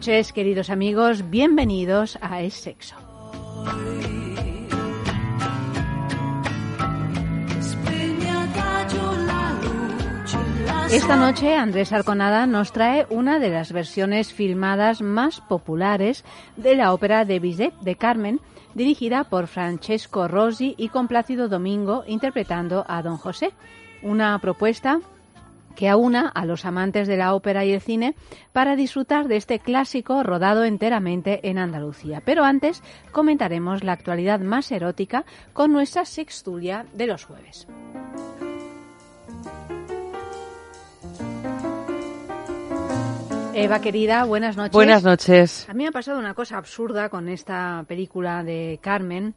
Noches, 0.00 0.32
queridos 0.32 0.70
amigos. 0.70 1.28
Bienvenidos 1.28 2.18
a 2.22 2.40
Es 2.40 2.54
Sexo. 2.54 2.96
Esta 10.90 11.16
noche 11.16 11.54
Andrés 11.54 11.92
Arconada 11.92 12.46
nos 12.46 12.72
trae 12.72 13.06
una 13.10 13.38
de 13.38 13.50
las 13.50 13.72
versiones 13.72 14.32
filmadas 14.32 15.02
más 15.02 15.42
populares 15.42 16.24
de 16.56 16.76
la 16.76 16.94
ópera 16.94 17.26
de 17.26 17.38
Bizet 17.38 17.74
de 17.82 17.96
Carmen, 17.96 18.40
dirigida 18.74 19.24
por 19.24 19.48
Francesco 19.48 20.28
Rosi 20.28 20.74
y 20.78 20.88
con 20.88 21.08
Plácido 21.08 21.46
Domingo 21.50 22.04
interpretando 22.06 22.86
a 22.88 23.02
Don 23.02 23.18
José. 23.18 23.52
Una 24.02 24.38
propuesta 24.38 25.00
que 25.74 25.88
aúna 25.88 26.28
a 26.28 26.44
los 26.44 26.64
amantes 26.64 27.08
de 27.08 27.16
la 27.16 27.34
ópera 27.34 27.64
y 27.64 27.72
el 27.72 27.80
cine 27.80 28.14
para 28.52 28.76
disfrutar 28.76 29.28
de 29.28 29.36
este 29.36 29.58
clásico 29.58 30.22
rodado 30.22 30.64
enteramente 30.64 31.48
en 31.48 31.58
Andalucía. 31.58 32.22
Pero 32.24 32.44
antes 32.44 32.82
comentaremos 33.12 33.84
la 33.84 33.92
actualidad 33.92 34.40
más 34.40 34.70
erótica 34.72 35.24
con 35.52 35.72
nuestra 35.72 36.04
sextulia 36.04 36.86
de 36.92 37.06
los 37.06 37.24
jueves. 37.24 37.66
Eva 43.52 43.80
querida, 43.80 44.24
buenas 44.24 44.56
noches. 44.56 44.72
Buenas 44.72 45.02
noches. 45.02 45.68
A 45.68 45.74
mí 45.74 45.82
me 45.82 45.88
ha 45.88 45.92
pasado 45.92 46.18
una 46.18 46.34
cosa 46.34 46.56
absurda 46.56 47.08
con 47.08 47.28
esta 47.28 47.84
película 47.86 48.42
de 48.42 48.78
Carmen 48.80 49.34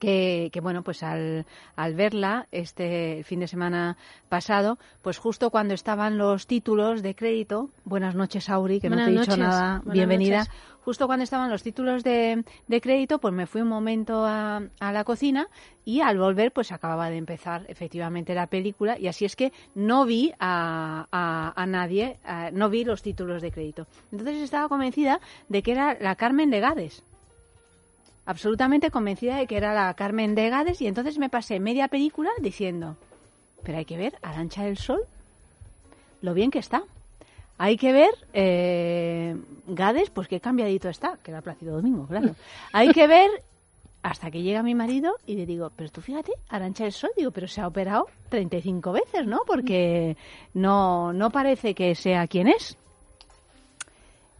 que, 0.00 0.50
bueno, 0.62 0.82
pues 0.82 1.02
al, 1.02 1.44
al, 1.76 1.94
verla 1.94 2.48
este 2.50 3.22
fin 3.24 3.40
de 3.40 3.46
semana 3.46 3.98
pasado, 4.30 4.78
pues 5.02 5.18
justo 5.18 5.50
cuando 5.50 5.74
estaban 5.74 6.16
los 6.16 6.46
títulos 6.46 7.02
de 7.02 7.14
crédito, 7.14 7.68
buenas 7.84 8.14
noches 8.14 8.48
Auri, 8.48 8.80
que 8.80 8.88
no 8.88 8.96
te 8.96 9.10
he 9.10 9.18
dicho 9.18 9.36
nada, 9.36 9.82
bienvenida, 9.84 10.46
justo 10.80 11.06
cuando 11.06 11.24
estaban 11.24 11.50
los 11.50 11.62
títulos 11.62 12.02
de, 12.02 12.44
de 12.66 12.80
crédito, 12.80 13.18
pues 13.18 13.34
me 13.34 13.46
fui 13.46 13.60
un 13.60 13.68
momento 13.68 14.24
a, 14.24 14.62
a, 14.80 14.92
la 14.92 15.04
cocina 15.04 15.48
y 15.84 16.00
al 16.00 16.18
volver 16.18 16.50
pues 16.50 16.72
acababa 16.72 17.10
de 17.10 17.18
empezar 17.18 17.66
efectivamente 17.68 18.34
la 18.34 18.46
película 18.46 18.98
y 18.98 19.06
así 19.06 19.26
es 19.26 19.36
que 19.36 19.52
no 19.74 20.06
vi 20.06 20.32
a, 20.40 21.08
a, 21.12 21.52
a 21.54 21.66
nadie, 21.66 22.18
no 22.54 22.70
vi 22.70 22.84
los 22.84 23.02
títulos 23.02 23.42
de 23.42 23.52
crédito. 23.52 23.86
Entonces 24.10 24.38
estaba 24.38 24.66
convencida 24.70 25.20
de 25.50 25.62
que 25.62 25.72
era 25.72 25.98
la 26.00 26.16
Carmen 26.16 26.48
de 26.48 26.60
Gades 26.60 27.04
absolutamente 28.30 28.92
convencida 28.92 29.36
de 29.36 29.48
que 29.48 29.56
era 29.56 29.74
la 29.74 29.92
Carmen 29.94 30.36
de 30.36 30.48
Gades 30.50 30.80
y 30.80 30.86
entonces 30.86 31.18
me 31.18 31.28
pasé 31.28 31.58
media 31.58 31.88
película 31.88 32.30
diciendo, 32.40 32.96
pero 33.64 33.78
hay 33.78 33.84
que 33.84 33.96
ver 33.96 34.14
Arancha 34.22 34.62
del 34.62 34.78
Sol, 34.78 35.00
lo 36.22 36.32
bien 36.32 36.52
que 36.52 36.60
está. 36.60 36.84
Hay 37.58 37.76
que 37.76 37.92
ver 37.92 38.10
eh, 38.32 39.36
Gades, 39.66 40.10
pues 40.10 40.28
qué 40.28 40.40
cambiadito 40.40 40.88
está, 40.88 41.18
que 41.22 41.32
era 41.32 41.42
Plácido 41.42 41.74
Domingo, 41.74 42.06
claro. 42.06 42.36
Hay 42.72 42.92
que 42.92 43.08
ver 43.08 43.30
hasta 44.02 44.30
que 44.30 44.42
llega 44.42 44.62
mi 44.62 44.76
marido 44.76 45.16
y 45.26 45.34
le 45.34 45.44
digo, 45.44 45.72
pero 45.74 45.90
tú 45.90 46.00
fíjate, 46.00 46.32
Arancha 46.48 46.84
del 46.84 46.92
Sol, 46.92 47.10
digo, 47.16 47.32
pero 47.32 47.48
se 47.48 47.60
ha 47.60 47.66
operado 47.66 48.06
35 48.28 48.92
veces, 48.92 49.26
¿no? 49.26 49.40
Porque 49.44 50.16
no, 50.54 51.12
no 51.12 51.30
parece 51.30 51.74
que 51.74 51.96
sea 51.96 52.28
quien 52.28 52.46
es. 52.46 52.78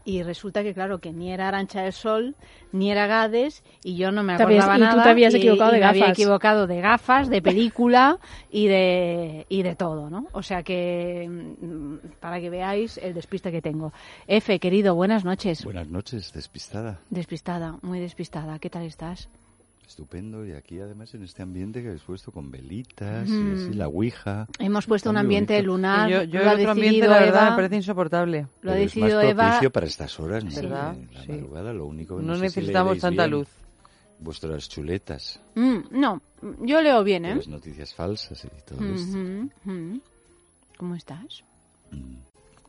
Y 0.03 0.23
resulta 0.23 0.63
que, 0.63 0.73
claro, 0.73 0.99
que 0.99 1.13
ni 1.13 1.31
era 1.31 1.47
Arancha 1.47 1.83
del 1.83 1.93
Sol, 1.93 2.35
ni 2.71 2.91
era 2.91 3.05
Gades, 3.07 3.63
y 3.83 3.95
yo 3.95 4.11
no 4.11 4.23
me 4.23 4.33
acordaba 4.33 4.77
nada. 4.77 4.93
Y 4.93 4.97
tú 4.97 5.03
te 5.03 5.09
habías 5.09 5.33
equivocado 5.33 5.71
de 5.71 5.79
gafas. 5.79 5.95
Me 5.95 6.01
había 6.01 6.13
equivocado 6.13 6.67
de 6.67 6.81
gafas, 6.81 7.29
de 7.29 7.41
película 7.41 8.17
y 8.49 8.67
de, 8.67 9.45
y 9.49 9.63
de 9.63 9.75
todo, 9.75 10.09
¿no? 10.09 10.27
O 10.31 10.41
sea 10.41 10.63
que, 10.63 11.27
mm, 11.29 12.19
para 12.19 12.39
que 12.39 12.49
veáis 12.49 12.97
el 12.97 13.13
despiste 13.13 13.51
que 13.51 13.61
tengo. 13.61 13.93
Efe, 14.27 14.59
querido, 14.59 14.95
buenas 14.95 15.23
noches. 15.23 15.63
Buenas 15.63 15.87
noches, 15.87 16.33
despistada. 16.33 17.01
Despistada, 17.09 17.77
muy 17.81 17.99
despistada. 17.99 18.57
¿Qué 18.59 18.69
tal 18.69 18.83
estás? 18.83 19.29
Estupendo, 19.87 20.45
y 20.45 20.53
aquí 20.53 20.79
además 20.79 21.13
en 21.15 21.23
este 21.23 21.41
ambiente 21.41 21.81
que 21.81 21.87
habéis 21.89 22.03
puesto 22.03 22.31
con 22.31 22.49
velitas 22.49 23.27
y 23.27 23.51
así, 23.51 23.73
la 23.73 23.87
ouija. 23.89 24.47
Hemos 24.57 24.85
puesto 24.85 25.09
un 25.09 25.17
ambiente 25.17 25.53
bonito. 25.55 25.71
lunar. 25.73 26.09
Yo, 26.09 26.23
yo 26.23 26.39
lo 26.43 26.49
ha 26.49 26.55
decidido 26.55 26.71
ambiente, 26.71 27.07
la 27.07 27.19
verdad, 27.19 27.41
Eva. 27.43 27.49
me 27.51 27.55
parece 27.57 27.75
insoportable. 27.75 28.41
Lo 28.61 28.71
ha 28.71 28.73
Pero 28.73 28.75
es 28.75 28.81
decidido 28.93 29.17
más 29.21 29.25
Eva. 29.31 29.43
propicio 29.49 29.71
para 29.71 29.85
estas 29.87 30.19
horas, 30.19 30.45
¿no? 30.45 30.51
¿Verdad? 30.55 30.95
La 31.13 31.21
Sí. 31.23 31.31
madrugada, 31.33 31.73
lo 31.73 31.85
único 31.85 32.17
que 32.17 32.23
No 32.23 32.33
sé 32.35 32.39
si 32.39 32.43
necesitamos 32.61 32.85
leeréis 32.91 33.01
tanta 33.01 33.23
bien 33.27 33.31
luz. 33.39 33.47
Vuestras 34.19 34.69
chuletas, 34.69 35.41
Mm, 35.55 35.77
no, 35.91 36.21
yo 36.61 36.81
leo 36.81 37.03
bien, 37.03 37.25
¿eh? 37.25 37.35
las 37.35 37.47
noticias 37.47 37.93
falsas 37.93 38.45
y 38.45 38.47
todo 38.63 38.85
esto. 38.93 39.17
Ujú, 39.17 39.49
ujú. 39.65 40.01
¿Cómo 40.77 40.95
estás? 40.95 41.43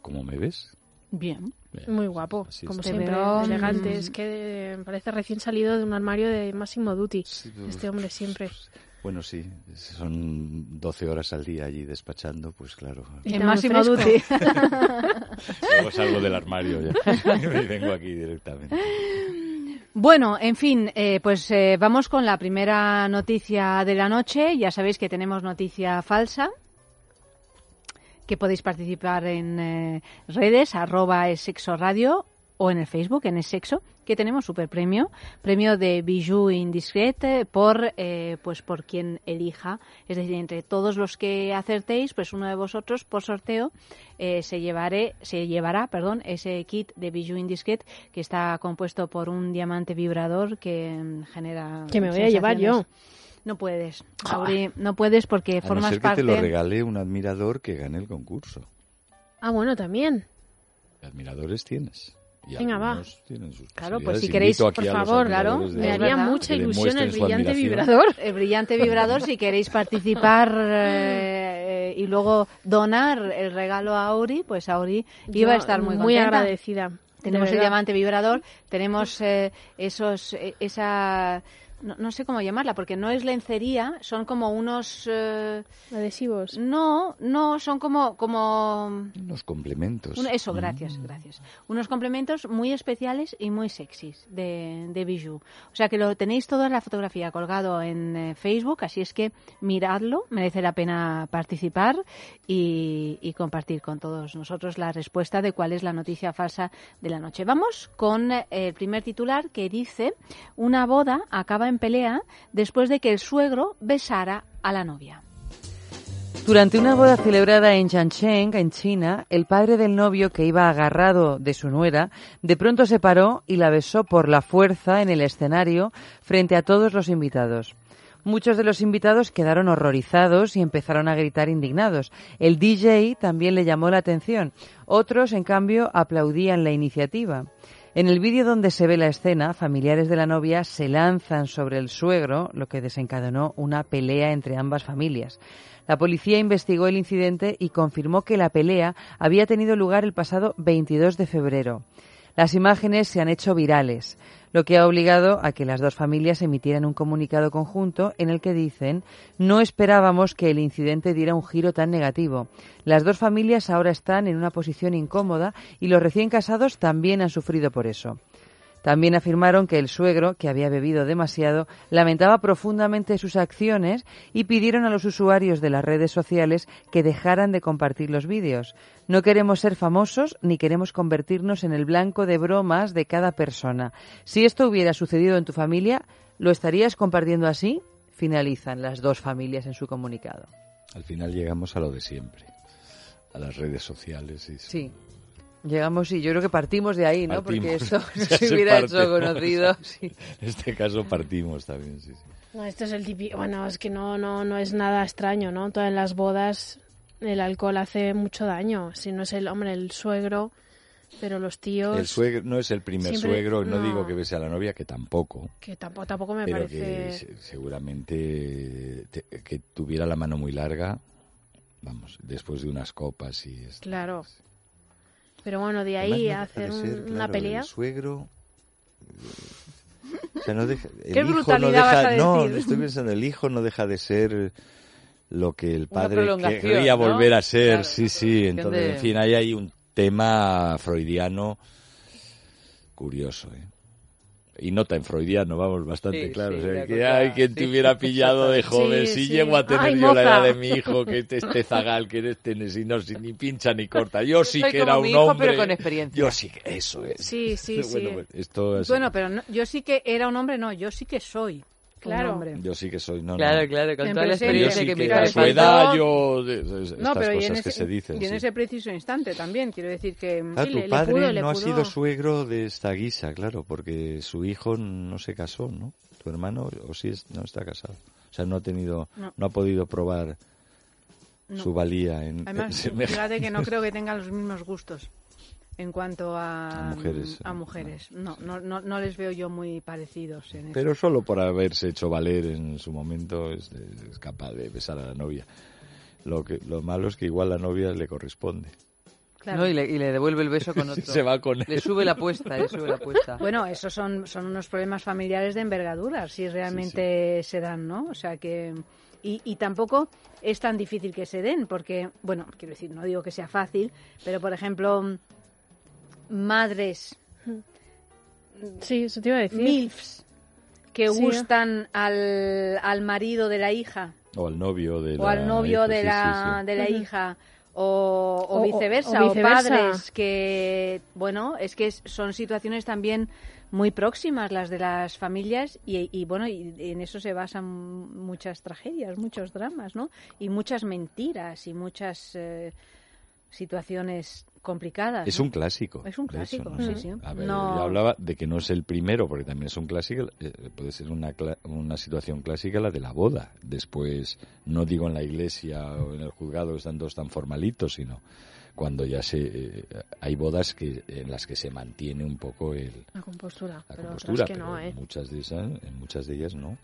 ¿Cómo 0.01 0.25
me 0.25 0.39
ves? 0.39 0.75
Bien. 1.13 1.53
Bien. 1.73 1.85
Muy 1.95 2.07
guapo, 2.07 2.47
como 2.67 2.83
siempre, 2.83 3.07
veo, 3.07 3.43
elegante. 3.43 3.95
Es 3.95 4.11
que 4.11 4.79
parece 4.85 5.11
recién 5.11 5.41
salido 5.41 5.79
de 5.79 5.85
un 5.85 5.93
armario 5.93 6.29
de 6.29 6.53
Massimo 6.53 6.97
Dutti. 6.97 7.23
Sí, 7.27 7.53
Este 7.69 7.89
hombre 7.89 8.11
siempre. 8.11 8.51
Bueno, 9.03 9.23
sí, 9.23 9.45
son 9.75 10.79
12 10.81 11.09
horas 11.09 11.33
al 11.33 11.45
día 11.45 11.65
allí 11.65 11.85
despachando, 11.85 12.53
pues 12.53 12.77
claro. 12.77 13.05
Y 13.25 13.35
En 13.35 13.45
Máximo. 13.45 13.83
Duty. 13.83 14.23
Luego 15.73 15.91
salgo 15.91 16.21
del 16.21 16.35
armario 16.35 16.81
ya. 16.81 16.93
y 17.37 17.67
vengo 17.67 17.93
aquí 17.93 18.15
directamente. 18.15 18.77
Bueno, 19.95 20.39
en 20.41 20.57
fin, 20.57 20.91
eh, 20.95 21.21
pues 21.21 21.51
eh, 21.51 21.77
vamos 21.79 22.09
con 22.09 22.25
la 22.25 22.39
primera 22.39 23.09
noticia 23.09 23.85
de 23.85 23.95
la 23.97 24.09
noche. 24.09 24.57
Ya 24.57 24.71
sabéis 24.71 24.99
que 24.99 25.09
tenemos 25.09 25.43
noticia 25.43 26.01
falsa, 26.03 26.49
que 28.33 28.39
podéis 28.39 28.63
participar 28.63 29.27
en 29.29 29.61
eh, 29.61 30.03
redes, 30.27 30.75
arroba 30.75 31.29
es 31.29 31.43
sexo 31.43 31.77
radio 31.77 32.25
o 32.57 32.71
en 32.71 32.79
el 32.79 32.87
Facebook, 32.87 33.27
en 33.27 33.37
es 33.37 33.47
sexo, 33.47 33.83
que 34.07 34.17
tenemos 34.17 34.47
super 34.47 34.71
premio, 34.71 35.11
premio 35.43 35.77
de 35.77 36.01
Bijou 36.01 36.49
Indiscret 36.49 37.23
eh, 37.25 37.45
por, 37.45 37.93
eh, 37.99 38.39
pues 38.43 38.63
por 38.63 38.85
quien 38.85 39.21
elija. 39.27 39.81
Es 40.09 40.17
decir, 40.17 40.33
entre 40.37 40.63
todos 40.63 40.97
los 40.97 41.19
que 41.19 41.53
acertéis, 41.53 42.15
pues 42.15 42.33
uno 42.33 42.47
de 42.47 42.55
vosotros 42.55 43.05
por 43.05 43.23
sorteo 43.23 43.71
eh, 44.17 44.43
se 44.43 44.61
llevaré, 44.61 45.15
se 45.21 45.47
llevará, 45.47 45.89
perdón, 45.89 46.23
ese 46.25 46.65
kit 46.65 46.91
de 46.97 47.11
Bijou 47.11 47.37
Indiscret 47.37 47.85
que 48.13 48.23
está 48.23 48.57
compuesto 48.63 49.09
por 49.09 49.29
un 49.29 49.53
diamante 49.53 49.93
vibrador 49.93 50.57
que 50.57 50.89
mm, 50.89 51.25
genera 51.25 51.87
Que 51.93 52.01
me 52.01 52.11
voy 52.11 52.23
a 52.23 52.31
llevar 52.31 52.57
yo. 52.57 52.87
No 53.45 53.57
puedes, 53.57 54.05
Auri, 54.31 54.71
no 54.77 54.95
puedes 54.95 55.27
porque 55.27 55.59
A 55.59 55.61
no 55.63 55.67
formas 55.67 55.91
ser 55.91 55.99
que 55.99 56.03
parte. 56.03 56.21
te 56.23 56.27
lo 56.27 56.41
regale 56.41 56.83
un 56.83 56.97
admirador 56.97 57.61
que 57.61 57.75
gane 57.75 57.99
el 57.99 58.07
concurso. 58.07 58.69
Ah, 59.41 59.51
bueno, 59.51 59.75
también. 59.75 60.27
Admiradores 61.03 61.65
tienes. 61.65 62.17
Y 62.47 62.57
Venga, 62.57 62.77
va. 62.79 63.03
tienen 63.27 63.53
sus 63.53 63.73
Claro, 63.73 64.01
pues 64.01 64.21
si 64.21 64.29
queréis, 64.29 64.59
por 64.59 64.85
favor, 64.85 65.27
claro, 65.29 65.59
Me 65.69 65.93
haría 65.93 66.17
mucha 66.17 66.55
ilusión 66.55 66.99
el 66.99 67.11
brillante 67.11 67.53
vibrador. 67.55 68.05
El 68.19 68.33
brillante 68.33 68.77
vibrador, 68.77 69.23
si 69.23 69.37
queréis 69.37 69.71
participar 69.71 70.53
eh, 70.59 71.95
y 71.97 72.07
luego 72.07 72.49
donar 72.65 73.19
el 73.33 73.53
regalo 73.53 73.95
a 73.95 74.07
Auri, 74.07 74.43
pues 74.47 74.69
Auri 74.69 75.07
iba 75.33 75.53
a 75.53 75.57
estar 75.57 75.83
muy, 75.83 75.97
muy 75.97 76.15
contenta. 76.15 76.39
agradecida. 76.39 76.89
de 76.89 76.97
Tenemos 77.23 77.51
el 77.53 77.61
diamante 77.61 77.93
vibrador, 77.93 78.43
tenemos 78.69 79.21
eh, 79.21 79.53
esos, 79.79 80.33
eh, 80.35 80.55
esa, 80.59 81.43
no, 81.83 81.95
no 81.99 82.13
sé 82.13 82.25
cómo 82.25 82.41
llamarla, 82.41 82.75
porque 82.75 82.97
no 82.97 83.11
es 83.11 83.25
lencería, 83.25 83.99
son 84.01 84.25
como 84.25 84.51
unos... 84.51 85.09
eh, 85.11 85.65
Adhesivos. 85.93 86.57
no, 86.59 87.17
no, 87.21 87.59
son 87.59 87.79
como... 87.79 88.17
como 88.17 88.87
Unos 89.21 89.45
complementos. 89.45 90.17
un- 90.19 90.27
eso, 90.29 90.53
gracias, 90.53 90.99
gracias. 91.03 91.43
Unos 91.69 91.89
complementos 91.89 92.49
muy 92.49 92.73
especiales 92.73 93.37
y 93.39 93.51
muy 93.51 93.69
sexys 93.69 94.27
de, 94.31 94.87
de 94.91 95.05
Bijou. 95.05 95.37
O 95.37 95.75
sea 95.75 95.89
que 95.89 95.99
lo 95.99 96.17
tenéis 96.17 96.47
todo 96.47 96.65
en 96.67 96.73
la 96.73 96.81
fotografía 96.81 97.31
colgado 97.33 97.83
en 97.83 98.17
eh, 98.17 98.35
Facebook, 98.35 98.85
así 98.85 99.01
es 99.01 99.13
que 99.13 99.33
miradlo, 99.61 100.25
merece 100.31 100.63
la 100.63 100.73
pena 100.73 101.27
participar 101.31 101.97
y, 102.47 103.19
y 103.21 103.33
compartir 103.35 103.81
con 103.83 103.99
todos 103.99 104.35
nosotros 104.35 104.79
la 104.79 104.93
respuesta 104.93 105.43
de 105.43 105.53
cuál 105.53 105.73
es 105.73 105.83
la 105.83 105.93
noticia 105.93 106.33
falsa 106.33 106.71
de 107.01 107.11
la 107.11 107.19
noche. 107.19 107.45
Vamos 107.45 107.91
con 107.97 108.31
eh, 108.33 108.47
el 108.51 108.75
primer 108.75 109.03
titular 109.03 109.51
que 109.51 109.69
dice, 109.69 110.15
una 110.57 110.87
boda 110.87 111.23
acaba 111.31 111.69
en 111.69 111.72
pelea 111.79 112.23
después 112.53 112.89
de 112.89 113.01
que 113.01 113.13
el 113.13 113.19
suegro 113.19 113.77
besara 113.81 114.45
a 114.63 114.73
la 114.73 114.85
novia. 114.85 115.23
Durante 116.47 116.77
una 116.77 116.97
boda 116.97 117.17
celebrada 117.17 117.75
en 117.77 117.89
Changcheng, 117.89 118.53
en 118.55 118.71
China, 118.71 119.27
el 119.31 119.47
padre 119.47 119.77
del 119.77 119.95
novio 119.95 120.31
que 120.31 120.45
iba 120.45 120.69
agarrado 120.69 121.39
de 121.39 121.55
su 121.55 121.71
nuera, 121.71 122.11
de 122.43 122.57
pronto 122.57 122.85
se 122.85 122.99
paró 122.99 123.45
y 123.47 123.57
la 123.57 123.71
besó 123.71 124.03
por 124.03 124.29
la 124.29 124.43
fuerza 124.43 125.03
en 125.03 125.09
el 125.09 125.21
escenario 125.21 125.93
frente 126.21 126.57
a 126.57 126.63
todos 126.63 126.95
los 126.95 127.09
invitados. 127.09 127.77
Muchos 128.25 128.57
de 128.57 128.65
los 128.65 128.81
invitados 128.81 129.31
quedaron 129.31 129.69
horrorizados 129.69 130.57
y 130.57 130.63
empezaron 130.63 131.07
a 131.07 131.15
gritar 131.15 131.49
indignados. 131.49 132.11
El 132.41 132.59
DJ 132.59 133.17
también 133.21 133.55
le 133.55 133.65
llamó 133.65 133.91
la 133.91 133.99
atención. 133.99 134.53
Otros, 134.87 135.33
en 135.33 135.45
cambio, 135.45 135.91
aplaudían 135.93 136.65
la 136.65 136.73
iniciativa. 136.73 137.47
En 137.95 138.09
el 138.09 138.21
vídeo 138.21 138.47
donde 138.47 138.71
se 138.71 138.87
ve 138.87 138.97
la 138.97 139.09
escena, 139.09 139.53
familiares 139.53 140.09
de 140.09 140.17
la 140.17 140.25
novia 140.25 140.65
se 140.65 140.89
lanzan 140.89 141.47
sobre 141.47 141.77
el 141.77 141.91
suegro, 141.91 142.49
lo 142.55 142.67
que 142.67 142.81
desencadenó 142.81 143.53
una 143.55 143.83
pelea 143.83 144.33
entre 144.33 144.57
ambas 144.57 144.83
familias. 144.83 145.39
La 145.87 145.99
policía 145.99 146.39
investigó 146.39 146.87
el 146.87 146.97
incidente 146.97 147.55
y 147.59 147.69
confirmó 147.69 148.23
que 148.23 148.39
la 148.39 148.49
pelea 148.49 148.97
había 149.19 149.45
tenido 149.45 149.77
lugar 149.77 150.05
el 150.05 150.15
pasado 150.15 150.55
22 150.57 151.19
de 151.19 151.27
febrero. 151.27 151.83
Las 152.35 152.55
imágenes 152.55 153.09
se 153.09 153.21
han 153.21 153.29
hecho 153.29 153.55
virales, 153.55 154.17
lo 154.53 154.65
que 154.65 154.79
ha 154.79 154.87
obligado 154.87 155.41
a 155.43 155.53
que 155.53 155.65
las 155.65 155.81
dos 155.81 155.95
familias 155.95 156.43
emitieran 156.43 156.85
un 156.85 156.95
comunicado 156.95 157.51
conjunto 157.51 158.13
en 158.19 158.31
el 158.31 158.41
que 158.41 158.53
dicen 158.53 159.03
no 159.39 159.61
esperábamos 159.61 160.35
que 160.35 160.51
el 160.51 160.59
incidente 160.59 161.15
diera 161.15 161.35
un 161.35 161.45
giro 161.45 161.73
tan 161.73 161.91
negativo. 161.91 162.49
Las 162.85 163.05
dos 163.05 163.19
familias 163.19 163.71
ahora 163.71 163.91
están 163.91 164.29
en 164.29 164.37
una 164.37 164.51
posición 164.51 164.95
incómoda 164.95 165.55
y 165.81 165.89
los 165.89 166.03
recién 166.03 166.29
casados 166.29 166.79
también 166.79 167.23
han 167.23 167.31
sufrido 167.31 167.71
por 167.71 167.87
eso. 167.87 168.19
También 168.83 169.15
afirmaron 169.15 169.67
que 169.67 169.79
el 169.79 169.89
suegro, 169.89 170.35
que 170.35 170.49
había 170.49 170.69
bebido 170.69 171.05
demasiado, 171.05 171.67
lamentaba 171.91 172.39
profundamente 172.39 173.17
sus 173.17 173.37
acciones 173.37 174.05
y 174.33 174.45
pidieron 174.45 174.85
a 174.85 174.91
los 174.91 175.05
usuarios 175.05 175.61
de 175.61 175.71
las 175.71 175.85
redes 175.85 176.11
sociales 176.11 176.69
que 176.91 177.03
dejaran 177.03 177.53
de 177.53 177.61
compartir 177.61 178.11
los 178.11 178.27
vídeos. 178.27 178.75
No 179.09 179.23
queremos 179.23 179.61
ser 179.61 179.77
famosos 179.77 180.37
ni 180.43 180.59
queremos 180.59 180.93
convertirnos 180.93 181.65
en 181.65 181.73
el 181.73 181.85
blanco 181.85 182.27
de 182.27 182.39
bromas 182.39 182.93
de 182.93 183.07
cada 183.07 183.33
persona. 183.33 183.93
Si 184.25 184.45
esto 184.45 184.69
hubiera 184.69 184.93
sucedido 184.93 185.37
en 185.37 185.45
tu 185.45 185.53
familia, 185.53 186.03
¿lo 186.39 186.51
estarías 186.51 186.97
compartiendo 186.97 187.47
así? 187.47 187.81
Finalizan 188.11 188.83
las 188.83 189.01
dos 189.01 189.21
familias 189.21 189.67
en 189.67 189.75
su 189.75 189.87
comunicado. 189.87 190.47
Al 190.95 191.05
final 191.05 191.33
llegamos 191.33 191.77
a 191.77 191.81
lo 191.81 191.91
de 191.91 192.01
siempre. 192.01 192.45
A 193.33 193.39
las 193.39 193.57
redes 193.57 193.83
sociales. 193.83 194.49
Y 194.51 194.59
Sí. 194.59 194.93
Llegamos 195.65 196.11
y 196.13 196.21
yo 196.21 196.31
creo 196.31 196.43
que 196.43 196.49
partimos 196.49 196.97
de 196.97 197.07
ahí, 197.07 197.27
¿no? 197.27 197.43
Porque 197.43 197.75
esto 197.77 197.99
no 198.17 198.25
se 198.25 198.39
se 198.49 198.55
hubiera 198.55 198.79
hecho 198.81 199.09
conocido. 199.09 199.77
Sí. 199.83 200.13
En 200.41 200.49
este 200.49 200.75
caso 200.75 201.05
partimos 201.05 201.65
también, 201.67 202.01
sí, 202.01 202.13
sí. 202.13 202.23
No, 202.55 202.65
esto 202.65 202.85
es 202.85 202.93
el 202.93 203.05
típico. 203.05 203.37
Bueno, 203.39 203.67
es 203.67 203.79
que 203.79 203.89
no, 203.89 204.19
no, 204.19 204.45
no 204.45 204.59
es 204.59 204.73
nada 204.73 205.03
extraño, 205.05 205.51
¿no? 205.53 205.71
Todas 205.71 205.93
las 205.93 206.15
bodas 206.17 206.79
el 207.21 207.41
alcohol 207.41 207.77
hace 207.77 208.13
mucho 208.15 208.45
daño. 208.45 208.91
Si 208.95 209.13
no 209.13 209.23
es 209.23 209.33
el 209.33 209.47
hombre, 209.49 209.73
el 209.73 209.91
suegro, 209.93 210.51
pero 211.21 211.39
los 211.39 211.61
tíos. 211.61 211.97
El 211.99 212.07
suegro 212.09 212.43
no 212.45 212.59
es 212.59 212.71
el 212.73 212.83
primer 212.83 213.11
Siempre- 213.17 213.31
suegro, 213.31 213.65
no, 213.65 213.79
no. 213.79 213.85
digo 213.85 214.07
que 214.07 214.13
bese 214.15 214.35
a 214.35 214.39
la 214.41 214.49
novia, 214.49 214.73
que 214.73 214.85
tampoco, 214.85 215.49
Que 215.61 215.77
tampoco, 215.77 216.07
tampoco 216.07 216.35
me 216.35 216.45
pero 216.45 216.57
parece. 216.59 216.79
que 216.79 217.13
se- 217.13 217.37
seguramente 217.37 219.07
te- 219.11 219.25
que 219.43 219.59
tuviera 219.73 220.05
la 220.07 220.17
mano 220.17 220.37
muy 220.37 220.53
larga, 220.53 220.99
vamos, 221.83 222.19
después 222.23 222.63
de 222.63 222.69
unas 222.69 222.93
copas 222.93 223.47
y 223.47 223.65
esto. 223.65 223.81
Claro. 223.83 224.25
Pero 225.45 225.61
bueno, 225.61 225.85
de 225.85 225.99
ahí 225.99 226.29
a 226.29 226.43
hacer 226.43 226.71
un- 226.71 226.81
ser, 226.81 227.13
una 227.13 227.29
pelea. 227.29 227.61
El 227.61 227.65
suegro. 227.67 228.29
O 230.41 230.45
sea, 230.45 230.55
no 230.55 230.67
deja, 230.67 230.89
el 231.05 231.13
¿Qué 231.15 231.21
hijo 231.21 231.27
no 231.27 231.33
brutalidad 231.33 231.73
deja, 231.73 232.03
vas 232.03 232.05
a 232.05 232.17
no, 232.17 232.47
estoy 232.47 232.77
pensando, 232.77 233.13
el 233.13 233.25
hijo 233.25 233.49
no 233.49 233.63
deja 233.63 233.87
de 233.87 233.99
ser 233.99 234.53
lo 235.31 235.53
que 235.55 235.75
el 235.75 235.89
padre 235.89 236.27
querría 236.37 236.93
¿no? 236.93 236.99
volver 236.99 237.35
a 237.35 237.43
ser, 237.43 237.69
Claro, 237.71 237.85
sí, 237.85 238.09
sí, 238.09 238.47
entonces, 238.47 238.83
de- 238.83 238.91
en 238.93 238.99
fin, 238.99 239.17
ahí 239.17 239.35
hay 239.35 239.55
un 239.55 239.73
tema 239.95 240.77
freudiano 240.79 241.59
curioso, 242.95 243.49
¿eh? 243.55 243.63
Y 244.59 244.71
no 244.71 244.85
tan 244.85 245.03
freudiano, 245.03 245.57
vamos, 245.57 245.87
bastante 245.87 246.27
Sí, 246.27 246.33
claro. 246.33 246.53
sí, 246.55 246.59
o 246.61 246.63
sea, 246.63 246.73
la 246.75 246.87
que 246.87 247.05
hay 247.07 247.31
quien 247.31 247.49
sí. 247.49 247.55
te 247.55 247.67
hubiera 247.67 247.99
pillado 247.99 248.51
de 248.51 248.63
joven, 248.63 249.07
Sí, 249.07 249.15
si 249.15 249.27
sí. 249.27 249.33
llego 249.33 249.57
a 249.57 249.65
tener 249.67 249.81
Ay, 249.95 249.99
yo 249.99 250.13
la 250.13 250.23
edad 250.23 250.43
de 250.45 250.55
mi 250.55 250.69
hijo, 250.69 251.07
que 251.07 251.19
este, 251.21 251.39
este 251.39 251.63
zagal, 251.65 252.07
que 252.07 252.19
este 252.31 252.69
si 252.69 252.85
no, 252.85 253.01
si 253.01 253.15
ni 253.17 253.33
pincha 253.33 253.73
ni 253.73 253.89
corta. 253.89 254.23
Yo 254.25 254.45
sí 254.45 254.61
soy 254.61 254.71
que 254.73 254.81
como 254.81 254.91
era 254.93 255.01
mi 255.01 255.09
un 255.09 255.09
hijo, 255.09 255.21
hombre. 255.25 255.47
pero 255.49 255.59
con 255.59 255.71
experiencia. 255.71 256.21
Yo 256.21 256.31
sí 256.31 256.51
que, 256.51 256.61
eso 256.77 257.03
es. 257.07 257.25
Sí, 257.25 257.57
sí, 257.57 257.83
sí. 257.83 258.01
Bueno, 258.01 258.23
esto 258.35 258.79
es- 258.81 258.89
Bueno, 258.89 259.11
pero 259.11 259.31
no- 259.31 259.43
yo 259.49 259.65
sí 259.65 259.81
que 259.83 260.03
era 260.05 260.29
un 260.29 260.37
hombre, 260.37 260.59
no, 260.59 260.71
yo 260.73 260.91
sí 260.91 261.07
que 261.07 261.19
soy 261.19 261.65
Claro. 262.03 262.43
Yo 262.61 262.75
sí 262.75 262.91
que 262.91 262.99
soy, 262.99 263.23
no, 263.23 263.37
Claro, 263.37 263.63
no. 263.63 263.69
claro, 263.69 263.97
con 263.97 264.07
En 264.09 264.15
toda 264.15 264.27
la 264.27 264.33
experiencia 264.35 264.81
sí 264.83 264.87
que 264.87 264.95
que 264.97 265.13
a 265.13 265.17
padre 265.17 265.27
su 265.29 265.41
edad 265.41 265.95
yo... 265.95 266.43
de- 266.43 266.63
de- 266.65 266.83
estas 266.85 266.99
No, 266.99 267.15
pero 267.15 267.33
y 267.33 267.37
en 267.37 267.41
cosas 267.51 267.59
ese, 267.59 267.63
que 267.63 267.71
se 267.71 267.87
dicen, 267.87 268.21
y 268.21 268.25
en 268.25 268.31
sí. 268.31 268.37
ese 268.37 268.53
preciso 268.53 268.91
instante 268.91 269.35
también, 269.35 269.71
quiero 269.71 269.89
decir 269.89 270.17
que... 270.17 270.43
Ah, 270.57 270.65
Sí, 270.65 270.71
tu 270.73 270.77
le- 270.79 270.83
le 270.85 270.89
padre 270.89 271.13
pudo, 271.13 271.33
le 271.33 271.41
no 271.41 271.49
ha 271.51 271.53
pudo. 271.53 271.63
sido 271.63 271.85
suegro 271.85 272.45
de 272.45 272.65
esta 272.67 272.91
guisa, 272.93 273.33
claro, 273.35 273.63
porque 273.63 274.21
su 274.21 274.45
hijo 274.45 274.77
no 274.77 275.19
se 275.21 275.35
casó, 275.35 275.69
¿no? 275.69 275.93
Tu 276.23 276.29
hermano, 276.31 276.69
o 276.89 276.93
sí, 276.95 277.09
es- 277.09 277.31
no 277.31 277.43
está 277.45 277.65
casado. 277.65 277.95
O 278.31 278.35
sea, 278.35 278.45
no 278.47 278.57
ha 278.57 278.61
tenido, 278.61 279.09
no, 279.17 279.33
No. 279.37 279.47
ha 279.47 279.51
podido 279.51 279.87
probar 279.87 280.37
No. 281.49 281.63
su 281.63 281.73
valía 281.73 282.25
en, 282.25 282.41
en 282.41 282.49
Además, 282.49 282.75
semejante- 282.77 283.07
fíjate 283.15 283.41
que 283.41 283.51
no 283.51 283.63
creo 283.63 283.81
que 283.83 283.93
tengan 283.93 284.19
los 284.19 284.31
mismos 284.33 284.65
gustos 284.65 285.09
en 285.79 285.93
cuanto 285.93 286.37
a, 286.37 286.91
A 286.91 286.95
mujeres. 286.95 287.39
a 287.45 287.53
mujeres. 287.55 288.11
No, 288.13 288.37
no, 288.41 288.61
no, 288.61 288.81
no 288.81 289.01
les 289.01 289.17
veo 289.17 289.31
yo 289.31 289.49
muy 289.49 289.81
parecidos 289.81 290.55
en 290.55 290.67
eso. 290.67 290.75
Pero 290.75 290.95
solo 290.95 291.23
por 291.23 291.41
haberse 291.41 291.89
hecho 291.89 292.09
valer 292.09 292.47
en 292.47 292.79
su 292.79 292.93
momento 292.93 293.51
es, 293.53 293.71
es 293.73 294.19
capaz 294.19 294.53
de 294.53 294.69
besar 294.69 294.99
a 294.99 295.07
la 295.07 295.15
novia. 295.15 295.47
Lo 296.25 296.45
que 296.45 296.59
lo 296.67 296.83
malo 296.83 297.09
es 297.09 297.17
que 297.17 297.27
igual 297.27 297.51
la 297.51 297.59
novia 297.59 297.93
le 297.93 298.07
corresponde. 298.07 298.69
Claro. 299.41 299.63
¿no? 299.63 299.69
Y, 299.69 299.73
le, 299.73 299.85
y 299.87 299.99
le 299.99 300.13
devuelve 300.13 300.43
el 300.43 300.51
beso 300.51 300.73
con 300.73 300.89
otro. 300.91 301.05
Se 301.05 301.23
va 301.23 301.41
con 301.41 301.59
él. 301.59 301.65
Le 301.67 301.81
sube 301.81 302.05
la 302.05 302.13
apuesta, 302.13 302.57
le 302.57 302.69
sube 302.69 302.87
la 302.87 302.95
apuesta. 302.95 303.37
Bueno, 303.39 303.67
esos 303.67 303.93
son, 303.93 304.27
son 304.27 304.47
unos 304.47 304.69
problemas 304.69 305.03
familiares 305.03 305.55
de 305.57 305.63
envergadura, 305.63 306.29
si 306.29 306.49
realmente 306.49 307.43
se 307.43 307.61
dan, 307.61 307.89
¿no? 307.89 308.07
O 308.11 308.15
sea 308.15 308.37
que... 308.37 308.73
Y, 309.25 309.41
y 309.45 309.55
tampoco 309.55 310.09
es 310.43 310.59
tan 310.59 310.77
difícil 310.77 311.15
que 311.15 311.27
se 311.27 311.43
den, 311.43 311.69
porque, 311.69 312.11
bueno, 312.23 312.45
quiero 312.57 312.75
decir, 312.75 312.91
no 312.91 313.05
digo 313.05 313.23
que 313.23 313.31
sea 313.31 313.47
fácil, 313.47 313.93
pero 314.25 314.41
por 314.41 314.53
ejemplo, 314.53 315.17
madres, 316.33 317.17
Sí, 318.81 319.05
eso 319.05 319.21
te 319.21 319.29
iba 319.31 319.39
a 319.39 319.43
decir. 319.43 319.61
MILFs, 319.61 320.25
que 320.93 321.09
Sí. 321.09 321.21
gustan 321.21 321.89
al, 321.93 322.79
al 322.83 323.01
marido 323.01 323.49
de 323.49 323.59
la 323.59 323.73
hija 323.73 324.13
O 324.37 324.47
al 324.47 324.59
novio 324.59 325.01
de 325.03 325.19
o 325.19 325.25
la 325.25 325.31
al 325.33 325.47
novio 325.47 325.83
hija, 325.85 325.89
de 325.89 326.01
sí, 326.01 326.07
la, 326.07 326.43
sí, 326.45 326.61
sí. 326.61 326.67
de 326.67 326.77
la 326.77 326.89
hija 326.89 327.37
o, 327.75 328.47
o 328.49 328.57
O- 328.57 328.61
o- 328.61 328.63
viceversa, 328.63 329.25
o 329.25 329.27
o, 329.27 329.29
viceversa. 329.31 329.69
padres 329.69 330.11
que, 330.13 331.01
bueno, 331.15 331.57
es 331.59 331.75
que 331.75 331.91
son 331.91 332.33
situaciones 332.35 332.85
también 332.85 333.29
muy 333.71 333.91
próximas 333.91 334.53
las 334.53 334.69
de 334.71 334.79
las 334.79 335.17
familias 335.19 335.79
y, 335.87 336.09
y, 336.13 336.25
bueno, 336.27 336.47
y 336.47 336.75
en 336.79 337.01
eso 337.01 337.19
se 337.19 337.33
basan 337.33 337.65
muchas 337.65 338.61
tragedias, 338.63 339.17
muchos 339.17 339.53
dramas, 339.53 339.97
¿no? 339.97 340.11
Y 340.39 340.51
muchas 340.51 340.85
mentiras 340.85 341.67
y 341.67 341.73
muchas 341.75 342.33
eh, 342.35 342.73
situaciones 343.53 344.47
complicadas. 344.63 345.27
Es 345.29 345.39
un 345.41 345.51
clásico. 345.51 346.03
Es 346.07 346.19
un 346.19 346.25
hecho, 346.27 346.33
clásico, 346.35 346.71
¿no? 346.71 346.83
sí, 346.85 346.95
sí. 346.97 347.11
A 347.23 347.35
ver, 347.35 347.47
No- 347.47 347.77
yo 347.77 347.83
hablaba 347.83 348.15
de 348.19 348.35
que 348.37 348.47
no 348.47 348.59
es 348.59 348.71
el 348.71 348.85
primero, 348.85 349.29
porque 349.29 349.45
también 349.45 349.67
es 349.67 349.77
un 349.77 349.87
clásico, 349.87 350.27
eh, 350.41 350.53
puede 350.75 350.93
ser 350.93 351.11
una, 351.11 351.35
una 351.65 351.97
situación 351.97 352.43
clásica 352.43 352.81
la 352.81 352.91
de 352.91 353.01
la 353.01 353.13
boda. 353.13 353.53
Después, 353.63 354.39
no 354.67 354.85
digo 354.85 355.07
en 355.09 355.15
la 355.15 355.23
iglesia 355.23 355.85
o 355.95 356.15
en 356.15 356.21
el 356.23 356.31
juzgado, 356.31 356.77
están 356.77 356.99
todos 356.99 357.15
tan 357.15 357.29
formalitos, 357.31 357.95
sino 357.95 358.21
cuando 358.75 359.05
ya 359.05 359.23
se 359.23 359.39
eh, 359.41 359.85
hay 360.21 360.35
bodas 360.35 360.75
que 360.75 361.03
en 361.09 361.31
las 361.31 361.47
que 361.47 361.57
se 361.57 361.71
mantiene 361.71 362.25
un 362.25 362.39
poco 362.39 362.73
el, 362.75 363.05
La 363.13 363.21
compostura. 363.21 363.75
la 363.75 363.85
pero 363.97 364.03
compostura, 364.09 364.33
otras 364.45 364.49
que 364.51 364.57
no, 364.57 364.67
pero 364.67 364.79
¿eh? 364.79 364.89
en 364.89 364.95
muchas 364.97 365.31
de 365.31 365.41
esas, 365.41 365.71
en 365.83 365.99
muchas 365.99 366.27
de 366.27 366.35
ellas 366.37 366.55
no. 366.55 366.79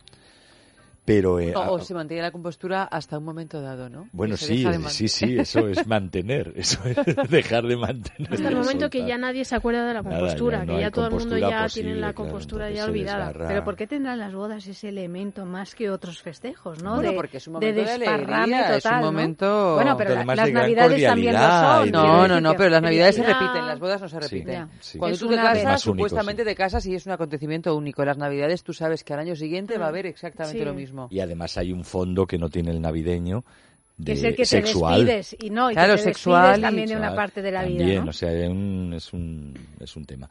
Pero 1.09 1.41
eh, 1.41 1.55
O, 1.57 1.61
o 1.61 1.77
a- 1.79 1.81
se 1.81 1.95
mantiene 1.95 2.23
la 2.23 2.31
compostura 2.31 2.85
hasta 2.85 3.17
un 3.17 3.25
momento 3.25 3.63
dado, 3.63 3.89
¿no? 3.89 4.09
bueno, 4.13 4.37
sí, 4.37 4.63
de 4.63 4.77
eh, 4.77 4.81
sí, 4.89 5.09
sí, 5.09 5.39
eso 5.39 5.67
es 5.67 5.87
mantener, 5.87 6.53
eso 6.57 6.79
es 6.85 6.97
dejar 7.31 7.67
de 7.67 7.77
mantener. 7.79 8.31
Hasta 8.35 8.49
el 8.49 8.57
momento 8.57 8.91
que 8.91 9.07
ya 9.07 9.17
nadie 9.17 9.45
se 9.47 9.57
acuerda 9.57 9.87
de 9.89 9.95
la 9.95 10.03
Nada, 10.03 10.15
ya 10.15 10.19
compostura, 10.21 10.65
no 10.67 10.75
que 10.75 10.81
ya 10.83 10.91
todo 10.91 11.07
el 11.07 11.13
mundo 11.15 11.39
ya 11.39 11.63
posible, 11.63 11.89
tiene 11.89 12.01
la 12.01 12.13
compostura 12.13 12.71
ya 12.71 12.85
olvidada. 12.85 13.33
Pero 13.49 13.65
¿por 13.65 13.75
qué 13.77 13.87
tendrán 13.87 14.19
las 14.19 14.35
bodas 14.35 14.67
ese 14.67 14.91
elemento 14.91 15.47
más 15.47 15.75
que 15.75 15.89
otros 15.91 16.21
festejos, 16.21 16.83
no? 16.83 16.97
Bueno, 16.97 17.11
de, 17.11 17.17
porque 17.17 17.39
es 17.39 17.47
un 17.47 17.55
momento 17.55 17.75
de 17.81 17.87
desparrame 17.99 18.35
alegría, 18.57 18.77
es 18.77 18.85
un 18.85 19.01
momento- 19.01 19.75
Bueno, 19.77 19.97
pero 19.97 20.09
Pero 20.09 20.11
la- 20.11 20.21
además 20.21 20.37
las 20.37 20.53
navidades 20.53 21.05
también 21.07 21.33
lo 21.35 21.41
son. 21.41 21.91
No, 21.91 22.29
no, 22.29 22.41
no, 22.43 22.55
pero 22.55 22.69
las 22.71 22.83
navidades 22.83 23.17
se 23.17 23.23
repiten, 23.23 23.67
las 23.67 23.79
bodas 23.79 24.03
no 24.03 24.09
se 24.11 24.21
repiten. 24.21 24.69
Sí. 24.81 24.99
Cuando 24.99 25.15
Es 25.15 25.21
tú 25.21 25.29
te 25.29 25.37
casas, 25.37 25.81
supuestamente 25.81 26.45
te 26.45 26.55
casas 26.55 26.85
y 26.87 26.95
es 26.95 27.07
un 27.07 27.13
acontecimiento 27.13 27.75
único. 27.75 28.05
Las 28.05 28.19
navidades 28.19 28.63
tú 28.63 28.75
sabes 28.75 29.05
que 29.05 29.15
al 29.15 29.21
año 29.21 29.35
siguiente 29.37 29.79
va 29.79 29.87
a 29.87 29.89
haber 29.89 30.05
exactamente 30.05 30.65
lo 30.65 30.75
mismo. 30.75 30.98
Y 31.11 31.21
además 31.21 31.57
hay 31.59 31.73
un 31.73 31.85
fondo 31.85 32.27
que 32.27 32.39
no 32.39 32.49
tiene 32.49 32.71
el 32.73 32.81
navideño 32.81 33.45
de 33.97 34.13
Que 34.13 34.19
es 34.19 34.25
el 34.25 34.37
que 34.37 34.47
sexual. 34.47 35.05
te 35.07 35.13
despides 35.17 35.37
y 35.45 35.51
no, 35.51 35.71
y 35.71 35.75
Claro, 35.75 35.95
que 35.95 35.99
te 35.99 36.05
sexual 36.05 36.61
también 36.61 36.89
de 36.89 36.97
una 36.97 37.15
parte 37.15 37.43
de 37.43 37.51
la 37.53 37.65
vida, 37.65 38.03
¿no? 38.05 38.11
o 38.11 38.13
sea, 38.13 38.33
es 38.33 38.49
un, 38.49 38.93
es 38.97 39.13
un, 39.13 39.55
es 39.81 39.97
un 39.97 40.05
tema. 40.05 40.29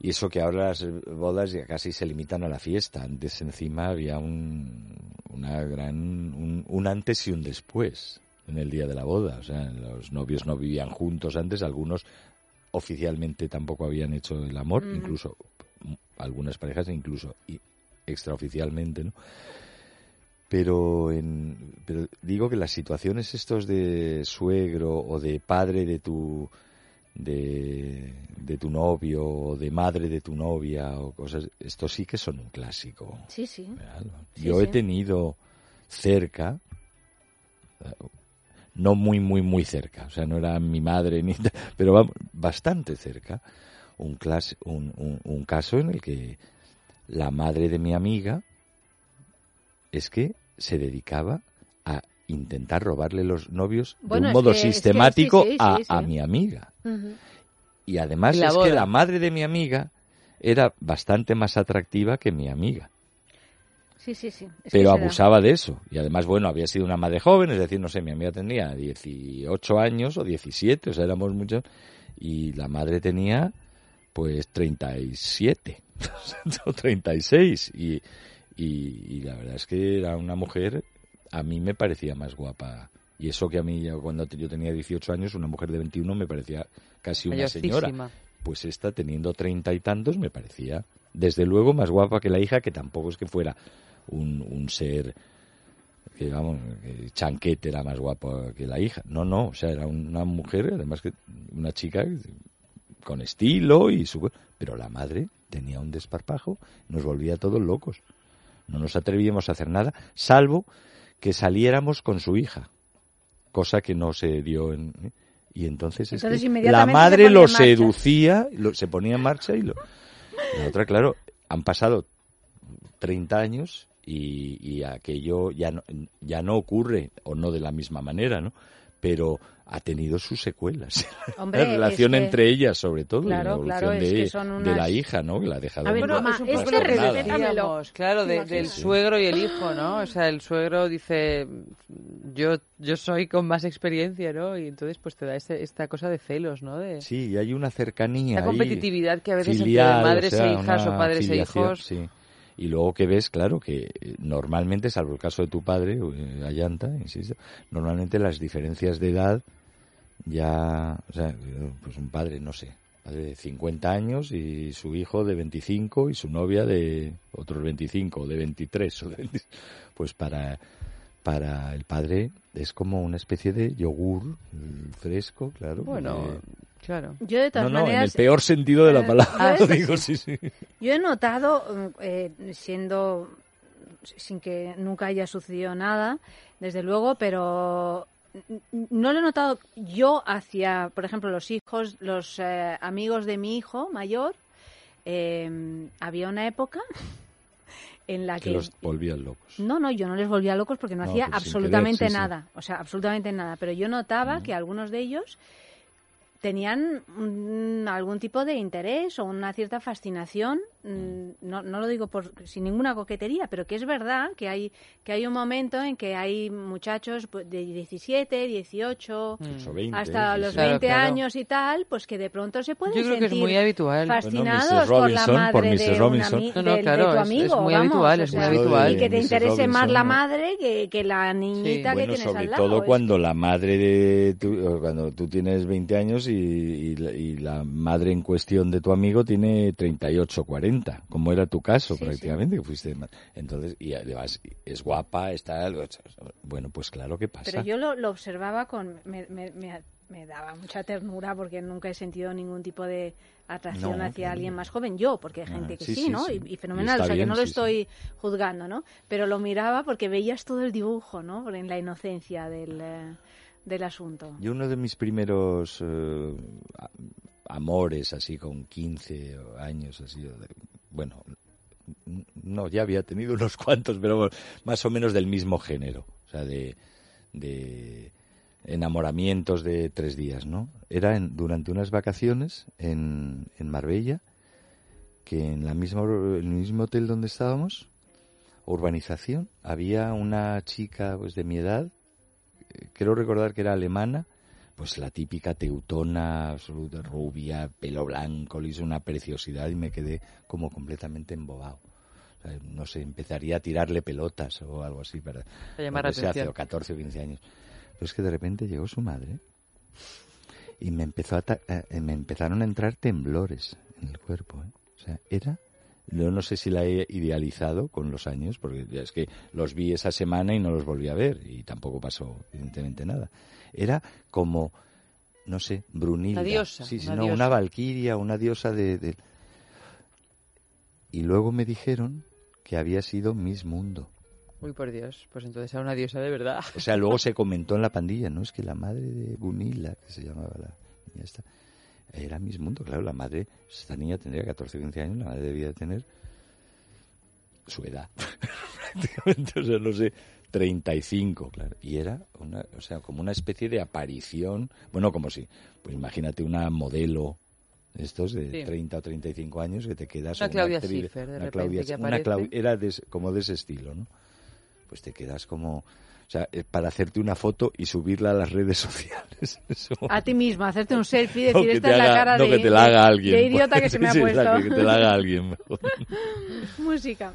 Y 0.00 0.10
eso 0.10 0.28
que 0.28 0.40
ahora 0.40 0.68
las 0.68 0.84
bodas 1.06 1.52
ya 1.52 1.64
casi 1.64 1.90
se 1.92 2.04
limitan 2.04 2.44
a 2.44 2.48
la 2.48 2.58
fiesta. 2.58 3.02
Antes 3.02 3.40
encima 3.40 3.88
había 3.88 4.18
un, 4.18 4.96
una 5.30 5.62
gran, 5.62 5.96
un, 5.96 6.64
un 6.68 6.86
antes 6.86 7.26
y 7.26 7.32
un 7.32 7.42
después 7.42 8.20
en 8.46 8.58
el 8.58 8.68
día 8.70 8.86
de 8.86 8.94
la 8.94 9.04
boda. 9.04 9.38
O 9.38 9.42
sea, 9.42 9.64
los 9.72 10.12
novios 10.12 10.44
no 10.44 10.56
vivían 10.58 10.90
juntos 10.90 11.36
antes, 11.36 11.62
algunos 11.62 12.04
oficialmente 12.72 13.48
tampoco 13.48 13.86
habían 13.86 14.12
hecho 14.12 14.44
el 14.44 14.56
amor, 14.58 14.84
Ujú. 14.84 14.96
incluso 14.96 15.36
mm, 15.84 15.94
algunas 16.18 16.58
parejas 16.58 16.88
incluso 16.88 17.34
y 17.46 17.58
extraoficialmente, 18.06 19.04
¿no? 19.04 19.12
Pero, 20.48 21.10
en, 21.10 21.74
pero 21.84 22.06
digo 22.22 22.48
que 22.48 22.56
las 22.56 22.70
situaciones 22.70 23.34
estos 23.34 23.66
de 23.66 24.22
suegro 24.24 24.98
o 25.00 25.18
de 25.18 25.40
padre 25.40 25.84
de 25.84 25.98
tu 25.98 26.48
de, 27.14 28.12
de 28.36 28.58
tu 28.58 28.70
novio 28.70 29.24
o 29.26 29.56
de 29.56 29.70
madre 29.70 30.08
de 30.08 30.20
tu 30.20 30.34
novia 30.34 30.98
o 30.98 31.12
cosas, 31.12 31.48
esto 31.60 31.88
sí 31.88 32.04
que 32.06 32.18
son 32.18 32.38
un 32.40 32.50
clásico. 32.50 33.18
Sí, 33.28 33.46
sí. 33.46 33.68
Yo 34.36 34.60
he 34.60 34.66
tenido 34.72 35.36
cerca, 35.88 36.58
no 38.74 38.94
muy, 38.94 39.20
muy, 39.20 39.42
muy 39.42 39.64
cerca, 39.64 40.04
o 40.06 40.10
sea, 40.10 40.26
no 40.26 40.36
era 40.38 40.58
mi 40.58 40.80
madre, 40.80 41.22
ni, 41.22 41.34
pero 41.76 42.10
bastante 42.32 42.96
cerca, 42.96 43.40
un, 43.98 44.18
clas- 44.18 44.56
un, 44.64 44.92
un- 44.96 45.20
un 45.24 45.44
caso 45.44 45.78
en 45.78 45.90
el 45.90 46.00
que 46.00 46.38
la 47.06 47.30
madre 47.30 47.68
de 47.68 47.78
mi 47.78 47.94
amiga 47.94 48.42
es 49.96 50.10
que 50.10 50.34
se 50.58 50.78
dedicaba 50.78 51.40
a 51.84 52.02
intentar 52.26 52.82
robarle 52.82 53.24
los 53.24 53.50
novios 53.50 53.96
Bueno, 54.02 54.26
de 54.26 54.28
un 54.28 54.32
modo 54.32 54.50
que- 54.50 54.56
es 54.56 54.62
que 54.62 54.68
sí, 54.68 54.72
sistemático 54.72 55.42
sí, 55.44 55.50
sí, 55.50 55.56
a, 55.60 55.76
sí. 55.76 55.84
a 55.88 56.00
mi 56.02 56.20
amiga. 56.20 56.72
Y 57.86 57.98
además 57.98 58.36
la 58.36 58.48
es 58.48 58.56
que 58.56 58.70
la 58.70 58.86
madre 58.86 59.18
de 59.18 59.30
mi 59.30 59.42
amiga 59.42 59.90
era 60.40 60.74
bastante 60.80 61.34
más 61.34 61.56
atractiva 61.56 62.18
que 62.18 62.32
mi 62.32 62.48
amiga 62.48 62.90
Sí, 63.98 64.14
sí, 64.14 64.30
sí. 64.30 64.46
Es 64.64 64.72
pero 64.72 64.90
abusaba 64.90 65.40
de 65.40 65.50
eso. 65.50 65.80
Y 65.90 65.96
además, 65.96 66.26
bueno, 66.26 66.48
había 66.48 66.66
sido 66.66 66.84
una 66.84 66.98
madre 66.98 67.20
joven, 67.20 67.50
es 67.52 67.58
decir, 67.58 67.80
no 67.80 67.88
sé, 67.88 68.02
mi 68.02 68.10
amiga 68.10 68.32
tenía 68.32 68.74
18 68.74 69.78
años 69.78 70.18
o 70.18 70.24
17, 70.24 70.90
o 70.90 70.92
sea, 70.92 71.04
éramos 71.04 71.32
muchos, 71.32 71.62
y 72.18 72.52
la 72.52 72.68
madre 72.68 73.00
tenía 73.00 73.50
pues 74.12 74.48
37 74.48 75.80
o 76.66 76.72
36. 76.74 77.72
Y, 77.74 78.02
y, 78.56 79.16
y 79.16 79.20
la 79.22 79.34
verdad 79.34 79.56
es 79.56 79.66
que 79.66 79.98
era 79.98 80.16
una 80.16 80.34
mujer, 80.34 80.84
a 81.30 81.42
mí 81.42 81.60
me 81.60 81.74
parecía 81.74 82.14
más 82.14 82.34
guapa. 82.34 82.90
Y 83.18 83.28
eso 83.28 83.48
que 83.48 83.58
a 83.58 83.62
mí, 83.62 83.88
cuando 84.02 84.26
yo 84.26 84.48
tenía 84.48 84.72
18 84.72 85.12
años, 85.12 85.34
una 85.34 85.46
mujer 85.46 85.70
de 85.70 85.78
21 85.78 86.14
me 86.14 86.26
parecía 86.26 86.66
casi 87.00 87.28
una 87.28 87.48
señora. 87.48 88.10
Pues 88.42 88.64
esta, 88.66 88.92
teniendo 88.92 89.32
treinta 89.32 89.72
y 89.72 89.80
tantos, 89.80 90.18
me 90.18 90.28
parecía, 90.28 90.84
desde 91.14 91.46
luego, 91.46 91.72
más 91.72 91.90
guapa 91.90 92.20
que 92.20 92.28
la 92.28 92.38
hija, 92.38 92.60
que 92.60 92.70
tampoco 92.70 93.08
es 93.08 93.16
que 93.16 93.26
fuera 93.26 93.56
un, 94.08 94.42
un 94.42 94.68
ser 94.68 95.14
que, 96.18 96.28
vamos, 96.28 96.58
que 96.82 97.10
Chanquete 97.10 97.68
era 97.68 97.82
más 97.82 97.98
guapa 97.98 98.52
que 98.52 98.66
la 98.66 98.78
hija. 98.78 99.02
No, 99.06 99.24
no, 99.24 99.48
o 99.48 99.54
sea, 99.54 99.70
era 99.70 99.86
una 99.86 100.24
mujer, 100.24 100.72
además 100.74 101.00
que 101.00 101.12
una 101.52 101.72
chica 101.72 102.04
con 103.02 103.20
estilo 103.20 103.90
y 103.90 104.06
su... 104.06 104.30
Pero 104.58 104.76
la 104.76 104.88
madre 104.88 105.28
tenía 105.50 105.80
un 105.80 105.90
desparpajo, 105.90 106.58
nos 106.88 107.04
volvía 107.04 107.36
todos 107.36 107.60
locos. 107.60 108.02
No 108.66 108.78
nos 108.78 108.96
atrevíamos 108.96 109.48
a 109.48 109.52
hacer 109.52 109.68
nada, 109.68 109.92
salvo 110.14 110.64
que 111.20 111.32
saliéramos 111.32 112.02
con 112.02 112.20
su 112.20 112.36
hija, 112.36 112.70
cosa 113.52 113.80
que 113.80 113.94
no 113.94 114.12
se 114.12 114.42
dio 114.42 114.72
en... 114.72 114.92
Y 115.52 115.66
entonces, 115.66 116.12
es 116.12 116.24
Entonces, 116.24 116.50
que 116.64 116.70
la 116.72 116.84
madre 116.92 117.30
lo 117.30 117.42
seducía, 117.64 118.48
lo- 118.52 118.74
se 118.74 118.88
ponía 118.88 119.14
en 119.14 119.20
marcha 119.22 119.54
y 119.54 119.62
lo... 119.62 119.74
La 120.58 120.66
otra, 120.68 120.84
claro, 120.84 121.14
han 121.48 121.62
pasado 121.62 122.06
30 122.98 123.38
años 123.38 123.86
y, 124.04 124.58
y 124.60 124.82
aquello 124.82 125.50
ya 125.52 125.70
no, 125.70 125.82
ya 126.20 126.42
no 126.42 126.56
ocurre, 126.56 127.10
o 127.22 127.34
no 127.34 127.50
de 127.52 127.60
la 127.60 127.70
misma 127.72 128.02
manera, 128.02 128.40
¿no? 128.40 128.52
Pero 129.04 129.38
ha 129.66 129.80
tenido 129.80 130.18
sus 130.18 130.40
secuelas. 130.42 131.06
Hombre, 131.38 131.60
la 131.64 131.70
relación 131.72 132.14
es 132.14 132.20
que- 132.20 132.24
entre 132.26 132.48
ellas, 132.48 132.76
sobre 132.78 133.04
todo, 133.04 133.22
y 133.26 133.30
la 133.30 133.36
Claro, 133.40 133.50
evolución 133.56 133.78
claro, 133.80 133.92
es 133.92 134.10
de, 134.10 134.14
que 134.16 134.28
son 134.28 134.62
de 134.62 134.70
la 134.70 134.76
unas- 134.76 134.90
hija, 134.90 135.22
¿no? 135.22 135.40
Que 135.40 135.46
la 135.46 135.56
ha 135.56 135.60
dejado 135.60 135.88
A 135.88 135.92
ver, 135.92 136.00
muy- 136.02 136.10
mamá, 136.10 136.38
es 136.46 136.60
este 136.60 136.70
que 136.70 136.80
respeto, 136.84 137.12
decíamos, 137.14 137.40
dámelo. 137.42 137.82
claro, 137.92 138.26
de- 138.26 138.44
del 138.44 138.66
suegro 138.68 139.18
y 139.18 139.26
el 139.26 139.38
hijo, 139.38 139.74
¿no? 139.74 139.98
O 139.98 140.06
sea, 140.06 140.28
el 140.28 140.40
suegro 140.42 140.88
dice, 140.88 141.46
yo 142.34 142.56
yo 142.78 142.96
soy 142.96 143.26
con 143.26 143.46
más 143.46 143.64
experiencia, 143.64 144.32
¿no? 144.32 144.58
Y 144.58 144.68
entonces 144.68 144.98
pues 144.98 145.16
te 145.16 145.24
da 145.26 145.34
este- 145.36 145.62
esta 145.62 145.88
cosa 145.88 146.08
de 146.10 146.18
celos, 146.18 146.62
¿no? 146.62 146.78
De 146.78 147.00
Sí, 147.00 147.30
y 147.30 147.36
hay 147.36 147.52
una 147.54 147.70
cercanía. 147.70 148.40
ahí, 148.40 148.44
competitividad 148.44 149.22
que 149.22 149.32
a 149.32 149.36
veces 149.36 149.58
filial, 149.58 149.96
entre 149.98 150.02
madres 150.14 150.34
o 150.34 150.36
sea, 150.36 150.46
e 150.46 150.52
hijas 150.54 150.86
o 150.86 150.90
padres 150.90 151.30
e 151.30 151.36
hijos. 151.36 151.84
sí. 151.84 152.08
Y 152.56 152.68
luego 152.68 152.92
que 152.92 153.06
ves, 153.06 153.30
claro, 153.30 153.58
que 153.58 153.90
eh, 154.00 154.14
normalmente, 154.18 154.90
salvo 154.90 155.12
el 155.12 155.18
caso 155.18 155.42
de 155.42 155.48
tu 155.48 155.62
padre, 155.62 155.98
eh, 155.98 156.44
Ayanta, 156.44 156.88
insisto, 156.88 157.34
normalmente 157.70 158.18
las 158.18 158.38
diferencias 158.38 159.00
de 159.00 159.10
edad 159.10 159.42
ya, 160.24 160.98
o 161.08 161.12
sea, 161.12 161.34
pues 161.82 161.96
un 161.98 162.08
padre, 162.08 162.40
no 162.40 162.52
sé, 162.52 162.72
padre 163.02 163.24
de 163.24 163.34
50 163.34 163.90
años 163.90 164.32
y 164.32 164.72
su 164.72 164.94
hijo 164.94 165.24
de 165.24 165.34
25 165.34 166.10
y 166.10 166.14
su 166.14 166.30
novia 166.30 166.64
de 166.64 167.12
otros 167.32 167.62
25 167.62 168.20
o 168.20 168.26
de 168.26 168.36
23 168.36 169.02
o 169.02 169.08
de 169.10 169.16
20, 169.16 169.40
pues 169.94 170.14
para 170.14 170.58
para 171.24 171.74
el 171.74 171.84
padre 171.84 172.30
es 172.52 172.74
como 172.74 173.02
una 173.02 173.16
especie 173.16 173.52
de 173.52 173.74
yogur 173.74 174.24
mm, 174.24 174.90
fresco, 174.98 175.52
claro. 175.58 175.82
Bueno, 175.82 176.38
claro. 176.84 177.16
Yo 177.20 177.40
de 177.40 177.50
todas 177.50 177.70
no, 177.70 177.80
no, 177.80 177.88
en 177.90 178.00
el 178.02 178.10
peor 178.10 178.40
sentido 178.40 178.84
de 178.86 178.92
la 178.92 179.00
eh, 179.00 179.04
palabra, 179.04 179.58
yo- 179.58 179.66
digo, 179.74 179.96
sí, 179.96 180.16
sí. 180.16 180.38
yo 180.80 180.92
he 180.92 180.98
notado, 180.98 181.92
eh, 182.00 182.30
siendo 182.52 183.28
sin 184.02 184.38
que 184.40 184.74
nunca 184.76 185.06
haya 185.06 185.26
sucedido 185.26 185.74
nada, 185.74 186.18
desde 186.60 186.82
luego, 186.82 187.14
pero 187.14 188.06
no 188.90 189.12
lo 189.12 189.18
he 189.18 189.22
notado 189.22 189.58
yo 189.76 190.22
hacia, 190.26 190.90
por 190.94 191.04
ejemplo, 191.04 191.30
los 191.30 191.50
hijos, 191.50 191.96
los 192.00 192.38
eh, 192.38 192.76
amigos 192.80 193.24
de 193.26 193.38
mi 193.38 193.56
hijo 193.56 193.88
mayor. 193.90 194.34
eh, 195.06 195.88
había 196.00 196.28
una 196.28 196.46
época 196.46 196.80
en 198.06 198.26
la 198.26 198.36
Que 198.36 198.44
que 198.44 198.50
los 198.50 198.70
volvían 198.82 199.24
locos. 199.24 199.58
No, 199.58 199.78
no, 199.78 199.90
yo 199.90 200.06
no 200.08 200.16
les 200.16 200.28
volvía 200.28 200.56
locos 200.56 200.78
porque 200.78 200.96
no, 200.96 201.04
No, 201.04 201.10
hacía 201.10 201.26
sin 201.26 201.34
absolutamente 201.34 201.98
querer, 201.98 202.10
sí, 202.10 202.14
sí. 202.16 202.20
nada. 202.20 202.46
O 202.54 202.62
sea, 202.62 202.76
absolutamente 202.76 203.32
nada. 203.32 203.56
Pero 203.56 203.72
yo 203.72 203.88
notaba 203.88 204.42
que 204.42 204.52
algunos 204.54 204.90
de 204.90 204.98
ellos 204.98 205.38
tenían 206.44 207.02
algún 207.88 208.18
tipo 208.18 208.44
de 208.44 208.52
interés 208.52 209.18
o 209.18 209.24
una 209.24 209.54
cierta 209.54 209.80
fascinación. 209.80 210.60
Mm, 210.84 211.30
No, 211.42 211.62
no 211.62 211.80
lo 211.80 211.86
digo 211.88 212.06
por, 212.06 212.30
sin 212.46 212.64
ninguna 212.64 212.94
coquetería, 212.94 213.46
pero 213.48 213.66
que 213.66 213.74
es 213.76 213.84
verdad 213.86 214.30
que 214.36 214.48
hay, 214.48 214.70
que 215.02 215.12
hay 215.12 215.26
un 215.26 215.32
momento 215.32 215.82
en 215.82 215.96
que 215.96 216.14
hay 216.14 216.50
muchachos 216.50 217.26
pues, 217.26 217.48
de 217.50 217.64
17, 217.64 218.46
18, 218.46 219.38
Incluso 219.40 219.72
20, 219.72 219.96
hasta 219.96 220.36
los 220.38 220.48
sí, 220.48 220.52
sí. 220.52 220.56
Claro, 220.56 220.70
20 220.70 220.86
claro. 220.86 221.02
años 221.12 221.36
y 221.36 221.44
tal, 221.44 221.86
pues 221.88 222.06
que 222.06 222.18
de 222.18 222.30
pronto 222.30 222.62
se 222.62 222.74
pueden 222.76 222.94
Yo 222.96 223.02
creo 223.02 223.18
que 223.18 223.24
es 223.24 223.30
sentir 223.30 223.42
muy 223.42 223.56
habitual. 223.56 224.06
fascinados 224.08 224.70
Bueno, 224.70 224.86
por 224.86 225.10
la 225.10 225.26
Robinson, 225.26 225.34
madre 225.34 225.52
por 225.52 225.62
de, 225.64 225.70
Mrs. 225.70 225.88
un 225.88 225.98
Robinson. 225.98 226.40
ami- 226.40 226.52
No, 226.54 226.62
no, 226.62 226.70
del- 226.70 226.76
de 226.76 226.82
claro, 226.82 227.04
tu 227.04 227.10
es- 227.10 227.14
es 227.16 227.22
amigo, 227.22 227.60
muy 227.62 227.72
vamos, 227.74 227.80
habitual, 227.92 228.20
o 228.20 228.22
es 228.24 228.32
muy 228.32 228.40
sea, 228.40 228.48
habitual. 228.48 228.92
Y 228.92 228.96
que 228.98 229.10
te 229.10 229.16
Mrs. 229.16 229.22
interese 229.24 229.66
más 229.68 229.90
la 229.90 230.00
Robinson, 230.02 230.06
madre 230.08 230.56
que, 230.60 230.88
que 230.88 231.04
la 231.04 231.34
niñita 231.34 231.92
bueno, 231.94 231.98
que 231.98 232.04
tienes 232.16 232.20
sobre 232.20 232.38
al 232.40 232.50
lado. 232.50 232.62
todo 232.68 232.76
Es- 232.78 232.84
cuando 232.84 233.18
la 233.18 233.34
madre 233.34 233.78
de 233.78 234.34
tu, 234.34 234.66
o 234.68 234.80
cuando 234.80 235.12
tú 235.12 235.26
tienes 235.28 235.66
20 235.66 235.96
años 235.96 236.28
y, 236.28 236.32
y 236.34 236.96
la- 236.96 237.12
y 237.12 237.36
la 237.38 237.64
madre 237.64 238.12
en 238.12 238.22
cuestión 238.22 238.70
de 238.70 238.80
tu 238.80 238.92
amigo 238.92 239.24
tiene 239.24 239.72
38, 239.72 240.44
40, 240.44 240.73
como 241.08 241.32
era 241.32 241.46
tu 241.46 241.60
caso 241.60 241.94
Sí, 241.94 242.00
sí. 242.00 242.04
prácticamente, 242.04 242.56
que 242.56 242.62
fuiste 242.62 242.96
entonces 243.34 243.76
y 243.78 243.94
además 243.94 244.40
es 244.64 244.82
guapa, 244.82 245.32
está 245.32 245.68
bueno, 246.42 246.70
pues 246.70 246.90
claro 246.90 247.18
que 247.18 247.28
pasa. 247.28 247.50
Pero 247.50 247.64
yo 247.64 247.76
lo, 247.76 247.94
lo 247.94 248.10
observaba 248.10 248.66
con... 248.66 249.00
Me, 249.04 249.26
me- 249.28 249.50
me 249.52 249.82
me 250.10 250.26
daba 250.26 250.54
mucha 250.54 250.82
ternura 250.84 251.34
porque 251.34 251.62
nunca 251.62 251.88
he 251.88 251.94
sentido 251.94 252.34
ningún 252.34 252.62
tipo 252.62 252.84
de 252.84 253.14
atracción 253.48 253.98
No, 253.98 254.04
hacia 254.04 254.28
no. 254.28 254.32
alguien 254.34 254.54
más 254.54 254.68
joven. 254.68 254.98
Yo, 254.98 255.18
porque 255.18 255.40
hay 255.40 255.46
Ah, 255.50 255.54
gente 255.54 255.78
que 255.78 255.86
sí, 255.86 255.94
sí, 255.94 256.02
sí, 256.04 256.10
¿no? 256.10 256.26
sí. 256.26 256.40
Y, 256.44 256.50
y 256.50 256.52
Y 256.52 256.56
fenomenal, 256.58 256.96
está 257.00 257.04
o 257.04 257.06
sea, 257.06 257.14
bien, 257.14 257.26
que 257.26 257.30
no 257.30 257.34
lo 257.34 257.40
sí, 257.40 257.46
sí. 257.46 257.50
estoy 257.50 257.88
juzgando, 258.18 258.68
¿no? 258.68 258.84
Pero 259.08 259.26
lo 259.26 259.38
miraba 259.38 259.82
porque 259.82 260.10
veías 260.10 260.44
todo 260.44 260.60
el 260.60 260.72
dibujo, 260.72 261.22
¿no? 261.22 261.48
En 261.54 261.68
la 261.68 261.78
inocencia 261.78 262.50
del, 262.50 262.78
eh, 262.82 263.14
del 263.64 263.82
asunto. 263.82 264.36
Yo 264.40 264.52
uno 264.52 264.68
de 264.68 264.76
mis 264.76 264.94
primeros 264.94 265.80
eh, 265.82 266.36
amores, 267.48 268.12
así 268.12 268.38
con 268.38 268.64
15 268.64 269.36
años, 269.58 270.00
así, 270.00 270.26
bueno, 270.90 271.22
no, 272.42 272.68
ya 272.68 272.82
había 272.82 273.02
tenido 273.02 273.34
unos 273.34 273.56
cuantos, 273.56 273.98
pero 274.00 274.30
más 274.64 274.84
o 274.84 274.90
menos 274.90 275.12
del 275.12 275.26
mismo 275.26 275.58
género, 275.58 276.04
o 276.26 276.30
sea, 276.30 276.44
de, 276.44 276.76
de 277.32 278.10
enamoramientos 278.64 279.62
de 279.62 279.90
tres 279.90 280.16
días, 280.16 280.46
¿no? 280.46 280.68
Era 280.88 281.16
en- 281.16 281.36
durante 281.36 281.70
unas 281.70 281.90
vacaciones 281.90 282.66
en, 282.78 283.46
en 283.58 283.70
Marbella, 283.70 284.20
que 285.24 285.52
en 285.52 285.64
la 285.64 285.74
misma, 285.74 286.02
el 286.02 286.44
mismo 286.44 286.84
hotel 286.84 287.06
donde 287.06 287.26
estábamos, 287.26 287.88
urbanización, 288.66 289.48
había 289.62 290.12
una 290.12 290.60
chica 290.62 291.16
pues 291.18 291.34
de 291.34 291.44
mi 291.44 291.58
edad, 291.58 291.88
eh, 292.70 292.86
creo 292.92 293.14
recordar 293.14 293.52
que 293.54 293.60
era 293.62 293.72
alemana, 293.74 294.26
pues 294.76 294.98
la 294.98 295.10
típica 295.10 295.54
teutona, 295.54 296.50
absoluta, 296.50 297.00
rubia, 297.02 297.68
pelo 297.80 298.04
blanco, 298.04 298.60
le 298.60 298.68
hizo 298.70 298.82
una 298.82 299.00
preciosidad 299.00 299.68
y 299.68 299.74
me 299.74 299.90
quedé 299.90 300.20
como 300.46 300.70
completamente 300.70 301.34
embobado. 301.34 301.78
O 302.40 302.42
sea, 302.48 302.58
no 302.62 302.84
sé, 302.86 303.00
empezaría 303.02 303.56
a 303.56 303.60
tirarle 303.60 304.02
pelotas 304.02 304.60
o 304.62 304.82
algo 304.82 305.00
así 305.02 305.20
para, 305.20 305.44
llamar 305.78 306.12
sea, 306.12 306.30
hace 306.30 306.40
atención. 306.40 306.52
14 306.54 306.92
o 306.92 306.96
15 306.96 307.20
años. 307.20 307.40
Pero 307.94 308.04
es 308.04 308.12
que 308.14 308.22
de 308.22 308.30
repente 308.30 308.66
llegó 308.66 308.86
su 308.88 309.00
madre 309.00 309.38
y 310.80 310.90
me 310.90 311.04
empezó 311.04 311.36
a 311.36 311.42
ta- 311.42 311.60
eh, 311.68 312.00
me 312.00 312.12
empezaron 312.12 312.60
a 312.60 312.64
entrar 312.64 312.94
temblores 312.96 313.76
en 314.02 314.08
el 314.08 314.18
cuerpo. 314.18 314.62
¿eh? 314.62 314.70
O 314.96 315.04
sea, 315.04 315.18
era 315.30 315.58
yo 316.08 316.30
no 316.30 316.42
sé 316.42 316.56
si 316.56 316.70
la 316.70 316.84
he 316.84 317.06
idealizado 317.08 317.88
con 317.88 318.10
los 318.10 318.26
años, 318.26 318.58
porque 318.58 318.86
ya 318.90 319.02
es 319.02 319.12
que 319.12 319.28
los 319.52 319.74
vi 319.74 319.92
esa 319.92 320.12
semana 320.12 320.54
y 320.54 320.60
no 320.60 320.70
los 320.70 320.84
volví 320.84 321.08
a 321.08 321.14
ver 321.14 321.40
y 321.46 321.62
tampoco 321.62 322.00
pasó 322.00 322.36
evidentemente 322.52 323.04
nada. 323.06 323.30
Era 323.72 324.02
como, 324.30 324.72
no 325.46 325.58
sé, 325.60 325.82
Brunilda. 325.92 326.40
Una 326.42 326.48
diosa, 326.50 326.84
Sí, 326.84 327.00
una 327.04 327.16
no, 327.16 327.22
diosa. 327.24 327.34
una 327.34 327.48
valquiria, 327.48 328.16
una 328.16 328.38
diosa 328.38 328.70
de, 328.72 328.98
de- 328.98 329.16
Y 331.10 331.22
luego 331.22 331.52
me 331.52 331.64
dijeron 331.64 332.24
que 332.64 332.76
había 332.76 333.02
sido 333.02 333.34
Miss 333.34 333.64
Mundo. 333.64 334.08
Uy, 334.60 334.72
por 334.72 334.90
Dios, 334.90 335.26
pues 335.32 335.44
entonces 335.44 335.72
era 335.74 335.82
una 335.82 335.94
diosa 335.94 336.20
de 336.20 336.30
verdad. 336.30 336.60
O 336.76 336.80
sea, 336.80 336.96
luego 336.96 337.18
se 337.18 337.34
comentó 337.34 337.76
en 337.76 337.82
la 337.82 337.90
pandilla, 337.90 338.30
¿no? 338.30 338.42
Es 338.42 338.52
que 338.52 338.62
la 338.62 338.74
madre 338.74 339.02
de 339.02 339.36
Bunila, 339.36 339.94
que 340.06 340.12
se 340.12 340.22
llamaba 340.22 340.52
la 340.58 340.70
niña 341.12 341.24
esta, 341.24 341.42
era 342.16 342.38
Miss 342.38 342.58
Mundo. 342.58 342.84
Claro, 342.84 343.02
la 343.02 343.12
madre, 343.12 343.46
esta 343.70 343.96
niña 343.96 344.18
tendría 344.18 344.44
14 344.44 344.78
o 344.78 344.80
15 344.80 345.00
años, 345.02 345.18
la 345.18 345.24
madre 345.26 345.42
debía 345.42 345.66
de 345.68 345.74
tener 345.74 346.02
su 347.66 347.82
edad. 347.84 348.08
Prácticamente, 348.94 349.60
o 349.60 349.64
sea, 349.64 349.78
no 349.78 349.92
sé, 349.92 350.12
35, 350.50 351.50
claro. 351.50 351.76
Y 351.82 351.96
era, 351.96 352.20
una, 352.38 352.64
o 352.76 352.80
sea, 352.80 353.00
como 353.00 353.20
una 353.20 353.32
especie 353.32 353.68
de 353.68 353.80
aparición, 353.80 354.70
bueno, 354.92 355.10
como 355.12 355.30
si, 355.30 355.46
pues 355.82 355.94
imagínate 355.94 356.42
una 356.42 356.70
modelo 356.70 357.36
de 357.94 358.04
estos 358.04 358.32
de 358.32 358.50
Sí. 358.50 358.64
30 358.64 358.98
o 358.98 359.02
35 359.02 359.60
años 359.60 359.86
que 359.86 359.94
te 359.94 360.06
quedas 360.06 360.40
Una 360.40 360.48
Claudia 360.50 360.78
actriz- 360.80 361.00
Schiffer, 361.00 361.26
de 361.28 361.36
una 361.36 361.44
repente, 361.46 361.50
Claudia- 361.52 361.84
que 361.84 361.94
una 361.94 362.08
aparece. 362.16 362.24
Clau- 362.24 362.48
era 362.52 362.76
de 362.76 362.94
como 363.08 363.32
de 363.32 363.40
ese 363.40 363.54
estilo, 363.54 363.94
¿no? 363.94 364.06
Pues 364.88 365.00
te 365.02 365.12
quedas 365.12 365.46
como, 365.46 365.84
o 366.26 366.30
sea, 366.30 366.48
eh, 366.52 366.64
para 366.68 366.88
hacerte 366.88 367.20
una 367.20 367.34
foto 367.34 367.70
y 367.76 367.86
subirla 367.86 368.30
a 368.30 368.34
las 368.34 368.50
redes 368.50 368.78
sociales. 368.86 369.60
Eso- 369.68 369.94
A 370.08 370.22
ti 370.22 370.34
misma, 370.34 370.68
hacerte 370.68 370.96
un 370.96 371.04
selfie 371.04 371.42
y 371.50 371.52
decir, 371.52 371.70
esta 371.70 371.90
es 371.92 371.98
la 371.98 372.06
cara 372.06 372.38
no 372.38 372.44
de, 372.44 372.50
que 372.50 372.58
te 372.58 372.70
la 372.70 372.84
haga 372.84 373.06
alguien. 373.06 373.36
de 373.36 373.42
idiota 373.44 373.80
que 373.80 373.90
se 373.90 373.98
me 374.00 374.08
ha 374.08 374.12
puesto. 374.12 374.40
exacto, 374.40 374.68
que 374.68 374.74
te 374.74 374.82
la 374.82 374.94
haga 374.94 375.12
alguien. 375.14 375.50
mejor. 375.50 375.80
Música. 376.78 377.34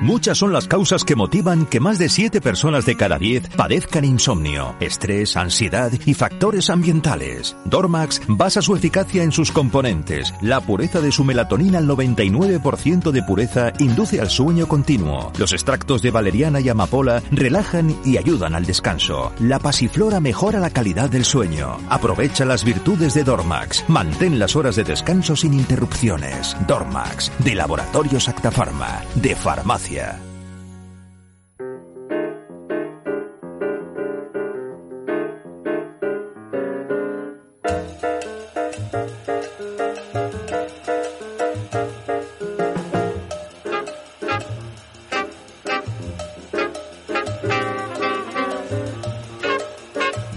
Muchas 0.00 0.38
son 0.38 0.52
las 0.52 0.66
causas 0.66 1.04
que 1.04 1.14
motivan 1.14 1.66
que 1.66 1.78
más 1.78 1.98
de 1.98 2.08
7 2.08 2.40
personas 2.40 2.86
de 2.86 2.96
cada 2.96 3.18
10 3.18 3.50
padezcan 3.50 4.04
insomnio, 4.04 4.74
estrés, 4.80 5.36
ansiedad 5.36 5.92
y 6.06 6.14
factores 6.14 6.70
ambientales. 6.70 7.54
Dormax 7.66 8.22
basa 8.26 8.62
su 8.62 8.74
eficacia 8.74 9.22
en 9.22 9.30
sus 9.30 9.52
componentes. 9.52 10.32
La 10.40 10.62
pureza 10.62 11.02
de 11.02 11.12
su 11.12 11.22
melatonina 11.22 11.78
al 11.78 11.86
99% 11.86 13.10
de 13.10 13.22
pureza 13.22 13.72
induce 13.78 14.20
al 14.22 14.30
sueño 14.30 14.66
continuo. 14.68 15.32
Los 15.38 15.52
extractos 15.52 16.00
de 16.00 16.10
valeriana 16.10 16.60
y 16.60 16.70
amapola 16.70 17.22
relajan 17.30 17.94
y 18.06 18.16
ayudan 18.16 18.54
al 18.54 18.64
descanso. 18.64 19.32
La 19.38 19.58
pasiflora 19.58 20.18
mejora 20.18 20.60
la 20.60 20.70
calidad 20.70 21.10
del 21.10 21.26
sueño. 21.26 21.76
Aprovecha 21.90 22.46
las 22.46 22.64
virtudes 22.64 23.12
de 23.12 23.24
Dormax. 23.24 23.84
Mantén 23.88 24.38
las 24.38 24.56
horas 24.56 24.76
de 24.76 24.84
descanso 24.84 25.36
sin 25.36 25.52
interrupciones. 25.52 26.56
Dormax, 26.66 27.30
de 27.40 27.54
Laboratorios 27.54 28.30
Acta 28.30 28.50
Pharma, 28.50 29.02
de 29.14 29.36
Farmacia. 29.36 29.73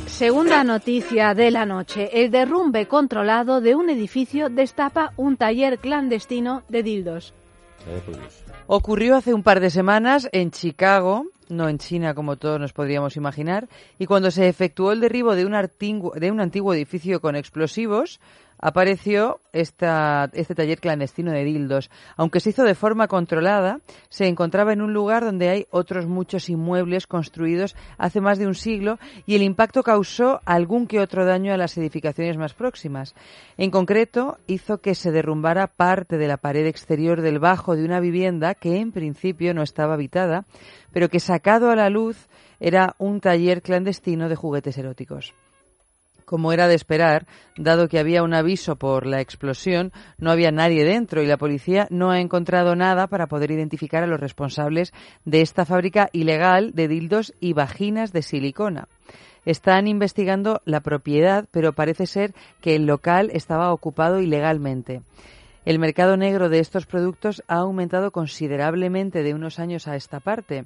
Segunda 0.07 0.63
noticia 0.63 1.35
de 1.35 1.51
la 1.51 1.67
noche. 1.67 2.09
El 2.11 2.31
derrumbe 2.31 2.87
controlado 2.87 3.61
de 3.61 3.75
un 3.75 3.91
edificio 3.91 4.49
destapa 4.49 5.13
un 5.15 5.37
taller 5.37 5.77
clandestino 5.77 6.63
de 6.69 6.81
dildos. 6.81 7.35
Ocurrió 8.67 9.15
hace 9.15 9.33
un 9.33 9.43
par 9.43 9.59
de 9.59 9.69
semanas 9.69 10.29
en 10.31 10.51
Chicago, 10.51 11.25
no 11.49 11.69
en 11.69 11.77
China 11.77 12.13
como 12.13 12.35
todos 12.35 12.59
nos 12.59 12.73
podríamos 12.73 13.15
imaginar, 13.15 13.67
y 13.97 14.05
cuando 14.05 14.31
se 14.31 14.47
efectuó 14.47 14.91
el 14.91 14.99
derribo 14.99 15.35
de 15.35 15.45
un, 15.45 15.53
de 16.15 16.31
un 16.31 16.39
antiguo 16.41 16.73
edificio 16.73 17.21
con 17.21 17.35
explosivos, 17.35 18.19
apareció 18.59 19.39
esta, 19.53 20.29
este 20.33 20.55
taller 20.55 20.79
clandestino 20.79 21.31
de 21.31 21.43
dildos. 21.43 21.89
Aunque 22.15 22.39
se 22.39 22.51
hizo 22.51 22.63
de 22.63 22.75
forma 22.75 23.07
controlada, 23.07 23.79
se 24.09 24.27
encontraba 24.27 24.73
en 24.73 24.81
un 24.81 24.93
lugar 24.93 25.23
donde 25.23 25.49
hay 25.49 25.67
otros 25.71 26.07
muchos 26.07 26.49
inmuebles 26.49 27.07
construidos 27.07 27.75
hace 27.97 28.21
más 28.21 28.37
de 28.37 28.47
un 28.47 28.55
siglo 28.55 28.99
y 29.25 29.35
el 29.35 29.41
impacto 29.41 29.83
causó 29.83 30.41
algún 30.45 30.87
que 30.87 30.99
otro 30.99 31.25
daño 31.25 31.53
a 31.53 31.57
las 31.57 31.77
edificaciones 31.77 32.37
más 32.37 32.53
próximas. 32.53 33.15
En 33.57 33.71
concreto, 33.71 34.37
hizo 34.47 34.79
que 34.79 34.95
se 34.95 35.11
derrumbara 35.11 35.67
parte 35.67 36.17
de 36.17 36.27
la 36.27 36.37
pared 36.37 36.65
exterior 36.65 37.21
del 37.21 37.39
bajo 37.39 37.75
de 37.75 37.85
una 37.85 37.99
vivienda 37.99 38.55
que 38.55 38.77
en 38.77 38.91
principio 38.91 39.53
no 39.53 39.63
estaba 39.63 39.93
habitada, 39.93 40.45
pero 40.91 41.09
que 41.09 41.19
sacado 41.19 41.69
a 41.69 41.75
la 41.75 41.89
luz 41.89 42.27
era 42.59 42.95
un 42.97 43.19
taller 43.19 43.61
clandestino 43.61 44.29
de 44.29 44.35
juguetes 44.35 44.77
eróticos. 44.77 45.33
Como 46.27 46.51
era 46.51 46.67
de 46.67 46.75
esperar, 46.75 47.25
dado 47.55 47.87
que 47.87 47.99
había 47.99 48.21
un 48.21 48.33
aviso 48.33 48.75
por 48.75 49.05
la 49.05 49.21
explosión, 49.21 49.93
no 50.17 50.29
había 50.29 50.51
nadie 50.51 50.83
dentro 50.83 51.23
y 51.23 51.25
la 51.25 51.37
policía 51.37 51.87
no 51.89 52.11
ha 52.11 52.19
encontrado 52.19 52.75
nada 52.75 53.07
para 53.07 53.27
poder 53.27 53.49
identificar 53.51 54.03
a 54.03 54.07
los 54.07 54.19
responsables 54.19 54.91
de 55.23 55.39
esta 55.39 55.63
fábrica 55.63 56.09
ilegal 56.11 56.73
de 56.73 56.89
dildos 56.89 57.33
y 57.39 57.53
vaginas 57.53 58.11
de 58.11 58.23
silicona. 58.23 58.89
Están 59.45 59.87
investigando 59.87 60.61
la 60.65 60.81
propiedad, 60.81 61.47
pero 61.49 61.71
parece 61.71 62.05
ser 62.07 62.33
que 62.59 62.75
el 62.75 62.87
local 62.87 63.29
estaba 63.31 63.71
ocupado 63.71 64.19
ilegalmente. 64.19 65.03
El 65.63 65.79
mercado 65.79 66.17
negro 66.17 66.49
de 66.49 66.59
estos 66.59 66.85
productos 66.85 67.41
ha 67.47 67.59
aumentado 67.59 68.11
considerablemente 68.11 69.23
de 69.23 69.33
unos 69.33 69.59
años 69.59 69.87
a 69.87 69.95
esta 69.95 70.19
parte 70.19 70.65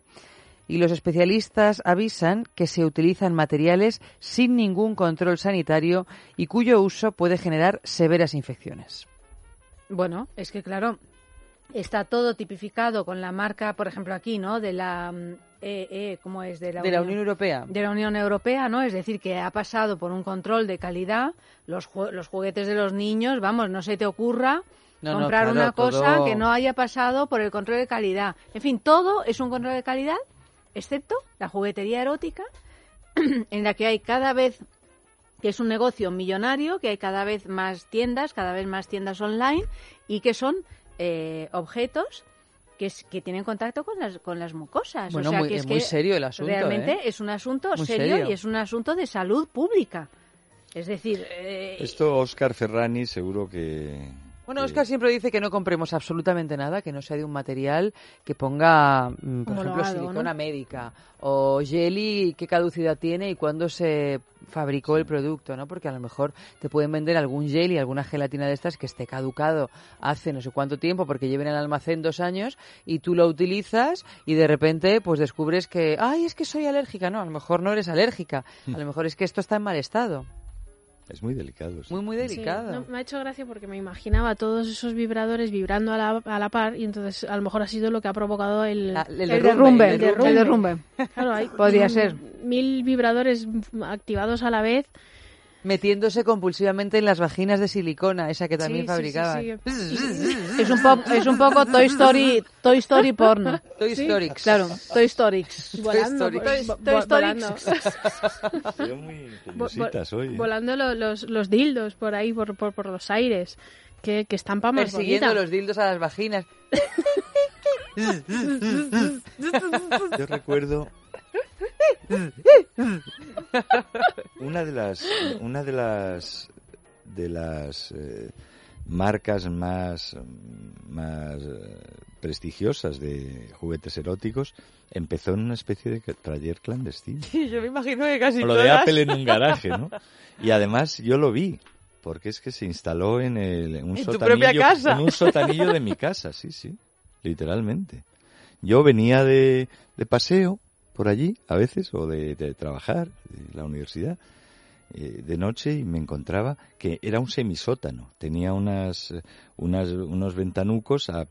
y 0.67 0.77
los 0.77 0.91
especialistas 0.91 1.81
avisan 1.85 2.45
que 2.55 2.67
se 2.67 2.85
utilizan 2.85 3.33
materiales 3.33 4.01
sin 4.19 4.55
ningún 4.55 4.95
control 4.95 5.37
sanitario 5.37 6.07
y 6.37 6.47
cuyo 6.47 6.81
uso 6.81 7.11
puede 7.11 7.37
generar 7.37 7.81
severas 7.83 8.33
infecciones. 8.33 9.07
Bueno, 9.89 10.27
es 10.37 10.51
que 10.51 10.63
claro, 10.63 10.97
está 11.73 12.05
todo 12.05 12.33
tipificado 12.35 13.03
con 13.05 13.19
la 13.21 13.31
marca, 13.31 13.73
por 13.73 13.87
ejemplo, 13.87 14.13
aquí, 14.13 14.37
¿no? 14.39 14.59
De 14.59 14.73
la. 14.73 15.11
mm, 15.11 15.33
eh, 15.63 15.87
eh, 15.91 16.17
¿Cómo 16.23 16.41
es? 16.43 16.59
De 16.59 16.73
la, 16.73 16.81
De 16.81 16.89
la 16.91 17.01
Unión 17.01 17.19
Europea. 17.19 17.65
de 17.67 17.81
la 17.81 17.91
Unión 17.91 18.15
Europea, 18.15 18.67
¿no? 18.69 18.81
Es 18.81 18.93
decir, 18.93 19.19
que 19.19 19.37
ha 19.39 19.51
pasado 19.51 19.97
por 19.97 20.11
un 20.11 20.23
control 20.23 20.65
de 20.65 20.77
calidad. 20.79 21.33
Los, 21.67 21.87
ju- 21.91 22.09
los 22.11 22.27
juguetes 22.29 22.67
de 22.67 22.73
los 22.75 22.93
niños, 22.93 23.39
vamos, 23.41 23.69
no 23.69 23.81
se 23.83 23.95
te 23.97 24.05
ocurra 24.07 24.63
No, 25.01 25.11
no, 25.13 25.19
comprar 25.19 25.43
claro, 25.43 25.51
una 25.59 25.71
cosa 25.73 26.15
todo- 26.17 26.25
que 26.25 26.35
no 26.35 26.49
haya 26.51 26.73
pasado 26.73 27.27
por 27.27 27.41
el 27.41 27.51
control 27.51 27.77
de 27.77 27.85
calidad. 27.87 28.35
En 28.55 28.61
fin, 28.61 28.79
todo 28.79 29.23
es 29.25 29.39
un 29.39 29.49
control 29.51 29.75
de 29.75 29.83
calidad, 29.83 30.17
excepto 30.75 31.15
la 31.39 31.49
juguetería 31.49 32.01
erótica, 32.01 32.43
en 33.15 33.63
la 33.63 33.73
que 33.73 33.85
hay 33.87 33.99
cada 33.99 34.33
vez 34.33 34.59
que 35.41 35.49
es 35.49 35.59
un 35.59 35.67
negocio 35.67 36.11
millonario, 36.11 36.79
que 36.79 36.89
hay 36.89 36.97
cada 36.97 37.23
vez 37.23 37.47
más 37.47 37.85
tiendas, 37.85 38.33
cada 38.33 38.53
vez 38.53 38.67
más 38.67 38.87
tiendas 38.87 39.19
online 39.21 39.63
y 40.07 40.19
que 40.19 40.33
son 40.35 40.55
eh, 40.99 41.49
objetos 41.51 42.23
que, 42.77 42.85
es- 42.85 43.03
que 43.05 43.21
tienen 43.21 43.43
contacto 43.43 43.83
con 43.83 43.97
las, 43.99 44.19
con 44.19 44.37
las 44.39 44.53
mucosas. 44.53 45.11
Bueno, 45.11 45.29
o 45.29 45.31
sea, 45.31 45.39
muy- 45.39 45.49
que 45.49 45.55
es 45.55 45.61
es 45.61 45.67
muy 45.67 45.75
que 45.77 45.81
serio 45.81 46.15
el 46.15 46.23
asunto, 46.23 46.51
Realmente 46.51 46.91
¿eh? 46.93 46.99
es 47.05 47.19
un 47.19 47.29
asunto 47.29 47.69
Muy 47.75 47.87
serio, 47.87 48.17
serio. 48.17 48.29
y 48.29 48.33
es 48.33 48.43
un 48.43 48.55
asunto 48.55 48.93
de 48.95 49.07
salud 49.07 49.47
pública. 49.47 50.07
Es 50.75 50.85
decir, 50.87 51.25
eh, 51.29 51.77
Esto 51.79 52.17
Oscar 52.17 52.53
Ferrani 52.53 53.05
seguro 53.07 53.49
que... 53.49 54.09
Bueno, 54.51 54.65
Oscar 54.65 54.85
siempre 54.85 55.09
dice 55.09 55.31
que 55.31 55.39
no 55.39 55.49
compremos 55.49 55.93
absolutamente 55.93 56.57
nada 56.57 56.81
que 56.81 56.91
no 56.91 57.01
sea 57.01 57.15
de 57.15 57.23
un 57.23 57.31
material 57.31 57.93
que 58.25 58.35
ponga, 58.35 59.09
mm, 59.09 59.43
por 59.43 59.57
ejemplo, 59.57 59.85
silicona 59.85 60.33
¿no? 60.33 60.37
médica 60.37 60.91
o 61.21 61.61
jelly, 61.63 62.35
qué 62.37 62.47
caducidad 62.47 62.97
tiene 62.97 63.29
y 63.29 63.35
cuándo 63.35 63.69
se 63.69 64.19
fabricó 64.49 64.97
el 64.97 65.05
producto, 65.05 65.55
¿no? 65.55 65.67
Porque 65.67 65.87
a 65.87 65.93
lo 65.93 66.01
mejor 66.01 66.33
te 66.59 66.67
pueden 66.67 66.91
vender 66.91 67.15
algún 67.15 67.47
jelly, 67.47 67.77
alguna 67.77 68.03
gelatina 68.03 68.45
de 68.45 68.51
estas 68.51 68.75
que 68.75 68.87
esté 68.87 69.07
caducado 69.07 69.69
hace 70.01 70.33
no 70.33 70.41
sé 70.41 70.51
cuánto 70.51 70.77
tiempo 70.77 71.05
porque 71.05 71.29
lleven 71.29 71.47
en 71.47 71.53
el 71.53 71.59
almacén 71.59 72.01
dos 72.01 72.19
años 72.19 72.57
y 72.85 72.99
tú 72.99 73.15
lo 73.15 73.27
utilizas 73.27 74.03
y 74.25 74.33
de 74.33 74.47
repente 74.47 74.99
pues 74.99 75.21
descubres 75.21 75.69
que, 75.69 75.95
ay, 75.97 76.25
es 76.25 76.35
que 76.35 76.43
soy 76.43 76.65
alérgica. 76.65 77.09
No, 77.09 77.21
a 77.21 77.25
lo 77.25 77.31
mejor 77.31 77.63
no 77.63 77.71
eres 77.71 77.87
alérgica. 77.87 78.43
A 78.67 78.77
lo 78.77 78.85
mejor 78.85 79.05
es 79.05 79.15
que 79.15 79.23
esto 79.23 79.39
está 79.39 79.55
en 79.55 79.61
mal 79.61 79.77
estado. 79.77 80.25
Es 81.11 81.21
muy 81.21 81.33
delicado. 81.33 81.83
sí. 81.83 81.93
Muy, 81.93 82.03
muy 82.03 82.17
Sí, 82.17 82.23
delicado. 82.27 82.71
no, 82.71 82.85
me 82.89 82.97
ha 82.97 83.01
hecho 83.01 83.19
gracia 83.19 83.45
porque 83.45 83.67
me 83.67 83.75
imaginaba 83.77 84.35
todos 84.35 84.67
esos 84.67 84.93
vibradores 84.93 85.51
vibrando 85.51 85.91
a 85.93 85.97
la, 85.97 86.21
a 86.23 86.39
la 86.39 86.49
par 86.49 86.75
y 86.77 86.83
entonces 86.85 87.29
a 87.29 87.35
lo 87.35 87.41
mejor 87.41 87.61
ha 87.61 87.67
sido 87.67 87.91
lo 87.91 88.01
que 88.01 88.07
ha 88.07 88.13
provocado 88.13 88.63
el... 88.65 88.93
La- 88.93 89.01
el 89.03 89.21
el 89.21 89.29
derrumbe, 89.29 89.49
derrumbe, 89.51 89.85
el 89.87 89.91
el 89.93 89.99
derrumbe. 89.99 90.33
derrumbe. 90.33 90.77
Claro, 91.13 91.33
hay 91.33 91.47
Podría 91.47 91.87
mm, 91.87 91.89
ser. 91.89 92.15
mil 92.43 92.83
vibradores 92.83 93.47
activados 93.83 94.41
a 94.43 94.49
la 94.49 94.61
vez. 94.61 94.85
Metiéndose 95.63 96.23
compulsivamente 96.23 96.97
en 96.97 97.05
las 97.05 97.19
vaginas 97.19 97.59
de 97.59 97.67
silicona, 97.67 98.31
esa 98.31 98.47
que 98.47 98.57
también 98.57 98.87
Sí, 98.87 98.87
sí, 98.87 99.11
sí, 99.11 99.13
fabricaban. 99.13 99.41
sí. 99.43 100.37
Es 100.61 100.69
un, 100.71 100.81
po- 100.81 101.11
es 101.13 101.27
un 101.27 101.37
poco 101.37 101.65
Toy 101.67 101.85
Story, 101.85 102.43
Toy 102.61 102.77
Story 102.79 103.13
porno. 103.13 103.61
Toy 103.77 103.91
Story. 103.91 104.29
Claro, 104.31 104.69
Toy 104.93 105.05
Story. 105.05 105.45
Volando, 105.83 106.31
Toy- 106.31 106.99
Story. 106.99 107.07
volando. 107.07 107.55
Muy 108.87 109.89
hoy. 110.13 110.27
¿eh? 110.27 110.37
volando 110.37 110.75
lo- 110.75 110.95
los, 110.95 111.23
los 111.29 111.49
dildos 111.49 111.93
por 111.95 112.15
ahí, 112.15 112.33
por, 112.33 112.55
por, 112.55 112.73
por 112.73 112.87
los 112.87 113.11
aires, 113.11 113.57
que, 114.01 114.25
que 114.25 114.35
están 114.35 114.61
para 114.61 114.71
más 114.71 114.85
Persiguiendo 114.85 115.27
bonita. 115.27 115.41
los 115.41 115.51
dildos 115.51 115.77
a 115.77 115.85
las 115.85 115.99
vaginas. 115.99 116.45
Yo 120.17 120.25
recuerdo 120.25 120.87
una 124.39 124.65
de 124.65 124.71
las 124.71 125.05
una 125.39 125.63
de 125.63 125.71
las 125.71 126.49
de 127.05 127.29
las 127.29 127.91
eh, 127.91 128.29
marcas 128.87 129.49
más 129.49 130.15
más 130.87 131.41
eh, 131.41 131.79
prestigiosas 132.19 132.99
de 132.99 133.49
juguetes 133.53 133.97
eróticos 133.97 134.53
empezó 134.91 135.33
en 135.33 135.41
una 135.41 135.53
especie 135.53 135.91
de 135.91 136.01
taller 136.13 136.59
clandestino. 136.59 137.21
Yo 137.33 137.61
me 137.61 137.67
imagino 137.67 138.05
que 138.05 138.19
casi 138.19 138.43
O 138.43 138.45
lo 138.45 138.55
de 138.55 138.69
Apple 138.69 139.01
en 139.01 139.11
un 139.11 139.25
garaje, 139.25 139.69
¿no? 139.69 139.89
Y 140.41 140.49
además 140.49 140.97
yo 140.97 141.19
lo 141.19 141.31
vi, 141.31 141.59
porque 142.01 142.29
es 142.29 142.41
que 142.41 142.51
se 142.51 142.65
instaló 142.65 143.21
en, 143.21 143.37
el, 143.37 143.75
en 143.75 143.91
un 143.91 143.97
En 143.97 144.05
sotanillo, 144.05 144.59
casa. 144.59 144.93
en 144.93 144.99
un 145.01 145.11
sotanillo 145.11 145.71
de 145.71 145.79
mi 145.79 145.95
casa, 145.95 146.33
sí, 146.33 146.51
sí, 146.51 146.75
literalmente. 147.21 148.03
Yo 148.61 148.81
venía 148.81 149.23
de, 149.23 149.69
de 149.97 150.05
paseo 150.07 150.57
por 150.93 151.07
allí, 151.07 151.37
a 151.47 151.55
veces, 151.55 151.93
o 151.93 152.07
de, 152.07 152.35
trabajar, 152.55 153.07
de 153.29 153.53
la 153.57 153.65
universidad, 153.65 154.17
eh, 154.93 155.23
de 155.25 155.37
noche 155.37 155.73
y 155.73 155.83
me 155.83 155.97
encontraba 155.97 156.57
que 156.77 156.99
era 157.01 157.19
un 157.19 157.29
semisótano. 157.29 158.11
Tenía 158.17 158.53
unas, 158.53 159.13
unas, 159.57 159.89
unos 159.89 160.35
ventanucos 160.35 161.09
a, 161.09 161.27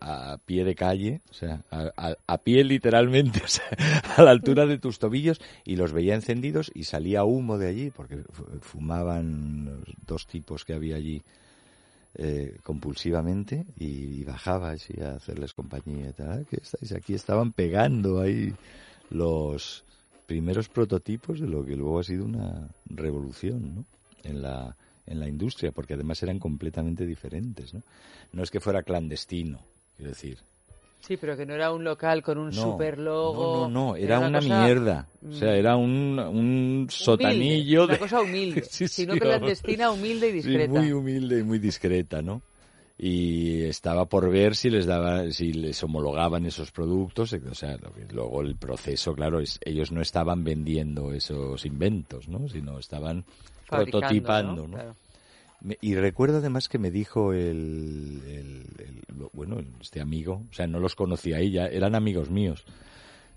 a, 0.00 0.38
pie 0.44 0.64
de 0.64 0.74
calle, 0.74 1.20
o 1.30 1.34
sea, 1.34 1.62
a, 1.70 2.14
a- 2.26 2.38
pie 2.38 2.64
literalmente, 2.64 3.40
a 4.16 4.22
la 4.22 4.30
altura 4.32 4.66
de 4.66 4.78
tus 4.78 4.98
tobillos 4.98 5.40
y 5.64 5.76
los 5.76 5.92
veía 5.92 6.14
encendidos 6.14 6.70
y 6.74 6.84
salía 6.84 7.24
humo 7.24 7.56
de 7.56 7.68
allí 7.68 7.90
porque 7.90 8.18
fu- 8.32 8.46
fumaban 8.60 9.64
los 9.66 9.78
dos 10.06 10.26
tipos 10.26 10.64
que 10.64 10.74
había 10.74 10.96
allí 10.96 11.22
eh, 12.16 12.58
compulsivamente 12.62 13.64
y, 13.78 14.22
bajaba 14.24 14.70
así 14.70 14.94
a 15.00 15.14
hacerles 15.16 15.52
compañía 15.52 16.10
y 16.10 16.12
tal. 16.12 16.28
"Ah, 16.30 16.42
¿Qué 16.48 16.56
estáis 16.62 16.92
aquí? 16.92 17.14
Estaban 17.14 17.52
pegando 17.52 18.20
ahí 18.20 18.54
los 19.10 19.84
primeros 20.26 20.68
prototipos 20.68 21.40
de 21.40 21.46
lo 21.48 21.64
que 21.64 21.76
luego 21.76 21.98
ha 21.98 22.04
sido 22.04 22.24
una 22.24 22.68
revolución 22.86 23.74
¿no? 23.74 23.84
en, 24.22 24.42
la, 24.42 24.76
en 25.06 25.20
la 25.20 25.28
industria, 25.28 25.72
porque 25.72 25.94
además 25.94 26.22
eran 26.22 26.38
completamente 26.38 27.06
diferentes. 27.06 27.74
¿no? 27.74 27.82
no 28.32 28.42
es 28.42 28.50
que 28.50 28.60
fuera 28.60 28.82
clandestino, 28.82 29.60
quiero 29.96 30.10
decir. 30.10 30.38
Sí, 31.00 31.18
pero 31.18 31.36
que 31.36 31.44
no 31.44 31.52
era 31.54 31.70
un 31.70 31.84
local 31.84 32.22
con 32.22 32.38
un 32.38 32.46
No, 32.46 32.52
super 32.62 32.98
logo. 32.98 33.68
No, 33.68 33.68
no, 33.68 33.88
no, 33.90 33.96
era, 33.96 34.20
una, 34.20 34.40
cosa 34.40 34.64
mierda. 34.64 35.06
O 35.28 35.32
sea, 35.32 35.52
mm, 35.52 35.56
era 35.56 35.76
un, 35.76 36.18
un 36.18 36.86
sotanillo 36.88 37.82
humilde, 37.82 37.86
de... 37.86 37.92
Una 37.92 37.98
cosa 37.98 38.22
humilde. 38.22 38.62
Sí, 38.70 38.88
si 38.88 39.02
sí, 39.02 39.06
no 39.06 39.14
clandestina, 39.16 39.90
humilde 39.90 40.28
y 40.28 40.30
Sí, 40.30 40.36
discreta. 40.48 40.72
muy 40.72 40.92
humilde 40.92 41.40
y 41.40 41.42
muy 41.42 41.58
discreta, 41.58 42.22
¿no? 42.22 42.40
Y 42.96 43.62
estaba 43.62 44.04
por 44.06 44.30
ver 44.30 44.54
si 44.54 44.70
les 44.70 44.86
daba, 44.86 45.28
si 45.32 45.52
les 45.52 45.82
homologaban 45.82 46.46
esos 46.46 46.70
productos, 46.70 47.32
o 47.32 47.54
sea, 47.54 47.76
luego 48.12 48.40
el 48.42 48.54
proceso, 48.56 49.14
claro, 49.14 49.40
es, 49.40 49.58
ellos 49.64 49.90
no 49.90 50.00
estaban 50.00 50.44
vendiendo 50.44 51.12
esos 51.12 51.66
inventos, 51.66 52.28
¿no? 52.28 52.48
Sino 52.48 52.78
estaban 52.78 53.24
Fabricando, 53.64 54.00
prototipando, 54.00 54.62
¿no? 54.62 54.68
¿no? 54.68 54.74
Claro. 54.74 54.96
Y 55.80 55.94
recuerdo 55.94 56.38
además 56.38 56.68
que 56.68 56.78
me 56.78 56.90
dijo 56.90 57.32
el, 57.32 58.20
el- 58.28 58.66
el- 58.78 59.28
bueno, 59.32 59.56
este 59.80 60.00
amigo, 60.00 60.42
o 60.50 60.54
sea, 60.54 60.66
no 60.68 60.78
los 60.78 60.94
conocía 60.94 61.40
ya 61.42 61.66
eran 61.66 61.94
amigos 61.96 62.30
míos. 62.30 62.64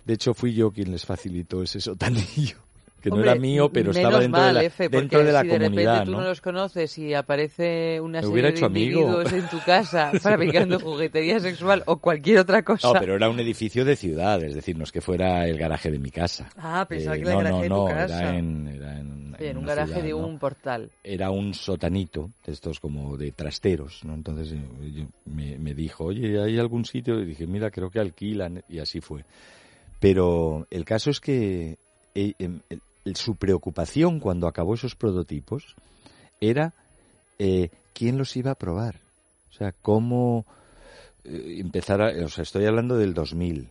De 0.05 0.13
hecho, 0.13 0.33
fui 0.33 0.53
yo 0.53 0.71
quien 0.71 0.91
les 0.91 1.05
facilitó 1.05 1.63
ese 1.63 1.79
sotanillo, 1.81 2.57
que 3.01 3.09
no 3.09 3.21
era 3.21 3.35
mío, 3.35 3.69
pero 3.71 3.91
estaba 3.91 4.19
dentro 4.19 4.41
mal, 4.41 4.47
de 4.49 4.53
la, 4.53 4.63
Efe, 4.65 4.89
dentro 4.89 5.23
de 5.23 5.31
la 5.31 5.41
si 5.41 5.47
de 5.47 5.57
comunidad, 5.59 5.93
repente 5.93 6.05
tú 6.05 6.11
no 6.17 6.21
¿no? 6.23 6.27
los 6.29 6.41
conoces 6.41 6.97
y 6.97 7.13
aparece 7.13 7.99
una 8.01 8.21
Me 8.21 8.27
serie 8.27 8.51
de 8.51 8.65
amigo. 8.65 8.99
individuos 9.01 9.33
en 9.33 9.47
tu 9.49 9.59
casa 9.65 10.11
fabricando 10.19 10.79
juguetería 10.79 11.39
sexual 11.39 11.83
o 11.85 11.97
cualquier 11.97 12.39
otra 12.39 12.63
cosa. 12.63 12.93
No, 12.93 12.99
pero 12.99 13.15
era 13.15 13.29
un 13.29 13.39
edificio 13.39 13.85
de 13.85 13.95
ciudad, 13.95 14.43
es 14.43 14.55
decir, 14.55 14.77
no 14.77 14.83
es 14.83 14.91
que 14.91 15.01
fuera 15.01 15.47
el 15.47 15.57
garaje 15.57 15.91
de 15.91 15.99
mi 15.99 16.09
casa. 16.11 16.49
Ah, 16.57 16.85
pensaba 16.89 17.15
Eh, 17.15 17.19
que 17.19 17.25
era 17.25 17.31
el 17.33 17.43
garaje 17.43 17.69
no, 17.69 17.75
de 17.75 17.81
tu 17.81 17.95
casa. 17.95 18.19
Era 18.21 18.37
en, 18.39 18.67
era 18.67 18.99
en, 18.99 19.35
Oye, 19.39 19.49
en 19.51 19.57
un 19.57 19.65
garaje 19.65 19.91
ciudad, 19.93 20.05
de 20.07 20.13
un 20.15 20.39
portal. 20.39 20.89
Era 21.03 21.29
un 21.29 21.53
sotanito, 21.53 22.31
de 22.45 22.53
estos 22.53 22.79
como 22.79 23.15
de 23.17 23.31
trasteros, 23.31 24.03
¿no? 24.03 24.15
Entonces 24.15 24.51
eh, 24.53 24.91
yo- 24.91 25.05
me, 25.25 25.57
me 25.59 25.73
dijo, 25.75 26.05
oye, 26.05 26.41
¿hay 26.41 26.57
algún 26.57 26.83
sitio? 26.85 27.19
Y 27.21 27.25
dije, 27.25 27.45
mira, 27.45 27.69
creo 27.69 27.91
que 27.91 27.99
alquilan, 27.99 28.63
y 28.67 28.79
así 28.79 28.99
fue. 29.01 29.23
Pero 29.99 30.67
el 30.69 30.85
caso 30.85 31.09
es 31.09 31.19
que 31.19 31.77
eh, 32.15 32.33
em, 32.39 32.59
su 33.15 33.35
preocupación 33.35 34.19
cuando 34.19 34.47
acabó 34.47 34.73
esos 34.75 34.95
prototipos 34.95 35.75
era 36.41 36.73
eh, 37.39 37.69
quién 37.93 38.17
los 38.17 38.35
iba 38.37 38.51
a 38.51 38.55
probar. 38.55 38.95
O 39.49 39.53
sea, 39.53 39.71
cómo 39.71 40.45
eh, 41.23 41.57
empezar 41.59 42.01
a... 42.01 42.25
O 42.25 42.29
sea, 42.29 42.43
estoy 42.43 42.65
hablando 42.65 42.97
del 42.97 43.13
2000. 43.13 43.69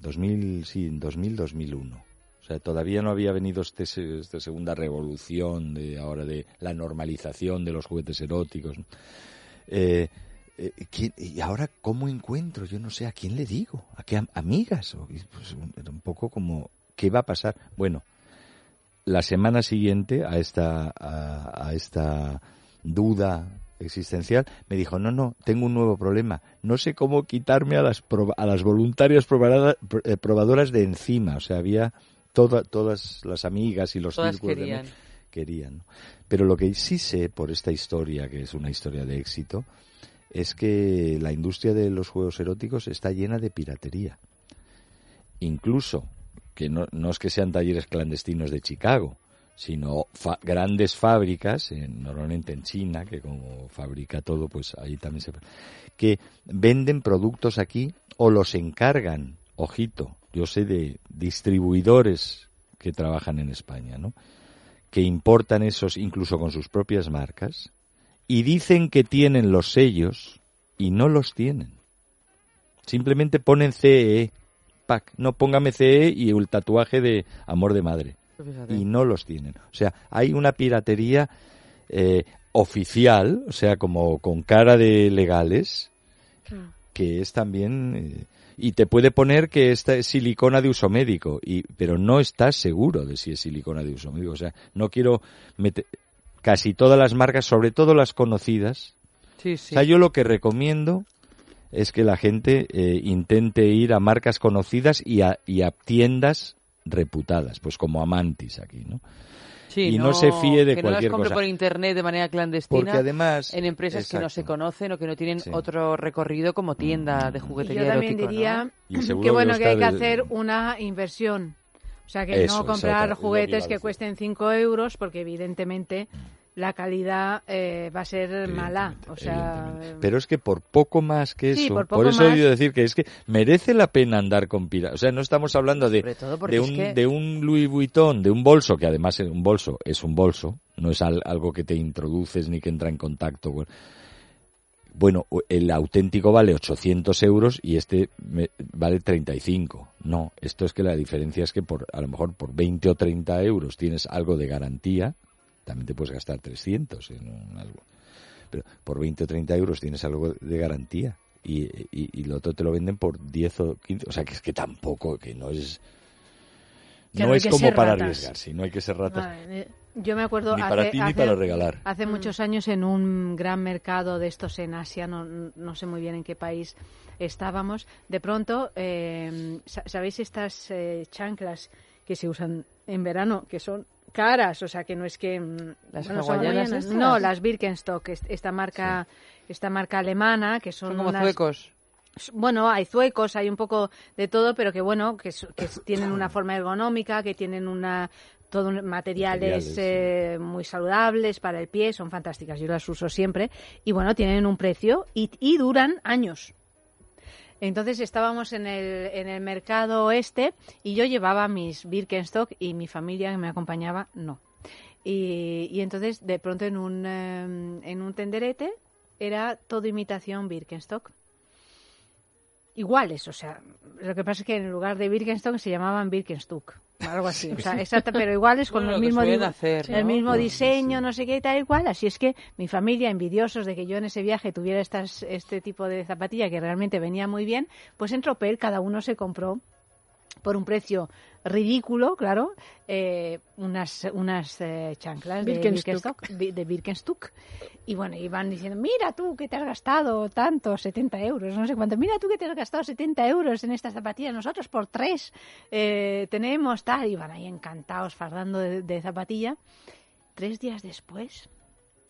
2000, 0.00 0.64
sí, 0.66 0.88
2000, 0.92 1.36
2001. 1.36 1.96
O 1.96 2.46
sea, 2.46 2.58
todavía 2.58 3.00
no 3.00 3.10
había 3.10 3.32
venido 3.32 3.62
este, 3.62 3.84
esta 3.84 4.38
segunda 4.38 4.74
revolución 4.74 5.72
de 5.72 5.98
ahora 5.98 6.24
de 6.26 6.44
la 6.60 6.74
normalización 6.74 7.64
de 7.64 7.72
los 7.72 7.86
juguetes 7.86 8.20
eróticos. 8.20 8.76
Eh, 9.66 10.08
eh, 10.58 10.70
¿quién- 10.90 11.14
y 11.16 11.40
ahora 11.40 11.70
cómo 11.80 12.06
encuentro, 12.06 12.66
yo 12.66 12.78
no 12.78 12.90
sé 12.90 13.06
a 13.06 13.12
quién 13.12 13.34
le 13.34 13.46
digo, 13.46 13.82
a 13.96 14.02
qué 14.02 14.18
am- 14.18 14.28
amigas, 14.34 14.94
pues, 15.32 15.52
un- 15.54 15.72
un 15.88 16.00
poco 16.00 16.28
como 16.28 16.70
qué 16.94 17.08
va 17.08 17.20
a 17.20 17.24
pasar. 17.24 17.56
Bueno, 17.78 18.02
la 19.04 19.22
semana 19.22 19.62
siguiente 19.62 20.24
a 20.24 20.38
esta 20.38 20.92
a, 20.98 21.68
a 21.68 21.74
esta 21.74 22.40
duda 22.82 23.60
existencial 23.80 24.46
me 24.68 24.76
dijo 24.76 24.98
no 24.98 25.10
no 25.10 25.34
tengo 25.44 25.66
un 25.66 25.74
nuevo 25.74 25.96
problema 25.98 26.40
no 26.62 26.78
sé 26.78 26.94
cómo 26.94 27.24
quitarme 27.24 27.76
a 27.76 27.82
las 27.82 28.02
a 28.36 28.46
las 28.46 28.62
voluntarias 28.62 29.26
probada- 29.26 29.76
pr- 29.80 30.00
eh, 30.04 30.16
probadoras 30.16 30.70
de 30.72 30.84
encima 30.84 31.36
o 31.36 31.40
sea 31.40 31.58
había 31.58 31.92
toda- 32.32 32.62
todas 32.62 33.20
las 33.24 33.44
amigas 33.44 33.94
y 33.96 34.00
los 34.00 34.14
Todas 34.16 34.32
círculos 34.36 34.56
querían. 34.56 34.86
querían 35.30 35.76
¿no? 35.78 35.84
pero 36.28 36.44
lo 36.46 36.56
que 36.56 36.72
sí 36.74 36.98
sé 36.98 37.28
por 37.28 37.50
esta 37.50 37.72
historia 37.72 38.28
que 38.28 38.42
es 38.42 38.54
una 38.54 38.70
historia 38.70 39.04
de 39.04 39.18
éxito 39.18 39.64
es 40.30 40.54
que 40.54 41.18
la 41.20 41.32
industria 41.32 41.74
de 41.74 41.90
los 41.90 42.08
juegos 42.08 42.40
eróticos 42.40 42.88
está 42.88 43.10
llena 43.12 43.38
de 43.38 43.50
piratería 43.50 44.18
incluso 45.40 46.04
que 46.54 46.68
no, 46.68 46.86
no 46.92 47.10
es 47.10 47.18
que 47.18 47.30
sean 47.30 47.52
talleres 47.52 47.86
clandestinos 47.86 48.50
de 48.50 48.60
Chicago, 48.60 49.16
sino 49.56 50.06
fa- 50.12 50.38
grandes 50.42 50.96
fábricas, 50.96 51.70
en- 51.72 52.02
normalmente 52.02 52.52
en 52.52 52.62
China, 52.62 53.04
que 53.04 53.20
como 53.20 53.68
fabrica 53.68 54.20
todo, 54.22 54.48
pues 54.48 54.74
ahí 54.78 54.96
también 54.96 55.20
se... 55.20 55.32
que 55.96 56.18
venden 56.44 57.02
productos 57.02 57.58
aquí 57.58 57.94
o 58.16 58.30
los 58.30 58.54
encargan, 58.54 59.36
ojito, 59.56 60.16
yo 60.32 60.46
sé 60.46 60.64
de 60.64 60.98
distribuidores 61.08 62.48
que 62.78 62.92
trabajan 62.92 63.38
en 63.38 63.50
España, 63.50 63.98
¿no? 63.98 64.12
que 64.90 65.00
importan 65.00 65.62
esos 65.64 65.96
incluso 65.96 66.38
con 66.38 66.52
sus 66.52 66.68
propias 66.68 67.10
marcas 67.10 67.70
y 68.28 68.42
dicen 68.44 68.90
que 68.90 69.02
tienen 69.02 69.50
los 69.50 69.72
sellos 69.72 70.40
y 70.78 70.90
no 70.90 71.08
los 71.08 71.34
tienen. 71.34 71.70
Simplemente 72.86 73.40
ponen 73.40 73.72
CE, 73.72 74.30
pack, 74.86 75.12
no 75.16 75.32
póngame 75.32 75.72
CE 75.72 76.12
y 76.14 76.30
el 76.30 76.48
tatuaje 76.48 77.00
de 77.00 77.24
amor 77.46 77.74
de 77.74 77.82
madre. 77.82 78.16
Fíjate. 78.36 78.74
Y 78.74 78.84
no 78.84 79.04
los 79.04 79.24
tienen. 79.24 79.54
O 79.72 79.74
sea, 79.74 79.94
hay 80.10 80.32
una 80.32 80.52
piratería 80.52 81.28
eh, 81.88 82.24
oficial, 82.52 83.44
o 83.48 83.52
sea, 83.52 83.76
como 83.76 84.18
con 84.18 84.42
cara 84.42 84.76
de 84.76 85.10
legales, 85.10 85.90
que 86.92 87.20
es 87.20 87.32
también 87.32 87.96
eh, 87.96 88.24
y 88.56 88.72
te 88.72 88.86
puede 88.86 89.10
poner 89.10 89.48
que 89.48 89.72
esta 89.72 89.94
es 89.94 90.06
silicona 90.06 90.62
de 90.62 90.68
uso 90.68 90.88
médico 90.88 91.40
y 91.42 91.62
pero 91.76 91.98
no 91.98 92.20
estás 92.20 92.56
seguro 92.56 93.04
de 93.04 93.16
si 93.16 93.32
es 93.32 93.40
silicona 93.40 93.82
de 93.82 93.92
uso 93.92 94.12
médico 94.12 94.32
o 94.32 94.36
sea 94.36 94.54
no 94.74 94.88
quiero 94.88 95.20
meter 95.56 95.86
casi 96.40 96.72
todas 96.74 96.98
las 96.98 97.14
marcas 97.14 97.44
sobre 97.44 97.72
todo 97.72 97.94
las 97.94 98.12
conocidas 98.12 98.94
Sí, 99.42 99.56
sí. 99.56 99.74
o 99.74 99.78
sea 99.78 99.82
yo 99.82 99.98
lo 99.98 100.12
que 100.12 100.22
recomiendo 100.22 101.04
es 101.74 101.92
que 101.92 102.04
la 102.04 102.16
gente 102.16 102.66
eh, 102.72 103.00
intente 103.02 103.66
ir 103.66 103.92
a 103.92 104.00
marcas 104.00 104.38
conocidas 104.38 105.02
y 105.04 105.22
a, 105.22 105.38
y 105.46 105.62
a 105.62 105.70
tiendas 105.70 106.56
reputadas 106.84 107.60
pues 107.60 107.78
como 107.78 108.02
Amantis 108.02 108.58
aquí 108.58 108.84
no 108.86 109.00
Sí, 109.68 109.88
y 109.88 109.98
no 109.98 110.12
se 110.12 110.30
fíe 110.30 110.64
de 110.64 110.76
que 110.76 110.82
cualquier 110.82 110.84
no 110.84 110.90
las 111.08 111.10
compre 111.10 111.28
cosa. 111.30 111.34
por 111.34 111.44
internet 111.44 111.96
de 111.96 112.02
manera 112.04 112.28
clandestina. 112.28 112.78
Porque 112.80 112.96
además- 112.96 113.52
En 113.54 113.64
empresas 113.64 114.08
que 114.08 114.20
no 114.20 114.28
se 114.28 114.44
conocen 114.44 114.92
o 114.92 114.98
que 114.98 115.06
no 115.08 115.16
tienen 115.16 115.40
Sí. 115.40 115.50
otro 115.52 115.96
recorrido 115.96 116.52
como 116.54 116.76
tienda 116.76 117.32
de 117.32 117.38
Y 117.38 117.40
juguetería 117.40 117.82
yo 117.82 117.88
también 117.88 118.16
diría 118.16 118.70
que 118.88 119.30
bueno 119.32 119.58
que 119.58 119.66
hay 119.66 119.76
que 119.78 119.84
hacer 119.84 120.22
una 120.28 120.76
inversión. 120.78 121.56
O 122.06 122.08
sea, 122.08 122.24
que 122.24 122.44
Eso, 122.44 122.58
no 122.58 122.66
comprar 122.66 123.14
juguetes 123.14 123.66
que 123.66 123.80
cuesten 123.80 124.14
5 124.14 124.52
euros 124.52 124.96
porque 124.96 125.22
evidentemente 125.22 126.06
la 126.56 126.72
calidad 126.72 127.42
eh, 127.48 127.90
va 127.94 128.02
a 128.02 128.04
ser 128.04 128.48
mala. 128.48 128.94
O 129.08 129.16
sea, 129.16 129.64
Evidentemente. 129.66 129.98
Pero 130.00 130.18
es 130.18 130.26
que 130.28 130.38
por 130.38 130.60
poco 130.60 131.02
más 131.02 131.34
que 131.34 131.50
eso, 131.64 131.74
por 131.96 132.06
eso 132.06 132.22
he 132.24 132.32
oído 132.32 132.50
decir 132.50 132.72
que 132.72 132.84
es 132.84 132.94
que 132.94 133.06
merece 133.26 133.74
la 133.74 133.88
pena 133.88 134.18
andar 134.18 134.46
con 134.46 134.68
piratas. 134.68 134.94
O 134.94 134.98
sea, 134.98 135.10
no 135.12 135.20
estamos 135.20 135.56
hablando 135.56 135.90
de, 135.90 136.02
de, 136.02 136.56
es 136.56 136.60
un, 136.60 136.76
que- 136.76 136.94
de 136.94 137.06
un 137.08 137.40
Louis 137.44 137.68
Vuitton, 137.68 138.22
de 138.22 138.30
un 138.30 138.44
bolso, 138.44 138.76
que 138.76 138.86
además 138.86 139.18
es 139.20 139.28
un 139.28 139.42
bolso 139.42 139.78
es 139.84 140.04
un 140.04 140.14
bolso, 140.14 140.58
no 140.76 140.90
es 140.90 141.02
al- 141.02 141.22
algo 141.24 141.52
que 141.52 141.64
te 141.64 141.74
introduces 141.74 142.48
ni 142.48 142.60
que 142.60 142.68
entra 142.68 142.88
en 142.88 142.98
contacto. 142.98 143.52
con- 143.52 143.66
Bueno, 144.96 145.26
el 145.48 145.68
auténtico 145.72 146.30
vale 146.30 146.54
800 146.54 147.20
euros 147.24 147.58
y 147.62 147.78
este 147.78 148.10
me- 148.18 148.50
vale 148.72 149.00
35. 149.00 149.88
No, 150.04 150.30
esto 150.40 150.64
es 150.66 150.72
que 150.72 150.84
la 150.84 150.94
diferencia 150.94 151.42
es 151.42 151.52
que 151.52 151.62
por 151.64 151.86
a 151.92 152.00
lo 152.00 152.06
mejor 152.06 152.32
por 152.34 152.54
20 152.54 152.90
o 152.90 152.94
30 152.94 153.42
euros 153.42 153.76
tienes 153.76 154.06
algo 154.06 154.36
de 154.36 154.46
garantía, 154.46 155.16
también 155.64 155.86
te 155.86 155.94
puedes 155.94 156.12
gastar 156.12 156.38
300 156.40 157.10
en 157.10 157.28
un 157.28 157.58
algo 157.58 157.82
pero 158.50 158.62
por 158.84 159.00
20 159.00 159.24
o 159.24 159.26
30 159.26 159.56
euros 159.56 159.80
tienes 159.80 160.04
algo 160.04 160.32
de 160.40 160.58
garantía 160.58 161.16
y, 161.42 161.64
y, 161.90 162.08
y 162.12 162.24
lo 162.24 162.36
otro 162.36 162.52
te 162.52 162.62
lo 162.62 162.70
venden 162.70 162.96
por 162.98 163.18
10 163.30 163.58
o 163.60 163.74
15, 163.76 164.06
o 164.08 164.12
sea 164.12 164.24
que 164.24 164.34
es 164.34 164.40
que 164.40 164.52
tampoco, 164.52 165.18
que 165.18 165.34
no 165.34 165.50
es 165.50 165.80
Que 167.12 167.22
no 167.24 167.34
es 167.34 167.46
como 167.46 167.72
para 167.74 167.92
ratas. 167.92 168.02
arriesgarse, 168.02 168.54
no 168.54 168.64
hay 168.64 168.70
que 168.70 168.80
ser 168.80 168.96
ratas. 168.96 169.24
Vale, 169.26 169.60
eh, 169.62 169.68
Yo 169.96 170.16
me 170.16 170.22
acuerdo 170.24 170.56
Ni 170.56 170.62
hace, 170.62 170.68
para 170.70 170.90
ti 170.90 170.98
ni 170.98 171.02
hace- 171.04 171.14
para 171.14 171.34
regalar. 171.36 171.80
hace 171.84 172.06
muchos 172.06 172.40
años 172.40 172.66
en 172.68 172.82
un 172.82 173.36
gran 173.36 173.62
mercado 173.62 174.18
de 174.18 174.26
estos 174.26 174.58
en 174.58 174.74
Asia, 174.74 175.06
no, 175.06 175.24
no 175.24 175.74
sé 175.76 175.86
muy 175.86 176.00
bien 176.00 176.16
en 176.16 176.24
qué 176.24 176.34
país 176.34 176.74
estábamos, 177.20 177.86
de 178.08 178.20
pronto, 178.20 178.72
eh, 178.74 179.60
sa- 179.66 179.84
¿sabéis 179.86 180.18
estas 180.18 180.68
eh, 180.72 181.06
chanclas 181.10 181.70
que 182.04 182.16
se 182.16 182.28
usan 182.28 182.64
en 182.88 183.04
verano, 183.04 183.46
que 183.48 183.60
son 183.60 183.86
caras? 184.14 184.62
O 184.62 184.68
sea, 184.68 184.84
que 184.84 184.96
no 184.96 185.04
es 185.04 185.18
que... 185.18 185.38
mm, 185.38 185.74
¿Las 185.92 186.08
hawaianas 186.08 186.72
estas? 186.72 186.86
No, 186.94 187.18
las 187.18 187.42
Birkenstock, 187.42 188.08
est- 188.08 188.24
esta 188.30 188.50
marca, 188.50 189.06
esta 189.46 189.68
marca 189.68 189.98
alemana, 189.98 190.58
que 190.60 190.72
son, 190.72 190.88
Son 190.90 190.96
como 190.96 191.10
unas- 191.10 191.22
zuecos. 191.22 191.70
bueno, 192.32 192.70
hay 192.70 192.86
zuecos, 192.86 193.36
hay 193.36 193.50
un 193.50 193.56
poco 193.56 193.90
de 194.16 194.28
todo, 194.28 194.54
pero 194.54 194.72
que 194.72 194.80
bueno, 194.80 195.18
que, 195.18 195.30
tienen 195.84 196.10
una 196.12 196.28
forma 196.30 196.56
ergonómica, 196.56 197.22
que 197.22 197.34
tienen 197.34 197.68
una 197.68 198.08
todo 198.50 198.68
un- 198.68 198.84
materiales, 198.86 199.66
Materiales, 199.66 199.78
eh, 199.78 200.38
muy 200.40 200.62
saludables 200.64 201.40
para 201.40 201.60
el 201.60 201.66
pie, 201.66 201.92
son 201.92 202.08
fantásticas, 202.10 202.60
yo 202.60 202.68
las 202.68 202.88
uso 202.88 203.08
siempre 203.08 203.50
y 203.84 203.90
bueno, 203.90 204.14
tienen 204.14 204.46
un 204.46 204.56
precio 204.56 205.06
y, 205.12 205.28
y 205.40 205.58
duran 205.58 206.00
años. 206.04 206.54
Entonces 207.60 208.00
estábamos 208.00 208.52
en 208.52 208.66
el, 208.66 209.10
en 209.12 209.28
el 209.28 209.40
mercado 209.40 210.10
este 210.10 210.54
y 210.82 210.94
yo 210.94 211.04
llevaba 211.04 211.48
mis 211.48 211.88
Birkenstock 211.88 212.52
y 212.58 212.74
mi 212.74 212.86
familia 212.86 213.30
que 213.30 213.38
me 213.38 213.48
acompañaba 213.48 214.08
no. 214.14 214.38
Y, 215.04 215.68
y 215.70 215.80
entonces 215.80 216.26
de 216.26 216.38
pronto 216.38 216.64
en 216.64 216.76
un, 216.76 217.04
eh, 217.06 217.42
en 217.90 218.02
un 218.02 218.14
tenderete 218.14 218.72
era 219.18 219.56
todo 219.56 219.86
imitación 219.86 220.48
Birkenstock 220.48 221.10
iguales, 222.74 223.28
o 223.28 223.32
sea, 223.32 223.60
lo 224.00 224.14
que 224.14 224.24
pasa 224.24 224.42
es 224.42 224.46
que 224.46 224.56
en 224.56 224.70
lugar 224.70 224.98
de 224.98 225.08
Birkenstock 225.08 225.58
se 225.58 225.70
llamaban 225.70 226.10
Birkenstock, 226.10 226.76
algo 227.00 227.26
así, 227.26 227.52
o 227.52 227.58
sea, 227.58 227.78
exacto, 227.78 228.12
pero 228.12 228.32
iguales 228.32 228.70
con 228.70 228.84
Bueno, 228.84 228.96
el 228.96 229.00
mismo 229.00 229.22
el 229.22 230.04
mismo 230.04 230.34
diseño, 230.34 231.00
no 231.00 231.12
sé 231.12 231.26
qué 231.26 231.40
tal 231.40 231.58
y 231.60 231.64
cual, 231.64 231.86
así 231.86 232.06
es 232.06 232.18
que 232.18 232.34
mi 232.56 232.68
familia 232.68 233.10
envidiosos 233.10 233.66
de 233.66 233.74
que 233.74 233.86
yo 233.86 233.96
en 233.96 234.04
ese 234.04 234.22
viaje 234.22 234.52
tuviera 234.52 234.80
estas 234.80 235.22
este 235.24 235.60
tipo 235.60 235.86
de 235.86 236.04
zapatilla 236.04 236.50
que 236.50 236.60
realmente 236.60 237.00
venía 237.00 237.26
muy 237.26 237.44
bien, 237.44 237.68
pues 237.96 238.12
en 238.12 238.20
Tropel 238.20 238.58
cada 238.58 238.80
uno 238.80 239.02
se 239.02 239.16
compró 239.16 239.60
por 240.42 240.56
un 240.56 240.64
precio 240.64 241.08
ridículo, 241.44 242.16
claro, 242.16 242.52
eh, 242.88 243.38
unas, 243.56 244.04
unas 244.12 244.60
eh, 244.60 244.94
chanclas 244.98 245.44
de 245.44 245.52
Birkenstock. 245.54 246.20
Birkenstock, 246.22 246.38
bi- 246.38 246.52
de 246.52 246.64
Birkenstock. 246.64 247.30
Y 247.86 247.94
bueno, 247.94 248.16
iban 248.16 248.48
diciendo, 248.48 248.80
mira 248.80 249.12
tú 249.12 249.36
que 249.36 249.46
te 249.48 249.56
has 249.56 249.64
gastado 249.64 250.28
tanto, 250.30 250.76
70 250.78 251.20
euros, 251.20 251.54
no 251.56 251.66
sé 251.66 251.76
cuánto, 251.76 251.96
mira 251.98 252.18
tú 252.18 252.28
que 252.28 252.38
te 252.38 252.46
has 252.46 252.56
gastado 252.56 252.82
70 252.82 253.28
euros 253.28 253.62
en 253.64 253.72
estas 253.72 253.92
zapatillas, 253.92 254.32
nosotros 254.32 254.68
por 254.68 254.86
tres 254.86 255.32
eh, 255.70 256.26
tenemos 256.30 256.82
tal, 256.84 257.08
y 257.10 257.16
van 257.16 257.30
ahí 257.30 257.46
encantados 257.46 258.14
fardando 258.14 258.58
de, 258.58 258.82
de 258.82 259.02
zapatilla. 259.02 259.56
Tres 260.34 260.58
días 260.58 260.82
después, 260.82 261.48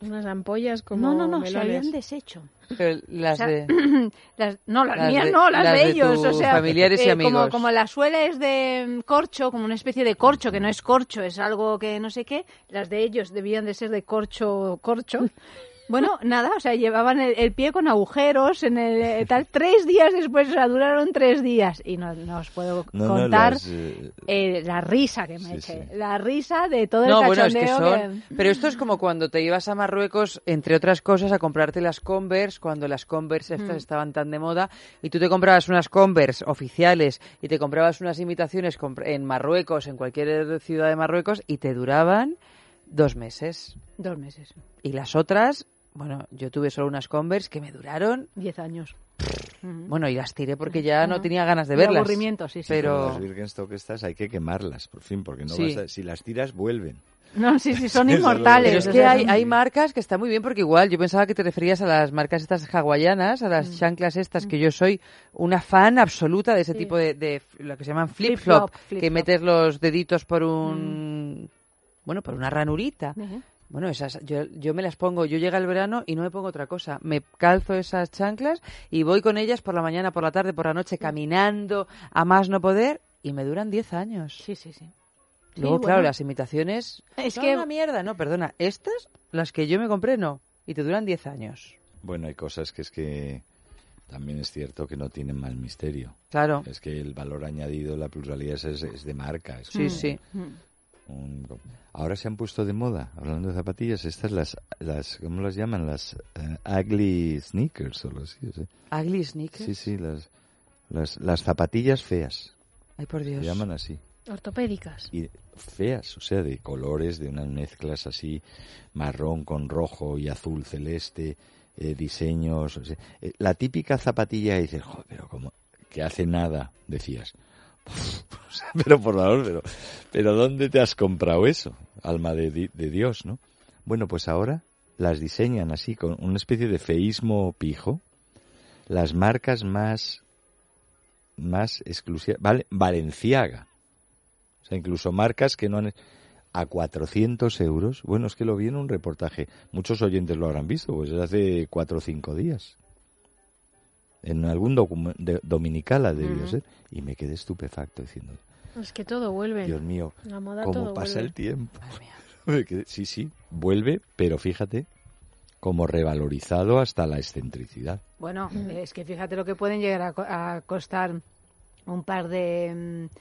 Unas 0.01 0.27
ampollas 0.27 0.83
como 0.83 1.09
no, 1.09 1.15
no, 1.15 1.29
no, 1.39 1.47
se 1.47 1.57
habían 1.57 1.91
deshecho. 1.91 2.43
Pero 2.77 3.01
las 3.09 3.35
O 3.35 3.37
sea, 3.37 3.47
de... 3.47 4.11
Las- 4.37 4.59
no, 4.67 4.85
las, 4.85 4.97
Las 4.99 5.09
mías 5.11 5.25
de- 5.27 5.31
no, 5.33 5.51
las, 5.51 5.65
las 5.65 5.73
de 5.73 5.79
de 5.85 5.91
ellos. 5.91 6.15
tus 6.23 6.27
o 6.27 6.33
sea, 6.35 6.51
familiares 6.53 7.01
eh, 7.01 7.05
Como, 7.11 7.13
amigos. 7.29 7.49
como 7.51 7.71
la 7.71 7.87
suela 7.87 8.23
es 8.25 8.39
de 8.39 8.85
mm, 8.87 9.01
corcho, 9.03 9.51
como 9.51 9.65
una 9.65 9.75
especie 9.77 10.05
de 10.05 10.15
corcho, 10.17 10.51
que 10.53 10.61
no 10.61 10.69
es 10.69 10.83
corcho, 10.83 11.23
es 11.23 11.39
algo 11.39 11.79
que 11.79 12.01
no 12.01 12.11
sé 12.11 12.25
qué, 12.25 12.45
las 12.69 12.91
de 12.91 13.03
ellos 13.03 13.33
debían 13.33 13.65
de 13.65 13.73
ser 13.75 13.91
de 13.91 14.03
corcho, 14.03 14.79
corcho. 14.83 15.21
Bueno, 15.87 16.19
nada, 16.23 16.51
o 16.57 16.61
sea, 16.61 16.75
llevaban 16.75 17.21
el, 17.21 17.35
el 17.37 17.53
pie 17.53 17.71
con 17.71 17.89
agujeros 17.89 18.63
en 18.63 18.79
el 18.79 19.03
eh, 19.03 19.27
tal 19.27 19.47
tres 19.47 19.87
días 19.87 20.13
después, 20.15 20.49
o 20.49 20.53
sea, 20.53 20.67
duraron 20.67 21.13
tres 21.13 21.43
días. 21.43 21.83
Y 21.85 21.99
no, 21.99 22.15
no 22.15 22.39
os 22.39 22.49
puedo 22.51 22.87
No, 22.93 23.05
no, 23.05 23.15
contar 23.15 23.53
las, 23.53 23.67
eh, 23.69 24.13
eh, 24.27 24.63
la 24.65 24.81
risa 24.81 25.27
que 25.27 25.35
me 25.39 25.51
Sí, 25.51 25.55
eché. 25.57 25.83
sí. 25.91 25.97
La 25.97 26.17
risa 26.17 26.69
de 26.69 26.87
todo 26.87 27.07
No, 27.07 27.21
el 27.21 27.27
bueno, 27.27 27.45
es 27.45 27.55
que 27.55 27.61
cachondeo 27.67 27.99
son... 27.99 28.23
Pero 28.35 28.51
esto 28.51 28.67
es 28.69 28.77
como 28.79 28.97
cuando 28.97 29.29
te 29.29 29.43
ibas 29.43 29.69
a 29.69 29.75
Marruecos, 29.75 30.41
entre 30.47 30.75
otras 30.75 31.03
cosas, 31.03 31.33
a 31.33 31.39
comprarte 31.39 31.83
las 31.83 32.01
Converse, 32.01 32.61
cuando 32.61 32.89
las 32.89 33.05
Converse 33.05 33.55
estas 33.57 33.75
Mm. 33.75 33.79
estaban 33.79 34.13
tan 34.15 34.31
de 34.31 34.39
moda, 34.39 34.71
y 35.03 35.11
tú 35.11 35.19
te 35.19 35.29
comprabas 35.29 35.69
unas 35.69 35.91
Converse 35.91 36.45
oficiales 36.47 37.21
y 37.43 37.49
te 37.49 37.59
comprabas 37.59 38.01
unas 38.01 38.19
imitaciones 38.21 38.79
en 39.05 39.25
Marruecos, 39.27 39.87
en 39.87 39.99
cualquier 39.99 40.61
ciudad 40.61 40.89
de 40.89 40.97
Marruecos, 40.97 41.43
y 41.47 41.59
te 41.59 41.75
duraban 41.75 42.37
dos 42.87 43.17
meses. 43.17 43.77
Dos 43.99 44.17
meses, 44.19 44.53
Y 44.83 44.93
las 44.93 45.15
otras, 45.15 45.67
bueno, 45.95 46.27
yo 46.31 46.51
tuve 46.51 46.71
solo 46.71 46.89
unas 46.89 47.09
Converse 47.09 47.49
que 47.49 47.61
me 47.61 47.71
duraron, 47.73 48.29
diez 48.35 48.59
años. 48.59 48.95
Bueno, 49.63 50.09
y 50.11 50.15
las 50.15 50.35
tiré 50.35 50.57
porque 50.59 50.83
ya 50.83 51.07
no 51.07 51.21
tenía 51.23 51.45
ganas 51.47 51.69
de 51.69 51.77
verlas. 51.77 51.99
aburrimiento, 52.01 52.49
sí, 52.49 52.63
sí. 52.63 52.69
Pero... 52.69 53.09
Las 53.09 53.21
Birkenstock 53.21 53.73
estas 53.73 54.05
hay 54.05 54.15
que 54.15 54.29
quemarlas, 54.29 54.89
por 54.89 55.01
fin, 55.01 55.25
porque 55.25 55.45
no 55.45 55.55
Sí. 55.55 55.69
vas 55.69 55.77
a- 55.85 55.89
si 55.89 56.03
las 56.03 56.23
tiras 56.23 56.53
vuelven. 56.53 56.97
No, 57.37 57.59
sí, 57.59 57.75
sí, 57.75 57.89
son 57.89 58.11
inmortales. 58.11 58.69
Pero 58.71 58.79
es 58.81 58.89
que 58.89 59.05
hay, 59.05 59.25
hay 59.27 59.45
marcas 59.47 59.93
que 59.95 60.01
están 60.01 60.21
muy 60.21 60.29
bien 60.29 60.43
porque 60.43 60.61
igual 60.61 60.91
yo 60.91 60.99
pensaba 60.99 61.27
que 61.27 61.35
te 61.35 61.43
referías 61.43 61.81
a 61.81 61.87
las 61.87 62.13
marcas 62.13 62.43
estas 62.43 62.73
hawaianas, 62.75 63.43
a 63.43 63.47
Mm. 63.47 63.51
las 63.51 63.79
chanclas 63.79 64.17
estas, 64.17 64.47
que 64.47 64.59
yo 64.59 64.71
soy 64.71 65.01
una 65.33 65.61
fan 65.63 65.99
absoluta 65.99 66.55
de 66.55 66.61
ese 66.61 66.75
tipo 66.75 66.97
de, 66.97 67.15
de 67.15 67.41
lo 67.59 67.77
que 67.79 67.85
se 67.85 67.91
llaman 67.93 68.09
Flip-flop, 68.11 68.71
que. 68.91 69.11
Mm. 69.11 69.13
metes 69.15 69.41
los 69.41 69.81
deditos 69.81 70.25
por 70.27 70.43
un... 70.43 71.49
Bueno, 72.05 72.21
por 72.21 72.35
una 72.35 72.51
ranurita. 72.51 73.15
Bueno, 73.69 73.89
esas, 73.89 74.19
yo, 74.25 74.45
yo 74.45 74.73
me 74.75 74.83
las 74.83 74.95
pongo, 74.97 75.25
yo 75.25 75.39
llega 75.39 75.59
el 75.59 75.67
verano 75.67 76.05
y 76.07 76.15
no 76.15 76.23
me 76.23 76.31
pongo 76.31 76.49
otra 76.49 76.67
cosa. 76.67 76.99
Me 77.03 77.23
calzo 77.39 77.75
esas 77.75 78.11
chanclas 78.11 78.63
y 78.91 79.03
voy 79.03 79.21
con 79.21 79.37
ellas 79.39 79.63
por 79.63 79.75
la 79.75 79.83
mañana, 79.83 80.13
por 80.13 80.23
la 80.23 80.31
tarde, 80.31 80.53
por 80.53 80.67
la 80.67 80.75
noche, 80.75 80.99
caminando 80.99 81.89
a 82.13 82.25
más 82.25 82.49
no 82.49 82.61
poder 82.61 83.01
y 83.23 83.33
me 83.33 83.45
duran 83.45 83.71
10 83.71 83.93
años. 83.95 84.37
Sí, 84.45 84.55
sí, 84.55 84.73
sí. 84.73 84.89
Luego, 85.57 85.79
Sí, 85.79 85.85
claro, 85.85 85.99
bueno. 85.99 86.09
las 86.09 86.21
imitaciones 86.21 87.03
Es 87.17 87.35
son 87.35 87.45
que- 87.45 87.55
una 87.55 87.67
mierda. 87.67 88.03
No, 88.03 88.17
perdona, 88.17 88.55
estas, 88.59 89.09
las 89.33 89.51
que 89.53 89.67
yo 89.67 89.79
me 89.81 89.89
compré, 89.89 90.17
no. 90.17 90.41
Y 90.67 90.75
te 90.75 90.83
duran 90.83 91.05
10 91.05 91.27
años. 91.27 91.75
Bueno, 92.03 92.27
hay 92.29 92.35
cosas 92.35 92.73
que 92.73 92.83
es 92.83 92.91
que 92.91 93.43
también 94.09 94.39
es 94.39 94.51
cierto 94.51 94.87
que 94.87 94.97
no 94.97 95.09
tienen 95.09 95.37
mal 95.41 95.57
misterio. 95.57 96.15
Claro. 96.31 96.63
Es 96.67 96.81
que 96.81 97.01
el 97.01 97.15
valor 97.15 97.45
añadido, 97.45 97.97
la 97.97 98.09
pluralidad 98.09 98.55
es, 98.65 98.83
es 98.83 99.05
de 99.05 99.15
marca. 99.15 99.61
es 99.61 99.69
Sí, 99.69 99.79
como 99.79 99.91
sí. 99.91 100.19
Un- 101.09 101.47
ahora 101.93 102.17
se 102.17 102.29
han 102.29 102.37
puesto 102.37 102.65
de 102.65 102.73
moda, 102.73 103.13
hablando 103.17 103.49
de 103.49 103.55
zapatillas, 103.55 104.05
estas 104.05 104.31
las, 104.33 104.57
las 104.81 105.19
¿cómo 105.19 105.41
las 105.43 105.55
llaman? 105.55 105.87
Las 105.87 106.17
eh, 106.35 106.57
ugly 106.81 107.41
sneakers 107.41 108.05
o 108.05 108.09
algo 108.09 108.23
así. 108.23 108.39
Ugly 108.91 109.25
sneakers. 109.25 109.65
Sí, 109.65 109.75
sí, 109.75 109.99
las, 109.99 110.29
las, 110.91 111.19
las 111.21 111.43
zapatillas 111.43 112.03
feas. 112.03 112.53
Ay, 112.97 113.07
por 113.07 113.23
Se 113.25 113.31
Dios. 113.31 113.45
llaman 113.45 113.71
así. 113.73 113.99
Ortopédicas. 114.31 115.09
y 115.13 115.29
feas, 115.57 116.17
o 116.17 116.21
sea, 116.21 116.43
de 116.43 116.59
colores, 116.59 117.19
de 117.19 117.29
unas 117.29 117.47
mezclas 117.47 118.07
así, 118.07 118.41
marrón 118.95 119.45
con 119.45 119.69
rojo 119.69 120.17
y 120.19 120.29
azul 120.29 120.65
celeste, 120.65 121.37
eh, 121.77 121.95
diseños, 121.95 122.77
o 122.79 122.85
sea, 122.85 122.97
eh, 123.21 123.33
la 123.39 123.53
típica 123.55 123.99
zapatilla 123.99 124.59
y 124.59 124.63
dices, 124.63 124.83
joder, 124.83 125.05
pero 125.09 125.29
como 125.29 125.53
que 125.91 126.03
hace 126.03 126.25
nada, 126.27 126.73
decías. 126.89 127.35
Pero 128.85 129.01
por 129.01 129.15
favor, 129.15 129.45
pero, 129.45 129.63
pero 130.11 130.35
¿dónde 130.35 130.69
te 130.69 130.81
has 130.81 130.95
comprado 130.95 131.47
eso? 131.47 131.77
Alma 132.03 132.35
de, 132.35 132.51
de 132.51 132.91
Dios, 132.91 133.25
¿no? 133.25 133.39
Bueno, 133.85 134.09
pues 134.09 134.29
ahora 134.29 134.65
las 134.97 135.21
diseñan 135.21 135.73
así, 135.73 135.95
con 135.97 136.17
una 136.19 136.37
especie 136.37 136.69
de 136.69 136.79
feísmo 136.79 137.53
pijo, 137.53 138.01
las 138.87 139.15
marcas 139.15 139.65
más, 139.65 140.23
más 141.37 141.83
exclusivas, 141.85 142.41
vale, 142.41 142.67
Valenciaga. 142.71 143.67
O 144.63 144.67
sea, 144.67 144.79
incluso 144.79 145.13
marcas 145.13 145.57
que 145.57 145.69
no 145.69 145.79
han... 145.79 145.93
A 146.57 146.67
400 146.67 147.61
euros. 147.63 148.03
Bueno, 148.05 148.29
es 148.29 148.37
que 148.37 148.45
lo 148.45 148.55
vi 148.55 148.69
en 148.69 148.77
un 148.77 148.89
reportaje. 148.89 149.49
Muchos 149.73 150.03
oyentes 150.03 150.37
lo 150.37 150.47
habrán 150.47 150.69
visto, 150.69 150.95
pues 150.95 151.11
hace 151.11 151.67
cuatro 151.69 151.99
o 151.99 152.01
cinco 152.01 152.33
días. 152.37 152.77
En 154.25 154.45
algún 154.47 154.75
de- 155.19 155.41
dominicala 155.43 156.13
debió 156.15 156.39
Ujú. 156.39 156.47
ser. 156.49 156.63
Y 156.91 157.03
me 157.03 157.15
quedé 157.15 157.35
estupefacto 157.35 158.03
diciendo, 158.03 158.33
Es 158.81 158.93
que 158.93 159.05
todo 159.05 159.33
vuelve. 159.33 159.67
Dios 159.67 159.83
mío, 159.83 160.13
La 160.25 160.41
moda 160.41 160.65
cómo 160.65 160.85
todo 160.85 160.95
pasa 160.95 161.15
vuelve. 161.15 161.29
el 161.29 161.33
tiempo. 161.35 161.81
Sí, 162.87 163.07
sí, 163.07 163.31
vuelve, 163.51 164.01
pero 164.17 164.37
fíjate, 164.37 164.85
como 165.61 165.87
revalorizado 165.87 166.79
hasta 166.79 167.07
la 167.07 167.17
excentricidad. 167.19 168.01
Bueno, 168.19 168.51
es 168.71 168.93
que 168.93 169.05
fíjate 169.05 169.35
lo 169.37 169.45
que 169.47 169.55
pueden 169.55 169.81
llegar 169.81 170.03
a, 170.03 170.13
co- 170.13 170.27
a 170.29 170.61
costar 170.67 171.21
un 171.87 172.03
par 172.05 172.29
de... 172.29 173.09
mm, 173.11 173.17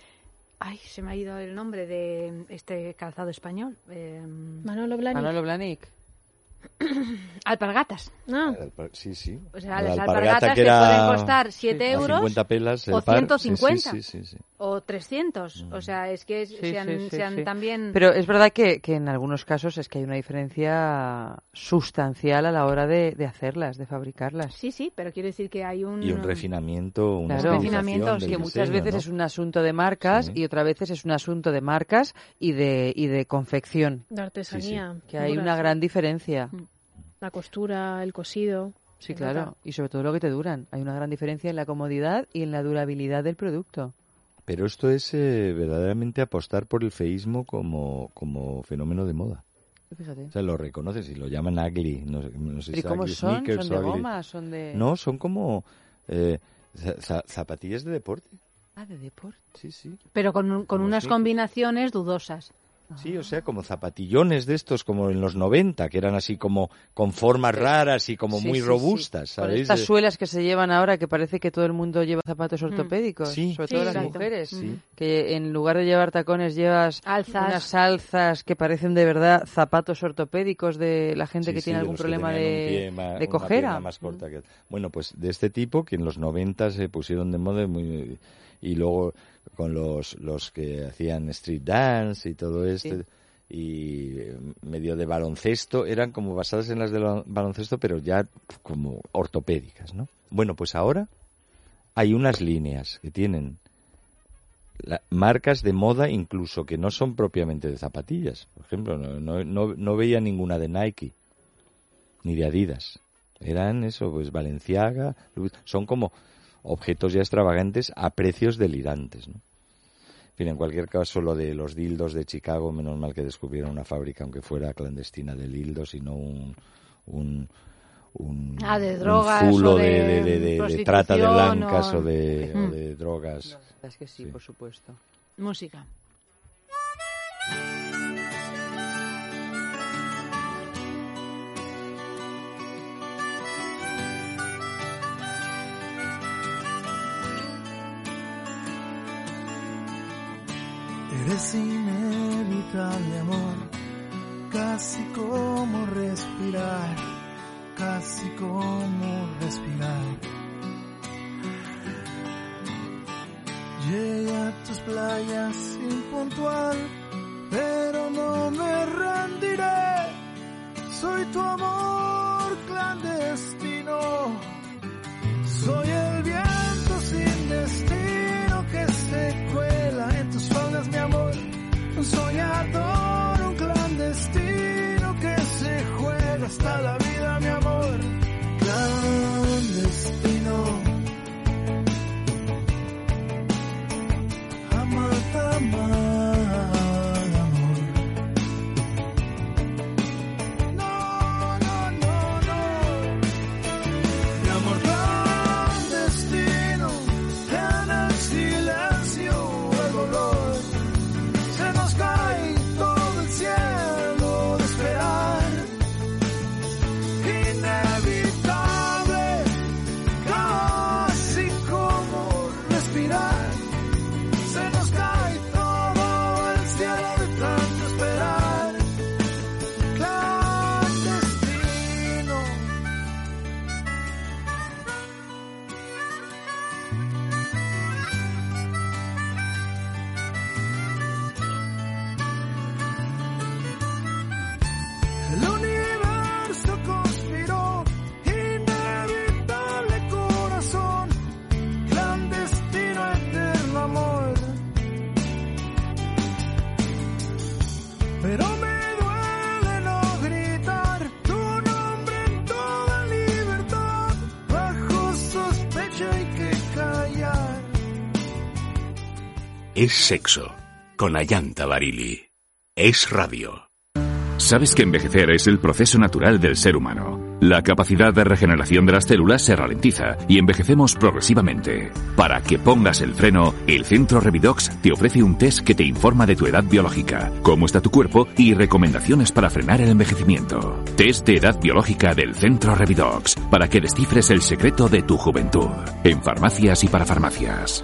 Ay, 0.59 0.77
se 0.77 1.01
me 1.01 1.11
ha 1.11 1.15
ido 1.15 1.37
el 1.39 1.55
nombre 1.55 1.85
de 1.87 2.45
este 2.49 2.93
calzado 2.95 3.29
español. 3.29 3.75
eh, 3.89 4.21
Manolo 4.63 4.97
Blahnik. 4.97 5.21
Manolo 5.23 5.41
Blahnik. 5.41 5.87
alpargatas. 7.45 8.11
Ah, 8.31 8.53
Sí, 8.91 9.15
sí. 9.15 9.39
O 9.53 9.59
sea, 9.59 9.81
La 9.81 9.81
las 9.81 9.99
alpargata 9.99 10.03
alpargatas 10.03 10.55
que 10.55 10.63
te 10.63 10.69
pueden 10.69 11.07
costar 11.17 11.51
7 11.51 11.83
a 11.85 11.91
euros 11.91 12.17
50 12.19 12.47
pelas 12.47 12.87
el 12.87 12.93
o 12.95 13.01
par. 13.01 13.17
Sí, 13.19 13.23
sí, 13.23 13.55
150. 13.55 13.91
Sí, 13.91 14.03
sí, 14.03 14.25
sí. 14.25 14.37
o 14.57 14.81
300. 14.81 15.65
O 15.71 15.81
sea, 15.81 16.09
es 16.11 16.25
que 16.25 16.45
Sí, 16.45 16.57
sean, 16.61 16.87
sí, 16.87 16.97
sí, 16.99 17.09
sean 17.09 17.35
sí. 17.37 17.43
también... 17.43 17.91
Pero 17.93 18.11
es 18.13 18.25
verdad 18.27 18.51
que, 18.51 18.79
que 18.79 18.95
en 18.95 19.09
algunos 19.09 19.45
casos 19.45 19.77
es 19.77 19.89
que 19.89 19.97
hay 19.99 20.03
una 20.05 20.15
diferencia 20.15 21.37
sustancial 21.53 22.45
a 22.45 22.51
la 22.51 22.65
hora 22.65 22.87
de, 22.87 23.11
de 23.11 23.25
hacerlas, 23.25 23.77
de 23.77 23.85
fabricarlas. 23.85 24.53
Sí, 24.55 24.71
sí, 24.71 24.91
pero 24.95 25.11
quiero 25.11 25.27
decir 25.27 25.49
que 25.49 25.63
hay 25.63 25.83
un... 25.83 26.01
Y 26.03 26.11
un 26.11 26.23
refinamiento, 26.23 27.17
una 27.17 27.37
Claro. 27.37 27.57
Refinamiento, 27.57 28.17
del 28.17 28.29
que 28.29 28.37
muchas 28.37 28.53
diseño, 28.69 28.73
veces 28.73 28.93
¿no? 28.93 28.99
es 28.99 29.07
un 29.07 29.21
asunto 29.21 29.61
de 29.61 29.73
marcas 29.73 30.25
Sí. 30.27 30.31
y 30.35 30.45
otras 30.45 30.63
veces 30.65 30.89
es 30.91 31.05
un 31.05 31.11
asunto 31.11 31.51
de 31.51 31.61
marcas 31.61 32.13
y 32.39 32.51
de, 32.53 32.93
y 32.95 33.07
de 33.07 33.25
confección. 33.25 34.05
de 34.09 34.21
artesanía. 34.21 34.95
Que 35.07 35.17
hay 35.17 35.37
una 35.37 35.55
gran 35.55 35.79
diferencia. 35.79 36.49
La 37.23 37.31
costura, 37.31 38.03
el 38.03 38.11
cosido. 38.11 38.73
Sí, 38.99 39.13
claro. 39.15 39.45
nota. 39.45 39.57
Y 39.63 39.71
sobre 39.71 39.87
todo 39.87 40.03
lo 40.03 40.11
que 40.11 40.19
te 40.19 40.29
duran. 40.29 40.67
Hay 40.71 40.81
una 40.81 40.93
gran 40.93 41.09
diferencia 41.09 41.49
en 41.49 41.55
la 41.55 41.65
comodidad 41.65 42.27
y 42.33 42.41
en 42.43 42.51
la 42.51 42.61
durabilidad 42.61 43.23
del 43.23 43.37
producto. 43.37 43.93
Pero 44.43 44.65
esto 44.65 44.89
es 44.89 45.13
eh, 45.13 45.53
verdaderamente 45.57 46.19
apostar 46.21 46.65
por 46.67 46.83
el 46.83 46.91
feísmo 46.91 47.45
como, 47.45 48.11
como 48.13 48.61
fenómeno 48.63 49.05
de 49.05 49.13
moda. 49.13 49.45
Fíjate. 49.97 50.25
O 50.25 50.31
sea, 50.31 50.41
lo 50.41 50.57
reconoces 50.57 51.07
y 51.09 51.15
lo 51.15 51.27
llaman 51.29 51.57
ugly. 51.59 52.03
No, 52.05 52.23
sé- 52.23 52.31
no 52.37 52.61
sé 52.61 52.71
¿Pero 52.71 52.81
si 52.81 52.87
¿y 52.87 52.89
cómo 52.89 53.01
ugly 53.03 53.13
son? 53.15 53.35
sneakers 53.37 53.67
¿Son 53.67 53.69
de 53.77 53.81
ugly- 53.81 53.91
goma? 53.93 54.23
¿Son 54.23 54.51
de...? 54.51 54.73
No, 54.75 54.95
son 54.97 55.17
como 55.17 55.63
eh, 56.09 56.39
za- 56.75 56.99
za- 56.99 57.23
zapatillas 57.25 57.85
de 57.85 57.91
deporte. 57.91 58.27
Ah, 58.75 58.85
de 58.85 58.97
deporte. 58.97 59.37
Sí, 59.53 59.71
sí. 59.71 59.95
Pero 60.11 60.33
con, 60.33 60.65
con 60.65 60.81
unas 60.81 61.03
sneakers. 61.03 61.07
combinaciones 61.07 61.91
dudosas. 61.93 62.51
Sí, 63.01 63.17
o 63.17 63.23
sea, 63.23 63.41
como 63.41 63.63
zapatillones 63.63 64.45
de 64.45 64.53
estos, 64.53 64.83
como 64.83 65.09
en 65.09 65.19
los 65.19 65.35
90, 65.35 65.89
que 65.89 65.97
eran 65.97 66.13
así 66.15 66.37
como 66.37 66.69
con 66.93 67.11
formas 67.11 67.55
raras 67.55 68.07
y 68.09 68.17
como 68.17 68.39
Sí, 68.39 68.47
muy 68.47 68.57
sí, 68.59 68.61
sí. 68.63 68.67
robustas, 68.67 69.37
estas 69.37 69.79
suelas 69.79 70.17
que 70.17 70.27
se 70.27 70.43
llevan 70.43 70.69
ahora, 70.69 70.97
que 70.99 71.07
parece 71.07 71.39
que 71.39 71.49
todo 71.49 71.65
el 71.65 71.73
mundo 71.73 72.03
lleva 72.03 72.21
zapatos 72.25 72.61
ortopédicos, 72.61 73.29
Sí. 73.29 73.55
sobre 73.55 73.67
Sí, 73.67 73.75
todo 73.75 73.85
las 73.85 73.95
mujeres, 74.03 74.49
Sí. 74.49 74.77
que 74.95 75.35
en 75.35 75.51
lugar 75.53 75.77
de 75.77 75.85
llevar 75.85 76.11
tacones 76.11 76.53
llevas 76.55 77.01
Alzas. 77.05 77.47
unas 77.47 77.73
alzas 77.73 78.43
que 78.43 78.55
parecen 78.55 78.93
de 78.93 79.05
verdad 79.05 79.43
zapatos 79.47 80.03
ortopédicos 80.03 80.77
de 80.77 81.15
la 81.15 81.25
gente 81.25 81.47
Sí, 81.51 81.55
que 81.55 81.61
sí, 81.61 81.65
tiene 81.65 81.79
algún 81.79 81.95
problema 81.95 82.31
de, 82.31 82.91
de 83.19 83.27
cojera. 83.27 83.79
más 83.79 83.97
corta 83.97 84.29
que- 84.29 84.43
Bueno, 84.69 84.89
pues 84.91 85.13
de 85.17 85.29
este 85.29 85.49
tipo 85.49 85.83
que 85.83 85.95
en 85.95 86.05
los 86.05 86.17
90 86.19 86.69
se 86.69 86.89
pusieron 86.89 87.31
de 87.31 87.37
moda 87.39 87.65
muy, 87.65 88.19
y 88.61 88.75
luego 88.75 89.13
con 89.55 89.73
los, 89.73 90.15
los 90.19 90.51
que 90.51 90.85
hacían 90.85 91.29
street 91.29 91.61
dance 91.63 92.29
y 92.29 92.33
todo 92.35 92.65
esto 92.65 92.95
Sí. 92.95 93.03
y 93.49 94.19
eh, 94.19 94.37
medio 94.61 94.95
de 94.95 95.05
baloncesto, 95.05 95.85
eran 95.85 96.11
como 96.11 96.33
basadas 96.35 96.69
en 96.69 96.79
las 96.79 96.91
del 96.91 97.03
ba- 97.03 97.23
baloncesto 97.25 97.77
pero 97.77 97.99
ya 97.99 98.27
como 98.63 99.01
ortopédicas, 99.11 99.93
¿no? 99.93 100.07
Bueno, 100.29 100.55
pues 100.55 100.73
ahora 100.75 101.07
hay 101.95 102.13
unas 102.13 102.41
líneas 102.41 102.99
que 103.01 103.11
tienen 103.11 103.57
la- 104.79 105.01
marcas 105.11 105.61
de 105.61 105.73
moda 105.73 106.09
incluso 106.09 106.65
que 106.65 106.77
no 106.77 106.89
son 106.89 107.15
propiamente 107.15 107.69
de 107.69 107.77
zapatillas. 107.77 108.47
Por 108.55 108.65
ejemplo, 108.65 108.97
no, 108.97 109.19
no, 109.19 109.43
no, 109.43 109.75
no 109.75 109.95
veía 109.95 110.19
ninguna 110.19 110.57
de 110.57 110.67
Nike 110.69 111.11
ni 112.23 112.35
de 112.35 112.45
Adidas. 112.45 112.99
Eran 113.39 113.83
eso, 113.83 114.09
pues 114.11 114.31
Valenciaga, 114.31 115.15
son 115.65 115.85
como 115.85 116.11
objetos 116.63 117.13
ya 117.13 117.19
extravagantes 117.21 117.91
a 117.95 118.09
precios 118.09 118.57
delirantes, 118.57 119.27
¿no? 119.27 119.35
En 119.35 120.37
fin, 120.37 120.47
en 120.47 120.57
cualquier 120.57 120.87
caso, 120.89 121.21
lo 121.21 121.35
de 121.35 121.53
los 121.53 121.75
dildos 121.75 122.13
de 122.13 122.25
Chicago, 122.25 122.71
menos 122.71 122.97
mal 122.97 123.13
que 123.13 123.21
descubrieron 123.23 123.69
una 123.69 123.83
fábrica, 123.85 124.23
aunque 124.23 124.41
fuera 124.41 124.73
clandestina 124.73 125.35
de 125.35 125.47
dildos 125.47 125.93
y 125.93 126.01
no 126.01 126.13
un, 126.15 126.55
un, 127.05 127.47
un, 128.15 128.57
Ah, 128.63 128.79
de 128.79 128.93
un 128.95 128.99
drogas 128.99 129.47
zulo 129.53 129.73
o 129.73 129.77
de, 129.77 129.83
de 129.83 129.91
de- 129.91 130.23
de- 130.23 130.23
de- 130.23 130.39
de 130.39 130.57
prostitución 130.57 130.85
trata 130.85 131.15
de 131.17 131.21
blancas 131.27 131.93
o- 131.93 131.97
o 131.97 132.01
de, 132.01 132.51
o 132.55 132.57
Mm. 132.57 132.71
de 132.71 132.95
drogas. 132.95 133.57
Es 133.83 133.95
que 133.97 134.07
sí, 134.07 134.25
por 134.25 134.41
supuesto. 134.41 134.95
Música. 135.37 135.85
Eres 151.25 151.55
inevitable, 151.55 153.19
amor, 153.19 153.55
casi 154.51 155.01
como 155.15 155.85
respirar, 155.85 156.95
casi 157.77 158.27
como 158.31 159.29
respirar. 159.39 160.03
Llegué 163.87 164.35
a 164.35 164.63
tus 164.65 164.79
playas 164.79 165.55
impuntual, 165.89 166.77
pero 167.49 168.09
no 168.09 168.51
me 168.51 168.85
rendiré. 168.85 169.93
Soy 170.91 171.23
tu 171.27 171.39
amor 171.39 172.57
clandestino. 172.67 173.99
Soy 175.45 175.87
el 175.89 176.23
viento 176.23 176.99
sin 176.99 177.49
destino 177.49 178.02
Un 182.03 182.09
soñador, 182.09 183.41
un 183.47 183.55
clandestino 183.55 185.15
que 185.21 185.37
se 185.57 185.85
juega 185.97 186.45
hasta 186.45 186.81
la 186.81 186.97
vida, 186.97 187.02
Es 269.75 269.93
sexo. 269.93 270.53
Con 270.95 271.15
Ayanta 271.15 271.65
Barili. 271.65 272.27
Es 272.75 273.09
radio. 273.09 273.69
Sabes 274.37 274.75
que 274.75 274.83
envejecer 274.83 275.31
es 275.31 275.47
el 275.47 275.57
proceso 275.57 275.97
natural 275.97 276.39
del 276.39 276.57
ser 276.57 276.75
humano. 276.75 277.37
La 277.41 277.63
capacidad 277.63 278.13
de 278.13 278.23
regeneración 278.23 278.85
de 278.85 278.91
las 278.91 279.05
células 279.05 279.43
se 279.43 279.55
ralentiza 279.55 280.17
y 280.27 280.37
envejecemos 280.37 280.93
progresivamente. 280.93 281.91
Para 282.15 282.41
que 282.41 282.59
pongas 282.59 283.01
el 283.01 283.15
freno, 283.15 283.55
el 283.65 283.83
Centro 283.83 284.19
Revidox 284.19 284.69
te 284.79 284.91
ofrece 284.91 285.23
un 285.23 285.39
test 285.39 285.61
que 285.61 285.73
te 285.73 285.83
informa 285.83 286.27
de 286.27 286.35
tu 286.35 286.45
edad 286.45 286.63
biológica, 286.63 287.31
cómo 287.41 287.65
está 287.65 287.81
tu 287.81 287.89
cuerpo 287.89 288.27
y 288.37 288.53
recomendaciones 288.53 289.31
para 289.31 289.49
frenar 289.49 289.81
el 289.81 289.89
envejecimiento. 289.89 290.83
Test 290.95 291.25
de 291.25 291.37
edad 291.37 291.59
biológica 291.59 292.13
del 292.13 292.35
Centro 292.35 292.75
Revidox 292.75 293.37
para 293.49 293.67
que 293.67 293.81
descifres 293.81 294.29
el 294.29 294.43
secreto 294.43 294.87
de 294.87 295.01
tu 295.01 295.17
juventud. 295.17 295.71
En 296.03 296.21
farmacias 296.21 296.83
y 296.83 296.87
para 296.89 297.05
farmacias. 297.05 297.83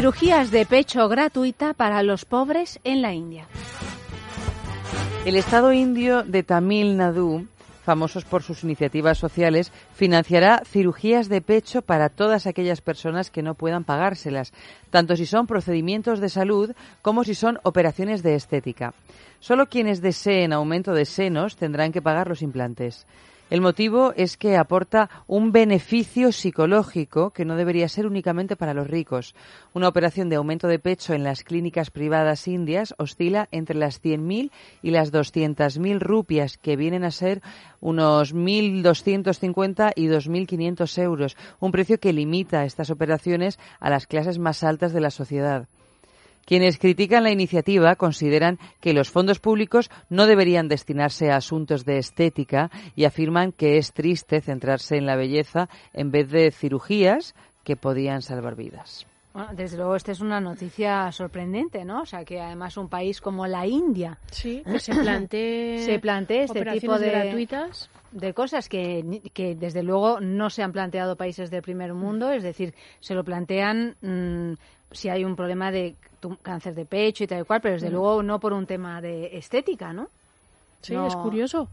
Cirugías 0.00 0.50
de 0.50 0.64
pecho 0.64 1.10
gratuita 1.10 1.74
para 1.74 2.02
los 2.02 2.24
pobres 2.24 2.80
en 2.84 3.02
la 3.02 3.12
India. 3.12 3.46
El 5.26 5.36
Estado 5.36 5.74
indio 5.74 6.22
de 6.22 6.42
Tamil 6.42 6.96
Nadu, 6.96 7.46
famosos 7.84 8.24
por 8.24 8.42
sus 8.42 8.64
iniciativas 8.64 9.18
sociales, 9.18 9.70
financiará 9.92 10.62
cirugías 10.64 11.28
de 11.28 11.42
pecho 11.42 11.82
para 11.82 12.08
todas 12.08 12.46
aquellas 12.46 12.80
personas 12.80 13.30
que 13.30 13.42
no 13.42 13.56
puedan 13.56 13.84
pagárselas, 13.84 14.54
tanto 14.88 15.16
si 15.16 15.26
son 15.26 15.46
procedimientos 15.46 16.18
de 16.18 16.30
salud 16.30 16.72
como 17.02 17.22
si 17.22 17.34
son 17.34 17.58
operaciones 17.62 18.22
de 18.22 18.36
estética. 18.36 18.94
Solo 19.38 19.66
quienes 19.66 20.00
deseen 20.00 20.54
aumento 20.54 20.94
de 20.94 21.04
senos 21.04 21.56
tendrán 21.56 21.92
que 21.92 22.00
pagar 22.00 22.26
los 22.26 22.40
implantes. 22.40 23.06
El 23.50 23.62
motivo 23.62 24.12
es 24.14 24.36
que 24.36 24.56
aporta 24.56 25.10
un 25.26 25.50
beneficio 25.50 26.30
psicológico 26.30 27.30
que 27.30 27.44
no 27.44 27.56
debería 27.56 27.88
ser 27.88 28.06
únicamente 28.06 28.54
para 28.54 28.74
los 28.74 28.86
ricos. 28.86 29.34
Una 29.74 29.88
operación 29.88 30.28
de 30.28 30.36
aumento 30.36 30.68
de 30.68 30.78
pecho 30.78 31.14
en 31.14 31.24
las 31.24 31.42
clínicas 31.42 31.90
privadas 31.90 32.46
indias 32.46 32.94
oscila 32.96 33.48
entre 33.50 33.76
las 33.76 34.00
100.000 34.00 34.52
y 34.84 34.90
las 34.92 35.12
200.000 35.12 35.98
rupias, 35.98 36.58
que 36.58 36.76
vienen 36.76 37.02
a 37.02 37.10
ser 37.10 37.42
unos 37.80 38.36
1.250 38.36 39.94
y 39.96 40.06
2.500 40.06 41.02
euros, 41.02 41.36
un 41.58 41.72
precio 41.72 41.98
que 41.98 42.12
limita 42.12 42.64
estas 42.64 42.90
operaciones 42.90 43.58
a 43.80 43.90
las 43.90 44.06
clases 44.06 44.38
más 44.38 44.62
altas 44.62 44.92
de 44.92 45.00
la 45.00 45.10
sociedad. 45.10 45.66
Quienes 46.44 46.78
critican 46.78 47.22
la 47.22 47.30
iniciativa 47.30 47.94
consideran 47.96 48.58
que 48.80 48.92
los 48.92 49.10
fondos 49.10 49.38
públicos 49.38 49.90
no 50.08 50.26
deberían 50.26 50.68
destinarse 50.68 51.30
a 51.30 51.36
asuntos 51.36 51.84
de 51.84 51.98
estética 51.98 52.70
y 52.96 53.04
afirman 53.04 53.52
que 53.52 53.76
es 53.78 53.92
triste 53.92 54.40
centrarse 54.40 54.96
en 54.96 55.06
la 55.06 55.16
belleza 55.16 55.68
en 55.92 56.10
vez 56.10 56.28
de 56.30 56.50
cirugías 56.50 57.34
que 57.62 57.76
podían 57.76 58.22
salvar 58.22 58.56
vidas. 58.56 59.06
Bueno, 59.32 59.50
desde 59.54 59.76
luego, 59.76 59.94
esta 59.94 60.10
es 60.10 60.20
una 60.20 60.40
noticia 60.40 61.12
sorprendente, 61.12 61.84
¿no? 61.84 62.02
O 62.02 62.06
sea, 62.06 62.24
que 62.24 62.40
además 62.40 62.76
un 62.76 62.88
país 62.88 63.20
como 63.20 63.46
la 63.46 63.64
India 63.64 64.18
Sí, 64.32 64.64
que 64.64 64.80
se 64.80 64.92
plantee, 64.92 65.78
se 65.84 66.00
plantee 66.00 66.42
este 66.44 66.58
tipo 66.64 66.94
operaciones 66.94 67.00
de 67.00 67.10
gratuitas. 67.10 67.90
de 68.10 68.34
cosas 68.34 68.68
que, 68.68 69.04
ni- 69.04 69.20
que 69.20 69.54
desde 69.54 69.84
luego 69.84 70.18
no 70.18 70.50
se 70.50 70.64
han 70.64 70.72
planteado 70.72 71.14
países 71.14 71.48
del 71.48 71.62
primer 71.62 71.94
mundo, 71.94 72.32
es 72.32 72.42
decir, 72.42 72.74
se 72.98 73.14
lo 73.14 73.22
plantean 73.22 73.94
mm, 74.02 74.54
si 74.90 75.08
hay 75.08 75.24
un 75.24 75.36
problema 75.36 75.70
de 75.70 75.94
tu- 76.20 76.36
cáncer 76.36 76.74
de 76.74 76.84
pecho 76.84 77.24
y 77.24 77.26
tal 77.26 77.42
y 77.42 77.44
cual, 77.44 77.60
pero 77.60 77.74
desde 77.74 77.88
Mm. 77.90 77.92
luego 77.92 78.22
no 78.22 78.38
por 78.40 78.52
un 78.52 78.66
tema 78.66 79.00
de 79.00 79.36
estética, 79.38 79.92
¿no? 79.92 80.08
Sí, 80.82 80.94
No- 80.94 81.06
es 81.06 81.16
curioso. 81.16 81.68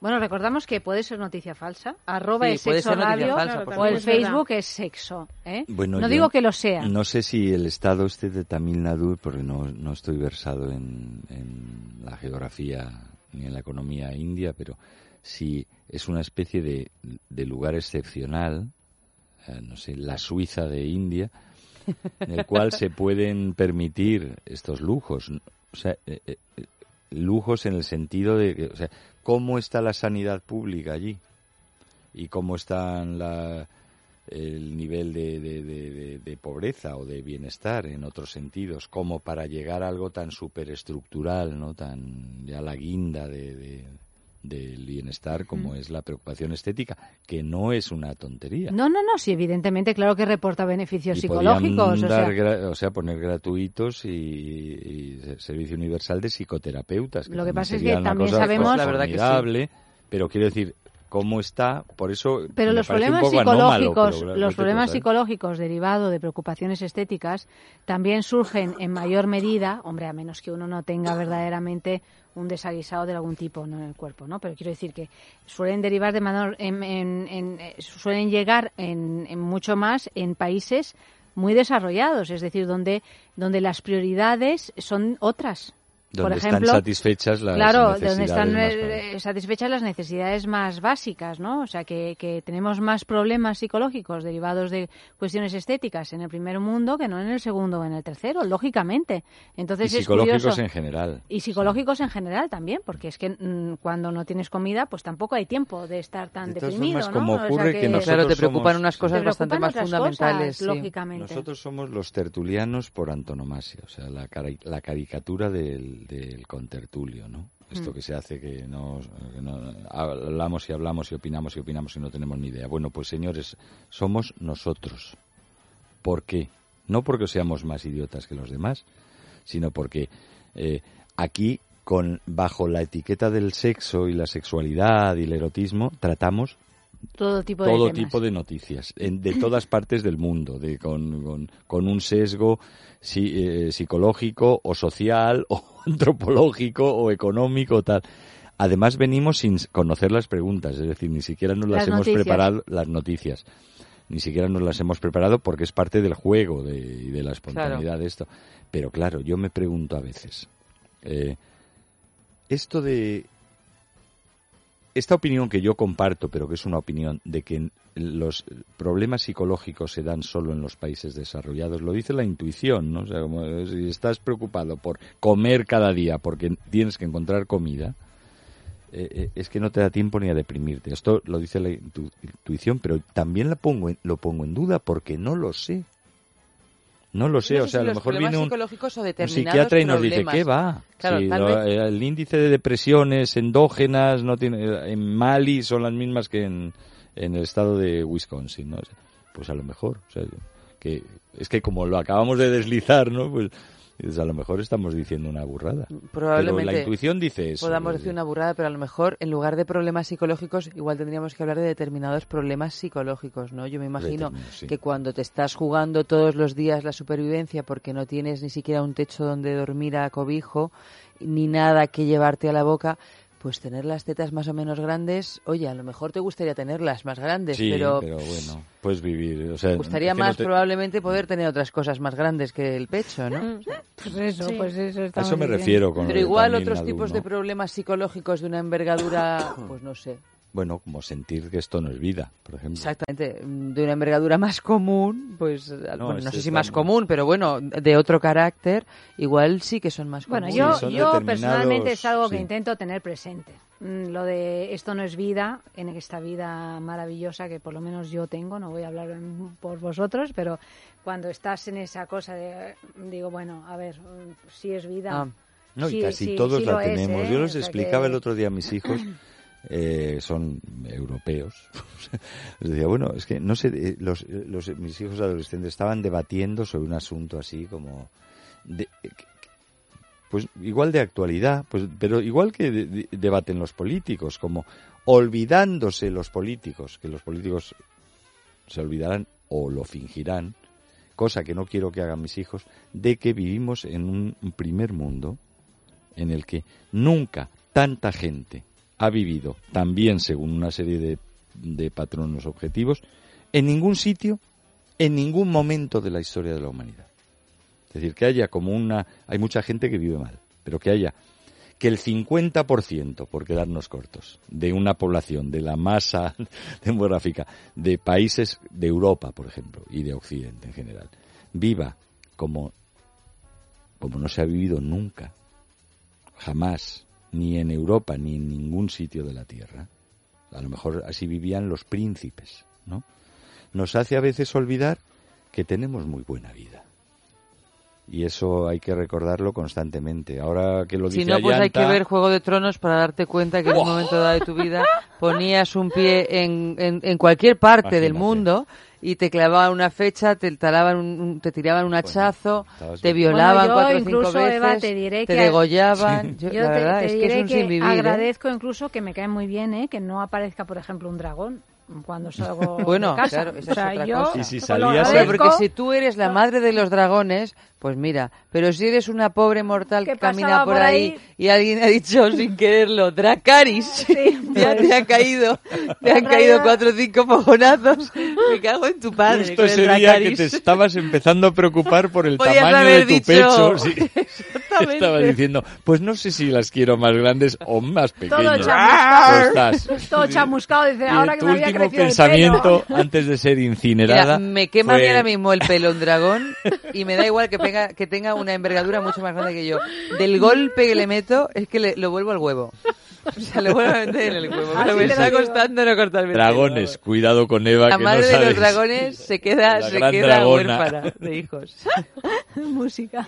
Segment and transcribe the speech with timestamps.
[0.00, 1.94] Bueno, recordamos que puede ser noticia falsa.
[2.06, 4.00] Arroba Sí, es puede sexo ser noticia radio falsa, o el.
[4.00, 5.28] Facebook es sexo.
[5.44, 5.64] ¿eh?
[5.68, 6.82] Bueno, no digo que lo sea.
[6.88, 11.20] No sé si el estado este de Tamil Nadu, porque no, no estoy versado en,
[11.28, 12.90] en la geografía
[13.32, 14.76] ni en la economía india, pero
[15.22, 16.90] si es una especie de,
[17.30, 18.66] de lugar excepcional,
[19.46, 21.30] eh, no sé, la Suiza de India,
[22.20, 25.30] en el cual se pueden permitir estos lujos.
[25.72, 26.36] O sea, eh, eh,
[27.10, 28.90] lujos en el sentido de o sea,
[29.22, 31.16] ¿cómo está la sanidad pública allí?
[32.14, 38.88] ¿Y cómo está el nivel de, de- de- pobreza o de bienestar en otros sentidos?
[38.88, 41.74] Como para llegar a algo tan superestructural, ¿no?
[41.74, 43.84] Tan ya la guinda de-
[44.42, 48.70] del bienestar como es la preocupación estética, que no es una tontería.
[48.70, 52.02] No, no, no, sí, evidentemente, claro que reporta beneficios Y psicológicos.
[52.02, 57.28] O sea, o poner gratuitos y, y servicio universal de psicoterapeutas.
[57.28, 59.18] Lo que pasa es que también sabemos- La verdad que sí.
[60.08, 60.74] pero quiero decir,
[61.12, 64.92] cómo está, por eso Pero me los un problemas poco psicológicos, los problemas ¿eh?
[64.94, 67.48] psicológicos derivados de preocupaciones estéticas
[67.84, 72.00] también surgen en mayor medida, hombre, a menos que uno no tenga verdaderamente
[72.34, 73.76] un desaguisado de algún tipo ¿no?
[73.76, 74.38] en el cuerpo, ¿no?
[74.38, 75.10] Pero quiero decir que
[75.44, 80.94] suelen derivar de menor, en, en- en- suelen llegar en, en mucho más en países
[81.34, 83.02] muy desarrollados, es decir, donde
[83.36, 85.74] donde las prioridades son otras.
[86.12, 90.46] Donde Por están ejemplo, satisfechas las claro, donde necesidades están más eh, satisfechas las necesidades
[90.46, 91.62] más básicas, ¿no?
[91.62, 96.60] O sea, que, que tenemos más problemas psicológicos derivados de cuestiones estéticas en el primer
[96.60, 99.24] mundo que no en el segundo o en el tercero, lógicamente.
[99.56, 100.60] Entonces y es psicológicos curioso.
[100.60, 101.22] en general.
[101.30, 105.34] Y psicológicos en general también, porque es que mm, cuando no tienes comida, pues tampoco
[105.34, 107.12] hay tiempo de estar tan De deprimido, formas, ¿no?
[107.14, 109.00] como O sea ocurre que que nosotros Claro, te preocupan somos- unas sí.
[109.00, 110.46] cosas te bastante preocupan más fundamentales.
[110.48, 110.64] cosas, sí.
[110.66, 111.22] lógicamente.
[111.34, 117.28] Nosotros somos los tertulianos por antonomasia, o sea, la, cari- la caricatura del, del contertulio,
[117.28, 117.50] ¿no?
[117.70, 117.94] Esto Mm.
[117.94, 119.00] que se hace que no,
[119.34, 122.66] que no- hablamos y hablamos y opinamos y opinamos y no tenemos ni idea.
[122.66, 123.56] Bueno, pues señores,
[123.88, 125.16] somos nosotros.
[126.02, 126.48] ¿Por qué?
[126.88, 128.84] No porque seamos más idiotas que los demás,
[129.44, 130.08] sino porque
[130.54, 130.82] eh,
[131.16, 136.56] aquí, con bajo la etiqueta del sexo y la sexualidad y el erotismo, tratamos
[137.16, 138.04] todo tipo de todo temas.
[138.04, 142.58] tipo de noticias en- de todas partes del mundo de con, con- con un sesgo
[143.00, 148.02] si- eh, psicológico o social o antropológico o económico o tal
[148.58, 152.22] además venimos sin conocer las preguntas es decir ni siquiera nos las, Las hemos noticias.
[152.24, 153.44] preparado las noticias
[154.08, 157.32] ni siquiera nos las hemos preparado porque es parte del juego de, y de la
[157.32, 158.26] espontaneidad de esto
[158.70, 160.48] pero claro yo me pregunto a veces
[161.02, 161.36] eh,
[162.48, 163.24] esto de
[164.94, 168.44] esta opinión que yo comparto, pero que es una opinión de que los
[168.76, 173.00] problemas psicológicos se dan solo en los países desarrollados, lo dice la intuición, ¿no?
[173.00, 177.46] O sea, como eh, si estás preocupado por comer cada día porque tienes que encontrar
[177.46, 177.94] comida,
[178.92, 180.92] eh, eh, es que no te da tiempo ni a deprimirte.
[180.92, 184.78] Esto lo dice la intu- intuición, pero también la pongo en- lo pongo en duda
[184.78, 185.84] porque no lo sé.
[187.12, 188.48] No lo sé, No o sea, si a lo mejor viene un,
[189.28, 190.24] psiquiatra y nos dice.
[190.24, 190.82] ¿qué va?
[190.96, 195.92] Claro, Si lo- vez- el índice de depresiones endógenas no tiene, en Mali son las
[195.92, 196.72] mismas que en,
[197.14, 198.76] en el estado de Wisconsin, ¿no?
[198.76, 198.96] O sea,
[199.34, 200.22] Pues a lo mejor, o sea,
[200.78, 201.02] que
[201.38, 203.30] es que como lo acabamos de deslizar, ¿no?
[203.30, 203.50] Pues
[203.98, 205.86] dices, a lo mejor estamos diciendo una burrada.
[206.10, 207.66] Probablemente Pero la intuición dice eso.
[207.66, 211.34] podamos decir una burrada, pero a lo mejor en lugar de problemas psicológicos, igual tendríamos
[211.34, 213.66] que hablar de determinados problemas psicológicos, ¿no?
[213.66, 214.66] Yo me imagino sí.
[214.66, 218.82] que cuando te estás jugando todos los días la supervivencia porque no tienes ni siquiera
[218.82, 220.72] un techo donde dormir a cobijo,
[221.20, 222.98] ni nada que llevarte a la boca,
[223.42, 227.04] pues tener las tetas más o menos grandes, oye, a lo mejor te gustaría tenerlas
[227.04, 231.02] más grandes, Sí, pero, bueno, puedes vivir, o sea, te gustaría no más te- probablemente
[231.02, 233.58] poder tener otras cosas más grandes que el pecho, ¿no?
[233.96, 234.54] Pues eso, Sí.
[234.56, 235.58] pues eso A estamos eso me diciendo.
[235.58, 240.16] refiero con Pero igual otros tipos de problemas psicológicos de una envergadura, pues no sé,
[240.52, 242.76] Bueno, como sentir que esto no es vida, por ejemplo.
[242.76, 246.74] Exactamente, de una envergadura más común, pues No, bueno, no este sé si más muy-
[246.74, 248.84] común, pero bueno, de otro carácter,
[249.16, 250.54] igual sí que son más Bueno, comunes.
[250.72, 252.42] yo, son yo determinados- personalmente es algo que sí.
[252.42, 253.52] intento tener presente.
[253.80, 258.10] Mm, Lo de esto no es vida, en esta vida maravillosa que por lo menos
[258.10, 259.08] yo tengo, no voy a hablar
[259.58, 260.58] por vosotros, pero
[261.02, 262.74] cuando estás en esa cosa de,
[263.10, 263.96] digo, bueno, a ver,
[264.54, 265.22] si es vida.
[265.22, 265.28] Ah.
[265.74, 267.22] No, y sí, casi sí, todos sí la lo es, tenemos.
[267.26, 267.32] ¿eh?
[267.32, 269.00] Yo O les sea explicaba que- el otro día a mis hijos
[269.68, 271.54] eh, son europeos.
[272.60, 274.26] Les decía, bueno, es que no sé, eh, los,
[274.78, 278.08] mis hijos adolescentes estaban debatiendo sobre un asunto así como...
[278.64, 279.10] de- eh,
[280.30, 284.64] pues igual de actualidad, pues, pero igual que de- debaten los políticos, como
[285.04, 287.74] olvidándose los políticos, que los políticos
[288.66, 290.54] se olvidarán o lo fingirán,
[291.16, 295.36] cosa que no quiero que hagan mis hijos, de que vivimos en un primer mundo
[296.16, 298.62] en el que nunca tanta gente
[299.02, 301.18] ha vivido también según una serie de,
[301.54, 303.02] de patronos objetivos
[303.52, 304.38] en ningún sitio,
[304.96, 307.08] en ningún momento de la historia de la humanidad.
[307.88, 309.04] Es decir, que haya como una...
[309.26, 311.12] Hay mucha gente que vive mal, pero que haya
[311.80, 316.36] que el 50%, por quedarnos cortos, de una población, de la masa
[316.84, 317.44] demográfica
[317.74, 321.10] de países de Europa, por ejemplo, y de Occidente en general,
[321.52, 321.96] viva
[322.36, 322.72] como,
[323.98, 325.32] como no se ha vivido nunca,
[326.36, 329.88] jamás, ni en Europa, ni en ningún sitio de la Tierra.
[330.52, 333.02] A lo mejor así vivían los príncipes, ¿no?
[333.72, 334.98] Nos hace a veces olvidar
[335.50, 336.84] que tenemos muy buena vida.
[338.14, 340.38] Y eso hay que recordarlo constantemente.
[340.38, 343.24] Ahora que lo dice Si no, pues hay que ver Juego de Tronos para darte
[343.24, 344.84] cuenta que en un momento dado de tu vida
[345.18, 348.66] ponías un pie en, en, en cualquier parte del mundo
[349.00, 352.66] y te clavaban una fecha, te talaban un, te tiraban un hachazo,
[353.00, 356.36] te violaban Bueno, yo cuatro o cinco incluso, veces, Eva, te diré que- degollaban.
[356.36, 357.82] Yo, Yo- la te, verdad te es que diré es un que sinvivir.
[357.82, 357.92] ¿eh?
[357.92, 359.88] agradezco incluso que me cae muy bien ¿eh?
[359.88, 361.62] que no aparezca, por ejemplo, un dragón
[362.06, 363.42] cuando salgo Bueno, de casa.
[363.42, 364.38] claro, esa o sea, es otra yo cosa.
[364.38, 368.72] Y si salías- porque si tú eres la madre de los dragones, pues mira, pero
[368.72, 371.20] si eres una pobre mortal Que camina por por ahí, ahí.
[371.36, 374.06] y alguien ha dicho sin quererlo, Dracaris,
[374.54, 375.58] ya te ha caído,
[376.00, 379.46] te han caído cuatro o cinco fogonazos, me cago en tu padre.
[379.48, 383.08] Justo ese día que te estabas empezando a preocupar por el Podías tamaño de tu
[383.08, 383.78] dicho- pecho.
[383.78, 383.94] sí.
[384.14, 384.94] Exactamente.
[384.94, 388.66] Estabas diciendo, pues no sé si las quiero más grandes o más todo pequeñas.
[388.66, 389.50] chamuscado.
[389.58, 390.08] Pues estás.
[390.08, 390.84] Todo chamuscado.
[390.86, 392.98] Dice, Y ahora tu que me había último crecido el pensamiento pelo.
[393.00, 394.38] antes de ser Mira, incinerada.
[394.38, 396.54] me quema a mí fue- ahora mismo el pelo un dragón
[396.94, 397.58] y me da igual que,
[397.96, 399.78] que tenga una envergadura mucho más grande que yo.
[400.18, 402.72] Del golpe que le meto es que le, lo vuelvo al huevo.
[403.24, 404.72] O sea, lo vuelvo a meter en el huevo.
[404.82, 406.32] Pero me está costando no cortarme.
[406.32, 408.48] Dragones, cuidado con Eva, La que madre no de sabes.
[408.48, 410.78] los dragones se queda, La se gran queda dragona.
[410.78, 411.76] huérfana de hijos.
[412.56, 413.26] Música.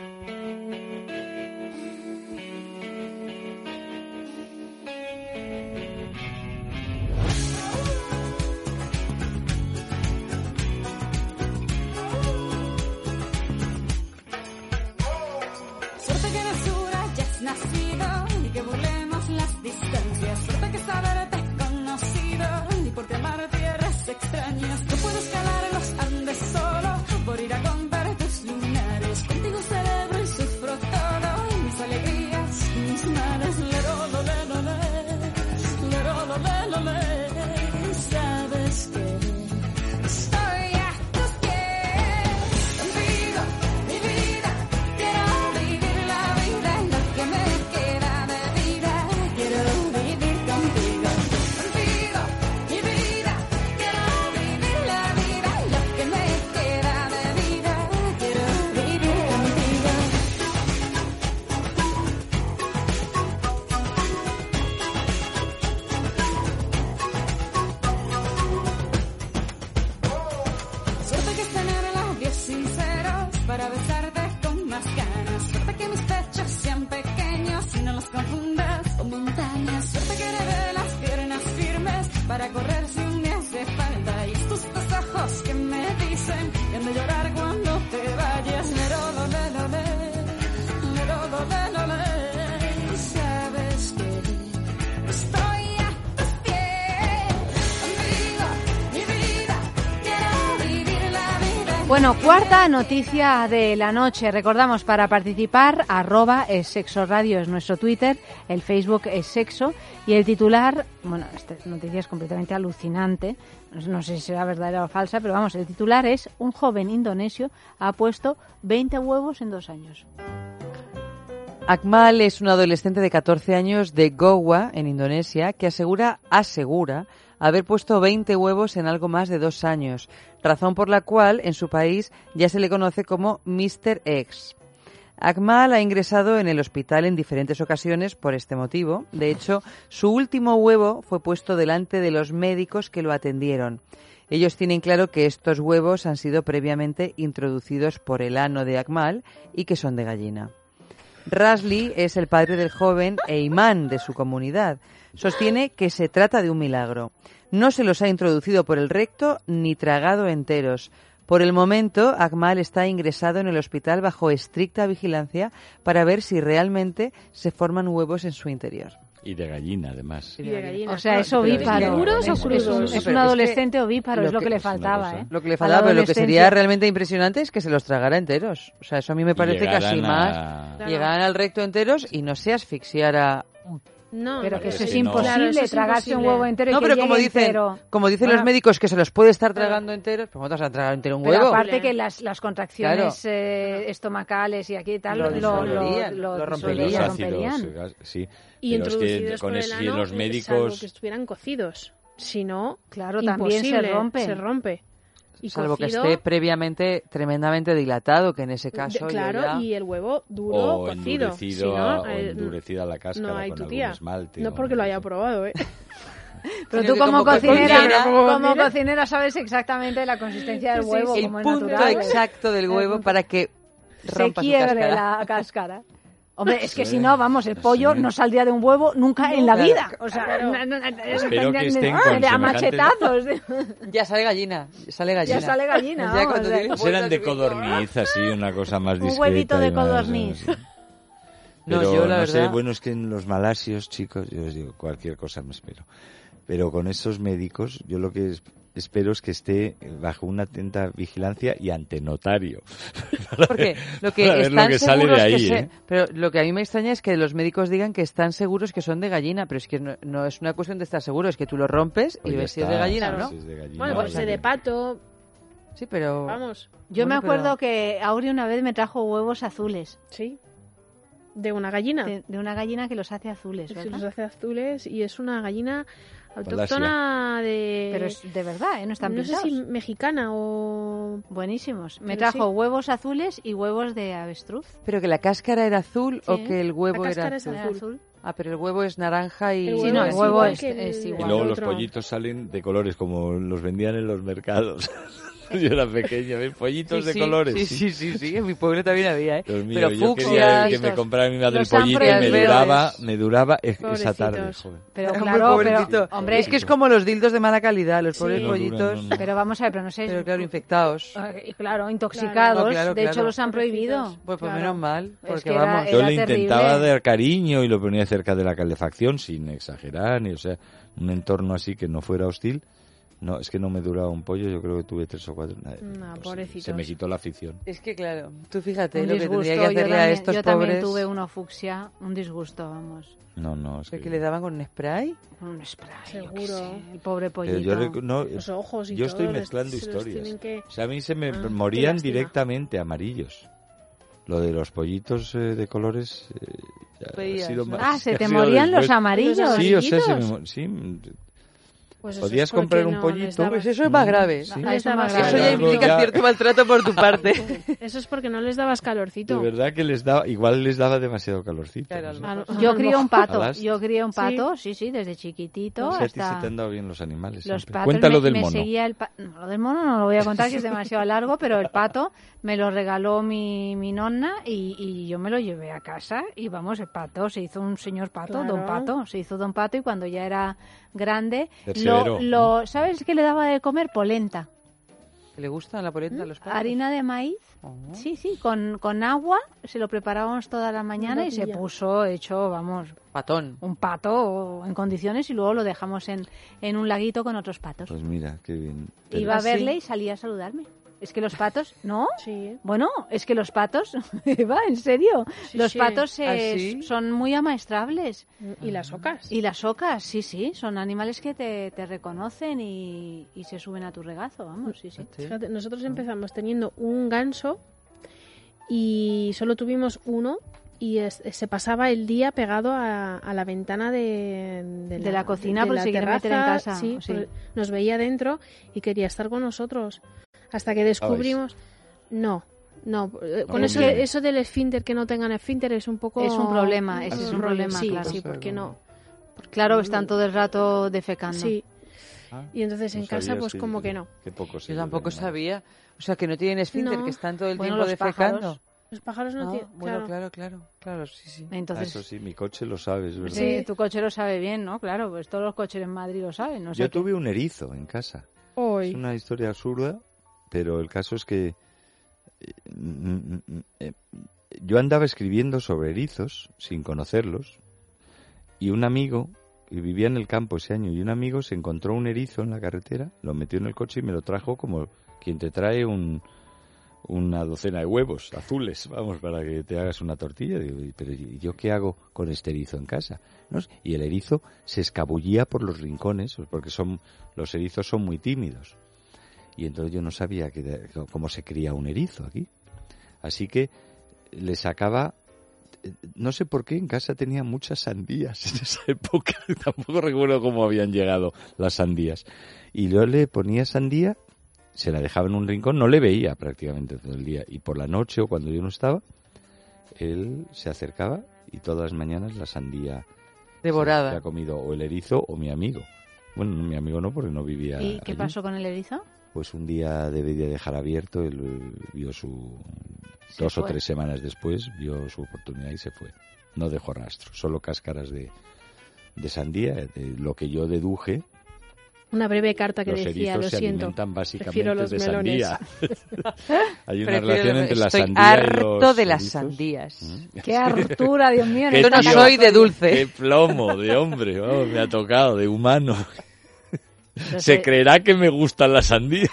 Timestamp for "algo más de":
128.86-129.38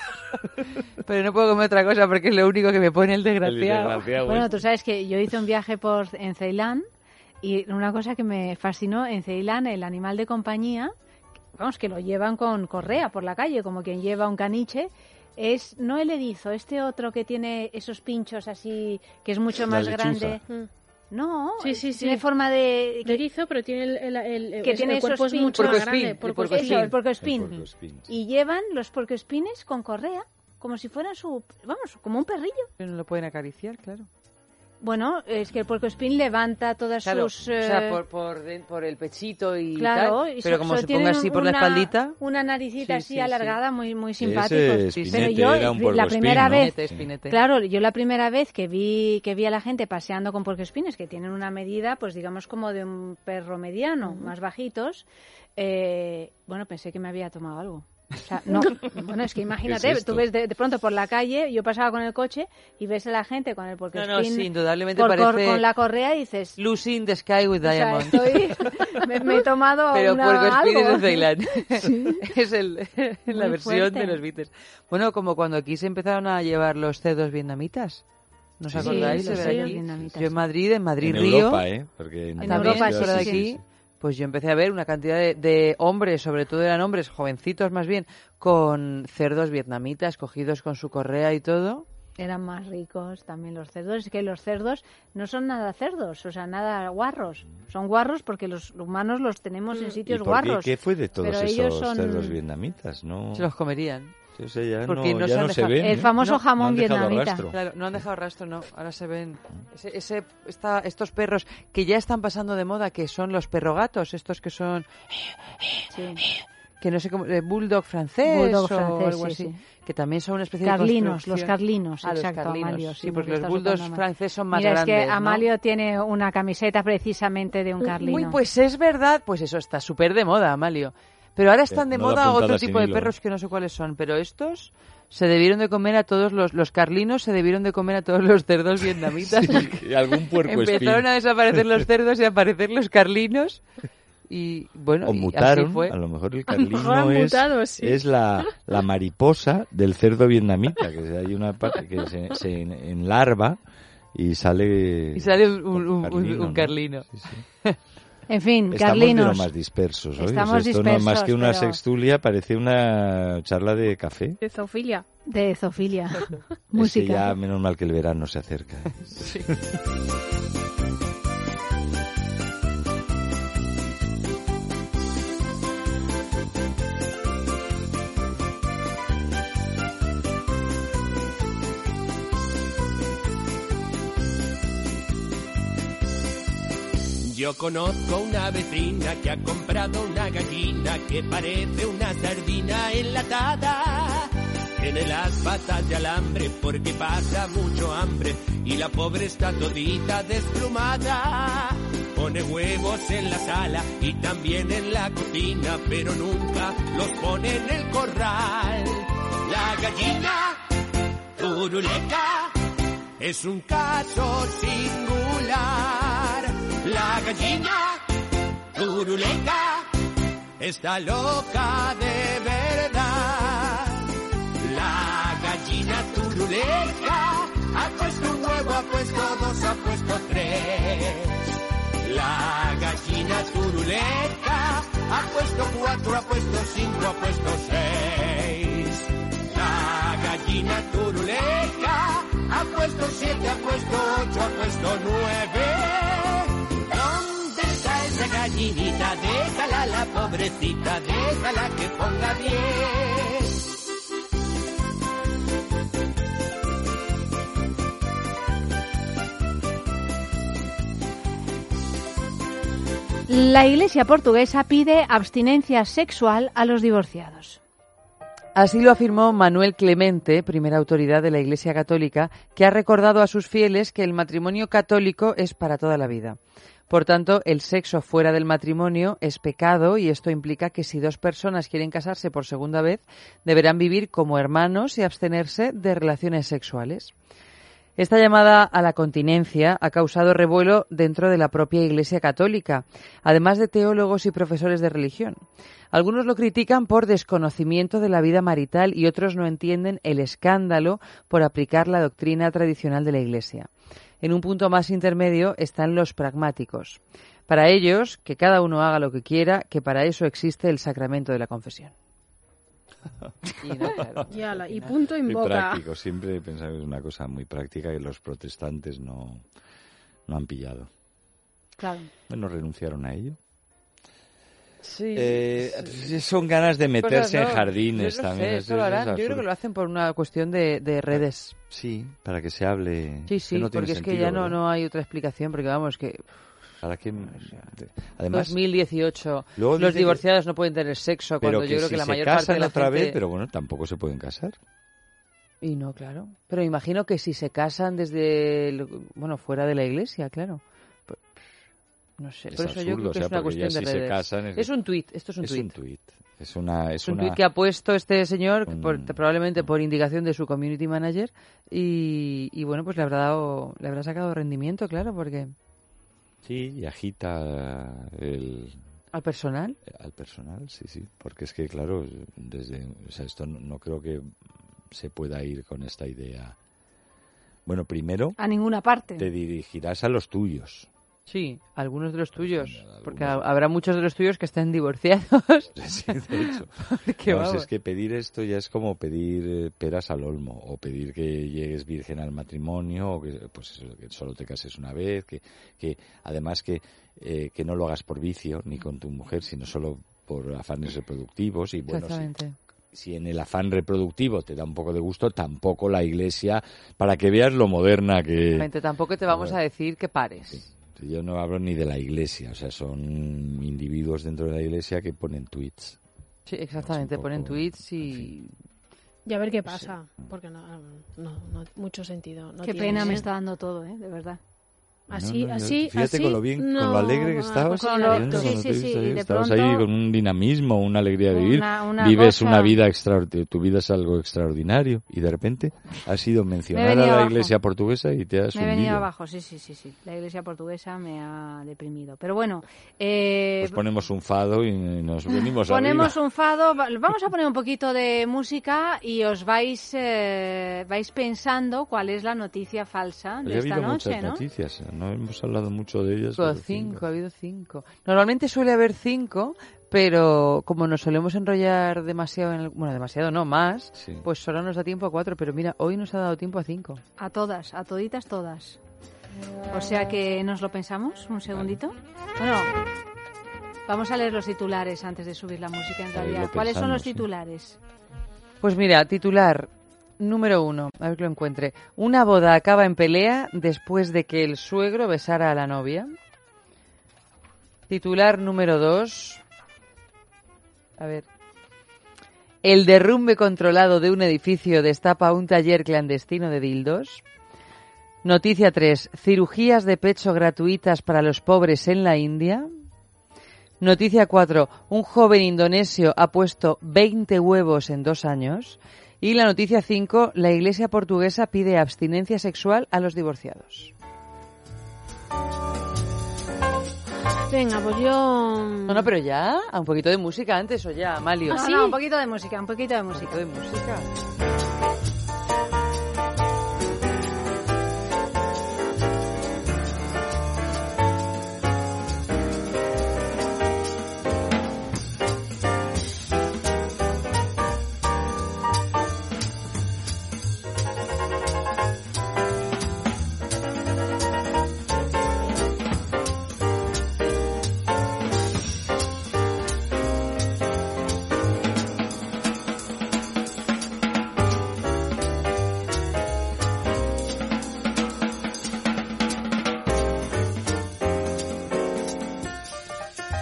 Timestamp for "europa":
81.39-81.67, 82.51-82.91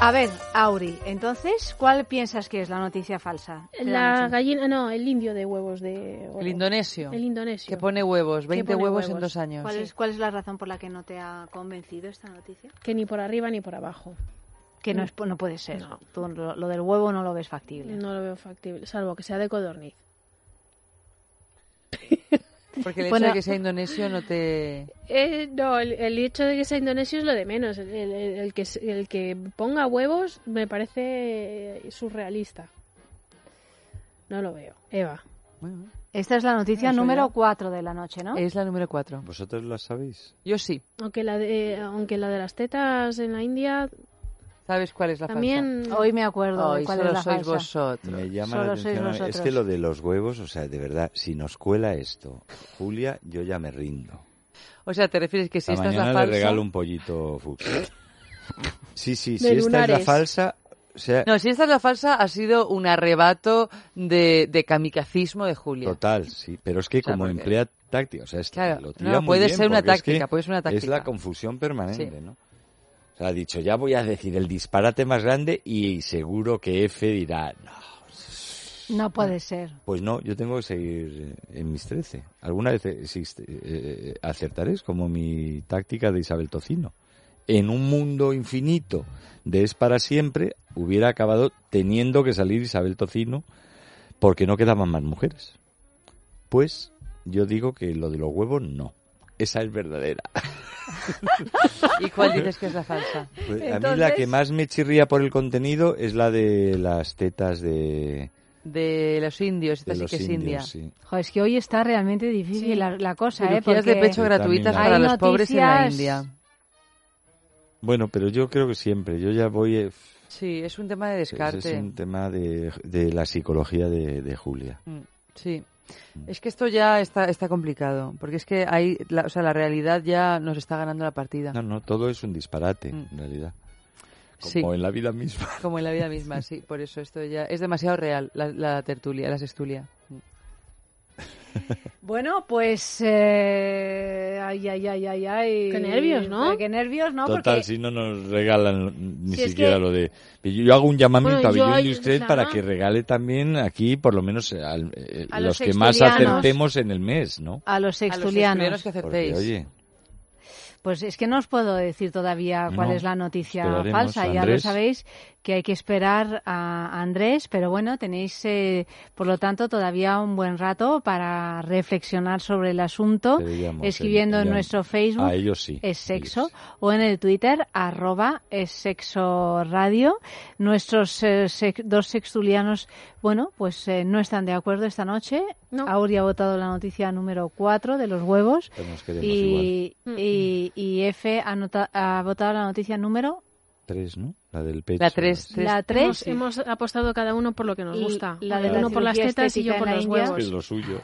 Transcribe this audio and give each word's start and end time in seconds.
A 0.10 0.12
ver, 0.12 0.32
Auri, 0.56 0.98
entonces, 1.06 1.76
¿cuál 1.78 2.04
piensas 2.04 2.50
que 2.50 2.62
es 2.62 2.70
la 2.70 2.80
noticia 2.80 3.20
falsa? 3.20 3.70
La 3.84 4.28
gallina, 4.28 4.68
no, 4.68 4.90
el 4.90 5.08
indio 5.08 5.36
de 5.36 5.46
huevos 5.46 5.82
de... 5.82 6.28
El 6.40 6.48
indonesio. 6.48 7.12
El 7.12 7.24
indonesio. 7.24 7.70
Que 7.70 7.78
pone 7.80 8.02
huevos, 8.02 8.48
20 8.48 8.66
pone 8.74 8.84
huevos, 8.84 9.08
en 9.08 9.20
dos 9.20 9.38
años. 9.38 9.62
¿Cuál 9.62 9.76
es, 9.76 9.94
¿Cuál 9.94 10.10
es 10.10 10.18
la 10.18 10.32
razón 10.32 10.58
por 10.58 10.68
la 10.68 10.80
que 10.80 10.90
no 10.90 11.04
te 11.04 11.20
ha 11.20 11.48
convencido 11.52 12.10
esta 12.10 12.28
noticia? 12.28 12.72
Que 12.82 12.96
ni 12.96 13.06
por 13.06 13.20
arriba 13.20 13.52
ni 13.52 13.62
por 13.62 13.76
abajo. 13.76 14.16
Que 14.82 14.96
no, 14.96 15.04
es, 15.04 15.14
no 15.16 15.38
puede 15.38 15.60
ser. 15.60 15.86
Tú 16.12 16.28
lo, 16.28 16.56
lo 16.56 16.68
del 16.68 16.82
huevo 16.82 17.12
no 17.12 17.22
lo 17.22 17.32
ves 17.36 17.48
factible. 17.48 17.94
No 17.94 18.12
lo 18.12 18.22
veo 18.24 18.36
factible, 18.36 18.88
salvo 18.88 19.16
que 19.16 19.22
sea 19.22 19.38
de 19.38 19.48
codorniz. 19.48 19.94
Porque 22.84 23.02
el 23.02 23.06
hecho 23.08 23.12
Bueno. 23.14 23.28
de 23.28 23.34
que 23.34 23.42
sea 23.42 23.56
indonesio 23.56 24.10
no 24.10 24.22
te... 24.22 24.88
Eh, 25.08 25.50
no, 25.54 25.80
el, 25.80 25.94
el 25.94 26.18
hecho 26.20 26.44
de 26.46 26.56
que 26.56 26.66
sea 26.66 26.78
indonesio 26.78 27.20
es 27.20 27.26
lo 27.26 27.34
de 27.34 27.46
menos. 27.46 27.78
El, 27.78 27.90
el- 27.90 28.12
el 28.40 28.54
que, 28.54 28.64
el 28.82 29.08
que 29.08 29.36
ponga 29.56 29.88
huevos 29.88 30.42
me 30.46 30.68
parece 30.68 31.02
eh, 31.78 31.92
surrealista. 31.92 32.68
No 34.30 34.42
lo 34.42 34.54
veo. 34.54 34.74
Eva. 34.92 35.24
Esta 36.14 36.36
es 36.38 36.44
la 36.44 36.56
noticia 36.56 36.92
Eso 36.92 37.00
número 37.02 37.28
ya. 37.28 37.34
4 37.34 37.70
de 37.72 37.82
la 37.82 37.94
noche, 37.94 38.24
¿no? 38.24 38.38
Es 38.38 38.56
la 38.56 38.64
número 38.66 38.88
4. 38.88 39.22
¿Vosotros 39.24 39.64
la 39.64 39.78
sabéis? 39.78 40.36
Yo 40.46 40.58
sí. 40.58 40.82
Aunque 41.02 41.24
la 41.24 41.38
de, 41.38 41.78
aunque 41.78 42.18
la 42.18 42.30
de 42.30 42.40
las 42.40 42.56
tetas 42.56 43.20
en 43.20 43.34
la 43.34 43.44
India 43.44 43.90
¿Sabes 44.70 44.94
cuál 44.94 45.10
es 45.10 45.20
la 45.20 45.26
también... 45.26 45.92
Hoy 45.98 46.14
me 46.14 46.24
acuerdo 46.24 46.74
de 46.76 46.80
Ay, 46.82 46.86
cuál 46.86 47.00
solo 47.00 47.10
es 47.10 47.14
la 47.16 47.24
sois 47.24 47.36
falsa. 47.38 47.52
vosotros. 47.54 48.14
Me 48.14 48.30
llama 48.30 48.52
Solo 48.52 48.64
la 48.68 48.76
sois 48.78 48.86
atención. 48.86 49.08
Es 49.08 49.20
vosotros. 49.20 49.42
que 49.42 49.52
lo 49.52 49.64
de 49.64 49.78
los 49.80 50.00
huevos, 50.02 50.40
o 50.40 50.48
sea, 50.48 50.68
de 50.68 50.78
verdad, 50.78 51.10
si 51.16 51.34
nos 51.34 51.58
cuela 51.58 51.96
esto, 51.96 52.44
Julia, 52.78 53.18
yo 53.24 53.42
ya 53.42 53.58
me 53.58 53.72
rindo. 53.72 54.14
O 54.86 54.94
sea, 54.94 55.08
te 55.08 55.20
refieres 55.20 55.50
que 55.50 55.60
si 55.60 55.72
A 55.72 55.74
esta 55.74 55.88
es 55.90 55.94
la 55.96 56.00
mañana 56.02 56.20
falsa... 56.20 56.32
le 56.32 56.38
regalo 56.38 56.62
un 56.62 56.72
pollito 56.72 57.40
fucsia. 57.40 57.82
Sí, 58.94 59.16
sí, 59.16 59.34
De 59.34 59.40
si 59.40 59.46
esta 59.48 59.58
es 59.58 59.64
la 59.72 59.80
lunares. 59.88 60.06
falsa, 60.06 60.56
o 60.94 61.00
sea, 61.00 61.24
No, 61.26 61.40
si 61.40 61.50
esta 61.50 61.64
es 61.64 61.70
la 61.70 61.80
falsa, 61.80 62.14
ha 62.14 62.28
sido 62.28 62.68
un 62.68 62.86
arrebato 62.86 63.72
de, 63.96 64.48
de 64.52 64.64
kamikazismo 64.66 65.46
de 65.46 65.56
Julia. 65.56 65.90
total, 65.90 66.30
sí. 66.30 66.60
Pero 66.62 66.80
es 66.80 66.90
que 66.90 67.02
sea, 67.02 67.14
como 67.14 67.24
porque- 67.26 67.40
emplea 67.40 67.68
táctica, 67.90 68.24
o 68.24 68.28
sea, 68.28 68.40
es, 68.42 68.52
Claro, 68.52 68.82
lo 68.82 68.94
tira 68.94 69.14
no, 69.14 69.22
muy 69.22 69.26
puede 69.26 69.46
bien, 69.48 69.58
ser 69.58 69.68
una 69.68 69.78
porque 69.80 69.92
es 69.94 70.02
que 70.04 70.12
táctica, 70.12 70.28
puede 70.28 70.44
ser 70.44 70.52
una 70.52 70.60
Es 70.60 70.64
táctica. 70.64 70.88
la 70.92 71.04
confusión 71.04 71.58
permanente, 71.58 72.12
Sí. 72.20 72.22
¿no? 72.24 72.38
O 73.20 73.22
sea, 73.22 73.28
ha 73.28 73.34
dicho, 73.34 73.60
ya 73.60 73.76
voy 73.76 73.96
a 73.96 74.04
decir 74.04 74.38
el 74.38 74.48
disparate 74.48 75.04
más 75.04 75.26
grande 75.26 75.62
y 75.66 76.02
seguro 76.02 76.60
que 76.60 76.86
F 76.86 77.06
dirá, 77.06 77.54
no, 77.66 78.96
No 78.96 79.10
puede 79.10 79.42
ser. 79.42 79.74
Pues 79.84 80.02
no, 80.02 80.22
yo 80.22 80.38
tengo 80.38 80.56
que 80.56 80.62
seguir 80.62 81.36
eh, 81.38 81.60
en 81.60 81.70
mis 81.70 81.86
13. 81.86 82.24
Alguna 82.40 82.72
vez 82.72 82.86
existe, 82.86 83.44
eh, 83.46 84.14
acertaréis 84.22 84.84
como 84.84 85.10
mi 85.10 85.62
táctica 85.64 86.14
de 86.14 86.22
Isabel 86.22 86.50
Tocino. 86.50 86.94
En 87.46 87.70
un 87.70 87.90
mundo 87.90 88.32
infinito 88.32 89.06
de 89.44 89.64
es 89.64 89.74
para 89.74 90.00
siempre, 90.00 90.56
hubiera 90.74 91.10
acabado 91.10 91.52
teniendo 91.70 92.24
que 92.24 92.34
salir 92.34 92.62
Isabel 92.62 92.96
Tocino 92.96 93.44
porque 94.20 94.48
no 94.48 94.56
quedaban 94.56 94.88
más 94.88 95.04
mujeres. 95.04 95.56
Pues 96.48 96.94
yo 97.26 97.46
digo 97.46 97.74
que 97.74 97.94
lo 97.96 98.10
de 98.12 98.18
los 98.18 98.32
huevos 98.32 98.62
no. 98.62 98.94
Esa 99.40 99.62
es 99.62 99.72
verdadera. 99.72 100.22
¿Y 102.02 102.10
cuál 102.10 102.34
dices 102.34 102.58
que 102.58 102.68
es 102.68 102.74
la 102.74 102.84
falsa? 102.84 103.28
Pues 103.48 103.62
a 103.74 103.80
mí 103.80 103.96
la 103.96 104.14
que 104.14 104.28
más 104.28 104.52
me 104.52 104.68
chirría 104.68 105.08
por 105.08 105.22
el 105.22 105.30
contenido 105.32 105.96
es 105.96 106.14
la 106.14 106.30
de 106.30 106.78
las 106.78 107.16
tetas 107.16 107.62
de, 107.62 108.30
De 108.64 109.20
los 109.22 109.40
indios, 109.42 109.80
esta 109.80 109.92
de 109.92 109.96
sí 109.96 110.02
los 110.02 110.12
que 110.12 110.18
es 110.18 110.30
India. 110.30 110.60
Sí. 110.62 110.92
Joder, 111.06 111.22
es 111.22 111.32
que 111.32 111.42
hoy 111.42 111.58
está 111.58 111.84
realmente 111.84 112.28
difícil 112.28 112.78
la, 112.80 112.98
la 112.98 113.16
cosa, 113.16 113.46
¿eh? 113.46 113.62
Cirugías 113.62 113.86
de 113.86 113.94
Porque 113.96 114.08
pecho 114.08 114.24
gratuitas 114.24 114.76
Hay 114.76 114.84
para 114.84 115.00
los 115.00 115.18
pobres 115.18 115.50
en 115.52 115.58
la 115.58 115.82
noticias- 115.86 115.92
India. 115.94 116.36
Bueno, 117.82 118.08
pero 118.10 118.28
yo 118.28 118.50
creo 118.50 118.68
que 118.68 118.76
siempre. 118.76 119.20
Yo 119.22 119.32
ya 119.32 119.48
voy. 119.48 119.78
eh, 119.78 119.90
Sí, 120.28 120.60
es 120.64 120.78
un 120.78 120.88
tema 120.88 121.10
de 121.10 121.22
Ese 121.22 121.36
descarte. 121.36 121.58
es 121.76 121.80
un 121.80 121.96
tema 121.96 122.30
de, 122.30 122.72
de 122.84 123.12
la 123.14 123.26
psicología 123.26 123.88
de, 123.90 124.22
de 124.22 124.36
Julia. 124.36 124.80
Mm, 124.86 125.00
Sí. 125.34 125.64
Es 126.28 126.40
que 126.42 126.50
esto 126.50 126.68
ya 126.68 127.00
está, 127.02 127.26
está 127.26 127.48
complicado, 127.50 128.14
porque 128.20 128.36
es 128.36 128.46
que 128.46 128.66
hay, 128.70 128.98
la, 129.10 129.24
o 129.24 129.30
sea, 129.30 129.42
la 129.42 129.54
realidad 129.54 130.02
ya 130.04 130.40
nos 130.40 130.58
está 130.58 130.78
ganando 130.78 131.04
la 131.04 131.12
partida. 131.12 131.54
No, 131.54 131.62
no, 131.62 131.82
todo 131.82 132.10
es 132.10 132.24
un 132.24 132.34
disparate, 132.34 132.92
Mm. 132.94 133.06
en 133.12 133.18
realidad. 133.18 133.54
Como 134.42 134.52
Sí. 134.52 134.60
en 134.60 134.82
la 134.82 134.90
vida 134.92 135.12
misma. 135.12 135.48
Como 135.62 135.78
en 135.80 135.84
la 135.84 135.92
vida 135.92 136.08
misma, 136.08 136.42
sí. 136.42 136.64
Por 136.66 136.80
eso 136.80 137.02
esto 137.02 137.24
ya 137.26 137.44
es 137.44 137.60
demasiado 137.60 137.98
real, 137.98 138.32
la, 138.34 138.48
la 138.48 138.82
tertulia, 138.84 139.30
la 139.30 139.38
sextulia. 139.38 139.86
Bueno, 142.02 142.44
pues... 142.48 143.02
eh, 143.06 144.40
ay, 144.42 144.68
ay, 144.68 144.88
ay, 144.88 145.06
ay, 145.06 145.26
ay. 145.28 145.70
Qué 145.72 145.80
nervios, 145.80 146.28
¿no? 146.28 146.54
Eh, 146.54 146.58
Qué 146.58 146.68
nervios, 146.70 147.14
¿no? 147.14 147.28
Total, 147.28 147.58
Porque 147.58 147.64
si 147.64 147.78
no 147.78 147.92
nos 147.92 148.30
regalan 148.30 148.94
ni 149.26 149.36
Si 149.36 149.44
es 149.44 149.50
siquiera 149.52 149.76
que- 149.76 149.80
lo 149.80 149.92
de... 149.92 150.12
Yo, 150.44 150.74
hago 150.74 150.88
un 150.88 150.98
llamamiento 150.98 151.48
Bueno, 151.50 151.74
a 151.74 151.82
Industries 151.82 152.20
claro. 152.24 152.28
para 152.28 152.50
que 152.50 152.62
regale 152.64 153.04
también 153.04 153.58
aquí, 153.58 153.96
por 153.98 154.16
lo 154.16 154.24
menos, 154.24 154.52
al- 154.54 154.92
eh, 154.96 155.28
A 155.30 155.40
los, 155.40 155.60
los 155.60 155.68
que 155.68 155.74
más 155.74 156.02
acertemos 156.02 156.76
en 156.78 156.90
el 156.92 157.00
mes, 157.00 157.40
¿no? 157.40 157.62
a 157.66 157.80
los 157.80 157.96
A 157.98 158.00
sextulianos. 158.00 158.72
los 158.72 158.84
que 158.84 158.92
Porque, 158.92 159.08
acertéis. 159.32 159.38
oye, 159.38 159.66
Pues 160.82 161.04
es 161.04 161.18
que 161.18 161.28
no 161.28 161.38
os 161.38 161.48
puedo 161.48 161.76
decir 161.76 162.12
todavía 162.12 162.70
cuál 162.74 162.90
No, 162.90 162.94
es 162.96 163.04
la 163.04 163.16
noticia 163.16 163.66
falsa. 163.92 164.28
Ya 164.28 164.46
lo 164.46 164.58
sabéis 164.60 165.06
que 165.44 165.54
hay 165.54 165.64
que 165.64 165.72
esperar 165.72 166.42
a 166.46 167.02
Andrés, 167.02 167.48
pero 167.48 167.70
bueno, 167.70 167.98
tenéis, 167.98 168.44
eh, 168.46 168.88
por 169.16 169.26
lo 169.26 169.38
tanto, 169.38 169.70
todavía 169.70 170.20
un 170.20 170.36
buen 170.36 170.58
rato 170.58 171.00
para 171.02 171.62
reflexionar 171.62 172.42
sobre 172.42 172.72
el 172.72 172.80
asunto, 172.82 173.40
escribiendo 173.82 174.40
en- 174.42 174.50
nuestro 174.50 174.84
Facebook 174.84 175.26
a 175.26 175.34
ellos 175.34 175.62
sí, 175.64 175.80
es 175.82 175.98
sexo 175.98 176.50
o 176.80 176.92
en 176.92 177.02
el 177.02 177.20
Twitter 177.20 177.68
arroba 177.74 178.42
es 178.50 178.72
sexo 178.72 179.64
radio. 179.64 180.18
Nuestros 180.58 181.24
eh, 181.24 181.48
dos 181.84 182.08
sextulianos, 182.08 182.88
bueno, 183.22 183.52
pues 183.58 183.88
eh, 183.88 184.04
no 184.06 184.20
están 184.20 184.46
de 184.46 184.54
acuerdo 184.54 184.86
esta 184.86 185.06
noche. 185.06 185.42
Auri 185.88 186.18
ha 186.18 186.24
votado 186.24 186.58
la 186.58 186.68
noticia 186.68 187.12
número 187.12 187.50
4 187.50 187.98
de 187.98 188.08
los 188.08 188.22
huevos 188.24 188.72
Pues 188.76 188.88
nos 188.88 189.04
queremos 189.04 189.26
y, 189.26 189.96
y, 190.18 190.72
y 190.76 191.02
F 191.04 191.42
ha, 191.46 191.56
nota- 191.56 191.90
ha 191.94 192.22
votado 192.24 192.54
la 192.54 192.64
noticia 192.64 192.98
número 192.98 193.44
tres, 193.86 194.18
¿no? 194.18 194.36
La 194.52 194.62
del 194.62 194.84
pecho. 194.84 195.04
La 195.04 195.10
tres, 195.10 195.58
la 195.58 195.82
3. 195.82 196.04
Hemos, 196.04 196.28
hemos 196.28 196.68
apostado 196.68 197.12
cada 197.12 197.34
uno 197.34 197.54
por 197.54 197.66
lo 197.66 197.76
que 197.76 197.84
nos 197.84 197.98
Y 197.98 198.04
gusta. 198.04 198.38
la 198.42 198.62
de 198.62 198.70
uno 198.70 198.92
por 198.92 199.02
las 199.02 199.18
tetas 199.18 199.58
y 199.58 199.64
yo 199.64 199.76
por 199.80 199.90
los 199.90 200.06
huevos. 200.06 200.36
Que 200.36 200.42
es 200.44 200.52
lo 200.52 200.62
suyo. 200.62 201.02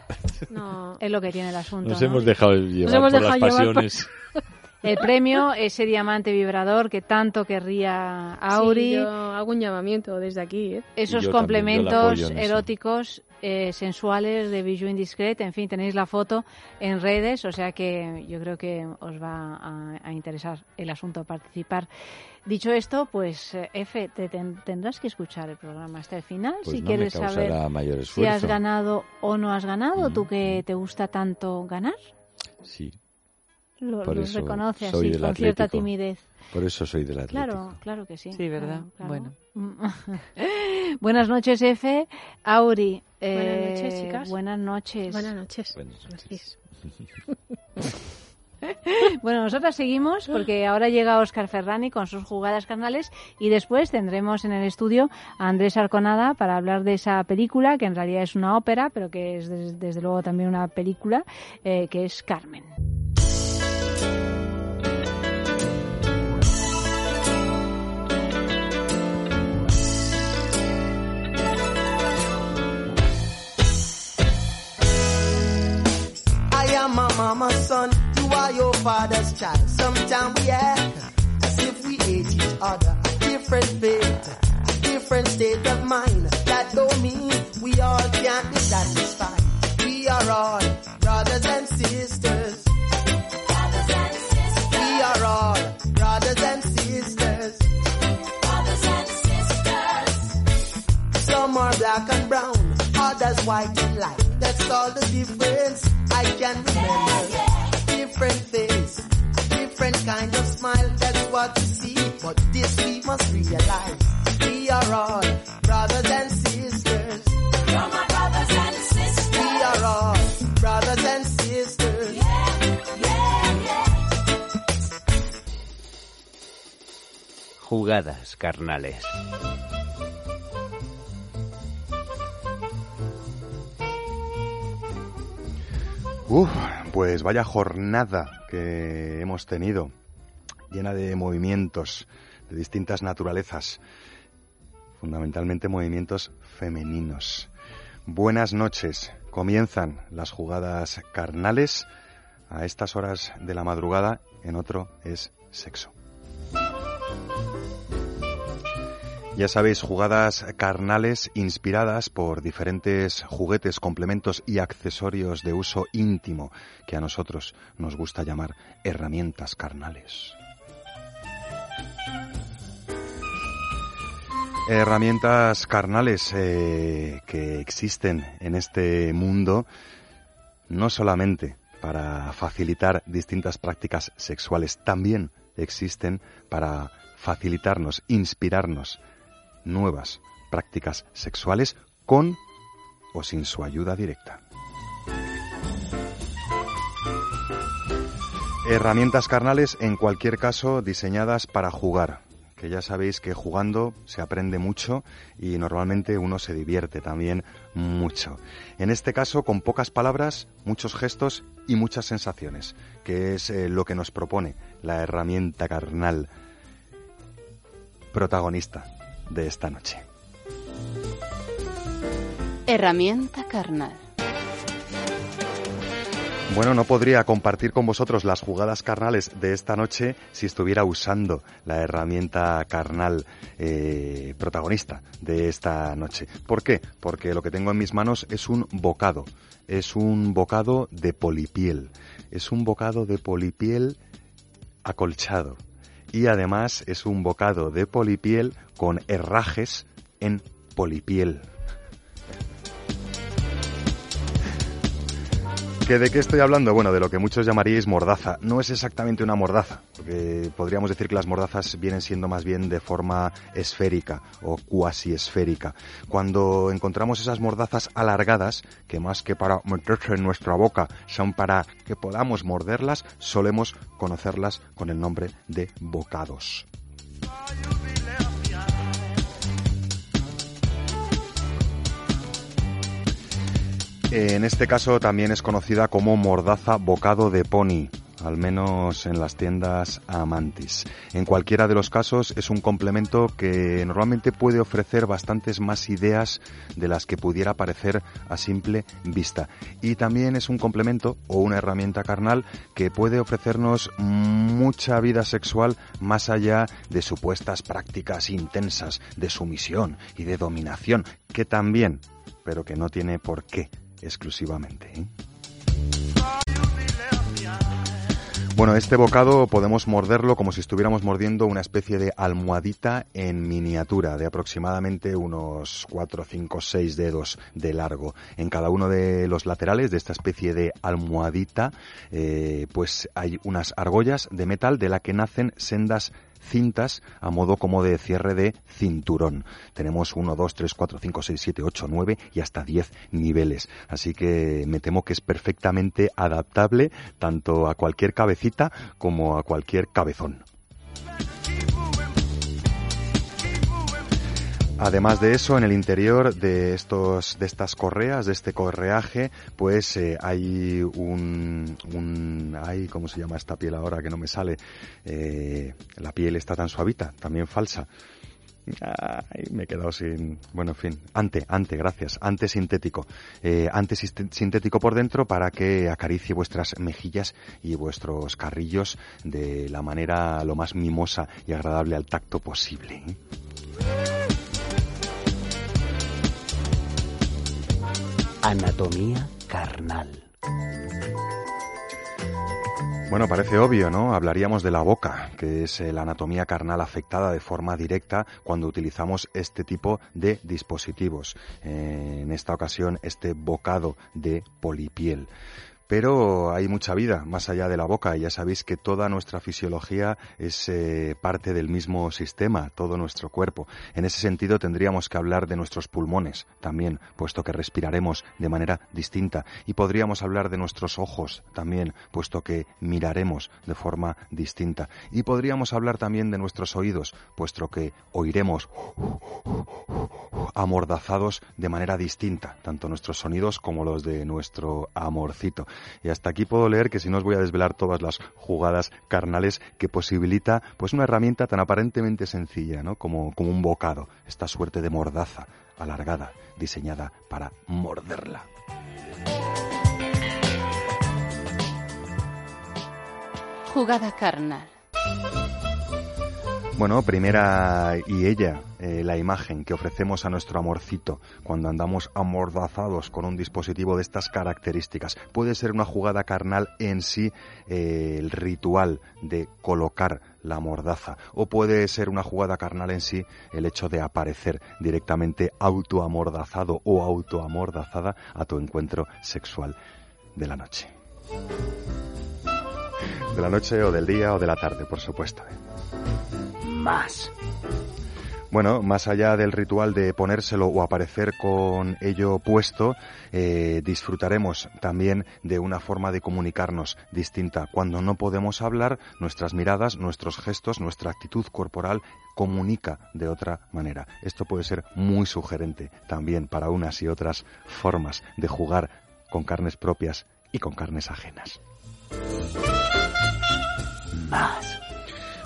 No. 0.51 0.95
Es 0.99 1.09
lo 1.09 1.19
que 1.19 1.31
tiene 1.31 1.49
el 1.49 1.55
asunto. 1.55 1.89
Nos 1.89 1.99
¿no? 2.01 2.07
hemos 2.07 2.25
dejado 2.25 2.53
llevar 2.53 2.95
hemos 2.95 3.11
por 3.11 3.21
dejado 3.21 3.39
las 3.39 3.49
llevar 3.49 3.65
por- 3.73 3.83
pasiones. 3.83 4.07
El 4.83 4.97
premio, 4.97 5.53
ese 5.53 5.85
diamante 5.85 6.31
vibrador 6.31 6.89
que 6.91 7.01
tanto 7.01 7.45
querría 7.45 8.35
Auri. 8.35 8.81
Sí, 8.91 8.95
yo 8.95 9.09
hago 9.09 9.51
un 9.51 9.59
llamamiento 9.59 10.19
desde 10.19 10.41
aquí. 10.41 10.75
¿eh? 10.75 10.83
esos 10.95 11.23
yo 11.23 11.31
complementos 11.31 12.29
eróticos 12.31 13.23
eh, 13.41 13.73
sensuales 13.73 14.51
de 14.51 14.61
Bijou 14.61 14.87
Indiscret. 14.87 15.41
En 15.41 15.53
fin, 15.53 15.67
tenéis 15.67 15.95
la 15.95 16.05
foto 16.05 16.45
en 16.79 17.01
redes, 17.01 17.45
o 17.45 17.51
sea 17.51 17.71
que 17.71 18.25
yo 18.27 18.39
creo 18.39 18.57
que 18.57 18.85
os 18.99 19.19
va 19.21 19.55
a, 19.55 19.99
a 20.03 20.11
interesar 20.13 20.59
el 20.77 20.89
asunto 20.91 21.23
participar. 21.23 21.87
Dicho 22.45 22.71
esto, 22.71 23.07
pues 23.11 23.55
eh, 23.55 23.71
F, 23.73 24.09
te 24.15 24.29
ten- 24.29 24.61
tendrás 24.63 24.99
que 24.99 25.07
escuchar 25.07 25.49
el 25.49 25.57
programa 25.57 25.97
hasta 25.99 26.17
el 26.17 26.21
final 26.21 26.53
Pues 26.63 26.75
si 26.75 26.81
no 26.83 26.87
quieres 26.87 27.13
saber 27.13 27.51
mayor 27.71 28.05
si 28.05 28.23
has 28.27 28.45
ganado 28.45 29.03
o 29.21 29.35
no 29.35 29.51
has 29.51 29.65
ganado. 29.65 30.11
¿Tú 30.11 30.27
que 30.27 30.59
Mm. 30.61 30.65
te 30.65 30.73
gusta 30.75 31.07
tanto 31.07 31.65
ganar? 31.65 31.95
Sí, 32.61 32.91
Lo, 33.79 34.03
por 34.03 34.15
lo 34.15 34.21
eso 34.23 34.39
reconoce 34.39 34.89
soy 34.89 34.99
así, 35.07 35.09
del 35.11 35.21
con 35.21 35.35
cierta 35.35 35.67
timidez. 35.67 36.19
Por 36.53 36.63
eso 36.63 36.85
soy 36.85 37.03
del 37.03 37.19
Atlético. 37.19 37.33
Claro, 37.53 37.73
claro 37.81 38.05
que 38.05 38.17
sí. 38.17 38.31
Sí, 38.33 38.47
¿verdad? 38.49 38.81
Claro, 38.95 39.13
claro. 39.13 39.31
Buenas 41.01 41.27
noches, 41.27 41.61
F. 41.61 42.07
Auri. 42.43 43.03
Buenas 43.19 43.59
noches, 43.69 43.93
eh, 43.93 44.01
chicas. 44.05 44.29
Buenas 44.29 44.59
noches. 44.59 45.11
Buenas 45.13 45.35
noches. 45.35 45.73
Buenas 45.75 46.09
noches. 46.09 46.57
Bueno, 49.21 49.43
nosotras 49.43 49.75
seguimos 49.75 50.27
porque 50.27 50.65
ahora 50.65 50.89
llega 50.89 51.19
Oscar 51.19 51.47
Ferrani 51.47 51.91
con 51.91 52.07
sus 52.07 52.23
jugadas 52.23 52.65
carnales 52.65 53.11
y 53.39 53.49
después 53.49 53.91
tendremos 53.91 54.43
en 54.43 54.53
el 54.53 54.63
estudio 54.65 55.09
a 55.37 55.49
Andrés 55.49 55.77
Arconada 55.77 56.33
para 56.33 56.57
hablar 56.57 56.83
de 56.83 56.93
esa 56.95 57.23
película 57.25 57.77
que 57.77 57.85
en 57.85 57.93
realidad 57.95 58.23
es 58.23 58.35
una 58.35 58.57
ópera, 58.57 58.89
pero 58.89 59.11
que 59.11 59.37
es 59.37 59.49
des- 59.49 59.79
desde 59.79 60.01
luego 60.01 60.23
también 60.23 60.49
una 60.49 60.67
película 60.67 61.25
eh, 61.63 61.87
que 61.89 62.05
es 62.05 62.23
Carmen. 62.23 62.63
Am 76.85 76.95
my 76.95 77.11
mama's 77.17 77.67
son, 77.67 77.89
you 78.17 78.27
are 78.27 78.51
your 78.51 78.71
father's 78.75 79.33
child. 79.39 79.67
Sometimes 79.67 80.39
we 80.39 80.51
act 80.51 80.97
as 81.43 81.59
if 81.59 81.87
we 81.87 81.97
hate 81.97 82.35
each 82.35 82.57
other. 82.61 82.95
Different 83.21 83.65
faith, 83.65 84.81
different 84.83 85.27
state 85.27 85.65
of 85.65 85.83
mind. 85.85 86.25
That 86.45 86.71
don't 86.75 87.01
mean 87.01 87.31
we 87.63 87.81
all 87.81 88.07
can't 88.21 88.49
be 88.51 88.57
satisfied. 88.57 89.41
We 89.83 90.07
are 90.07 90.29
all 90.29 90.61
brothers 90.99 91.45
and 91.47 91.67
sisters. 91.67 92.65
We 94.71 95.01
are 95.09 95.23
all 95.25 95.57
brothers 95.95 96.41
and 96.51 96.63
sisters. 96.63 97.57
Some 101.25 101.57
are 101.57 101.73
black 101.77 102.13
and 102.13 102.29
brown, 102.29 102.75
others 102.95 103.45
white 103.47 103.83
and 103.83 103.97
light. 103.97 104.24
That's 104.39 104.69
all 104.69 104.91
the 104.91 105.05
difference 105.17 105.89
I 106.11 106.23
can 106.41 106.57
remember. 106.63 107.95
Different 107.97 108.41
face, 108.53 108.95
different 109.49 109.97
kind 110.05 110.35
of 110.35 110.45
smile. 110.45 110.89
That's 110.97 111.23
what 111.31 111.57
you 111.57 111.63
see. 111.63 111.97
But 112.21 112.37
this 112.53 112.85
we 112.85 113.01
must 113.01 113.33
realize. 113.33 113.99
We 114.41 114.69
are 114.69 114.93
all 114.93 115.21
brothers 115.63 116.11
and 116.11 116.31
sisters. 116.31 117.23
You're 117.67 117.89
my 117.97 118.05
brothers 118.07 118.51
and 118.63 118.75
sisters. 118.75 119.39
We 119.39 119.61
are 119.69 119.83
all 119.83 120.17
brothers 120.61 121.05
and 121.05 121.25
sisters. 121.25 122.19
Jugadas 127.67 128.37
carnales. 128.37 129.64
Uf, 136.27 136.49
pues 136.91 137.21
vaya 137.21 137.43
jornada 137.43 138.41
que 138.49 139.21
hemos 139.21 139.45
tenido, 139.45 139.91
llena 140.71 140.95
de 140.95 141.15
movimientos 141.15 142.07
de 142.49 142.55
distintas 142.55 143.03
naturalezas, 143.03 143.79
fundamentalmente 144.99 145.67
movimientos 145.67 146.31
femeninos. 146.57 147.47
Buenas 148.07 148.53
noches, 148.53 149.13
comienzan 149.29 150.01
las 150.09 150.31
jugadas 150.31 150.99
carnales 151.13 151.85
a 152.49 152.65
estas 152.65 152.95
horas 152.95 153.31
de 153.39 153.53
la 153.53 153.63
madrugada, 153.63 154.19
en 154.43 154.55
otro 154.55 154.89
es 155.03 155.31
sexo. 155.51 155.94
Ya 159.37 159.49
sabéis, 159.49 159.81
jugadas 159.81 160.45
carnales 160.55 161.29
inspiradas 161.33 162.09
por 162.09 162.41
diferentes 162.41 163.23
juguetes, 163.23 163.81
complementos 163.81 164.41
y 164.47 164.59
accesorios 164.59 165.43
de 165.43 165.51
uso 165.51 165.87
íntimo 165.91 166.53
que 166.87 166.95
a 166.95 167.01
nosotros 167.01 167.53
nos 167.77 167.97
gusta 167.97 168.23
llamar 168.23 168.55
herramientas 168.85 169.57
carnales. 169.57 170.33
Herramientas 174.69 175.67
carnales 175.67 176.31
eh, 176.33 177.19
que 177.27 177.59
existen 177.59 178.25
en 178.39 178.55
este 178.55 179.11
mundo 179.11 179.65
no 180.69 180.89
solamente 180.89 181.57
para 181.81 182.31
facilitar 182.31 183.03
distintas 183.05 183.57
prácticas 183.57 184.13
sexuales, 184.15 184.79
también 184.85 185.31
existen 185.57 186.21
para 186.47 186.89
facilitarnos, 187.17 188.01
inspirarnos 188.07 189.01
nuevas 189.65 190.21
prácticas 190.49 191.05
sexuales 191.13 191.75
con 192.05 192.37
o 193.13 193.23
sin 193.23 193.45
su 193.45 193.63
ayuda 193.63 193.95
directa. 193.95 194.41
Herramientas 198.69 199.27
carnales, 199.27 199.77
en 199.79 199.95
cualquier 199.95 200.37
caso, 200.37 200.81
diseñadas 200.81 201.45
para 201.45 201.69
jugar, 201.69 202.21
que 202.55 202.67
ya 202.69 202.81
sabéis 202.81 203.21
que 203.21 203.33
jugando 203.35 203.93
se 204.05 204.21
aprende 204.21 204.57
mucho 204.57 205.03
y 205.37 205.57
normalmente 205.59 206.17
uno 206.17 206.39
se 206.39 206.55
divierte 206.55 206.99
también 206.99 207.43
mucho. 207.75 208.39
En 208.79 208.89
este 208.89 209.13
caso, 209.13 209.43
con 209.43 209.61
pocas 209.61 209.91
palabras, 209.91 210.47
muchos 210.63 210.95
gestos 210.95 211.43
y 211.67 211.75
muchas 211.75 212.05
sensaciones, 212.05 212.75
que 213.03 213.35
es 213.35 213.51
eh, 213.51 213.69
lo 213.69 213.85
que 213.85 213.93
nos 213.93 214.09
propone 214.09 214.55
la 214.81 215.03
herramienta 215.03 215.67
carnal 215.67 216.27
protagonista 218.13 218.94
de 219.29 219.47
esta 219.47 219.69
noche. 219.69 219.97
Herramienta 222.67 223.43
carnal. 223.45 223.93
Bueno, 226.55 226.73
no 226.73 226.85
podría 226.85 227.25
compartir 227.25 227.73
con 227.73 227.85
vosotros 227.85 228.23
las 228.23 228.39
jugadas 228.39 228.81
carnales 228.81 229.29
de 229.41 229.51
esta 229.51 229.75
noche 229.75 230.15
si 230.31 230.45
estuviera 230.45 230.85
usando 230.85 231.43
la 231.65 231.81
herramienta 231.81 232.63
carnal 232.69 233.25
eh, 233.59 234.35
protagonista 234.37 235.01
de 235.19 235.49
esta 235.49 235.93
noche. 235.97 236.27
¿Por 236.47 236.63
qué? 236.63 236.79
Porque 237.01 237.33
lo 237.33 237.41
que 237.41 237.51
tengo 237.51 237.71
en 237.71 237.77
mis 237.77 237.93
manos 237.93 238.25
es 238.29 238.47
un 238.47 238.67
bocado. 238.71 239.25
Es 239.67 239.97
un 239.97 240.33
bocado 240.33 240.87
de 240.91 241.11
polipiel. 241.11 241.89
Es 242.31 242.53
un 242.53 242.63
bocado 242.63 243.05
de 243.05 243.17
polipiel 243.17 243.97
acolchado. 244.83 245.57
Y 246.15 246.27
además 246.27 246.85
es 246.87 247.05
un 247.05 247.23
bocado 247.23 247.71
de 247.71 247.87
polipiel 247.87 248.53
con 248.77 249.01
herrajes 249.09 249.85
en 250.21 250.41
polipiel. 250.73 251.41
¿Que 255.87 255.99
¿De 255.99 256.09
qué 256.09 256.17
estoy 256.17 256.39
hablando? 256.39 256.73
Bueno, 256.73 256.91
de 256.91 256.99
lo 256.99 257.11
que 257.11 257.19
muchos 257.19 257.45
llamaríais 257.45 257.85
mordaza. 257.85 258.39
No 258.41 258.59
es 258.59 258.71
exactamente 258.71 259.23
una 259.23 259.35
mordaza, 259.35 259.81
porque 259.95 260.49
podríamos 260.57 260.89
decir 260.89 261.07
que 261.07 261.13
las 261.13 261.27
mordazas 261.27 261.79
vienen 261.79 262.01
siendo 262.01 262.27
más 262.27 262.43
bien 262.43 262.69
de 262.69 262.79
forma 262.79 263.31
esférica 263.53 264.23
o 264.41 264.57
cuasi 264.57 265.13
esférica. 265.13 265.75
Cuando 266.09 266.71
encontramos 266.71 267.21
esas 267.21 267.39
mordazas 267.39 267.91
alargadas, 267.93 268.63
que 268.87 268.99
más 268.99 269.21
que 269.21 269.35
para 269.35 269.61
meterse 269.63 270.15
en 270.15 270.23
nuestra 270.23 270.55
boca, 270.55 270.87
son 271.05 271.33
para 271.33 271.67
que 271.85 271.95
podamos 271.95 272.43
morderlas, 272.43 273.05
solemos 273.19 273.75
conocerlas 273.99 274.63
con 274.73 274.89
el 274.89 274.99
nombre 274.99 275.29
de 275.47 275.69
bocados. 275.79 276.65
En 284.11 284.43
este 284.43 284.67
caso 284.67 284.99
también 284.99 285.31
es 285.31 285.41
conocida 285.41 285.87
como 285.87 286.15
mordaza 286.15 286.77
bocado 286.77 287.31
de 287.31 287.43
pony. 287.43 287.89
al 288.23 288.37
menos 288.37 289.05
en 289.05 289.19
las 289.19 289.35
tiendas 289.35 290.01
Amantis. 290.07 290.85
En 291.13 291.25
cualquiera 291.25 291.67
de 291.67 291.75
los 291.75 291.89
casos 291.89 292.33
es 292.37 292.49
un 292.49 292.61
complemento 292.61 293.27
que 293.37 293.83
normalmente 293.85 294.31
puede 294.31 294.59
ofrecer 294.59 295.05
bastantes 295.05 295.59
más 295.59 295.89
ideas 295.89 296.41
de 296.75 296.87
las 296.87 297.05
que 297.05 297.17
pudiera 297.17 297.53
parecer 297.55 298.01
a 298.29 298.37
simple 298.37 298.85
vista. 299.03 299.49
Y 299.81 299.95
también 299.95 300.35
es 300.35 300.49
un 300.49 300.57
complemento 300.57 301.17
o 301.27 301.39
una 301.39 301.57
herramienta 301.57 302.03
carnal 302.03 302.45
que 302.73 302.89
puede 302.89 303.19
ofrecernos 303.19 303.91
mucha 303.97 304.99
vida 305.01 305.23
sexual 305.23 305.75
más 305.99 306.29
allá 306.29 306.65
de 306.89 307.01
supuestas 307.01 307.61
prácticas 307.61 308.29
intensas 308.29 309.01
de 309.17 309.29
sumisión 309.29 309.97
y 310.17 310.23
de 310.23 310.37
dominación, 310.37 311.03
que 311.31 311.45
también, 311.45 311.99
pero 312.43 312.63
que 312.63 312.75
no 312.75 312.89
tiene 312.89 313.19
por 313.19 313.43
qué 313.43 313.69
exclusivamente. 314.01 314.91
¿eh? 314.95 315.05
Bueno, 318.55 318.77
este 318.77 318.95
bocado 318.95 319.47
podemos 319.47 319.85
morderlo 319.85 320.37
como 320.37 320.53
si 320.53 320.61
estuviéramos 320.61 321.03
mordiendo 321.03 321.45
una 321.45 321.59
especie 321.59 321.97
de 321.97 322.13
almohadita 322.15 323.05
en 323.13 323.45
miniatura 323.49 324.17
de 324.17 324.25
aproximadamente 324.25 325.13
unos 325.17 325.85
4, 325.91 326.23
5, 326.23 326.61
6 326.61 326.95
dedos 326.95 327.37
de 327.53 327.73
largo. 327.73 328.15
En 328.37 328.49
cada 328.49 328.69
uno 328.69 328.87
de 328.87 329.27
los 329.27 329.45
laterales 329.45 329.91
de 329.91 329.97
esta 329.97 330.13
especie 330.13 330.53
de 330.53 330.71
almohadita, 330.81 331.73
eh, 332.11 332.67
pues 332.71 333.09
hay 333.13 333.39
unas 333.43 333.73
argollas 333.75 334.29
de 334.31 334.45
metal 334.45 334.79
de 334.79 334.87
la 334.87 335.01
que 335.01 335.11
nacen 335.11 335.51
sendas 335.57 336.13
cintas 336.45 337.01
a 337.19 337.29
modo 337.31 337.57
como 337.57 337.83
de 337.83 337.97
cierre 337.97 338.35
de 338.35 338.55
cinturón. 338.67 339.45
Tenemos 339.73 340.15
1, 340.15 340.35
2, 340.35 340.53
3, 340.53 340.73
4, 340.73 340.99
5, 340.99 341.21
6, 341.21 341.41
7, 341.41 341.63
8, 341.63 341.87
9 341.89 342.17
y 342.33 342.39
hasta 342.39 342.63
10 342.63 342.91
niveles. 343.11 343.69
Así 343.87 344.13
que 344.13 344.63
me 344.67 344.79
temo 344.79 345.03
que 345.03 345.13
es 345.13 345.21
perfectamente 345.21 346.09
adaptable 346.15 346.91
tanto 347.19 347.67
a 347.67 347.75
cualquier 347.75 348.13
cabecita 348.13 348.71
como 348.97 349.37
a 349.37 349.43
cualquier 349.43 349.87
cabezón. 349.87 350.43
Además 354.77 355.21
de 355.21 355.33
eso, 355.33 355.57
en 355.57 355.63
el 355.63 355.71
interior 355.71 356.35
de 356.35 356.73
estos, 356.73 357.39
de 357.39 357.45
estas 357.45 357.75
correas, 357.75 358.25
de 358.25 358.33
este 358.33 358.51
correaje, 358.51 359.31
pues 359.55 359.95
eh, 359.95 360.17
hay 360.21 360.81
un, 360.83 362.57
ay, 362.61 362.87
¿cómo 362.87 363.07
se 363.07 363.21
llama 363.21 363.37
esta 363.37 363.55
piel 363.55 363.73
ahora 363.75 364.01
que 364.01 364.09
no 364.09 364.17
me 364.17 364.27
sale? 364.27 364.57
Eh, 365.05 365.73
la 365.95 366.11
piel 366.11 366.35
está 366.35 366.55
tan 366.55 366.67
suavita, 366.67 367.13
también 367.19 367.47
falsa. 367.47 367.87
Me 369.51 369.63
he 369.63 369.67
quedado 369.67 369.91
sin. 369.91 370.39
Bueno, 370.51 370.71
en 370.71 370.75
fin. 370.75 370.99
Ante, 371.13 371.45
ante, 371.47 371.77
gracias. 371.77 372.17
Ante 372.19 372.47
sintético. 372.47 373.05
Eh, 373.43 373.69
ante 373.71 373.95
sintético 373.95 374.79
por 374.79 374.95
dentro 374.95 375.25
para 375.27 375.51
que 375.51 375.87
acaricie 375.89 376.33
vuestras 376.33 376.77
mejillas 376.79 377.35
y 377.61 377.75
vuestros 377.75 378.35
carrillos 378.35 378.97
de 379.23 379.69
la 379.69 379.83
manera 379.83 380.43
lo 380.43 380.55
más 380.55 380.73
mimosa 380.73 381.27
y 381.45 381.53
agradable 381.53 381.95
al 381.95 382.07
tacto 382.07 382.39
posible. 382.39 383.03
¿eh? 383.07 384.14
Anatomía 388.47 389.27
carnal. 389.47 390.07
Bueno, 393.09 393.27
parece 393.27 393.57
obvio, 393.57 393.89
¿no? 393.89 394.13
Hablaríamos 394.13 394.61
de 394.61 394.69
la 394.69 394.83
boca, 394.83 395.31
que 395.35 395.63
es 395.63 395.81
eh, 395.81 395.91
la 395.91 396.03
anatomía 396.03 396.45
carnal 396.45 396.79
afectada 396.79 397.31
de 397.31 397.39
forma 397.39 397.75
directa 397.75 398.27
cuando 398.43 398.67
utilizamos 398.67 399.27
este 399.33 399.63
tipo 399.63 399.99
de 400.13 400.39
dispositivos. 400.43 401.35
Eh, 401.63 402.19
en 402.21 402.31
esta 402.31 402.53
ocasión, 402.53 402.99
este 403.01 403.33
bocado 403.33 403.97
de 404.13 404.43
polipiel. 404.59 405.27
Pero 405.87 406.53
hay 406.53 406.67
mucha 406.67 406.95
vida 406.95 407.23
más 407.25 407.47
allá 407.49 407.67
de 407.67 407.77
la 407.77 407.85
boca 407.85 408.17
y 408.17 408.21
ya 408.21 408.29
sabéis 408.31 408.63
que 408.63 408.75
toda 408.75 409.07
nuestra 409.07 409.39
fisiología 409.39 410.17
es 410.39 410.67
eh, 410.67 411.15
parte 411.19 411.53
del 411.53 411.69
mismo 411.69 412.09
sistema, 412.11 412.71
todo 412.73 412.97
nuestro 412.97 413.29
cuerpo. 413.29 413.67
En 413.93 414.05
ese 414.05 414.19
sentido 414.19 414.57
tendríamos 414.57 415.09
que 415.09 415.17
hablar 415.17 415.47
de 415.47 415.55
nuestros 415.55 415.87
pulmones 415.87 416.47
también, 416.59 416.99
puesto 417.15 417.43
que 417.43 417.51
respiraremos 417.51 418.25
de 418.39 418.49
manera 418.49 418.81
distinta. 418.93 419.45
Y 419.67 419.73
podríamos 419.73 420.23
hablar 420.23 420.49
de 420.49 420.57
nuestros 420.57 420.97
ojos 420.97 421.43
también, 421.53 421.93
puesto 422.11 422.41
que 422.41 422.65
miraremos 422.79 423.51
de 423.67 423.75
forma 423.75 424.17
distinta. 424.31 424.89
Y 425.11 425.21
podríamos 425.23 425.73
hablar 425.73 425.99
también 425.99 426.31
de 426.31 426.39
nuestros 426.39 426.75
oídos, 426.75 427.13
puesto 427.35 427.67
que 427.67 427.93
oiremos 428.11 428.69
amordazados 430.55 431.41
de 431.57 431.69
manera 431.69 431.97
distinta, 431.97 432.57
tanto 432.63 432.89
nuestros 432.89 433.19
sonidos 433.19 433.59
como 433.59 433.85
los 433.85 434.03
de 434.03 434.25
nuestro 434.25 434.89
amorcito. 434.93 435.67
Y 436.03 436.09
hasta 436.09 436.29
aquí 436.29 436.45
puedo 436.45 436.69
leer 436.69 436.89
que 436.89 436.99
si 436.99 437.09
no 437.09 437.17
os 437.17 437.23
voy 437.23 437.35
a 437.35 437.39
desvelar 437.39 437.73
todas 437.73 438.01
las 438.01 438.19
jugadas 438.35 438.91
carnales 439.07 439.61
que 439.77 439.89
posibilita 439.89 440.61
pues 440.77 440.93
una 440.93 441.03
herramienta 441.03 441.47
tan 441.47 441.59
aparentemente 441.59 442.25
sencilla, 442.25 442.83
¿no? 442.83 442.95
Como, 442.95 443.33
como 443.33 443.49
un 443.49 443.61
bocado, 443.61 444.07
esta 444.27 444.47
suerte 444.47 444.81
de 444.81 444.89
mordaza 444.89 445.47
alargada, 445.77 446.31
diseñada 446.57 447.11
para 447.29 447.51
morderla. 447.67 448.43
Jugada 453.73 454.11
carnal. 454.13 454.69
Bueno, 456.77 457.01
primera 457.03 457.95
y 458.05 458.25
ella, 458.25 458.59
eh, 458.79 459.01
la 459.05 459.15
imagen 459.15 459.63
que 459.63 459.73
ofrecemos 459.73 460.25
a 460.25 460.29
nuestro 460.29 460.59
amorcito 460.59 461.21
cuando 461.41 461.69
andamos 461.69 462.11
amordazados 462.13 463.09
con 463.09 463.23
un 463.23 463.37
dispositivo 463.37 463.95
de 463.95 464.01
estas 464.01 464.27
características. 464.27 465.15
Puede 465.31 465.55
ser 465.55 465.71
una 465.71 465.85
jugada 465.85 466.25
carnal 466.25 466.67
en 466.79 467.01
sí, 467.01 467.31
eh, 467.69 468.17
el 468.19 468.29
ritual 468.29 468.99
de 469.21 469.47
colocar 469.61 470.19
la 470.43 470.59
mordaza, 470.59 471.17
o 471.33 471.45
puede 471.45 471.87
ser 471.87 472.09
una 472.09 472.23
jugada 472.23 472.57
carnal 472.57 472.91
en 472.91 472.99
sí 472.99 473.25
el 473.53 473.65
hecho 473.65 473.87
de 473.87 474.01
aparecer 474.01 474.61
directamente 474.81 475.53
autoamordazado 475.59 476.81
o 476.83 477.03
autoamordazada 477.03 478.17
a 478.33 478.43
tu 478.43 478.59
encuentro 478.59 479.07
sexual 479.21 479.77
de 480.35 480.47
la 480.47 480.57
noche. 480.57 480.89
De 483.33 483.41
la 483.41 483.49
noche 483.49 483.81
o 483.81 483.93
del 483.93 484.05
día 484.05 484.33
o 484.33 484.39
de 484.39 484.47
la 484.47 484.57
tarde, 484.57 484.85
por 484.85 484.99
supuesto. 484.99 485.41
¿eh? 485.43 486.44
Más. 486.85 487.31
Bueno, 488.51 488.83
más 488.83 489.07
allá 489.07 489.35
del 489.37 489.51
ritual 489.51 489.95
de 489.95 490.13
ponérselo 490.13 490.67
o 490.67 490.83
aparecer 490.83 491.33
con 491.35 491.97
ello 491.99 492.37
puesto, 492.37 492.95
eh, 493.31 493.81
disfrutaremos 493.83 494.69
también 494.81 495.25
de 495.41 495.57
una 495.57 495.79
forma 495.79 496.11
de 496.11 496.21
comunicarnos 496.21 496.95
distinta. 497.11 497.67
Cuando 497.71 498.03
no 498.03 498.15
podemos 498.15 498.61
hablar, 498.61 498.99
nuestras 499.19 499.55
miradas, 499.55 499.97
nuestros 499.97 500.37
gestos, 500.37 500.79
nuestra 500.79 501.09
actitud 501.09 501.47
corporal 501.51 502.03
comunica 502.35 502.99
de 503.15 503.29
otra 503.29 503.61
manera. 503.71 504.07
Esto 504.21 504.45
puede 504.45 504.63
ser 504.63 504.83
muy 504.93 505.25
sugerente 505.25 505.89
también 506.07 506.47
para 506.47 506.69
unas 506.69 507.01
y 507.01 507.07
otras 507.07 507.45
formas 507.65 508.23
de 508.37 508.47
jugar 508.47 508.91
con 509.31 509.43
carnes 509.43 509.75
propias 509.75 510.27
y 510.51 510.59
con 510.59 510.75
carnes 510.75 511.09
ajenas. 511.09 511.59
Más. 514.29 514.74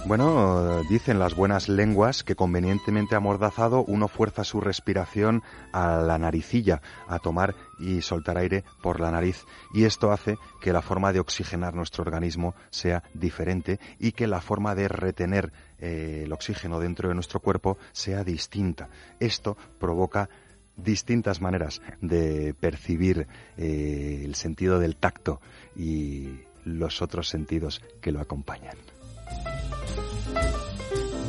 Bueno, 0.05 0.81
dicen 0.89 1.19
las 1.19 1.35
buenas 1.35 1.67
lenguas 1.67 2.23
que 2.23 2.35
convenientemente 2.35 3.15
amordazado 3.15 3.83
uno 3.83 4.07
fuerza 4.07 4.43
su 4.43 4.61
respiración 4.61 5.43
a 5.73 5.97
la 5.97 6.17
naricilla, 6.17 6.81
a 7.07 7.19
tomar 7.19 7.53
y 7.79 8.01
soltar 8.01 8.37
aire 8.37 8.63
por 8.81 9.01
la 9.01 9.11
nariz. 9.11 9.45
Y 9.73 9.83
esto 9.83 10.11
hace 10.11 10.37
que 10.61 10.73
la 10.73 10.81
forma 10.81 11.11
de 11.11 11.19
oxigenar 11.19 11.75
nuestro 11.75 12.03
organismo 12.03 12.55
sea 12.71 13.03
diferente 13.13 13.79
y 13.99 14.13
que 14.13 14.25
la 14.25 14.41
forma 14.41 14.73
de 14.73 14.87
retener 14.87 15.51
eh, 15.79 16.23
el 16.25 16.33
oxígeno 16.33 16.79
dentro 16.79 17.09
de 17.09 17.15
nuestro 17.15 17.41
cuerpo 17.41 17.77
sea 17.91 18.23
distinta. 18.23 18.89
Esto 19.19 19.57
provoca 19.79 20.29
distintas 20.77 21.41
maneras 21.41 21.81
de 22.01 22.55
percibir 22.59 23.27
eh, 23.57 24.21
el 24.23 24.35
sentido 24.35 24.79
del 24.79 24.95
tacto 24.95 25.41
y 25.75 26.39
los 26.63 27.01
otros 27.01 27.27
sentidos 27.27 27.81
que 28.01 28.11
lo 28.13 28.21
acompañan. 28.21 28.77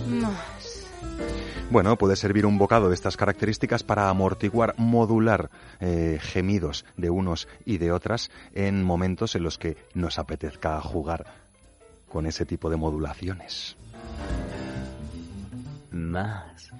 Más. 0.08 0.86
Bueno, 1.70 1.96
puede 1.96 2.16
servir 2.16 2.46
un 2.46 2.58
bocado 2.58 2.88
de 2.88 2.94
estas 2.94 3.16
características 3.16 3.84
para 3.84 4.08
amortiguar, 4.08 4.74
modular 4.76 5.50
eh, 5.78 6.18
gemidos 6.20 6.84
de 6.96 7.10
unos 7.10 7.46
y 7.64 7.78
de 7.78 7.92
otras 7.92 8.30
en 8.54 8.82
momentos 8.82 9.36
en 9.36 9.44
los 9.44 9.56
que 9.56 9.76
nos 9.94 10.18
apetezca 10.18 10.80
jugar 10.80 11.26
con 12.08 12.26
ese 12.26 12.44
tipo 12.44 12.70
de 12.70 12.76
modulaciones. 12.76 13.76
Más. 15.92 16.72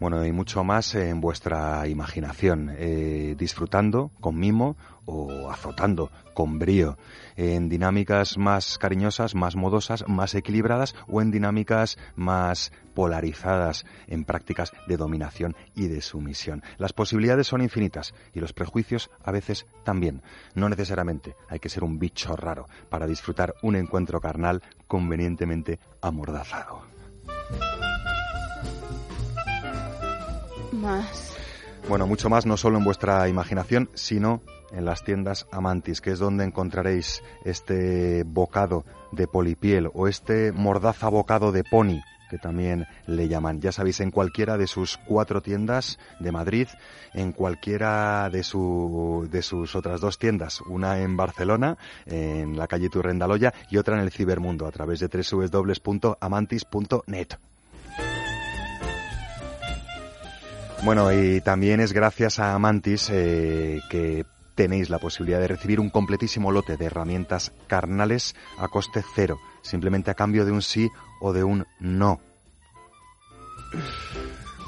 Bueno, 0.00 0.24
y 0.24 0.32
mucho 0.32 0.64
más 0.64 0.94
en 0.94 1.20
vuestra 1.20 1.86
imaginación, 1.86 2.74
eh, 2.78 3.34
disfrutando 3.36 4.10
con 4.18 4.38
mimo 4.38 4.78
o 5.04 5.50
azotando 5.50 6.10
con 6.32 6.58
brío, 6.58 6.96
en 7.36 7.68
dinámicas 7.68 8.38
más 8.38 8.78
cariñosas, 8.78 9.34
más 9.34 9.56
modosas, 9.56 10.08
más 10.08 10.34
equilibradas 10.34 10.94
o 11.06 11.20
en 11.20 11.30
dinámicas 11.30 11.98
más 12.16 12.72
polarizadas, 12.94 13.84
en 14.06 14.24
prácticas 14.24 14.72
de 14.86 14.96
dominación 14.96 15.54
y 15.74 15.88
de 15.88 16.00
sumisión. 16.00 16.62
Las 16.78 16.94
posibilidades 16.94 17.48
son 17.48 17.60
infinitas 17.60 18.14
y 18.32 18.40
los 18.40 18.54
prejuicios 18.54 19.10
a 19.22 19.32
veces 19.32 19.66
también. 19.84 20.22
No 20.54 20.70
necesariamente 20.70 21.36
hay 21.50 21.58
que 21.58 21.68
ser 21.68 21.84
un 21.84 21.98
bicho 21.98 22.36
raro 22.36 22.64
para 22.88 23.06
disfrutar 23.06 23.54
un 23.62 23.76
encuentro 23.76 24.18
carnal 24.18 24.62
convenientemente 24.88 25.78
amordazado. 26.00 26.84
Más. 30.72 31.36
Bueno, 31.88 32.06
mucho 32.06 32.28
más 32.28 32.46
no 32.46 32.56
solo 32.56 32.78
en 32.78 32.84
vuestra 32.84 33.28
imaginación, 33.28 33.88
sino 33.94 34.42
en 34.72 34.84
las 34.84 35.02
tiendas 35.02 35.46
Amantis, 35.50 36.00
que 36.00 36.12
es 36.12 36.18
donde 36.18 36.44
encontraréis 36.44 37.22
este 37.44 38.22
bocado 38.24 38.84
de 39.12 39.26
polipiel 39.26 39.90
o 39.94 40.06
este 40.06 40.52
mordaza 40.52 41.08
bocado 41.08 41.52
de 41.52 41.64
pony 41.64 42.00
que 42.30 42.38
también 42.38 42.86
le 43.06 43.28
llaman. 43.28 43.60
Ya 43.60 43.72
sabéis, 43.72 44.00
en 44.00 44.12
cualquiera 44.12 44.56
de 44.56 44.68
sus 44.68 44.96
cuatro 44.96 45.42
tiendas 45.42 45.98
de 46.20 46.32
Madrid, 46.32 46.68
en 47.12 47.32
cualquiera 47.32 48.30
de, 48.30 48.44
su, 48.44 49.28
de 49.30 49.42
sus 49.42 49.74
otras 49.74 50.00
dos 50.00 50.16
tiendas, 50.16 50.60
una 50.62 51.00
en 51.00 51.16
Barcelona, 51.16 51.76
en 52.06 52.56
la 52.56 52.68
calle 52.68 52.88
Turrendaloya, 52.88 53.52
y 53.68 53.78
otra 53.78 53.96
en 53.96 54.02
el 54.02 54.12
Cibermundo, 54.12 54.66
a 54.66 54.70
través 54.70 55.00
de 55.00 55.08
www.amantis.net. 55.08 57.28
Bueno, 60.82 61.12
y 61.12 61.40
también 61.42 61.80
es 61.80 61.92
gracias 61.92 62.38
a 62.38 62.54
Amantis 62.54 63.10
eh, 63.10 63.80
que 63.90 64.24
tenéis 64.54 64.88
la 64.88 64.98
posibilidad 64.98 65.38
de 65.38 65.48
recibir 65.48 65.78
un 65.78 65.90
completísimo 65.90 66.50
lote 66.50 66.76
de 66.76 66.86
herramientas 66.86 67.52
carnales 67.66 68.34
a 68.58 68.68
coste 68.68 69.02
cero, 69.14 69.38
simplemente 69.62 70.10
a 70.10 70.14
cambio 70.14 70.44
de 70.44 70.52
un 70.52 70.62
sí 70.62 70.88
o 71.20 71.32
de 71.32 71.44
un 71.44 71.66
no. 71.80 72.20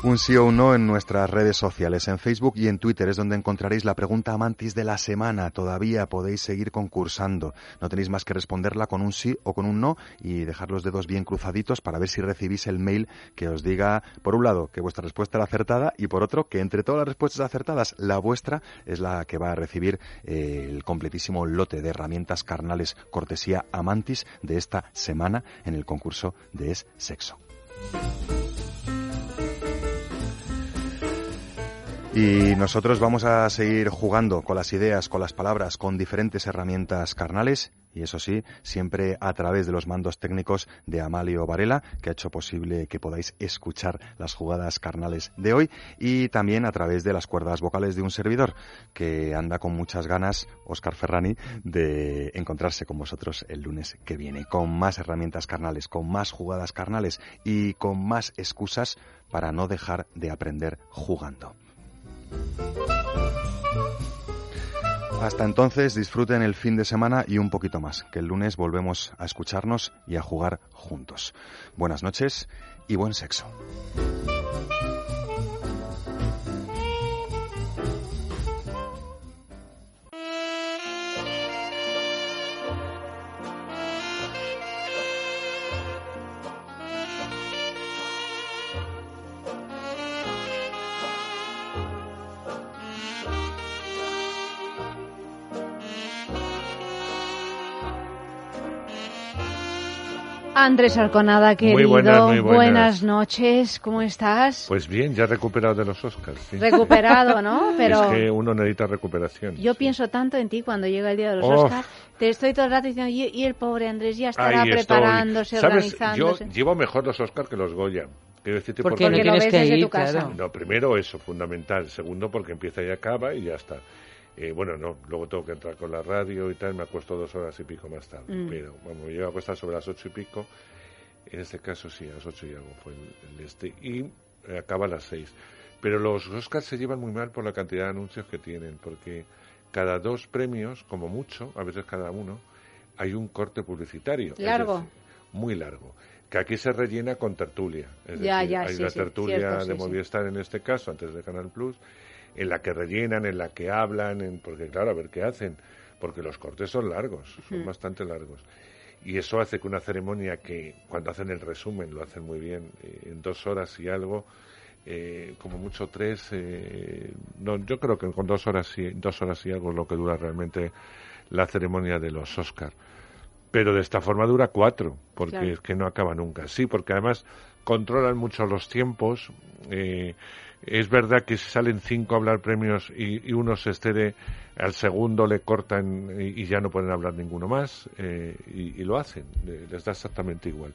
Un 0.05 0.19
sí 0.19 0.35
o 0.35 0.47
un 0.47 0.57
no 0.57 0.74
en 0.74 0.85
nuestras 0.85 1.31
redes 1.31 1.57
sociales, 1.57 2.09
en 2.09 2.19
Facebook 2.19 2.55
y 2.57 2.66
en 2.66 2.81
Twitter 2.81 3.09
es 3.09 3.16
donde 3.16 3.37
encontraréis 3.37 3.85
la 3.85 3.95
pregunta 3.95 4.33
amantis 4.33 4.74
de 4.74 4.83
la 4.83 4.99
semana. 4.99 5.53
Todavía 5.53 6.09
podéis 6.09 6.41
seguir 6.41 6.73
concursando. 6.73 7.55
No 7.81 7.89
tenéis 7.89 8.09
más 8.09 8.24
que 8.24 8.35
responderla 8.35 8.89
con 8.89 9.01
un 9.01 9.12
sí 9.12 9.39
o 9.45 9.55
con 9.55 9.65
un 9.65 9.81
no 9.81 9.97
y 10.20 10.41
dejar 10.41 10.73
los 10.73 10.83
dedos 10.83 11.07
bien 11.07 11.23
cruzaditos 11.23 11.81
para 11.81 12.01
ver 12.01 12.09
si 12.09 12.20
recibís 12.20 12.66
el 12.66 12.81
mail 12.81 13.07
que 13.37 13.47
os 13.47 13.62
diga, 13.62 14.03
por 14.23 14.35
un 14.35 14.43
lado, 14.43 14.70
que 14.73 14.81
vuestra 14.81 15.03
respuesta 15.03 15.39
era 15.39 15.45
acertada 15.45 15.95
y 15.97 16.09
por 16.09 16.24
otro, 16.24 16.49
que 16.49 16.59
entre 16.59 16.83
todas 16.83 16.99
las 16.99 17.09
respuestas 17.09 17.47
acertadas, 17.47 17.95
la 17.97 18.19
vuestra 18.19 18.61
es 18.85 18.99
la 18.99 19.24
que 19.24 19.39
va 19.39 19.53
a 19.53 19.55
recibir 19.55 20.01
eh, 20.24 20.66
el 20.69 20.83
completísimo 20.83 21.47
lote 21.47 21.81
de 21.81 21.91
herramientas 21.91 22.43
carnales 22.43 22.97
cortesía 23.12 23.66
amantis 23.70 24.27
de 24.43 24.57
esta 24.57 24.91
semana 24.95 25.45
en 25.65 25.74
el 25.74 25.85
concurso 25.85 26.35
de 26.53 26.73
Es 26.73 26.89
Sexo. 26.97 27.39
Y 32.15 32.55
nosotros 32.57 33.01
vamos 33.01 33.25
a 33.25 33.49
seguir 33.49 33.89
jugando 33.89 34.43
con 34.43 34.55
las 34.55 34.75
ideas, 34.75 35.09
con 35.09 35.23
las 35.23 35.33
palabras, 35.33 35.79
con 35.79 35.97
diferentes 35.97 36.47
herramientas 36.47 37.15
carnales 37.15 37.73
y 37.95 38.03
eso 38.03 38.19
sí, 38.19 38.43
siempre 38.63 39.17
a 39.21 39.33
través 39.33 39.67
de 39.67 39.73
los 39.73 39.87
mandos 39.87 40.19
técnicos 40.19 40.69
de 40.87 41.01
Amalio 41.01 41.47
Varela, 41.47 41.83
que 42.01 42.11
ha 42.11 42.13
hecho 42.13 42.31
posible 42.31 42.87
que 42.87 43.01
podáis 43.01 43.35
escuchar 43.39 44.01
las 44.19 44.35
jugadas 44.35 44.79
carnales 44.79 45.33
de 45.37 45.53
hoy 45.53 45.71
y 45.99 46.29
también 46.29 46.65
a 46.65 46.73
través 46.73 47.05
de 47.05 47.13
las 47.13 47.27
cuerdas 47.27 47.61
vocales 47.61 47.97
de 47.97 48.03
un 48.03 48.11
servidor 48.11 48.55
que 48.93 49.35
anda 49.35 49.59
con 49.59 49.75
muchas 49.75 50.07
ganas, 50.07 50.49
Oscar 50.67 50.95
Ferrani, 50.95 51.37
de 51.65 52.31
encontrarse 52.35 52.87
con 52.87 52.99
vosotros 52.99 53.45
el 53.49 53.63
lunes 53.63 53.99
que 54.05 54.17
viene, 54.17 54.45
con 54.45 54.71
más 54.71 54.99
herramientas 54.99 55.47
carnales, 55.47 55.89
con 55.89 56.11
más 56.11 56.31
jugadas 56.31 56.73
carnales 56.73 57.21
y 57.45 57.75
con 57.75 58.07
más 58.07 58.33
excusas 58.37 58.99
para 59.31 59.53
no 59.53 59.69
dejar 59.69 60.07
de 60.15 60.31
aprender 60.31 60.79
jugando. 60.91 61.55
Hasta 65.23 65.45
entonces 65.45 65.95
disfruten 65.95 66.43
el 66.43 66.57
fin 66.57 66.77
de 66.77 66.85
semana 66.85 67.25
y 67.29 67.39
un 67.39 67.49
poquito 67.49 67.81
más, 67.81 68.05
que 68.11 68.19
el 68.19 68.27
lunes 68.27 68.57
volvemos 68.57 69.13
a 69.19 69.25
escucharnos 69.25 69.93
y 70.09 70.17
a 70.17 70.23
jugar 70.23 70.59
juntos. 70.73 71.33
Buenas 71.77 72.03
noches 72.03 72.49
y 72.89 72.97
buen 72.97 73.15
sexo. 73.15 73.47
Andrés 100.55 100.99
Arconada, 100.99 101.57
querido, 101.57 101.79
Muy 101.79 101.87
buenas, 101.87 102.27
muy 102.29 102.41
buenas. 102.41 103.03
noches, 103.03 103.81
¿cómo 103.81 104.03
estás? 104.03 104.66
Pues 104.69 104.87
bien, 104.87 105.15
ya 105.15 105.24
recuperado 105.24 105.74
de 105.74 105.85
los 105.87 106.05
Oscars. 106.05 106.39
sí. 106.51 106.59
Recuperado, 106.59 107.41
¿no? 107.41 107.73
Pero 107.79 108.03
Es 108.05 108.11
que 108.19 108.31
uno 108.31 108.53
necesita 108.53 108.87
recuperación. 108.87 109.57
yo 109.57 109.74
pienso 109.74 110.09
tanto 110.09 110.37
en 110.37 110.51
ti 110.51 110.61
cuando 110.61 110.87
llega 110.87 111.11
el 111.12 111.16
día 111.16 111.31
de 111.31 111.37
los 111.37 111.47
Oh. 111.47 111.65
Oscars. 111.65 111.87
Te 112.19 112.29
estoy 112.29 112.53
todo 112.53 112.66
el 112.66 112.70
rato 112.70 112.87
diciendo, 112.87 113.11
y, 113.11 113.45
el 113.45 113.55
pobre 113.55 113.89
Andrés 113.89 114.19
ya 114.19 114.29
estará 114.29 114.62
Ahí 114.62 114.70
estoy. 114.70 114.85
preparándose, 114.97 115.57
¿Sabes? 115.57 115.97
Yo 115.99 116.03
organizándose. 116.29 116.49
llevo 116.51 116.74
mejor 116.74 117.07
los 117.07 117.19
Oscars 117.19 117.49
que 117.49 117.57
los 117.57 117.73
Goya. 117.73 118.05
Quiero 118.43 118.59
decirte 118.59 118.83
Porque 118.83 119.05
no 119.05 119.11
Porque 119.11 119.19
lo 119.19 119.23
tienes 119.33 119.45
ves 119.45 119.53
que 119.53 119.59
desde 119.61 119.77
ir, 119.79 119.85
tu 119.85 119.89
casa. 119.91 120.12
claro. 120.12 120.35
No, 120.37 120.53
primero 120.53 120.99
eso, 120.99 121.19
fundamental. 121.19 121.89
Segundo, 121.89 122.31
porque 122.31 122.53
empieza 122.53 122.83
y 122.83 122.91
acaba 122.91 123.35
y 123.35 123.45
ya 123.45 123.55
está. 123.55 123.77
Eh, 124.37 124.51
bueno, 124.53 124.77
no, 124.77 124.97
luego 125.09 125.29
tengo 125.29 125.45
que 125.45 125.53
entrar 125.53 125.77
con 125.77 125.91
la 125.91 126.03
radio 126.03 126.51
y 126.51 126.55
tal, 126.55 126.75
me 126.75 126.85
acuesto 126.85 127.17
dos 127.17 127.35
horas 127.35 127.59
y 127.61 127.65
pico 127.65 127.89
más 127.89 128.09
tarde. 128.09 128.35
Mm. 128.35 128.49
Pero, 128.49 128.75
vamos, 128.85 129.07
me 129.07 129.25
acuesto 129.25 129.55
sobre 129.55 129.75
las 129.77 129.87
ocho 129.89 130.09
y 130.09 130.11
pico. 130.11 130.47
En 131.27 131.41
este 131.41 131.59
caso 131.59 131.89
sí, 131.91 132.09
a 132.09 132.15
las 132.15 132.27
ocho 132.27 132.47
y 132.47 132.51
algo 132.55 132.75
fue 132.83 132.93
el, 132.95 133.15
el 133.39 133.45
este. 133.45 133.75
Y 133.83 134.01
eh, 134.49 134.59
acaba 134.59 134.87
a 134.87 134.89
las 134.89 135.05
seis. 135.05 135.33
Pero 135.81 135.99
los 135.99 136.29
Oscars 136.29 136.65
se 136.65 136.79
llevan 136.79 137.01
muy 137.01 137.13
mal 137.13 137.31
por 137.31 137.45
la 137.45 137.53
cantidad 137.53 137.85
de 137.85 137.91
anuncios 137.91 138.27
que 138.27 138.39
tienen, 138.39 138.79
porque 138.79 139.25
cada 139.71 139.99
dos 139.99 140.27
premios, 140.29 140.85
como 140.85 141.09
mucho, 141.09 141.53
a 141.57 141.65
veces 141.65 141.85
cada 141.85 142.11
uno, 142.11 142.41
hay 142.97 143.15
un 143.15 143.29
corte 143.29 143.63
publicitario. 143.63 144.35
Largo. 144.39 144.79
decir, 144.81 144.91
muy 145.33 145.55
largo. 145.55 145.95
Que 146.31 146.39
aquí 146.39 146.57
se 146.57 146.73
rellena 146.73 147.17
con 147.17 147.35
tertulia. 147.35 147.91
Es 148.07 148.21
Ya, 148.21 148.39
decir, 148.39 148.51
ya, 148.51 148.61
hay 148.63 148.75
sí, 148.75 148.83
la 148.83 148.91
sí, 148.91 148.99
tertulia 148.99 149.39
cierto, 149.39 149.67
de 149.67 149.73
sí. 149.73 149.79
Movistar 149.79 150.27
en 150.27 150.37
este 150.37 150.61
caso, 150.61 150.91
antes 150.91 151.13
de 151.13 151.23
Canal 151.23 151.51
Plus, 151.51 151.77
en 152.35 152.49
la 152.49 152.61
que 152.61 152.73
rellenan, 152.73 153.27
en 153.27 153.39
la 153.39 153.51
que 153.51 153.71
hablan, 153.71 154.21
en, 154.21 154.39
porque 154.39 154.69
claro, 154.69 154.91
a 154.91 154.95
ver 154.95 155.09
qué 155.09 155.23
hacen. 155.23 155.57
Porque 156.01 156.23
los 156.23 156.37
cortes 156.37 156.71
son 156.71 156.91
largos, 156.91 157.39
son 157.49 157.65
bastante 157.65 158.05
largos. 158.05 158.41
Y 159.05 159.19
eso 159.19 159.41
hace 159.41 159.61
que 159.61 159.69
una 159.69 159.81
ceremonia 159.81 160.39
que, 160.39 160.75
cuando 160.89 161.11
hacen 161.11 161.31
el 161.31 161.41
resumen, 161.41 161.95
lo 161.95 162.03
hacen 162.03 162.25
muy 162.25 162.41
bien, 162.41 162.71
eh, 162.83 163.11
en 163.11 163.23
dos 163.23 163.47
horas 163.47 163.79
y 163.79 163.89
algo, 163.89 164.25
eh, 164.85 165.35
como 165.39 165.59
mucho 165.59 165.87
tres, 165.89 166.29
eh, 166.33 167.13
no, 167.39 167.57
yo 167.65 167.79
creo 167.79 167.97
que 167.99 168.11
con 168.11 168.27
dos 168.27 168.47
horas 168.49 168.77
y, 168.79 168.91
dos 168.91 169.23
horas 169.23 169.45
y 169.47 169.53
algo 169.53 169.71
es 169.71 169.77
lo 169.77 169.87
que 169.87 169.95
dura 169.95 170.17
realmente 170.17 170.73
la 171.31 171.47
ceremonia 171.47 171.99
de 172.01 172.11
los 172.11 172.37
Oscar. 172.39 172.73
Pero 173.53 173.75
de 173.75 173.81
esta 173.81 174.01
forma 174.01 174.27
dura 174.27 174.49
cuatro, 174.49 174.97
porque 175.15 175.37
Claro. 175.39 175.53
es 175.53 175.61
que 175.61 175.75
no 175.75 175.87
acaba 175.87 176.15
nunca. 176.15 176.49
Sí, 176.49 176.67
porque 176.67 176.95
además 176.95 177.25
controlan 177.65 178.17
mucho 178.17 178.45
los 178.47 178.69
tiempos. 178.69 179.31
eh, 179.71 180.15
es 180.67 180.89
verdad 180.89 181.25
que 181.25 181.37
si 181.37 181.51
salen 181.51 181.81
cinco 181.81 182.15
a 182.15 182.19
hablar 182.19 182.41
premios 182.41 182.91
y, 182.97 183.29
y 183.29 183.33
uno 183.33 183.57
se 183.57 183.71
excede, 183.71 184.15
al 184.57 184.73
segundo 184.73 185.27
le 185.27 185.41
cortan 185.41 186.11
y, 186.21 186.43
y 186.43 186.45
ya 186.47 186.61
no 186.61 186.71
pueden 186.71 186.91
hablar 186.91 187.15
ninguno 187.15 187.49
más, 187.49 187.89
eh, 187.99 188.37
y, 188.55 188.81
y 188.81 188.85
lo 188.85 188.99
hacen, 188.99 189.25
eh, 189.47 189.67
les 189.71 189.85
da 189.85 189.93
exactamente 189.93 190.49
igual. 190.49 190.73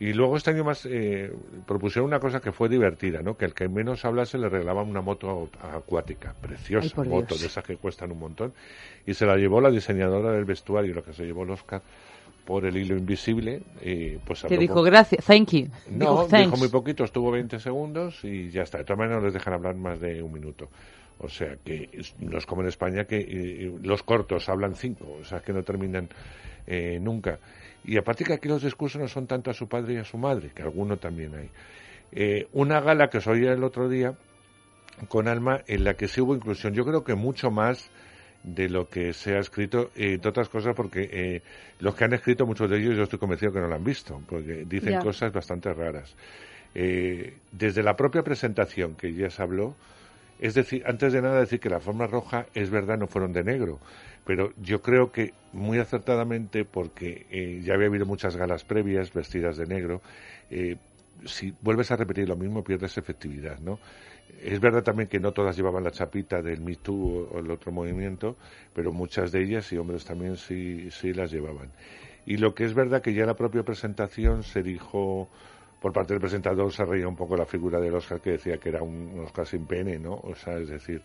Y 0.00 0.14
luego 0.14 0.36
este 0.36 0.50
año 0.50 0.64
más 0.64 0.84
eh, 0.86 1.32
propusieron 1.64 2.08
una 2.08 2.18
cosa 2.18 2.40
que 2.40 2.50
fue 2.50 2.68
divertida, 2.68 3.22
¿no? 3.22 3.36
Que 3.36 3.44
el 3.44 3.54
que 3.54 3.68
menos 3.68 4.04
hablase 4.04 4.36
le 4.36 4.48
regalaban 4.48 4.88
una 4.88 5.00
moto 5.00 5.48
acuática, 5.60 6.34
preciosa 6.40 7.02
Ay, 7.02 7.08
moto, 7.08 7.28
Dios. 7.28 7.42
de 7.42 7.46
esas 7.46 7.62
que 7.62 7.76
cuestan 7.76 8.10
un 8.10 8.18
montón, 8.18 8.52
y 9.06 9.14
se 9.14 9.26
la 9.26 9.36
llevó 9.36 9.60
la 9.60 9.70
diseñadora 9.70 10.32
del 10.32 10.44
vestuario, 10.44 10.92
lo 10.92 11.04
que 11.04 11.12
se 11.12 11.24
llevó 11.24 11.44
el 11.44 11.50
Oscar 11.50 11.82
por 12.44 12.66
el 12.66 12.76
hilo 12.76 12.96
invisible, 12.96 13.62
y 13.82 14.16
pues 14.18 14.40
Te 14.40 14.46
habló 14.48 14.60
dijo 14.60 14.82
gracias, 14.82 15.24
thank 15.24 15.50
you. 15.50 15.68
no, 15.90 16.26
Dijo, 16.26 16.36
dijo 16.36 16.56
muy 16.56 16.68
poquito, 16.68 17.04
estuvo 17.04 17.30
20 17.30 17.58
segundos 17.60 18.24
y 18.24 18.50
ya 18.50 18.62
está. 18.62 18.78
De 18.78 18.84
todas 18.84 18.98
maneras 18.98 19.20
no 19.20 19.26
les 19.26 19.34
dejan 19.34 19.54
hablar 19.54 19.76
más 19.76 20.00
de 20.00 20.22
un 20.22 20.32
minuto. 20.32 20.68
O 21.18 21.28
sea 21.28 21.56
que 21.64 21.88
no 22.18 22.38
es 22.38 22.46
como 22.46 22.62
en 22.62 22.68
España 22.68 23.04
que 23.04 23.18
eh, 23.18 23.72
los 23.82 24.02
cortos 24.02 24.48
hablan 24.48 24.74
cinco, 24.74 25.18
o 25.20 25.24
sea 25.24 25.40
que 25.40 25.52
no 25.52 25.62
terminan 25.62 26.08
eh, 26.66 26.98
nunca. 27.00 27.38
Y 27.84 27.96
aparte 27.96 28.24
que 28.24 28.32
aquí 28.32 28.48
los 28.48 28.62
discursos 28.62 29.00
no 29.00 29.08
son 29.08 29.26
tanto 29.26 29.50
a 29.50 29.54
su 29.54 29.68
padre 29.68 29.94
y 29.94 29.96
a 29.98 30.04
su 30.04 30.18
madre, 30.18 30.50
que 30.54 30.62
alguno 30.62 30.96
también 30.96 31.34
hay. 31.34 31.50
Eh, 32.12 32.48
una 32.52 32.80
gala 32.80 33.08
que 33.08 33.18
os 33.18 33.26
oía 33.26 33.52
el 33.52 33.62
otro 33.62 33.88
día 33.88 34.14
con 35.08 35.28
Alma 35.28 35.62
en 35.66 35.84
la 35.84 35.94
que 35.94 36.08
sí 36.08 36.20
hubo 36.20 36.34
inclusión. 36.34 36.74
Yo 36.74 36.84
creo 36.84 37.04
que 37.04 37.14
mucho 37.14 37.50
más 37.50 37.90
de 38.42 38.68
lo 38.68 38.88
que 38.88 39.12
se 39.12 39.34
ha 39.36 39.38
escrito, 39.38 39.90
eh, 39.94 40.14
entre 40.14 40.30
otras 40.30 40.48
cosas 40.48 40.74
porque 40.74 41.08
eh, 41.12 41.42
los 41.80 41.94
que 41.94 42.04
han 42.04 42.12
escrito, 42.12 42.46
muchos 42.46 42.68
de 42.68 42.78
ellos, 42.78 42.96
yo 42.96 43.04
estoy 43.04 43.18
convencido 43.18 43.52
que 43.52 43.60
no 43.60 43.68
lo 43.68 43.74
han 43.74 43.84
visto, 43.84 44.20
porque 44.28 44.64
dicen 44.66 44.92
Ya. 44.92 45.00
cosas 45.00 45.32
bastante 45.32 45.72
raras. 45.72 46.14
Eh, 46.74 47.34
desde 47.52 47.82
la 47.82 47.96
propia 47.96 48.22
presentación 48.22 48.94
que 48.94 49.12
ya 49.12 49.30
se 49.30 49.42
habló, 49.42 49.74
es 50.40 50.54
decir, 50.54 50.82
antes 50.86 51.12
de 51.12 51.22
nada 51.22 51.40
decir 51.40 51.60
que 51.60 51.68
la 51.70 51.78
forma 51.80 52.06
roja 52.06 52.46
es 52.54 52.70
verdad, 52.70 52.98
no 52.98 53.06
fueron 53.06 53.32
de 53.32 53.44
negro, 53.44 53.78
pero 54.26 54.52
yo 54.56 54.80
creo 54.82 55.12
que 55.12 55.32
muy 55.52 55.78
acertadamente, 55.78 56.64
porque 56.64 57.26
eh, 57.30 57.60
ya 57.62 57.74
había 57.74 57.86
habido 57.86 58.06
muchas 58.06 58.36
galas 58.36 58.64
previas 58.64 59.12
vestidas 59.12 59.56
de 59.56 59.66
negro, 59.66 60.00
eh, 60.50 60.76
si 61.26 61.54
vuelves 61.60 61.90
a 61.92 61.96
repetir 61.96 62.28
lo 62.28 62.36
mismo 62.36 62.64
pierdes 62.64 62.96
efectividad, 62.98 63.58
¿no? 63.60 63.78
Es 64.40 64.60
verdad 64.60 64.82
también 64.82 65.08
que 65.08 65.20
no 65.20 65.32
todas 65.32 65.56
llevaban 65.56 65.84
la 65.84 65.90
chapita 65.90 66.42
del 66.42 66.60
Me 66.60 66.76
Too 66.76 67.28
o, 67.32 67.38
el 67.38 67.50
otro 67.50 67.70
movimiento, 67.70 68.36
pero 68.74 68.92
muchas 68.92 69.30
de 69.30 69.42
ellas 69.42 69.72
y 69.72 69.76
hombres 69.78 70.04
también 70.04 70.36
sí, 70.36 70.90
sí 70.90 71.12
las 71.12 71.30
llevaban. 71.30 71.70
Y 72.26 72.36
lo 72.36 72.54
que 72.54 72.64
es 72.64 72.74
verdad 72.74 73.02
que 73.02 73.14
ya 73.14 73.22
en 73.22 73.28
la 73.28 73.34
propia 73.34 73.62
presentación 73.62 74.42
se 74.42 74.62
dijo, 74.62 75.28
por 75.80 75.92
parte 75.92 76.14
del 76.14 76.20
presentador 76.20 76.72
se 76.72 76.84
reía 76.84 77.08
un 77.08 77.16
poco 77.16 77.36
la 77.36 77.46
figura 77.46 77.80
del 77.80 77.94
Oscar 77.94 78.20
que 78.20 78.32
decía 78.32 78.58
que 78.58 78.68
era 78.68 78.82
un 78.82 79.20
Oscar 79.24 79.46
sin 79.46 79.66
pene, 79.66 79.98
¿no? 79.98 80.14
O 80.14 80.34
sea, 80.34 80.58
es 80.58 80.68
decir, 80.68 81.02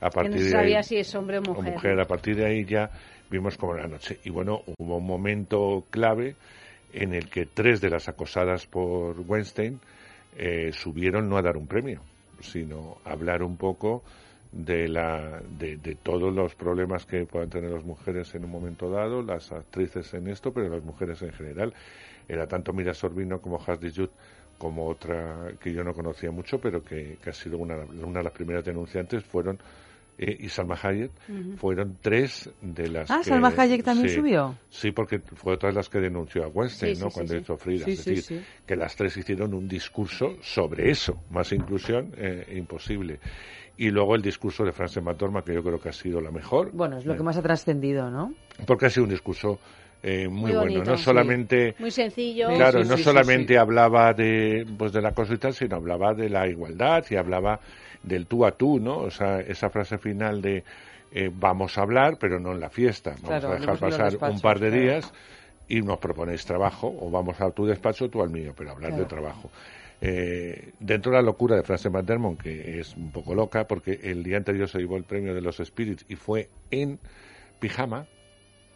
a 0.00 0.10
Que 0.10 0.14
partir 0.14 0.30
no 0.32 0.38
se 0.38 0.44
de 0.44 0.50
sabía 0.50 0.76
ahí, 0.78 0.84
si 0.84 0.96
es 0.96 1.14
hombre 1.14 1.38
o 1.38 1.42
mujer. 1.42 2.00
a 2.00 2.04
partir 2.06 2.36
de 2.36 2.46
ahí 2.46 2.64
ya 2.64 2.90
vimos 3.30 3.56
como 3.56 3.74
la 3.74 3.86
noche. 3.86 4.18
Y 4.24 4.30
bueno, 4.30 4.62
hubo 4.78 4.96
un 4.96 5.06
momento 5.06 5.84
clave 5.90 6.36
en 6.92 7.14
el 7.14 7.28
que 7.28 7.46
tres 7.46 7.80
de 7.80 7.90
las 7.90 8.08
acosadas 8.08 8.66
por 8.66 9.18
Weinstein 9.20 9.80
eh, 10.36 10.70
subieron 10.72 11.28
no 11.28 11.36
a 11.36 11.42
dar 11.42 11.56
un 11.56 11.66
premio, 11.66 12.00
sino 12.40 12.98
hablar 13.04 13.42
un 13.42 13.56
poco 13.56 14.02
de, 14.52 14.88
la, 14.88 15.42
de, 15.58 15.76
de 15.76 15.94
todos 15.94 16.32
los 16.34 16.54
problemas 16.54 17.04
que 17.06 17.26
puedan 17.26 17.50
tener 17.50 17.70
las 17.70 17.84
mujeres 17.84 18.34
en 18.34 18.44
un 18.44 18.50
momento 18.50 18.90
dado, 18.90 19.22
las 19.22 19.52
actrices 19.52 20.14
en 20.14 20.28
esto, 20.28 20.52
pero 20.52 20.68
las 20.68 20.82
mujeres 20.82 21.22
en 21.22 21.32
general. 21.32 21.74
Era 22.28 22.46
tanto 22.46 22.72
Mira 22.72 22.94
Sorbino 22.94 23.40
como 23.40 23.62
Hasdi 23.64 23.90
Jud 23.94 24.10
como 24.58 24.86
otra 24.88 25.52
que 25.60 25.72
yo 25.72 25.84
no 25.84 25.94
conocía 25.94 26.30
mucho, 26.30 26.60
pero 26.60 26.84
que, 26.84 27.16
que 27.22 27.30
ha 27.30 27.32
sido 27.32 27.58
una, 27.58 27.76
una 27.76 28.18
de 28.18 28.24
las 28.24 28.32
primeras 28.32 28.64
denunciantes, 28.64 29.24
fueron 29.24 29.58
eh, 30.18 30.36
y 30.40 30.48
Salma 30.48 30.76
Hayek, 30.82 31.12
fueron 31.56 31.96
tres 32.02 32.50
de 32.60 32.88
las 32.88 33.10
Ah, 33.10 33.20
que- 33.22 33.30
Salma 33.30 33.48
Hayek 33.56 33.84
también 33.84 34.08
sí, 34.08 34.16
subió. 34.16 34.54
Sí, 34.68 34.90
porque 34.90 35.20
fue 35.20 35.54
otra 35.54 35.68
de 35.68 35.76
las 35.76 35.88
que 35.88 36.00
denunció 36.00 36.44
a 36.44 36.48
Weinstein, 36.48 36.96
Sí, 36.96 37.02
¿no? 37.02 37.08
sí, 37.10 37.14
Cuando 37.14 37.36
hizo 37.36 37.56
Frida. 37.56 37.86
Es 37.86 38.04
decir, 38.04 38.42
que 38.66 38.76
las 38.76 38.96
tres 38.96 39.16
hicieron 39.16 39.54
un 39.54 39.68
discurso 39.68 40.36
sobre 40.42 40.90
eso. 40.90 41.22
Más 41.30 41.52
inclusión, 41.52 42.12
eh, 42.16 42.52
imposible. 42.56 43.20
Y 43.76 43.90
luego 43.90 44.16
el 44.16 44.22
discurso 44.22 44.64
de 44.64 44.72
Frances 44.72 45.02
McDormand, 45.02 45.44
que 45.46 45.54
yo 45.54 45.62
creo 45.62 45.80
que 45.80 45.88
ha 45.90 45.92
sido 45.92 46.20
la 46.20 46.32
mejor. 46.32 46.72
Bueno, 46.72 46.98
es 46.98 47.06
lo 47.06 47.14
Eh, 47.14 47.16
que 47.16 47.22
más 47.22 47.36
ha 47.36 47.42
trascendido, 47.42 48.10
¿no? 48.10 48.34
Porque 48.66 48.86
ha 48.86 48.90
sido 48.90 49.04
un 49.04 49.10
discurso 49.10 49.60
eh, 50.02 50.28
muy, 50.28 50.40
Muy 50.40 50.50
bueno. 50.52 50.60
bonito. 50.60 50.84
No 50.90 50.96
solamente... 50.98 51.74
Muy 51.78 51.90
sencillo. 51.90 52.48
Claro, 52.54 52.84
no 52.84 52.96
solamente 52.96 53.58
hablaba 53.58 54.12
de 54.12 54.66
pues 54.78 54.92
de 54.92 55.02
la 55.02 55.12
cosa 55.12 55.34
y 55.34 55.38
tal, 55.38 55.54
sino 55.54 55.76
hablaba 55.76 56.14
de 56.14 56.28
la 56.28 56.46
igualdad 56.46 57.04
y 57.10 57.16
hablaba 57.16 57.60
del 58.02 58.26
tú 58.26 58.44
a 58.46 58.52
tú, 58.52 58.78
¿no? 58.78 58.98
O 58.98 59.10
sea, 59.10 59.40
esa 59.40 59.70
frase 59.70 59.98
final 59.98 60.40
de 60.40 60.62
eh, 61.10 61.30
vamos 61.32 61.76
a 61.78 61.82
hablar, 61.82 62.16
pero 62.20 62.38
no 62.38 62.52
en 62.52 62.60
la 62.60 62.70
fiesta. 62.70 63.10
Vamos 63.22 63.28
Claro, 63.40 63.48
a 63.50 63.54
dejar 63.58 63.78
pasar 63.78 64.30
un 64.30 64.40
par 64.40 64.60
de 64.60 64.68
claro. 64.68 64.82
días 64.82 65.12
y 65.68 65.80
nos 65.82 65.98
proponéis 65.98 66.44
trabajo, 66.46 66.94
o 67.00 67.10
vamos 67.10 67.40
a 67.40 67.50
tu 67.50 67.66
despacho, 67.66 68.08
tú 68.08 68.22
al 68.22 68.30
mío, 68.30 68.54
pero 68.56 68.70
hablar 68.70 68.94
de 68.96 69.04
trabajo. 69.04 69.50
Eh, 70.00 70.70
dentro 70.78 71.10
de 71.10 71.18
la 71.18 71.22
locura 71.22 71.56
de 71.56 71.62
Frances 71.64 71.90
McDermott, 71.90 72.40
que 72.40 72.78
es 72.78 72.96
un 72.96 73.10
poco 73.10 73.34
loca, 73.34 73.66
porque 73.66 73.98
el 74.02 74.22
día 74.22 74.36
anterior 74.36 74.68
se 74.68 74.78
llevó 74.78 74.96
el 74.96 75.02
premio 75.04 75.34
de 75.34 75.40
los 75.40 75.56
Spirits 75.56 76.04
y 76.08 76.14
fue 76.14 76.48
en 76.70 76.98
pijama, 77.58 78.06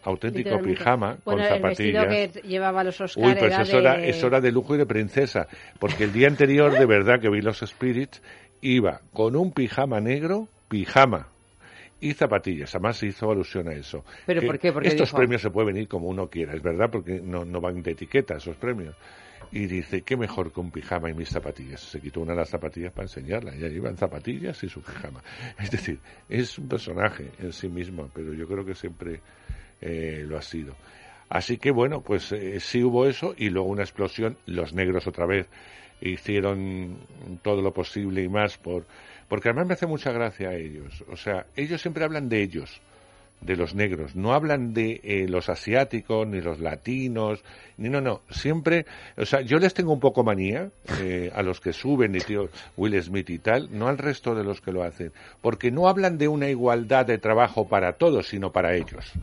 auténtico 0.03 0.59
pijama, 0.61 1.17
Bueno, 1.25 1.43
con 1.43 1.53
el 1.55 1.61
vestido 1.61 2.01
zapatillas. 2.01 2.31
que 2.33 2.47
llevaba 2.47 2.83
los 2.83 2.99
Oscar 3.01 3.23
Uy, 3.25 3.35
pues 3.39 3.59
eso, 3.59 3.79
era, 3.79 3.97
de... 3.97 4.09
eso 4.09 4.27
era 4.27 4.41
de 4.41 4.51
lujo 4.51 4.75
y 4.75 4.77
de 4.77 4.85
princesa, 4.85 5.47
porque 5.79 6.03
el 6.05 6.13
día 6.13 6.27
anterior, 6.27 6.71
de 6.77 6.85
verdad, 6.85 7.19
que 7.19 7.29
vi 7.29 7.41
los 7.41 7.59
Spirits, 7.59 8.21
iba 8.61 9.01
con 9.13 9.35
un 9.35 9.51
pijama 9.51 9.99
negro, 10.01 10.47
pijama, 10.69 11.27
y 11.99 12.13
zapatillas. 12.13 12.75
Además 12.75 12.97
se 12.97 13.07
hizo 13.07 13.31
alusión 13.31 13.69
a 13.69 13.73
eso. 13.73 14.03
¿Pero 14.25 14.41
Que 14.41 14.47
por 14.47 14.59
qué? 14.59 14.73
Porque 14.73 14.89
estos 14.89 15.07
dijo- 15.09 15.17
premios 15.17 15.41
se 15.41 15.49
pueden 15.51 15.73
venir 15.73 15.87
como 15.87 16.07
uno 16.09 16.27
quiera, 16.27 16.53
es 16.53 16.61
verdad, 16.61 16.89
porque 16.91 17.21
no, 17.23 17.45
no 17.45 17.61
van 17.61 17.81
de 17.81 17.91
etiqueta 17.91 18.35
esos 18.35 18.57
premios. 18.57 18.93
Y 19.53 19.67
dice, 19.67 20.01
qué 20.01 20.17
mejor 20.17 20.51
que 20.51 20.59
un 20.59 20.71
pijama 20.71 21.11
y 21.11 21.13
mis 21.13 21.29
zapatillas. 21.29 21.79
Se 21.79 22.01
quitó 22.01 22.21
una 22.21 22.31
de 22.33 22.39
las 22.39 22.49
zapatillas 22.49 22.91
para 22.91 23.03
enseñarla. 23.05 23.53
Ya 23.55 23.67
iban 23.67 23.95
zapatillas 23.97 24.61
y 24.63 24.67
su 24.69 24.81
pijama. 24.81 25.21
Es 25.59 25.69
decir, 25.69 25.99
es 26.27 26.57
un 26.57 26.67
personaje 26.67 27.29
en 27.39 27.53
sí 27.53 27.67
mismo, 27.69 28.09
pero 28.15 28.33
yo 28.33 28.47
creo 28.47 28.65
que 28.65 28.73
siempre 28.73 29.19
eh, 29.83 30.23
lo 30.27 30.37
ha 30.37 30.41
sido. 30.41 30.75
Así 31.29 31.57
que 31.57 31.71
bueno, 31.71 32.01
pues 32.01 32.31
eh, 32.31 32.59
sí 32.59 32.83
hubo 32.83 33.05
eso 33.05 33.33
y 33.37 33.49
luego 33.49 33.67
una 33.67 33.83
explosión. 33.83 34.37
Los 34.45 34.73
negros 34.73 35.07
otra 35.07 35.25
vez 35.25 35.47
hicieron 36.01 36.97
todo 37.41 37.61
lo 37.61 37.73
posible 37.73 38.23
y 38.23 38.29
más 38.29 38.57
por 38.57 38.85
porque 39.27 39.49
además 39.49 39.67
me 39.67 39.73
hace 39.73 39.87
mucha 39.87 40.11
gracia 40.11 40.49
a 40.49 40.55
ellos. 40.55 41.03
O 41.11 41.17
sea, 41.17 41.47
ellos 41.55 41.81
siempre 41.81 42.03
hablan 42.03 42.29
de 42.29 42.43
ellos, 42.43 42.81
de 43.41 43.55
los 43.55 43.73
negros. 43.73 44.15
No 44.15 44.33
hablan 44.33 44.73
de 44.73 45.01
eh, 45.03 45.25
los 45.27 45.49
asiáticos 45.49 46.27
ni 46.27 46.39
los 46.39 46.59
latinos, 46.59 47.43
ni 47.77 47.89
no, 47.89 47.99
no. 47.99 48.21
Siempre, 48.29 48.85
o 49.17 49.25
sea, 49.25 49.41
yo 49.41 49.57
les 49.57 49.73
tengo 49.73 49.91
un 49.91 49.99
poco 49.99 50.23
manía 50.23 50.69
eh, 51.01 51.31
a 51.33 51.41
los 51.41 51.59
que 51.59 51.73
suben 51.73 52.15
y 52.15 52.19
tío 52.19 52.49
Will 52.77 53.01
Smith 53.01 53.29
y 53.31 53.39
tal, 53.39 53.69
no 53.71 53.87
al 53.87 53.97
resto 53.97 54.35
de 54.35 54.43
los 54.43 54.61
que 54.61 54.71
lo 54.71 54.83
hacen, 54.83 55.11
porque 55.41 55.71
no 55.71 55.87
hablan 55.87 56.17
de 56.17 56.27
una 56.27 56.49
igualdad 56.49 57.05
de 57.05 57.17
trabajo 57.17 57.67
para 57.67 57.93
todos, 57.93 58.27
sino 58.27 58.51
para 58.51 58.75
ellos. 58.75 59.13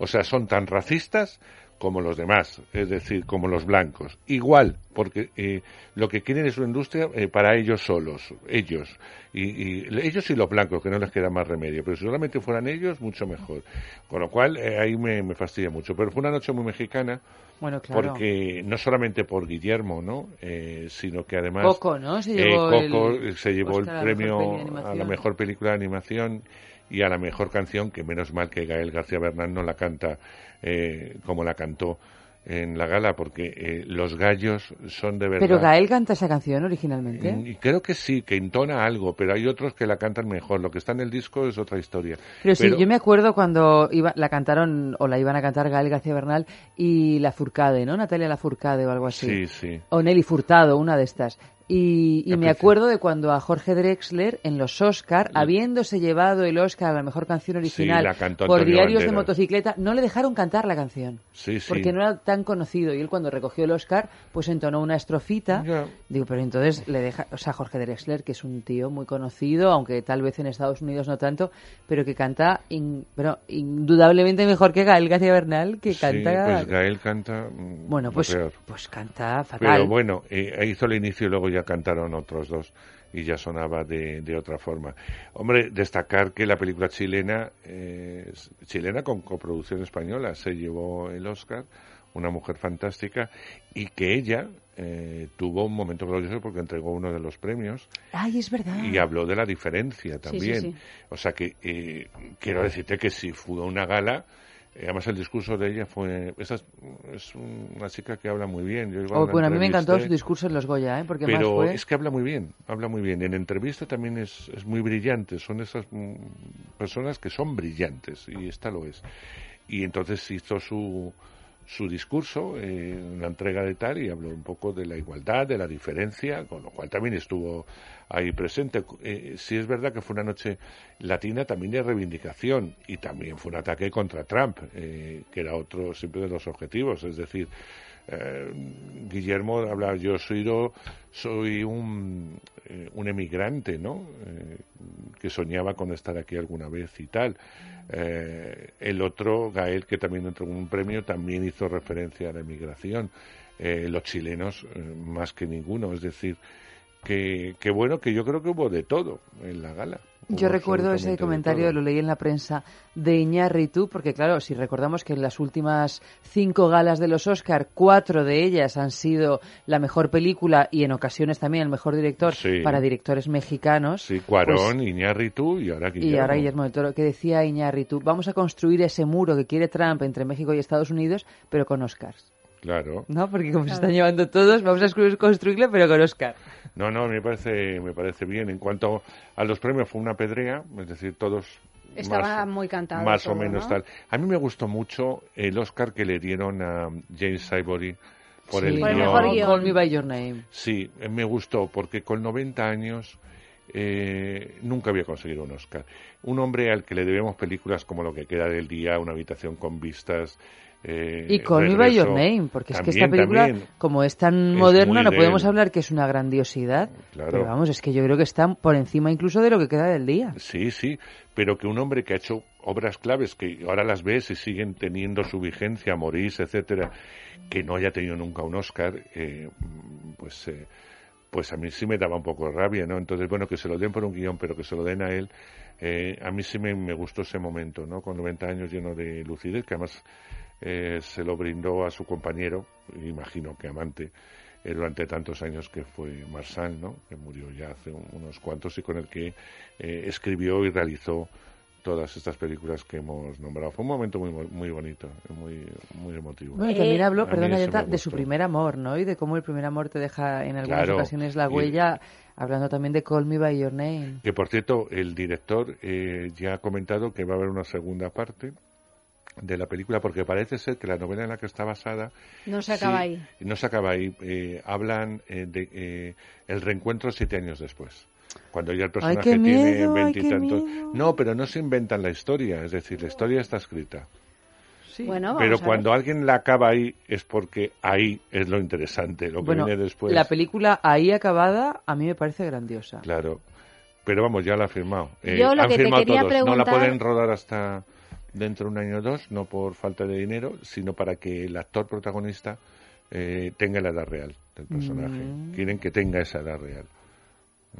O 0.00 0.06
sea, 0.06 0.24
son 0.24 0.46
tan 0.46 0.66
racistas 0.66 1.38
como 1.78 2.00
los 2.00 2.16
demás, 2.16 2.60
es 2.72 2.90
decir, 2.90 3.24
como 3.24 3.48
los 3.48 3.64
blancos. 3.64 4.18
Igual, 4.26 4.76
porque 4.92 5.30
eh, 5.36 5.62
lo 5.94 6.08
que 6.08 6.22
quieren 6.22 6.44
es 6.46 6.58
una 6.58 6.66
industria 6.66 7.08
eh, 7.14 7.28
para 7.28 7.54
ellos 7.56 7.82
solos, 7.82 8.34
ellos. 8.48 8.98
Y, 9.32 9.44
y 9.44 9.98
ellos 10.02 10.28
y 10.30 10.34
los 10.34 10.48
blancos, 10.48 10.82
que 10.82 10.90
no 10.90 10.98
les 10.98 11.10
queda 11.10 11.30
más 11.30 11.46
remedio. 11.46 11.82
Pero 11.84 11.96
si 11.96 12.04
solamente 12.04 12.40
fueran 12.40 12.66
ellos, 12.66 13.00
mucho 13.00 13.26
mejor. 13.26 13.62
Con 14.08 14.20
lo 14.20 14.28
cual, 14.28 14.56
eh, 14.56 14.78
ahí 14.78 14.96
me, 14.96 15.22
me 15.22 15.34
fastidia 15.34 15.70
mucho. 15.70 15.94
Pero 15.94 16.10
fue 16.10 16.20
una 16.20 16.30
noche 16.30 16.52
muy 16.52 16.64
mexicana. 16.64 17.20
Bueno, 17.60 17.80
claro. 17.80 18.08
Porque 18.08 18.62
no 18.64 18.76
solamente 18.76 19.24
por 19.24 19.46
Guillermo, 19.46 20.02
¿no? 20.02 20.28
Eh, 20.40 20.86
sino 20.88 21.24
que 21.24 21.36
además. 21.36 21.64
Coco, 21.64 21.98
¿no? 21.98 22.20
Se 22.22 22.32
eh, 22.32 22.50
llevó 22.50 22.70
Coco 22.70 23.10
el 23.10 23.36
se 23.36 23.52
llevó 23.52 23.76
Oscar 23.76 24.06
el 24.06 24.16
premio 24.16 24.86
a 24.86 24.94
la 24.94 25.04
mejor 25.04 25.36
película 25.36 25.70
de 25.70 25.76
animación 25.76 26.42
y 26.90 27.02
a 27.02 27.08
la 27.08 27.18
mejor 27.18 27.50
canción, 27.50 27.90
que 27.90 28.02
menos 28.02 28.32
mal 28.32 28.50
que 28.50 28.66
Gael 28.66 28.90
García 28.90 29.18
Bernal 29.18 29.52
no 29.54 29.62
la 29.62 29.74
canta 29.74 30.18
eh, 30.62 31.16
como 31.24 31.44
la 31.44 31.54
cantó 31.54 31.98
en 32.46 32.78
la 32.78 32.86
gala, 32.86 33.14
porque 33.14 33.52
eh, 33.54 33.84
los 33.86 34.16
gallos 34.16 34.74
son 34.88 35.18
de 35.18 35.28
verdad. 35.28 35.46
Pero 35.46 35.60
Gael 35.60 35.88
canta 35.88 36.14
esa 36.14 36.26
canción 36.26 36.64
originalmente. 36.64 37.36
Y 37.44 37.56
creo 37.56 37.82
que 37.82 37.94
sí, 37.94 38.22
que 38.22 38.36
entona 38.36 38.84
algo, 38.84 39.14
pero 39.14 39.34
hay 39.34 39.46
otros 39.46 39.74
que 39.74 39.86
la 39.86 39.98
cantan 39.98 40.26
mejor. 40.26 40.60
Lo 40.60 40.70
que 40.70 40.78
está 40.78 40.92
en 40.92 41.00
el 41.00 41.10
disco 41.10 41.46
es 41.46 41.58
otra 41.58 41.78
historia. 41.78 42.16
Pero 42.42 42.54
sí, 42.54 42.70
yo 42.76 42.86
me 42.86 42.94
acuerdo 42.94 43.34
cuando 43.34 43.88
iba, 43.92 44.12
la 44.16 44.28
cantaron 44.28 44.96
o 44.98 45.06
la 45.06 45.18
iban 45.18 45.36
a 45.36 45.42
cantar 45.42 45.68
Gael 45.68 45.90
García 45.90 46.14
Bernal 46.14 46.46
y 46.76 47.18
La 47.18 47.32
Furcade, 47.32 47.84
¿no? 47.84 47.96
Natalia 47.96 48.28
La 48.28 48.38
Furcade 48.38 48.86
o 48.86 48.90
algo 48.90 49.06
así. 49.06 49.26
Sí, 49.26 49.46
sí. 49.46 49.80
O 49.90 50.02
Nelly 50.02 50.22
Furtado, 50.22 50.78
una 50.78 50.96
de 50.96 51.04
estas. 51.04 51.38
Y, 51.72 52.24
me 52.36 52.50
acuerdo 52.50 52.86
de 52.86 52.98
cuando 52.98 53.30
a 53.32 53.38
Jorge 53.40 53.76
Drexler 53.76 54.40
en 54.42 54.58
los 54.58 54.80
Oscar, 54.82 55.30
habiéndose 55.34 56.00
llevado 56.00 56.42
el 56.44 56.58
Oscar 56.58 56.90
a 56.90 56.94
la 56.94 57.02
mejor 57.04 57.26
canción 57.26 57.58
original 57.58 58.02
la 58.02 58.14
por 58.46 58.64
diarios 58.64 59.04
de 59.04 59.12
motocicleta, 59.12 59.74
no 59.76 59.94
le 59.94 60.02
dejaron 60.02 60.34
cantar 60.34 60.64
la 60.66 60.74
canción. 60.74 61.20
Sí, 61.32 61.60
sí. 61.60 61.66
Porque 61.68 61.92
no 61.92 62.00
era 62.00 62.16
tan 62.16 62.42
conocido. 62.42 62.92
Y 62.92 63.00
él 63.00 63.08
cuando 63.08 63.30
recogió 63.30 63.64
el 63.64 63.70
Oscar, 63.70 64.08
pues 64.32 64.48
entonó 64.48 64.80
una 64.80 64.96
estrofita. 64.96 65.62
Digo, 66.08 66.26
pero 66.26 66.40
entonces 66.40 66.88
le 66.88 67.00
deja, 67.00 67.26
o 67.30 67.36
sea, 67.36 67.52
Jorge 67.52 67.78
Drexler, 67.78 68.24
que 68.24 68.32
es 68.32 68.42
un 68.42 68.62
tío 68.62 68.90
muy 68.90 69.06
conocido, 69.06 69.70
aunque 69.70 70.02
tal 70.02 70.22
vez 70.22 70.38
en 70.40 70.46
Estados 70.48 70.82
Unidos 70.82 71.06
no 71.06 71.18
tanto, 71.18 71.52
pero 71.86 72.04
que 72.04 72.14
canta, 72.16 72.62
in- 72.70 73.04
pero 73.14 73.38
indudablemente 73.48 74.44
mejor 74.46 74.72
que 74.72 74.84
Gael 74.84 75.08
García 75.08 75.32
Bernal, 75.32 75.78
que 75.80 75.94
Sí, 75.94 76.00
canta. 76.00 76.44
pues 76.46 76.66
Gael 76.66 76.98
canta. 76.98 77.48
mm, 77.48 77.88
bueno, 77.88 78.10
pues, 78.10 78.34
peor. 78.34 78.52
pues 78.66 78.88
canta 78.88 79.44
fatal. 79.44 79.58
Pero 79.70 79.86
bueno, 79.86 80.22
eh, 80.30 80.66
hizo 80.66 80.86
el 80.86 80.94
inicio 80.94 81.26
y 81.26 81.30
luego 81.30 81.48
ya 81.48 81.59
cantaron 81.62 82.14
otros 82.14 82.48
dos 82.48 82.72
y 83.12 83.24
ya 83.24 83.36
sonaba 83.36 83.82
de, 83.84 84.20
de 84.20 84.36
otra 84.36 84.58
forma. 84.58 84.94
Hombre, 85.32 85.70
destacar 85.70 86.32
que 86.32 86.46
la 86.46 86.56
película 86.56 86.88
chilena, 86.88 87.50
eh, 87.64 88.32
chilena 88.66 89.02
con 89.02 89.20
coproducción 89.22 89.82
española, 89.82 90.34
se 90.34 90.52
llevó 90.52 91.10
el 91.10 91.26
Oscar, 91.26 91.64
una 92.14 92.30
mujer 92.30 92.56
fantástica, 92.56 93.28
y 93.74 93.86
que 93.86 94.14
ella 94.14 94.48
eh, 94.76 95.28
tuvo 95.36 95.64
un 95.64 95.74
momento 95.74 96.06
glorioso 96.06 96.40
porque 96.40 96.60
entregó 96.60 96.92
uno 96.92 97.12
de 97.12 97.18
los 97.18 97.36
premios 97.36 97.88
Ay, 98.12 98.38
es 98.38 98.50
verdad. 98.50 98.82
y 98.82 98.96
habló 98.98 99.26
de 99.26 99.34
la 99.36 99.44
diferencia 99.44 100.18
también. 100.18 100.60
sí. 100.60 100.74
O 101.08 101.16
sea 101.16 101.32
que 101.32 101.56
eh, 101.62 102.08
quiero 102.38 102.62
decirte 102.62 102.96
que 102.96 103.10
si 103.10 103.32
fue 103.32 103.60
una 103.60 103.86
gala 103.86 104.24
Además, 104.76 105.06
el 105.08 105.16
discurso 105.16 105.56
de 105.56 105.72
ella 105.72 105.84
fue. 105.86 106.32
Esa 106.38 106.54
es, 106.54 106.64
es 107.12 107.34
una 107.34 107.90
chica 107.90 108.16
que 108.16 108.28
habla 108.28 108.46
muy 108.46 108.62
bien. 108.62 108.92
Yo 108.92 109.00
Oh, 109.12 109.26
bueno, 109.26 109.48
a 109.48 109.50
mí 109.50 109.58
me 109.58 109.66
encantó 109.66 109.98
su 109.98 110.08
discurso 110.08 110.46
en 110.46 110.54
los 110.54 110.64
Goya, 110.64 111.00
¿eh? 111.00 111.04
Porque 111.04 111.26
más 111.26 111.36
Pero 111.36 111.56
fue... 111.56 111.74
es 111.74 111.84
que 111.84 111.94
habla 111.94 112.10
muy 112.10 112.22
bien, 112.22 112.52
habla 112.68 112.86
muy 112.86 113.02
bien. 113.02 113.20
En 113.22 113.34
entrevista 113.34 113.86
también 113.86 114.16
es, 114.16 114.48
es 114.54 114.64
muy 114.64 114.80
brillante. 114.80 115.38
Son 115.40 115.60
esas 115.60 115.86
mm, 115.90 116.14
personas 116.78 117.18
que 117.18 117.30
son 117.30 117.56
brillantes, 117.56 118.26
y 118.28 118.48
esta 118.48 118.70
lo 118.70 118.86
es. 118.86 119.02
Y 119.66 119.82
entonces 119.82 120.30
hizo 120.30 120.60
su, 120.60 121.12
su 121.66 121.88
discurso 121.88 122.56
eh, 122.56 122.92
en 122.92 123.20
la 123.20 123.26
entrega 123.26 123.62
de 123.62 123.74
tal 123.74 123.98
y 123.98 124.08
habló 124.08 124.28
un 124.28 124.42
poco 124.42 124.72
de 124.72 124.86
la 124.86 124.96
igualdad, 124.96 125.46
de 125.46 125.58
la 125.58 125.66
diferencia, 125.66 126.44
con 126.44 126.62
lo 126.62 126.70
cual 126.70 126.88
también 126.88 127.14
estuvo 127.14 127.66
ahí 128.10 128.32
presente. 128.32 128.84
Eh, 129.02 129.34
sí 129.38 129.56
es 129.56 129.66
verdad 129.66 129.92
que 129.92 130.02
fue 130.02 130.14
una 130.14 130.24
noche 130.24 130.58
latina 130.98 131.44
también 131.44 131.72
de 131.72 131.82
reivindicación 131.82 132.74
y 132.86 132.98
también 132.98 133.38
fue 133.38 133.50
un 133.50 133.58
ataque 133.58 133.90
contra 133.90 134.24
Trump, 134.24 134.58
eh, 134.74 135.22
que 135.32 135.40
era 135.40 135.54
otro 135.54 135.94
siempre 135.94 136.22
de 136.22 136.28
los 136.28 136.46
objetivos, 136.46 137.04
es 137.04 137.16
decir, 137.16 137.48
eh, 138.08 138.52
Guillermo 139.08 139.60
habla, 139.60 139.94
yo 139.94 140.18
soy, 140.18 141.62
un, 141.62 142.40
eh, 142.66 142.90
un 142.94 143.08
emigrante, 143.08 143.78
¿no? 143.78 144.04
Que 145.20 145.30
soñaba 145.30 145.74
con 145.74 145.92
estar 145.92 146.18
aquí 146.18 146.36
alguna 146.36 146.68
vez 146.68 146.98
y 146.98 147.06
tal. 147.06 147.36
El 147.88 149.02
otro, 149.02 149.52
Gael, 149.52 149.84
que 149.84 149.98
también 149.98 150.26
entró 150.26 150.46
con 150.46 150.56
un 150.56 150.68
premio, 150.68 151.04
también 151.04 151.44
hizo 151.44 151.68
referencia 151.68 152.30
a 152.30 152.32
la 152.32 152.40
emigración. 152.40 153.10
Los 153.58 154.02
chilenos, 154.04 154.66
más 155.04 155.32
que 155.32 155.46
ninguno, 155.46 155.92
es 155.92 156.00
decir, 156.00 156.36
que, 157.04 157.54
que 157.58 157.70
bueno, 157.70 157.98
que 157.98 158.12
yo 158.12 158.24
creo 158.24 158.42
que 158.42 158.50
hubo 158.50 158.68
de 158.68 158.82
todo 158.82 159.20
en 159.42 159.62
la 159.62 159.72
gala. 159.72 160.00
Yo 160.32 160.48
recuerdo 160.48 160.92
ese 160.94 161.10
de 161.10 161.18
comentario, 161.18 161.72
lo 161.72 161.80
leí 161.80 161.98
en 161.98 162.06
la 162.06 162.14
prensa, 162.14 162.62
de 162.94 163.16
Iñárritu, 163.16 163.88
porque 163.88 164.14
claro, 164.14 164.38
si 164.38 164.54
recordamos 164.54 165.02
que 165.02 165.12
en 165.14 165.22
las 165.22 165.40
últimas 165.40 166.02
cinco 166.22 166.68
galas 166.68 167.00
de 167.00 167.08
los 167.08 167.26
Oscar, 167.26 167.66
cuatro 167.74 168.22
de 168.22 168.44
ellas 168.44 168.76
han 168.76 168.92
sido 168.92 169.40
la 169.66 169.80
mejor 169.80 170.08
película 170.08 170.68
y 170.70 170.84
en 170.84 170.92
ocasiones 170.92 171.40
también 171.40 171.62
el 171.64 171.68
mejor 171.68 171.96
director 171.96 172.32
Sí. 172.36 172.60
para 172.62 172.80
directores 172.80 173.26
mexicanos. 173.26 174.02
Sí, 174.02 174.20
Cuarón, 174.20 174.80
Iñárritu 174.80 175.58
y 175.58 175.70
ahora 175.70 175.90
Guillermo. 175.90 176.00
pues 176.10 176.14
Y 176.14 176.18
ahora 176.18 176.34
Guillermo 176.36 176.62
del 176.62 176.72
Toro, 176.72 176.94
que 176.94 177.02
decía 177.02 177.44
Iñárritu, 177.44 177.98
vamos 178.00 178.28
a 178.28 178.32
construir 178.32 178.82
ese 178.82 179.04
muro 179.06 179.34
que 179.36 179.46
quiere 179.46 179.66
Trump 179.66 180.02
entre 180.02 180.24
México 180.24 180.54
y 180.54 180.60
Estados 180.60 180.92
Unidos, 180.92 181.26
pero 181.48 181.66
con 181.66 181.82
Oscars. 181.82 182.30
Claro. 182.60 183.04
¿No? 183.08 183.30
Porque 183.30 183.52
como 183.52 183.66
se 183.66 183.74
están 183.74 183.92
llevando 183.92 184.28
todos, 184.28 184.62
vamos 184.62 184.80
a 184.82 184.86
construir- 184.86 185.16
construirlo, 185.16 185.70
pero 185.70 185.88
con 185.88 186.00
Oscar. 186.00 186.34
No, 186.76 186.90
no, 186.90 187.08
me 187.08 187.20
parece, 187.22 187.80
me 187.80 187.92
parece 187.92 188.24
bien. 188.26 188.50
En 188.50 188.58
cuanto 188.58 189.02
a 189.36 189.44
los 189.44 189.58
premios, 189.58 189.88
fue 189.88 190.00
una 190.00 190.14
pedrea, 190.14 190.62
es 190.78 190.88
decir, 190.88 191.14
todos 191.16 191.46
Estaba 191.96 192.44
más, 192.44 192.48
muy 192.48 192.68
cantado 192.68 193.04
más 193.04 193.26
o 193.26 193.34
menos 193.34 193.64
¿no? 193.64 193.68
tal. 193.70 193.84
A 194.10 194.18
mí 194.18 194.26
me 194.26 194.36
gustó 194.36 194.68
mucho 194.68 195.22
el 195.34 195.58
Oscar 195.58 195.92
que 195.92 196.04
le 196.04 196.18
dieron 196.18 196.62
a 196.62 196.88
James 197.18 197.50
Ivory 197.50 197.96
por 198.50 198.64
el 198.64 198.78
Por 198.78 198.88
el 198.90 198.94
guion. 198.96 199.06
mejor 199.06 199.30
guion. 199.32 199.48
Call 199.48 199.62
Me 199.62 199.72
By 199.72 199.90
Your 199.90 200.04
Name. 200.04 200.44
Sí, 200.50 200.90
eh, 201.00 201.08
me 201.08 201.24
gustó 201.24 201.66
porque 201.66 202.02
con 202.02 202.22
90 202.22 202.62
años 202.68 203.18
eh, 203.72 204.58
nunca 204.62 204.90
había 204.90 205.04
conseguido 205.04 205.44
un 205.44 205.52
Oscar. 205.52 205.84
Un 206.22 206.38
hombre 206.40 206.70
al 206.70 206.84
que 206.84 206.94
le 206.94 207.04
debemos 207.04 207.36
películas 207.36 207.84
como 207.84 208.02
Lo 208.02 208.12
que 208.12 208.26
queda 208.26 208.48
del 208.48 208.68
día, 208.68 208.98
Una 208.98 209.12
habitación 209.12 209.56
con 209.56 209.80
vistas. 209.80 210.38
Eh, 210.82 211.26
Y 211.28 211.40
Call 211.40 211.68
Me 211.68 211.76
By 211.76 211.94
Your. 211.94 212.08
Name, 212.08 212.48
porque 212.50 212.72
es 212.72 212.80
que 212.80 212.90
esta 212.90 213.08
película, 213.08 213.46
también. 213.46 213.66
como 213.76 214.02
es 214.02 214.16
tan 214.16 214.56
moderna, 214.56 215.02
no 215.02 215.10
de 215.10 215.16
podemos 215.16 215.44
hablar 215.44 215.70
que 215.70 215.80
es 215.80 215.90
una 215.90 216.06
grandiosidad. 216.06 216.90
Claro. 217.12 217.30
Pero 217.32 217.44
vamos, 217.44 217.68
es 217.68 217.82
que 217.82 217.92
yo 217.92 218.02
creo 218.02 218.16
que 218.16 218.22
está 218.22 218.54
por 218.54 218.76
encima 218.76 219.10
incluso 219.10 219.42
de 219.42 219.50
lo 219.50 219.58
que 219.58 219.68
queda 219.68 219.88
del 219.88 220.06
día. 220.06 220.32
Sí, 220.36 220.70
sí, 220.70 220.98
pero 221.34 221.56
que 221.58 221.66
un 221.66 221.78
hombre 221.78 222.02
que 222.02 222.14
ha 222.14 222.16
hecho 222.16 222.42
obras 222.62 222.98
claves 222.98 223.34
que 223.34 223.58
ahora 223.66 223.84
las 223.84 224.02
ves 224.02 224.30
y 224.30 224.34
siguen 224.34 224.74
teniendo 224.74 225.22
su 225.24 225.38
vigencia, 225.38 225.96
Morís, 225.96 226.40
etcétera, 226.40 226.90
que 227.50 227.62
no 227.62 227.76
haya 227.76 227.90
tenido 227.90 228.16
nunca 228.16 228.42
un 228.42 228.54
Oscar, 228.54 228.94
eh, 229.14 229.48
pues 230.18 230.48
eh, 230.48 230.66
pues 231.30 231.52
a 231.52 231.56
mí 231.56 231.70
sí 231.70 231.86
me 231.86 231.96
daba 231.96 232.16
un 232.16 232.22
poco 232.22 232.46
de 232.46 232.52
rabia, 232.52 232.86
¿no? 232.86 232.98
Entonces, 232.98 233.28
bueno, 233.28 233.46
que 233.46 233.56
se 233.56 233.68
lo 233.68 233.78
den 233.78 233.92
por 233.92 234.04
un 234.04 234.12
guion, 234.12 234.36
pero 234.36 234.56
que 234.56 234.64
se 234.64 234.74
lo 234.74 234.82
den 234.82 235.02
a 235.02 235.10
él, 235.10 235.28
eh, 235.80 236.18
a 236.22 236.30
mí 236.30 236.42
sí 236.42 236.58
me, 236.58 236.74
me 236.74 236.92
gustó 236.92 237.22
ese 237.22 237.38
momento, 237.38 237.86
¿no? 237.86 238.00
Con 238.00 238.16
90 238.16 238.46
años 238.46 238.72
lleno 238.72 238.94
de 238.94 239.22
lucidez, 239.24 239.64
que 239.64 239.74
además 239.74 240.04
eh, 240.60 240.98
se 241.00 241.24
lo 241.24 241.36
brindó 241.36 241.84
a 241.84 241.90
su 241.90 242.04
compañero, 242.04 242.66
imagino 243.02 243.56
que 243.56 243.68
amante, 243.68 244.10
eh, 244.64 244.74
durante 244.74 245.06
tantos 245.06 245.42
años 245.42 245.68
que 245.68 245.84
fue 245.84 246.24
Marsan, 246.30 246.80
¿no? 246.80 246.96
Que 247.08 247.16
murió 247.16 247.50
ya 247.50 247.70
hace 247.70 247.90
un- 247.90 248.06
unos 248.12 248.38
cuantos 248.40 248.76
y 248.78 248.82
con 248.82 248.98
el 248.98 249.06
que 249.08 249.28
eh, 249.78 250.04
escribió 250.06 250.64
y 250.64 250.70
realizó 250.70 251.28
todas 251.82 252.14
estas 252.14 252.36
películas 252.36 252.84
que 252.84 252.98
hemos 252.98 253.40
nombrado. 253.40 253.70
Fue 253.72 253.82
un 253.82 253.88
momento 253.88 254.18
muy 254.18 254.30
muy 254.50 254.68
bonito, 254.70 255.08
muy 255.30 255.66
muy 255.94 256.14
emotivo. 256.14 256.56
Bueno, 256.56 256.72
y 256.72 256.74
también 256.74 257.00
habló, 257.00 257.22
A 257.22 257.24
mí 257.24 257.30
perdona, 257.30 257.84
de 257.84 257.96
su 257.96 258.10
primer 258.10 258.42
amor, 258.42 258.76
¿no? 258.76 258.98
Y 258.98 259.06
de 259.06 259.16
cómo 259.16 259.36
el 259.36 259.42
primer 259.42 259.64
amor 259.64 259.88
te 259.88 259.98
deja 259.98 260.44
en 260.44 260.56
algunas 260.56 260.80
Claro. 260.84 260.96
ocasiones 260.96 261.36
la 261.36 261.46
Y- 261.50 261.54
huella, 261.54 261.98
hablando 262.36 262.68
también 262.68 262.92
de 262.92 263.02
Call 263.02 263.24
Me 263.24 263.38
By 263.38 263.58
Your 263.58 263.72
Name. 263.72 264.16
Que 264.22 264.34
por 264.34 264.48
cierto, 264.48 264.88
el 264.90 265.14
director 265.14 265.74
eh, 265.80 266.30
ya 266.34 266.52
ha 266.52 266.58
comentado 266.58 267.14
que 267.14 267.24
va 267.24 267.32
a 267.32 267.36
haber 267.38 267.48
una 267.48 267.64
segunda 267.64 268.10
parte 268.10 268.52
de 269.40 269.56
la 269.56 269.66
película 269.66 270.00
porque 270.00 270.24
parece 270.24 270.58
ser 270.58 270.76
que 270.76 270.86
la 270.86 270.96
novela 270.96 271.22
en 271.24 271.28
la 271.30 271.36
que 271.36 271.46
está 271.46 271.64
basada 271.64 272.10
No 272.46 272.60
se 272.62 272.72
acaba 272.74 272.98
sí, 272.98 273.02
ahí. 273.04 273.22
no 273.40 273.56
se 273.56 273.66
acaba 273.66 273.90
ahí 273.90 274.14
eh, 274.22 274.60
hablan 274.64 275.22
eh, 275.28 275.46
de 275.48 275.68
eh, 275.72 276.14
el 276.48 276.60
reencuentro 276.60 277.10
siete 277.12 277.36
años 277.36 277.58
después 277.60 278.06
cuando 278.50 278.72
ya 278.72 278.84
el 278.84 278.90
personaje 278.90 279.22
qué 279.30 279.38
tiene 279.38 279.72
miedo, 279.72 279.92
veintitantos 279.92 280.62
no 280.94 281.14
pero 281.16 281.34
no 281.34 281.46
se 281.46 281.58
inventan 281.60 282.02
la 282.02 282.10
historia 282.10 282.62
es 282.64 282.72
decir 282.72 283.00
la 283.02 283.08
historia 283.08 283.40
está 283.40 283.56
escrita 283.56 284.06
Bueno, 284.98 285.28
vamos 285.28 285.42
pero 285.42 285.58
cuando 285.60 285.92
alguien 285.92 286.26
la 286.26 286.34
acaba 286.34 286.68
ahí 286.70 286.94
es 287.08 287.24
porque 287.24 287.72
ahí 287.82 288.20
es 288.30 288.48
lo 288.48 288.58
interesante 288.58 289.30
lo 289.30 289.40
que 289.40 289.46
Bueno, 289.46 289.64
viene 289.66 289.82
después 289.84 290.12
la 290.12 290.24
película 290.24 290.80
ahí 290.82 291.12
acabada 291.12 291.80
a 291.86 291.94
mí 291.94 292.06
me 292.06 292.14
parece 292.14 292.44
grandiosa. 292.46 293.00
Claro. 293.00 293.40
Pero 294.04 294.22
vamos, 294.22 294.44
ya 294.44 294.56
la 294.56 294.64
ha 294.64 294.68
firmado. 294.68 295.10
Eh, 295.22 295.36
Yo 295.38 295.54
lo 295.54 295.62
han 295.62 295.68
que 295.68 295.76
te 295.76 295.82
firmado 295.84 296.04
quería 296.04 296.20
todos. 296.22 296.32
No 296.32 296.56
la 296.56 296.64
preguntar- 296.64 296.74
pueden 296.74 296.98
rodar 296.98 297.30
hasta 297.30 297.84
dentro 298.32 298.66
de 298.66 298.72
un 298.72 298.78
año 298.78 298.98
o 298.98 299.02
dos, 299.02 299.30
no 299.30 299.44
por 299.44 299.74
falta 299.74 300.06
de 300.06 300.16
dinero, 300.18 300.54
sino 300.62 300.92
para 300.92 301.16
que 301.16 301.44
el 301.44 301.56
actor 301.56 301.86
protagonista 301.86 302.56
eh, 303.10 303.52
tenga 303.56 303.80
la 303.80 303.90
edad 303.90 304.06
real 304.06 304.34
del 304.56 304.66
personaje. 304.66 305.18
Mm. 305.24 305.52
Quieren 305.54 305.78
que 305.78 305.90
tenga 305.90 306.20
esa 306.20 306.40
edad 306.40 306.58
real. 306.58 306.84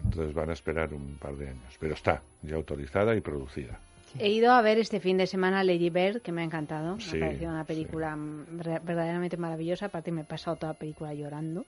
Entonces 0.05 0.33
van 0.35 0.51
a 0.51 0.53
esperar 0.53 0.93
un 0.95 1.17
par 1.19 1.35
de 1.37 1.49
años. 1.49 1.77
Pero 1.79 1.95
está 1.95 2.23
ya 2.43 2.57
autorizada 2.57 3.15
y 3.17 3.21
producida. 3.21 3.79
He 4.19 4.29
ido 4.31 4.53
a 4.53 4.61
ver 4.63 4.79
este 4.79 4.99
fin 4.99 5.17
de 5.19 5.27
semana 5.27 5.63
Lady 5.63 5.89
Bird, 5.91 6.21
que 6.21 6.33
me 6.33 6.41
ha 6.43 6.45
encantado. 6.45 6.99
Sí, 6.99 7.17
me 7.17 7.25
ha 7.25 7.27
parecido 7.29 7.51
una 7.53 7.65
película 7.65 8.17
mm, 8.17 8.59
re- 8.59 8.81
verdaderamente 8.85 9.37
maravillosa. 9.37 9.87
Aparte, 9.87 10.11
me 10.11 10.23
he 10.23 10.25
pasado 10.25 10.57
toda 10.57 10.73
la 10.73 10.79
película 10.79 11.15
llorando. 11.15 11.65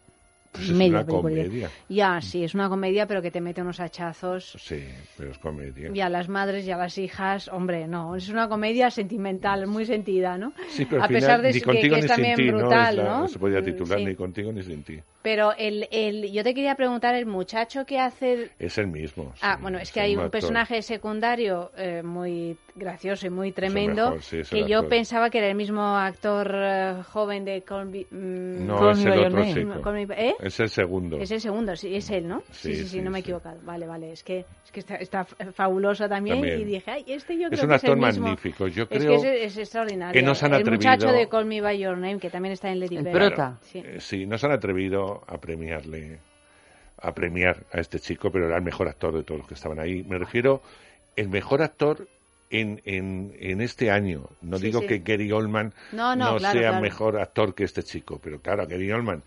Pues 0.53 0.65
es 0.65 0.70
una 0.70 0.79
película. 1.05 1.05
comedia. 1.23 1.70
Ya, 1.89 2.20
sí, 2.20 2.45
es 2.45 2.55
una 2.55 2.69
comedia, 2.69 3.07
pero 3.07 3.23
que 3.23 3.31
te 3.31 3.41
mete 3.41 3.62
unos 3.62 3.81
hachazos. 3.81 4.55
Sí, 4.61 4.85
pero 5.16 5.31
es 5.31 5.39
comedia. 5.39 5.91
Y 5.95 6.01
a 6.01 6.11
las 6.11 6.29
madres 6.29 6.66
y 6.66 6.70
a 6.70 6.77
las 6.77 6.99
hijas, 6.99 7.49
hombre, 7.49 7.89
no, 7.89 8.15
es 8.16 8.29
una 8.29 8.49
comedia 8.49 8.91
sentimental, 8.91 9.66
muy 9.66 9.87
sentida, 9.87 10.37
¿no? 10.37 10.53
Sí, 10.69 10.85
pero 10.85 11.01
a 11.01 11.05
al 11.05 11.09
final, 11.09 11.20
pesar 11.23 11.43
de 11.43 11.49
ni 11.53 11.61
que- 11.61 11.89
que, 11.89 11.99
es 12.01 12.07
también 12.07 12.37
ti, 12.37 12.51
brutal, 12.51 12.97
¿no? 12.97 13.03
Es 13.03 13.09
la- 13.09 13.19
¿no? 13.20 13.29
se 13.29 13.39
podía 13.39 13.62
titular 13.62 13.99
Sí. 13.99 14.05
ni 14.05 14.15
contigo 14.15 14.53
ni 14.53 14.62
sin 14.62 14.83
ti. 14.85 15.01
Pero 15.23 15.55
el, 15.57 15.89
el, 15.91 16.31
yo 16.33 16.43
te 16.45 16.53
quería 16.53 16.74
preguntar, 16.74 17.15
el 17.15 17.27
muchacho 17.27 17.87
que 17.87 17.99
hace 17.99 18.51
Es 18.59 18.77
el 18.77 18.89
mismo. 18.89 19.33
Ah, 19.41 19.57
bueno, 19.61 19.79
es 19.79 19.85
es 19.85 19.93
que 19.93 20.01
hay 20.01 20.16
un 20.16 20.29
personaje 20.31 20.83
secundario 20.83 21.70
eh, 21.79 22.03
muy 22.03 22.57
gracioso 22.74 23.27
y 23.27 23.31
muy 23.31 23.53
tremendo 23.53 24.05
mejor, 24.07 24.23
sí, 24.23 24.39
es 24.39 24.49
que 24.51 24.66
yo 24.66 24.78
actor. 24.78 24.89
pensaba 24.89 25.28
que 25.31 25.39
era 25.39 25.49
el 25.49 25.55
mismo 25.55 25.82
actor 25.97 26.51
eh, 26.55 27.03
joven 27.07 27.44
de 27.44 27.62
Call 27.62 27.86
Me, 27.86 28.07
mm, 28.11 28.66
No, 28.66 28.78
Call 28.78 28.90
es 28.93 28.99
el 29.05 29.11
By 29.11 29.19
Your 29.19 29.27
otro 29.27 29.39
Name. 29.40 29.55
chico. 29.55 29.94
¿eh? 30.15 30.35
Es 30.40 30.61
el 30.61 30.69
segundo. 30.70 31.16
Es 31.19 31.31
el 31.31 31.40
segundo, 31.40 31.77
sí, 31.77 31.94
es 31.94 32.11
él, 32.11 32.27
¿no? 32.28 32.40
Sí, 32.51 32.69
Sí, 32.70 32.74
sí, 32.74 32.82
sí, 32.85 32.89
sí, 32.89 33.01
no 33.03 33.11
me 33.11 33.19
he 33.19 33.20
equivocado. 33.20 33.59
Vale, 33.62 33.86
vale, 33.86 34.12
es 34.12 34.23
que, 34.24 34.39
es 34.65 34.73
que 34.73 34.81
está, 34.81 34.94
está 34.97 35.24
fabuloso 35.53 36.09
también, 36.09 36.36
También. 36.36 36.61
y 36.61 36.65
dije, 36.65 36.90
ay, 36.90 37.05
este 37.09 37.36
yo 37.39 37.49
Es 37.49 37.61
creo 37.61 37.65
un 37.65 37.70
que 37.70 37.77
es 37.77 37.85
el 37.85 37.90
actor 37.90 37.97
mismo. 38.07 38.27
magnífico. 38.27 38.66
Yo 38.69 38.82
es 38.85 38.89
creo 38.89 39.20
que 39.20 39.44
es, 39.44 39.53
es 39.53 39.59
extraordinario. 39.59 40.19
que 40.19 40.27
no 40.27 40.35
se 40.35 40.47
han 40.47 40.55
el 40.55 40.65
muchacho 40.65 41.09
atrevido- 41.09 41.19
de 41.19 41.28
Call 41.28 41.44
Me 41.44 41.61
By 41.61 41.78
Your 41.78 41.99
Name, 41.99 42.19
que 42.19 42.31
también 42.31 42.53
está 42.53 42.70
en 42.70 42.81
Lady 42.81 42.97
Bird. 42.97 43.12
prota. 43.12 43.59
Sí. 43.62 43.82
Eh, 43.85 43.97
sí, 44.01 44.24
no 44.27 44.39
se 44.39 44.47
han 44.47 44.53
atrevido 44.53 45.23
a 45.27 45.39
premiarle, 45.39 46.20
a 46.99 47.12
premiar 47.12 47.65
a 47.73 47.81
este 47.81 47.99
chico, 47.99 48.31
pero 48.31 48.47
era 48.47 48.57
el 48.57 48.62
mejor 48.62 48.89
actor 48.89 49.12
de 49.15 49.24
todos 49.24 49.40
los 49.40 49.49
que 49.49 49.55
estaban 49.55 49.78
ahí. 49.78 50.03
Me 50.05 50.16
refiero, 50.19 50.62
el 51.16 51.28
mejor 51.28 51.61
actor 51.62 52.09
en, 52.53 52.81
en, 52.85 53.33
en 53.41 53.61
este 53.61 53.91
año. 53.91 54.29
No 54.43 54.59
Sí, 54.59 54.66
digo 54.66 54.81
sí. 54.81 54.87
que 54.87 54.99
Gary 54.99 55.33
Oldman 55.33 55.73
No, 55.93 56.15
no, 56.15 56.37
claro, 56.37 56.53
sea 56.61 56.69
claro. 56.69 56.81
mejor 56.83 57.20
actor 57.20 57.55
que 57.55 57.65
este 57.65 57.83
chico, 57.83 58.20
pero 58.23 58.41
claro, 58.41 58.62
a 58.62 58.66
Gary 58.66 58.93
Oldman, 58.93 59.23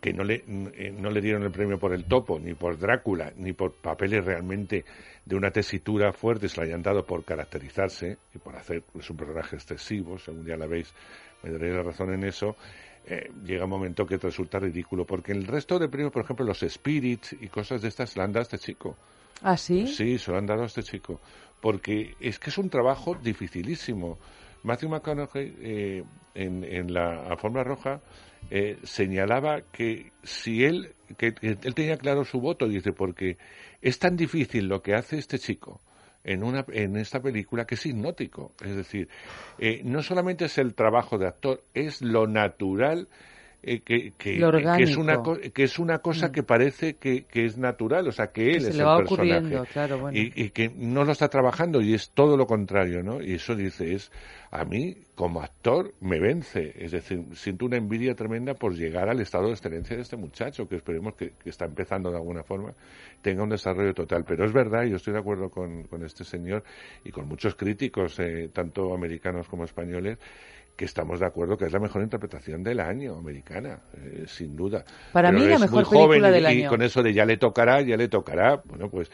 que 0.00 0.12
no 0.12 0.24
le, 0.24 0.42
eh, 0.46 0.92
no 0.98 1.10
le 1.10 1.20
dieron 1.20 1.42
el 1.44 1.50
premio 1.50 1.78
por 1.78 1.92
el 1.92 2.04
topo, 2.04 2.40
ni 2.40 2.54
por 2.54 2.78
Drácula, 2.78 3.32
ni 3.36 3.52
por 3.52 3.72
papeles 3.74 4.24
realmente 4.24 4.84
de 5.24 5.36
una 5.36 5.50
tesitura 5.50 6.12
fuerte, 6.12 6.48
se 6.48 6.56
lo 6.56 6.66
hayan 6.66 6.82
dado 6.82 7.04
por 7.04 7.22
caracterizarse 7.24 8.16
y 8.34 8.38
por 8.38 8.56
hacer 8.56 8.82
pues, 8.92 9.08
un 9.10 9.16
personaje 9.18 9.56
excesivo, 9.56 10.18
según 10.18 10.44
ya 10.46 10.56
la 10.56 10.66
veis, 10.66 10.92
me 11.42 11.50
daréis 11.50 11.74
la 11.74 11.82
razón 11.82 12.12
en 12.14 12.24
eso, 12.24 12.56
eh, 13.06 13.30
llega 13.44 13.64
un 13.64 13.70
momento 13.70 14.06
que 14.06 14.18
te 14.18 14.28
resulta 14.28 14.58
ridículo, 14.58 15.04
porque 15.04 15.32
el 15.32 15.46
resto 15.46 15.78
de 15.78 15.88
premios, 15.88 16.12
por 16.12 16.24
ejemplo, 16.24 16.44
los 16.46 16.60
Spirits 16.60 17.34
y 17.40 17.48
cosas 17.48 17.82
de 17.82 17.88
estas, 17.88 18.10
se 18.10 18.18
lo 18.18 18.24
han 18.24 18.32
dado 18.32 18.40
a 18.40 18.42
este 18.42 18.58
chico. 18.58 18.96
¿Ah, 19.42 19.56
sí? 19.56 19.86
Sí, 19.86 20.18
se 20.18 20.30
lo 20.32 20.38
han 20.38 20.46
dado 20.46 20.62
a 20.62 20.66
este 20.66 20.82
chico. 20.82 21.20
Porque 21.60 22.14
es 22.20 22.38
que 22.38 22.50
es 22.50 22.58
un 22.58 22.70
trabajo 22.70 23.14
dificilísimo. 23.14 24.18
Matthew 24.62 24.90
McConaughey 24.90 25.54
eh, 25.60 26.04
en, 26.34 26.92
la 26.92 27.24
alfombra 27.26 27.64
roja 27.64 28.00
eh, 28.50 28.78
señalaba 28.82 29.62
que 29.72 30.12
si 30.22 30.64
él, 30.64 30.94
que, 31.16 31.34
que 31.34 31.58
él 31.62 31.74
tenía 31.74 31.96
claro 31.96 32.24
su 32.24 32.40
voto, 32.40 32.68
dice, 32.68 32.92
porque 32.92 33.38
es 33.80 33.98
tan 33.98 34.16
difícil 34.16 34.66
lo 34.68 34.82
que 34.82 34.94
hace 34.94 35.18
este 35.18 35.38
chico 35.38 35.80
en, 36.24 36.42
una, 36.42 36.64
en 36.68 36.96
esta 36.96 37.20
película 37.20 37.64
que 37.64 37.74
es 37.74 37.86
hipnótico. 37.86 38.52
Es 38.62 38.76
decir, 38.76 39.08
eh, 39.58 39.80
no 39.84 40.02
solamente 40.02 40.46
es 40.46 40.58
el 40.58 40.74
trabajo 40.74 41.18
de 41.18 41.26
actor, 41.26 41.62
es 41.74 42.02
lo 42.02 42.26
natural. 42.26 43.08
Eh, 43.62 43.80
que, 43.80 44.12
que, 44.16 44.36
es 44.78 44.96
una 44.96 45.22
que 45.52 45.62
es 45.62 45.78
una 45.78 45.98
cosa 45.98 46.32
que 46.32 46.42
parece 46.42 46.94
que, 46.94 47.24
que 47.24 47.44
es 47.44 47.58
natural, 47.58 48.08
o 48.08 48.12
sea 48.12 48.28
que 48.28 48.52
él 48.52 48.62
se 48.62 48.68
es 48.70 48.76
le 48.76 48.82
el 48.82 48.88
va 48.88 48.96
personaje 48.98 49.32
ocurriendo, 49.32 49.64
claro, 49.72 49.98
bueno. 49.98 50.18
y, 50.18 50.32
y 50.34 50.50
que 50.50 50.70
no 50.74 51.04
lo 51.04 51.12
está 51.12 51.28
trabajando 51.28 51.80
y 51.80 51.94
es 51.94 52.10
todo 52.10 52.36
lo 52.36 52.46
contrario, 52.46 53.02
¿no? 53.02 53.20
Y 53.22 53.34
eso 53.34 53.54
dice 53.54 53.92
es 53.92 54.10
a 54.50 54.64
mí 54.64 54.96
como 55.14 55.42
actor 55.42 55.92
me 56.00 56.18
vence, 56.18 56.72
es 56.76 56.92
decir, 56.92 57.22
siento 57.34 57.66
una 57.66 57.76
envidia 57.76 58.14
tremenda 58.14 58.54
por 58.54 58.74
llegar 58.74 59.08
al 59.08 59.20
estado 59.20 59.46
de 59.46 59.52
excelencia 59.52 59.94
de 59.94 60.02
este 60.02 60.16
muchacho 60.16 60.66
que 60.66 60.76
esperemos 60.76 61.14
que, 61.14 61.32
que 61.42 61.50
está 61.50 61.66
empezando 61.66 62.10
de 62.10 62.16
alguna 62.16 62.42
forma 62.42 62.74
tenga 63.22 63.42
un 63.42 63.50
desarrollo 63.50 63.94
total. 63.94 64.24
Pero 64.26 64.44
es 64.44 64.52
verdad, 64.52 64.84
y 64.84 64.90
yo 64.90 64.96
estoy 64.96 65.12
de 65.12 65.20
acuerdo 65.20 65.50
con, 65.50 65.84
con 65.84 66.04
este 66.04 66.24
señor 66.24 66.64
y 67.04 67.10
con 67.10 67.28
muchos 67.28 67.54
críticos, 67.54 68.18
eh, 68.18 68.50
tanto 68.52 68.94
americanos 68.94 69.48
como 69.48 69.64
españoles, 69.64 70.18
que 70.76 70.84
estamos 70.86 71.20
de 71.20 71.26
acuerdo 71.26 71.58
que 71.58 71.66
es 71.66 71.72
la 71.72 71.78
mejor 71.78 72.00
interpretación 72.02 72.62
del 72.62 72.80
año 72.80 73.16
americana, 73.18 73.80
eh, 73.98 74.24
sin 74.26 74.56
duda. 74.56 74.82
Para 75.12 75.28
Pero 75.30 75.42
mí 75.42 75.46
la 75.50 75.58
mejor 75.58 75.70
muy 75.76 75.84
joven 75.84 76.08
película 76.08 76.30
y- 76.30 76.32
del 76.32 76.42
y, 76.42 76.60
año. 76.62 76.70
con 76.70 76.80
eso 76.82 77.02
de 77.02 77.12
ya 77.12 77.24
le 77.26 77.36
tocará, 77.36 77.82
ya 77.82 77.96
le 77.98 78.08
tocará, 78.08 78.62
bueno, 78.64 78.88
pues 78.88 79.10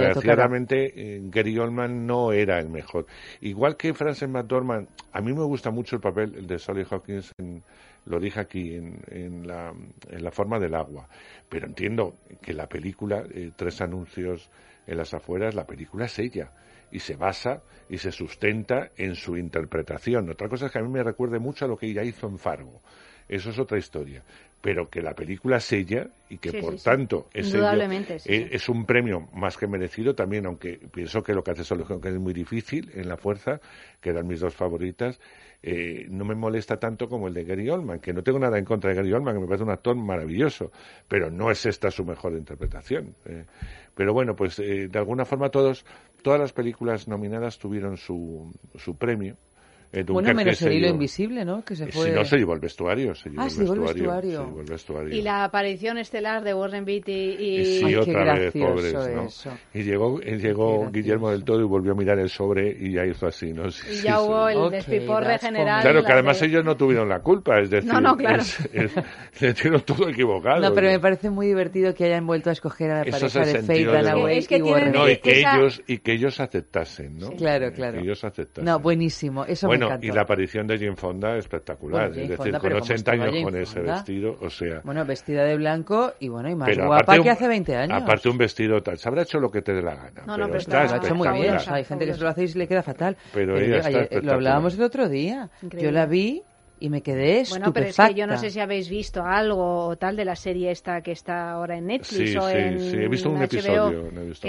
desgraciadamente 0.00 0.92
eh, 0.96 1.20
Gary 1.24 1.58
Oldman 1.58 2.06
no 2.06 2.32
era 2.32 2.58
el 2.58 2.68
mejor. 2.68 3.06
Igual 3.40 3.76
que 3.76 3.94
Frances 3.94 4.28
McDormand, 4.28 4.88
a 5.12 5.20
mí 5.20 5.32
me 5.32 5.44
gusta 5.44 5.70
mucho 5.70 5.96
el 5.96 6.02
papel 6.02 6.34
el 6.36 6.46
de 6.46 6.58
Solly 6.58 6.84
Hawkins 6.90 7.32
en, 7.38 7.62
lo 8.06 8.20
dije 8.20 8.40
aquí, 8.40 8.74
en, 8.74 9.00
en, 9.08 9.46
la, 9.46 9.72
en 10.10 10.24
la 10.24 10.30
forma 10.30 10.58
del 10.58 10.74
agua. 10.74 11.08
Pero 11.48 11.66
entiendo 11.66 12.16
que 12.42 12.52
la 12.52 12.66
película, 12.68 13.22
eh, 13.32 13.50
tres 13.56 13.80
anuncios 13.80 14.50
en 14.86 14.96
las 14.96 15.14
afueras, 15.14 15.54
la 15.54 15.66
película 15.66 16.06
es 16.06 16.18
ella. 16.18 16.50
Y 16.90 17.00
se 17.00 17.16
basa 17.16 17.62
y 17.88 17.98
se 17.98 18.12
sustenta 18.12 18.90
en 18.96 19.14
su 19.14 19.36
interpretación. 19.36 20.30
Otra 20.30 20.48
cosa 20.48 20.66
es 20.66 20.72
que 20.72 20.78
a 20.78 20.82
mí 20.82 20.88
me 20.88 21.02
recuerde 21.02 21.38
mucho 21.38 21.64
a 21.64 21.68
lo 21.68 21.76
que 21.76 21.86
ella 21.86 22.02
hizo 22.02 22.26
en 22.26 22.38
Fargo. 22.38 22.80
Eso 23.28 23.50
es 23.50 23.58
otra 23.58 23.78
historia. 23.78 24.22
Pero 24.60 24.88
que 24.88 25.00
la 25.00 25.14
película 25.14 25.58
es 25.58 25.72
ella 25.72 26.08
y 26.28 26.38
que 26.38 26.50
Sí, 26.50 26.60
por 26.60 26.78
sí, 26.78 26.84
tanto 26.84 27.28
es, 27.32 27.50
sí, 27.50 27.58
eh, 28.26 28.48
es 28.50 28.68
un 28.68 28.84
premio 28.84 29.28
más 29.32 29.56
que 29.56 29.66
merecido 29.66 30.14
también, 30.14 30.46
aunque 30.46 30.80
pienso 30.92 31.22
que 31.22 31.34
lo 31.34 31.44
que 31.44 31.52
hace 31.52 31.62
Solly 31.62 31.84
Hawkins 31.88 32.14
es 32.14 32.20
muy 32.20 32.32
difícil 32.32 32.90
en 32.94 33.08
la 33.08 33.16
fuerza, 33.16 33.60
que 34.00 34.10
eran 34.10 34.26
mis 34.26 34.40
dos 34.40 34.54
favoritas, 34.54 35.20
eh, 35.68 36.06
no 36.08 36.24
me 36.24 36.36
molesta 36.36 36.78
tanto 36.78 37.08
como 37.08 37.26
el 37.26 37.34
de 37.34 37.42
Gary 37.42 37.68
Oldman, 37.68 37.98
que 37.98 38.12
no 38.12 38.22
tengo 38.22 38.38
nada 38.38 38.56
en 38.56 38.64
contra 38.64 38.90
de 38.90 38.96
Gary 38.96 39.12
Oldman, 39.12 39.34
que 39.34 39.40
me 39.40 39.46
parece 39.46 39.64
un 39.64 39.70
actor 39.70 39.96
maravilloso, 39.96 40.70
pero 41.08 41.28
no 41.28 41.50
es 41.50 41.66
esta 41.66 41.90
su 41.90 42.04
mejor 42.04 42.34
interpretación. 42.34 43.16
eh. 43.24 43.44
pero 43.92 44.12
bueno, 44.12 44.36
pues 44.36 44.60
eh, 44.60 44.86
de 44.86 44.98
alguna 45.00 45.24
forma 45.24 45.48
todos, 45.48 45.84
todas 46.22 46.38
las 46.38 46.52
películas 46.52 47.08
nominadas 47.08 47.58
tuvieron 47.58 47.96
su, 47.96 48.54
su 48.76 48.96
premio. 48.96 49.36
Eh, 49.96 50.02
Bueno, 50.04 50.28
Dunkerque 50.28 50.34
menos 50.44 50.58
se 50.58 50.66
el 50.66 50.72
hilo 50.74 50.88
invisible, 50.88 51.44
¿no? 51.44 51.64
Que 51.64 51.74
se 51.74 51.84
eh, 51.84 51.88
fue... 51.92 52.04
Si 52.06 52.10
no, 52.12 52.24
se 52.24 52.36
llevó 52.36 52.52
el 52.54 52.60
vestuario. 52.60 53.14
Se 53.14 53.30
llevó 53.30 53.42
Ah, 53.42 53.44
el 53.46 53.50
se 53.50 53.60
llevó 53.62 53.72
el 53.74 53.80
vestuario. 53.80 54.02
vestuario. 54.12 54.38
se 54.40 54.46
llevó 54.46 54.60
el 54.60 54.66
vestuario. 54.66 55.14
Y 55.16 55.22
la 55.22 55.44
aparición 55.44 55.98
estelar 55.98 56.44
de 56.44 56.52
Warren 56.54 56.84
Beatty 56.84 57.12
y... 57.12 57.56
Y 57.60 57.64
sí, 57.64 57.84
Ay, 57.86 57.92
qué 57.92 57.98
otra 57.98 58.34
vez, 58.34 58.52
pobres, 58.52 58.92
¿no? 58.92 59.22
eso. 59.24 59.50
Y 59.72 59.82
llegó, 59.84 60.20
y 60.22 60.36
llegó 60.36 60.90
Guillermo 60.90 61.30
del 61.30 61.44
Todo 61.44 61.60
y 61.60 61.64
volvió 61.64 61.92
a 61.92 61.94
mirar 61.94 62.18
el 62.18 62.28
sobre 62.28 62.68
y 62.78 62.92
ya 62.92 63.06
hizo 63.06 63.26
así, 63.26 63.52
¿no? 63.52 63.70
Sí, 63.70 63.86
Y 63.90 63.94
sí, 63.96 64.02
ya 64.04 64.16
sí. 64.18 64.22
hubo 64.24 64.48
el 64.48 64.56
Ok, 64.58 64.70
despiporre 64.72 65.38
general. 65.38 65.80
Claro, 65.82 66.04
que 66.04 66.12
además 66.12 66.40
de- 66.40 66.46
ellos 66.46 66.64
no 66.64 66.76
tuvieron 66.76 67.08
la 67.08 67.20
culpa, 67.20 67.58
es 67.60 67.70
decir, 67.70 67.90
No, 67.92 68.00
no, 68.00 68.16
claro. 68.16 68.42
es- 68.42 68.60
es- 68.72 68.92
le 69.40 69.52
dieron 69.54 69.80
todo 69.80 70.08
equivocado. 70.10 70.60
No, 70.60 70.74
pero 70.74 70.88
me 70.88 71.00
parece 71.00 71.30
muy 71.30 71.46
divertido 71.46 71.94
que 71.94 72.04
hayan 72.04 72.26
vuelto 72.26 72.50
a 72.50 72.52
escoger 72.52 72.90
a 72.90 72.94
la 72.96 73.02
Eso 73.02 73.26
es 73.26 73.32
pareja 73.34 73.58
de 73.58 73.62
Faye 73.64 73.84
Dunaway 73.86 74.38
Es 74.38 74.48
que 74.48 74.56
y 74.56 74.62
tienen 74.62 74.72
Warren 74.74 74.92
No, 74.92 75.04
y 75.04 75.06
Beatty. 75.06 75.22
que 75.22 75.40
ellos, 75.40 75.82
y 75.86 75.98
que 75.98 76.12
ellos 76.12 76.40
aceptasen, 76.40 77.18
¿no? 77.18 77.30
Claro, 77.30 77.68
Eh, 77.68 77.72
claro. 77.72 77.94
Que 77.98 78.04
ellos 78.04 78.24
aceptasen. 78.24 78.64
No, 78.64 78.78
buenísimo, 78.80 79.44
eso 79.46 79.66
bueno, 79.66 79.85
encantó. 79.86 80.06
y 80.06 80.10
la 80.10 80.20
aparición 80.22 80.66
de 80.66 80.78
Jane 80.78 80.96
Fonda 80.96 81.36
espectacular, 81.36 82.00
Bueno, 82.08 82.14
Jane 82.14 82.22
es 82.24 82.28
decir, 82.30 82.36
Fonda, 82.44 82.58
con 82.60 82.68
pero 82.68 82.74
¿cómo 82.80 82.84
80 82.84 82.94
estaba 82.96 83.14
años 83.24 83.32
Jane 83.34 83.44
con 83.44 83.56
ese 83.56 83.74
Fonda? 83.76 83.92
vestido, 83.94 84.36
o 84.40 84.50
sea... 84.50 84.80
Bueno, 84.84 85.04
vestida 85.04 85.44
de 85.44 85.56
blanco 85.56 86.12
y 86.20 86.28
bueno, 86.28 86.48
y 86.50 86.54
más 86.54 86.68
pero 86.68 86.86
guapa 86.86 87.02
aparte 87.02 87.22
que 87.22 87.30
hace 87.30 87.48
20 87.48 87.76
años. 87.76 88.02
Aparte 88.02 88.28
un 88.28 88.38
vestido 88.38 88.82
tal, 88.82 88.98
se 88.98 89.08
habrá 89.08 89.22
hecho 89.22 89.38
lo 89.40 89.50
que 89.50 89.62
te 89.62 89.72
dé 89.72 89.82
la 89.82 89.94
gana, 89.94 90.22
No, 90.26 90.36
no, 90.36 90.46
pero 90.46 90.46
pero 90.48 90.58
está 90.58 90.84
lo 90.84 90.90
ha 90.92 90.96
hecho 91.04 91.14
muy 91.14 91.28
bien. 91.28 91.34
espectacular. 91.54 91.56
o 91.56 91.60
sea, 91.64 91.74
hay 91.74 91.84
gente 91.84 92.06
que 92.06 92.14
se 92.14 92.20
lo 92.20 92.28
hace 92.28 92.42
y 92.44 92.48
se 92.48 92.58
le 92.58 92.68
queda 92.68 92.82
fatal. 92.82 93.16
Pero 93.34 93.58
ella 93.58 93.76
está 93.78 93.88
ayer- 93.88 94.24
lo 94.24 94.32
hablábamos 94.32 94.74
el 94.74 94.82
otro 94.82 95.08
día. 95.08 95.50
Increíble. 95.62 95.88
Yo 95.90 95.92
la 95.92 96.06
vi 96.06 96.42
y 96.78 96.90
me 96.90 97.02
quedé 97.02 97.44
Bueno, 97.48 97.72
pero 97.72 97.86
es 97.86 97.90
estupefacta. 97.90 98.08
que 98.14 98.20
yo 98.20 98.26
no 98.26 98.36
sé 98.36 98.50
si 98.50 98.60
habéis 98.60 98.88
visto 98.88 99.22
algo 99.24 99.86
o 99.86 99.96
tal 99.96 100.16
de 100.16 100.24
la 100.24 100.36
serie 100.36 100.70
esta 100.70 101.00
que 101.02 101.12
está 101.12 101.50
ahora 101.52 101.76
en 101.78 101.86
Netflix 101.86 102.30
Sí, 102.30 102.36
o 102.36 102.48
sí, 102.48 102.56
en 102.56 102.80
sí, 102.80 102.96
he 102.98 103.08
visto 103.08 103.30
un 103.30 103.36
HBO, 103.36 103.44
episodio, 103.44 104.10
no 104.12 104.20
he 104.20 104.26
visto 104.26 104.48